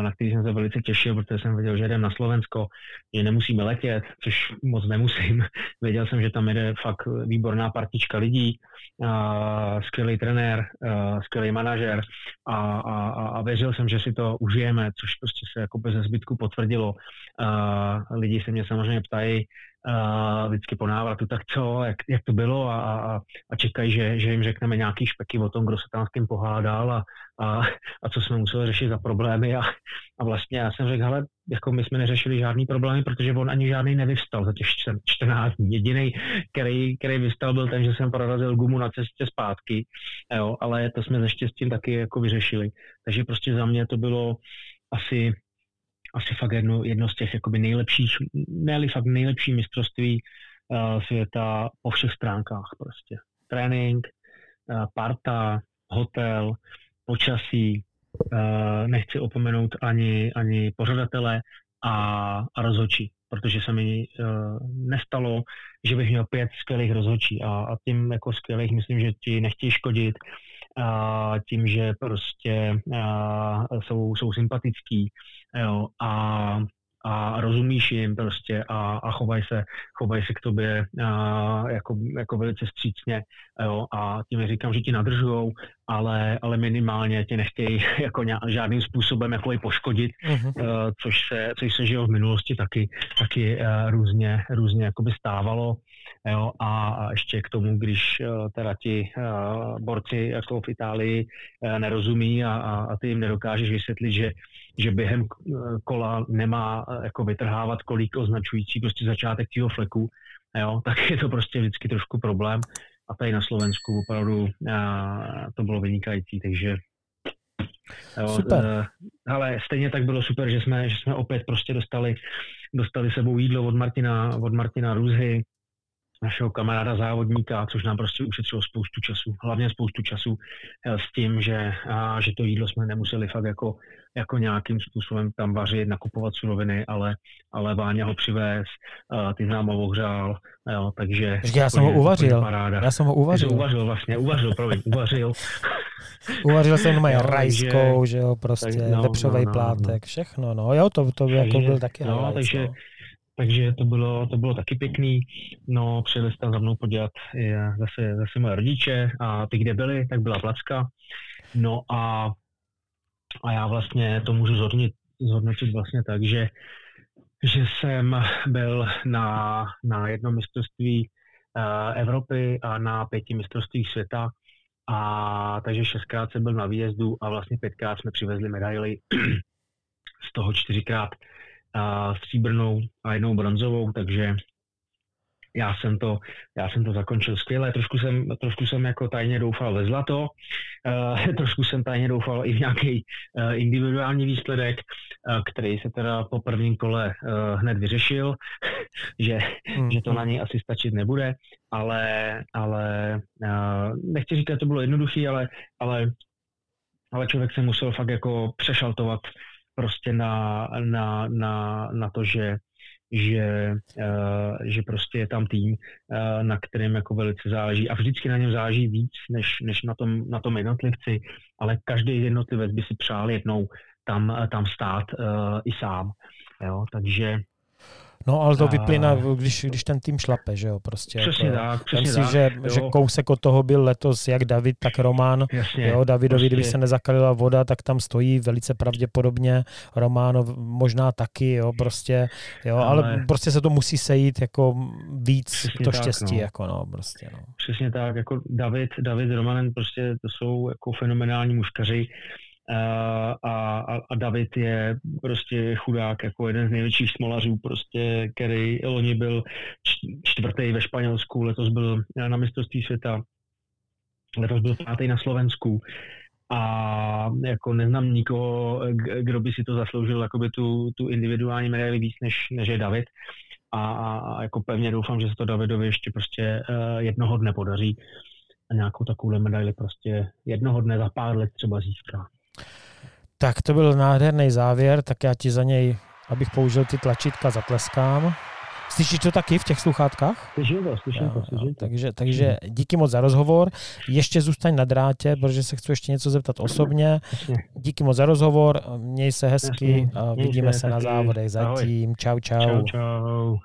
na 0.03 0.13
který 0.13 0.31
jsem 0.31 0.45
se 0.45 0.53
velice 0.53 0.81
těšil, 0.81 1.15
protože 1.15 1.39
jsem 1.39 1.57
věděl, 1.57 1.77
že 1.77 1.85
jdem 1.85 2.01
na 2.01 2.11
Slovensko, 2.11 2.67
že 3.15 3.23
nemusíme 3.23 3.63
letět, 3.63 4.05
což 4.25 4.53
moc 4.65 4.89
nemusím. 4.89 5.45
Věděl 5.83 6.07
jsem, 6.07 6.23
že 6.23 6.31
tam 6.31 6.49
jede 6.49 6.75
fakt 6.83 7.07
výborná 7.27 7.71
partička 7.71 8.19
lidí, 8.19 8.59
skvělý 9.87 10.19
trenér, 10.19 10.65
skvělý 11.25 11.53
manažer 11.53 12.01
a, 12.47 12.57
a, 12.81 13.11
a 13.29 13.43
věřil 13.43 13.75
jsem, 13.75 13.89
že 13.89 14.01
si 14.01 14.13
to 14.13 14.37
užijeme, 14.41 14.91
což 15.01 15.15
prostě 15.15 15.47
se 15.53 15.61
jako 15.61 15.79
bez 15.79 15.95
zbytku 15.95 16.37
potvrdilo. 16.37 16.95
Lidi 18.11 18.43
se 18.45 18.51
mě 18.51 18.65
samozřejmě 18.65 19.01
ptají, 19.01 19.45
uh, 19.87 20.49
vždycky 20.49 20.77
po 20.77 20.87
návratu, 20.87 21.27
tak 21.27 21.41
co, 21.55 21.85
jak, 21.85 21.97
jak 22.09 22.23
to 22.25 22.33
bylo 22.33 22.69
a, 22.69 22.77
a, 22.81 23.21
a 23.51 23.57
čekají, 23.57 23.91
že, 23.91 24.21
že 24.21 24.31
jim 24.31 24.43
řekneme 24.43 24.77
nějaký 24.77 25.07
špeky 25.07 25.39
o 25.39 25.49
tom, 25.49 25.67
kdo 25.67 25.79
se 25.79 25.85
tam 25.93 26.07
s 26.07 26.13
tím 26.15 26.27
pohádal 26.27 26.93
a, 26.93 27.05
a, 27.41 27.61
a 28.03 28.09
co 28.09 28.21
jsme 28.21 28.37
museli 28.37 28.67
řešit 28.67 28.89
za 28.89 28.99
problémy 28.99 29.57
a, 29.57 29.63
a 30.21 30.25
vlastně 30.25 30.59
já 30.59 30.73
jsem 30.73 30.89
řekl, 30.89 31.05
hele, 31.05 31.27
jako 31.51 31.73
my 31.73 31.85
jsme 31.85 31.99
neřešili 31.99 32.39
žádný 32.39 32.67
problémy, 32.67 33.03
protože 33.03 33.33
on 33.33 33.51
ani 33.51 33.69
žádný 33.69 33.95
nevystal 33.95 34.45
za 34.45 34.53
těch 34.53 34.67
14 35.05 35.55
dní. 35.59 35.73
Jediný, 35.73 36.13
který, 36.53 36.99
který 36.99 37.19
vystal, 37.19 37.55
byl 37.55 37.69
ten, 37.69 37.85
že 37.85 37.95
jsem 37.95 38.11
prorazil 38.11 38.57
gumu 38.57 38.79
na 38.79 38.91
cestě 38.91 39.27
zpátky, 39.27 39.87
jo, 40.37 40.57
ale 40.61 40.91
to 40.91 41.03
jsme 41.03 41.21
ze 41.21 41.29
štěstím 41.29 41.71
taky 41.71 41.93
jako 41.93 42.21
vyřešili. 42.21 42.71
Takže 43.05 43.25
prostě 43.25 43.55
za 43.55 43.67
mě 43.67 43.87
to 43.87 43.97
bylo 43.97 44.37
asi 44.93 45.33
asi 46.17 46.35
fakt 46.35 46.53
jedno, 46.53 46.85
jedno 46.85 47.09
z 47.09 47.15
těch 47.15 47.35
jakoby 47.35 47.59
nejlepších, 47.59 48.11
ne 48.49 48.89
fakt 48.89 49.05
nejlepší 49.05 49.55
mistrovství 49.55 50.23
uh, 50.69 51.03
světa 51.03 51.71
po 51.83 51.91
všech 51.91 52.13
stránkách 52.13 52.69
prostě. 52.79 53.17
Trénink, 53.49 54.07
uh, 54.71 54.85
parta, 54.95 55.61
hotel, 55.91 56.53
počasí, 57.05 57.85
uh, 58.33 58.87
nechci 58.87 59.21
opomenout 59.21 59.77
ani, 59.83 60.33
ani 60.33 60.73
pořadatele 60.77 61.41
a, 61.85 61.95
a 62.57 62.63
rozhočí, 62.63 63.13
protože 63.29 63.61
se 63.61 63.73
mi 63.73 64.07
uh, 64.21 64.59
nestalo, 64.89 65.43
že 65.85 65.97
bych 65.97 66.09
měl 66.09 66.25
pět 66.25 66.51
skvělých 66.61 66.93
rozhočí 66.93 67.43
a, 67.43 67.49
a 67.49 67.77
tím 67.85 68.13
jako 68.13 68.33
skvělých 68.33 68.73
myslím, 68.73 69.01
že 69.01 69.13
ti 69.13 69.41
nechtějí 69.41 69.71
škodit, 69.71 70.15
a 70.77 71.35
tím, 71.49 71.67
že 71.67 71.93
prostě 72.01 72.81
a, 73.03 73.67
jsou, 73.81 74.17
jsou 74.17 74.33
sympatický 74.33 75.13
jo, 75.63 75.89
a, 76.03 76.59
a 77.05 77.41
rozumíš 77.41 77.93
jim 77.93 78.17
prostě 78.17 78.65
a, 78.69 78.97
a 78.97 79.11
chovají 79.11 79.43
se, 79.49 79.65
chovaj 79.95 80.23
se 80.23 80.35
k 80.35 80.41
tobě 80.41 80.87
a, 81.05 81.71
jako, 81.71 81.97
jako 82.19 82.39
velice 82.39 82.67
střícně 82.67 83.23
jo, 83.63 83.87
a 83.95 84.21
tím 84.29 84.47
říkám, 84.47 84.75
že 84.75 84.81
ti 84.81 84.93
nadržujou 84.93 85.53
ale, 85.89 86.39
ale 86.43 86.57
minimálně 86.57 87.25
tě 87.25 87.37
nechtějí 87.37 87.85
jako 87.99 88.23
nějak, 88.23 88.49
žádným 88.49 88.83
způsobem 88.83 89.33
jako 89.33 89.53
i 89.53 89.59
poškodit, 89.59 90.11
uh-huh. 90.25 90.53
uh, 90.61 90.91
což 91.03 91.15
se, 91.29 91.53
což 91.59 91.75
se 91.75 91.87
žilo 91.87 92.07
v 92.07 92.11
minulosti 92.11 92.55
taky, 92.55 92.89
taky 93.19 93.57
uh, 93.57 93.91
různě, 93.91 94.45
různě 94.51 94.85
jakoby 94.85 95.13
stávalo. 95.13 95.77
Jo, 96.29 96.53
a 96.61 96.99
ještě 97.11 97.43
k 97.43 97.49
tomu, 97.49 97.79
když 97.79 98.01
uh, 98.21 98.49
teda 98.55 98.75
ti 98.83 99.13
uh, 99.17 99.79
borci 99.79 100.31
jako 100.33 100.61
v 100.61 100.69
Itálii 100.69 101.27
uh, 101.61 101.79
nerozumí 101.79 102.45
a, 102.45 102.53
a, 102.53 102.75
a 102.85 102.97
ty 102.97 103.09
jim 103.09 103.21
nedokážeš 103.21 103.71
vysvětlit, 103.71 104.13
že, 104.13 104.33
že 104.79 104.91
během 104.91 105.27
kola 105.85 106.27
nemá 106.29 106.87
jako 107.03 107.25
vytrhávat 107.25 107.83
kolík 107.83 108.17
označující 108.17 108.81
prostě 108.81 109.05
začátek 109.05 109.49
toho 109.55 109.69
fleku, 109.69 110.11
jo, 110.59 110.81
tak 110.85 111.11
je 111.11 111.17
to 111.17 111.29
prostě 111.29 111.61
vždycky 111.61 111.89
trošku 111.89 112.19
problém 112.19 112.61
a 113.09 113.15
tady 113.15 113.33
na 113.33 113.41
Slovensku 113.41 113.99
opravdu 113.99 114.49
a, 114.73 115.47
to 115.55 115.65
bylo 115.65 115.81
vynikající, 115.81 116.41
takže 116.41 116.77
jo, 118.21 118.29
super. 118.29 118.65
Uh, 118.65 118.85
ale 119.35 119.59
stejně 119.65 119.91
tak 119.91 120.05
bylo 120.05 120.23
super, 120.23 120.51
že 120.51 120.61
jsme, 120.61 120.89
že 120.89 120.97
jsme 121.03 121.15
opět 121.15 121.43
prostě 121.47 121.75
dostali, 121.75 122.15
dostali 122.75 123.11
sebou 123.11 123.39
jídlo 123.39 123.67
od 123.67 123.75
Martina, 123.75 124.37
od 124.37 124.53
Martina 124.53 124.95
Růzhy, 124.95 125.43
našeho 126.23 126.51
kamaráda 126.51 126.97
závodníka, 126.97 127.67
což 127.71 127.85
nám 127.85 127.97
prostě 127.97 128.25
ušetřilo 128.25 128.63
spoustu 128.63 129.01
času, 129.01 129.37
hlavně 129.43 129.71
spoustu 129.71 130.03
času 130.03 130.37
eh, 130.87 130.97
s 130.99 131.13
tím, 131.15 131.43
že, 131.43 131.73
a, 131.91 132.21
že 132.21 132.33
to 132.37 132.45
jídlo 132.45 132.69
jsme 132.69 132.87
nemuseli 132.87 133.29
fakt 133.29 133.45
jako, 133.45 133.77
jako 134.17 134.39
nějakým 134.39 134.81
způsobem 134.81 135.31
tam 135.37 135.55
vařit, 135.55 135.89
nakupovat 135.89 136.35
suroviny, 136.35 136.87
ale, 136.87 137.17
ale 137.53 137.75
Váňa 137.75 138.07
ho 138.07 138.15
přivez, 138.15 138.67
a, 139.11 139.35
ty 139.35 139.47
nám 139.47 139.67
ho 139.67 139.83
ohřál, 139.83 140.37
jo, 140.73 140.93
takže... 140.97 141.39
Takže 141.43 141.61
já 141.61 141.71
jsem 141.71 141.83
ho 141.83 141.93
uvařil, 141.93 142.45
já 142.83 142.91
jsem 142.91 143.07
ho 143.07 143.15
uvařil. 143.15 143.53
uvařil 143.53 143.85
vlastně, 143.85 144.17
uvařil, 144.17 144.55
promiň, 144.55 144.83
uvařil. 144.85 145.33
uvařil 146.45 146.79
jsem 146.79 146.91
jenom 146.91 147.05
rajskou, 147.21 148.05
že 148.05 148.19
jo, 148.19 148.37
prostě 148.37 148.89
no, 148.91 149.03
vepřovej 149.03 149.45
no, 149.45 149.49
no, 149.49 149.53
plátek, 149.53 150.03
no. 150.03 150.07
všechno, 150.07 150.55
no 150.55 150.75
jo, 150.75 150.91
to, 150.91 151.13
to 151.13 151.27
by 151.27 151.33
jako 151.33 151.61
byl 151.61 151.79
taky 151.79 152.05
no, 152.05 152.31
takže, 152.35 152.67
no. 152.67 152.73
Takže 153.37 153.73
to 153.73 153.85
bylo, 153.85 154.27
to 154.27 154.37
bylo 154.37 154.55
taky 154.55 154.75
pěkný. 154.75 155.21
No, 155.69 156.03
přijeli 156.03 156.33
se 156.33 156.39
tam 156.39 156.53
za 156.53 156.59
mnou 156.59 156.77
podívat 156.77 157.11
zase, 157.79 158.17
zase 158.17 158.39
moje 158.39 158.57
rodiče 158.57 159.11
a 159.21 159.47
ty, 159.47 159.59
kde 159.59 159.75
byli, 159.75 160.07
tak 160.07 160.21
byla 160.21 160.39
placka. 160.39 160.87
No 161.55 161.83
a, 161.91 162.33
a 163.45 163.53
já 163.53 163.67
vlastně 163.67 164.21
to 164.27 164.33
můžu 164.33 164.57
zhodnotit, 164.57 164.95
zhodnotit 165.21 165.73
vlastně 165.73 166.03
tak, 166.05 166.23
že, 166.25 166.49
že 167.53 167.65
jsem 167.81 168.17
byl 168.47 168.87
na, 169.05 169.65
na 169.85 170.09
jednom 170.09 170.35
mistrovství 170.35 171.09
uh, 171.57 171.99
Evropy 172.01 172.59
a 172.63 172.79
na 172.79 173.07
pěti 173.07 173.35
mistrovstvích 173.35 173.89
světa 173.89 174.29
a 174.89 175.61
takže 175.65 175.85
šestkrát 175.85 176.33
jsem 176.33 176.45
byl 176.45 176.53
na 176.53 176.67
výjezdu 176.67 177.17
a 177.21 177.29
vlastně 177.29 177.59
pětkrát 177.61 177.99
jsme 177.99 178.11
přivezli 178.11 178.49
medaily, 178.49 178.97
z 180.29 180.33
toho 180.33 180.53
čtyřikrát 180.53 181.11
a 181.77 182.15
stříbrnou 182.15 182.81
a 183.05 183.15
jednou 183.15 183.35
bronzovou, 183.35 183.93
takže 183.93 184.37
já 185.57 185.75
jsem 185.75 185.99
to, 185.99 186.19
já 186.57 186.71
jsem 186.71 186.85
to 186.85 186.93
zakončil 186.93 187.37
skvěle. 187.37 187.73
Trošku 187.73 187.99
jsem, 187.99 188.29
trošku 188.41 188.67
jsem 188.67 188.85
jako 188.85 189.09
tajně 189.09 189.39
doufal 189.39 189.75
ve 189.75 189.87
zlato, 189.87 190.21
uh, 190.21 191.35
trošku 191.37 191.65
jsem 191.65 191.85
tajně 191.85 192.09
doufal 192.09 192.47
i 192.47 192.53
v 192.53 192.61
nějaký 192.61 193.05
uh, 193.33 193.59
individuální 193.61 194.27
výsledek, 194.27 194.77
uh, 195.29 195.43
který 195.53 195.79
se 195.79 195.91
teda 195.91 196.25
po 196.25 196.41
prvním 196.41 196.77
kole 196.77 197.15
uh, 197.23 197.61
hned 197.61 197.79
vyřešil, 197.79 198.35
že, 199.19 199.39
mm. 199.79 199.91
že 199.91 200.01
to 200.01 200.13
na 200.13 200.25
něj 200.25 200.41
asi 200.41 200.61
stačit 200.61 200.95
nebude, 200.95 201.35
ale, 201.71 202.45
ale 202.55 203.15
uh, 203.43 204.13
nechci 204.13 204.37
říkat, 204.37 204.53
že 204.53 204.59
to 204.59 204.67
bylo 204.67 204.81
jednoduché, 204.81 205.29
ale, 205.29 205.49
ale, 205.81 206.13
ale 207.13 207.27
člověk 207.27 207.53
se 207.53 207.63
musel 207.63 207.93
fakt 207.93 208.09
jako 208.09 208.53
přešaltovat 208.57 209.21
prostě 209.77 210.13
na, 210.13 210.67
na, 210.81 211.29
na, 211.29 211.89
na 211.93 212.11
to, 212.11 212.25
že 212.25 212.57
že, 213.13 213.75
uh, 213.97 214.57
že 214.67 214.83
prostě 214.83 215.19
je 215.19 215.27
tam 215.27 215.47
tým, 215.47 215.71
uh, 215.71 216.43
na 216.43 216.59
kterém 216.59 216.95
jako 216.95 217.15
velice 217.15 217.49
záleží 217.51 217.89
a 217.89 217.95
vždycky 217.95 218.29
na 218.29 218.37
něm 218.37 218.53
záleží 218.53 218.89
víc, 218.89 219.11
než, 219.31 219.47
než 219.63 219.83
na, 219.83 219.95
tom, 219.95 220.31
na 220.31 220.41
tom 220.41 220.57
jednotlivci, 220.57 221.21
ale 221.59 221.79
každý 221.85 222.23
jednotlivec 222.23 222.73
by 222.73 222.83
si 222.83 222.95
přál 222.99 223.31
jednou 223.31 223.69
tam, 224.05 224.49
tam 224.51 224.67
stát 224.67 225.05
uh, 225.19 225.61
i 225.65 225.73
sám. 225.79 226.11
Jo? 226.67 226.85
Takže 226.93 227.39
No 228.27 228.41
ale 228.41 228.57
to 228.57 228.69
vyplyne, 228.69 229.17
když, 229.37 229.65
když 229.69 229.85
ten 229.85 230.01
tým 230.01 230.19
šlape, 230.19 230.57
že 230.57 230.69
jo, 230.69 230.81
prostě. 230.81 231.19
Přesně 231.19 231.49
jako, 231.49 231.59
tak, 231.59 231.85
přesně 231.85 232.07
si, 232.07 232.17
tak, 232.17 232.31
že, 232.31 232.51
že 232.75 232.81
kousek 232.93 233.31
od 233.31 233.41
toho 233.41 233.63
byl 233.63 233.85
letos 233.85 234.29
jak 234.29 234.45
David, 234.45 234.77
tak 234.79 234.99
Román. 234.99 235.47
Jasně, 235.53 235.89
jo, 235.89 236.05
Davidovi, 236.05 236.29
prostě. 236.29 236.47
kdyby 236.47 236.65
se 236.65 236.79
nezakalila 236.79 237.33
voda, 237.33 237.65
tak 237.65 237.83
tam 237.83 238.01
stojí 238.01 238.41
velice 238.41 238.75
pravděpodobně. 238.75 239.65
Románo 239.97 240.45
možná 240.57 241.13
taky, 241.13 241.53
jo, 241.53 241.73
prostě, 241.79 242.29
jo, 242.65 242.77
ale, 242.77 243.03
ale 243.05 243.25
prostě 243.29 243.51
se 243.51 243.61
to 243.61 243.71
musí 243.71 243.99
sejít 243.99 244.41
jako 244.41 244.91
víc 245.23 245.51
přesně 245.51 245.85
to 245.85 245.91
tak, 245.91 246.03
štěstí, 246.03 246.35
no. 246.35 246.41
jako 246.41 246.67
no, 246.67 246.87
prostě, 246.91 247.31
no. 247.33 247.39
Přesně 247.57 247.91
tak, 247.91 248.17
jako 248.17 248.41
David, 248.47 248.91
David 248.99 249.31
Romanen 249.31 249.73
prostě 249.75 250.15
to 250.23 250.29
jsou 250.29 250.69
jako 250.69 250.93
fenomenální 250.93 251.55
muškaři 251.55 252.09
a, 252.69 253.37
a, 253.43 253.97
a 254.11 254.15
David 254.15 254.57
je 254.57 254.99
prostě 255.23 255.75
chudák, 255.75 256.25
jako 256.25 256.49
jeden 256.49 256.69
z 256.69 256.71
největších 256.71 257.11
smolařů, 257.11 257.57
prostě, 257.63 258.33
který 258.35 258.87
loni 258.87 259.15
byl 259.15 259.43
čtvrtý 260.25 260.73
ve 260.73 260.81
Španělsku, 260.81 261.43
letos 261.43 261.69
byl 261.69 262.03
na 262.29 262.37
mistrovství 262.37 262.83
světa, 262.83 263.23
letos 264.39 264.61
byl 264.61 264.77
pátý 264.85 265.09
na 265.09 265.19
Slovensku 265.19 265.81
a 266.51 267.31
jako 267.45 267.73
neznám 267.73 268.15
nikoho, 268.15 268.81
kdo 269.21 269.41
by 269.41 269.53
si 269.53 269.65
to 269.65 269.75
zasloužil, 269.75 270.23
jakoby 270.23 270.51
tu, 270.51 270.91
tu 270.97 271.09
individuální 271.09 271.69
medaili 271.69 271.99
víc, 271.99 272.15
než, 272.23 272.47
než 272.51 272.69
je 272.69 272.79
David. 272.79 273.05
A, 273.73 273.97
a 274.19 274.43
jako 274.43 274.63
pevně 274.63 274.91
doufám, 274.91 275.21
že 275.21 275.29
se 275.29 275.35
to 275.39 275.45
Davidovi 275.45 275.87
ještě 275.87 276.11
prostě 276.11 276.63
uh, 276.69 276.99
jednoho 276.99 277.37
dne 277.37 277.53
podaří 277.53 277.97
a 278.71 278.75
nějakou 278.75 279.05
takovou 279.05 279.39
medaili 279.39 279.73
prostě 279.73 280.33
jednoho 280.45 280.81
dne 280.81 280.99
za 280.99 281.11
pár 281.15 281.37
let 281.37 281.51
třeba 281.55 281.81
získá. 281.81 282.29
Tak 283.39 283.63
to 283.63 283.75
byl 283.75 283.93
nádherný 283.93 284.51
závěr, 284.51 285.03
tak 285.03 285.25
já 285.25 285.35
ti 285.35 285.51
za 285.51 285.63
něj, 285.63 285.97
abych 286.29 286.51
použil 286.51 286.85
ty 286.85 286.99
tlačítka, 286.99 287.51
zatleskám. 287.51 288.35
Slyšíš 288.91 289.19
to 289.19 289.33
taky 289.33 289.59
v 289.59 289.65
těch 289.65 289.81
sluchátkách? 289.81 290.51
Slyším 290.55 290.85
to, 290.85 290.97
slyším 290.97 291.31
to, 291.31 291.45
slyším 291.49 291.75
to. 291.75 291.87
Takže, 291.87 292.13
takže 292.13 292.57
díky 292.69 292.97
moc 292.97 293.11
za 293.11 293.21
rozhovor. 293.21 293.71
Ještě 294.09 294.41
zůstaň 294.41 294.75
na 294.77 294.85
drátě, 294.85 295.37
protože 295.41 295.63
se 295.63 295.77
chci 295.77 295.93
ještě 295.93 296.13
něco 296.13 296.31
zeptat 296.31 296.61
osobně. 296.61 297.21
Díky 297.75 298.05
moc 298.05 298.17
za 298.17 298.27
rozhovor, 298.27 298.81
měj 298.97 299.33
se 299.33 299.49
hezky 299.49 300.11
a 300.15 300.35
vidíme 300.35 300.73
se 300.73 300.89
na 300.89 301.01
závodech. 301.01 301.51
Zatím, 301.51 302.17
čau, 302.17 302.41
čau. 302.41 302.61
Čau, 302.61 302.83
čau. 302.83 303.57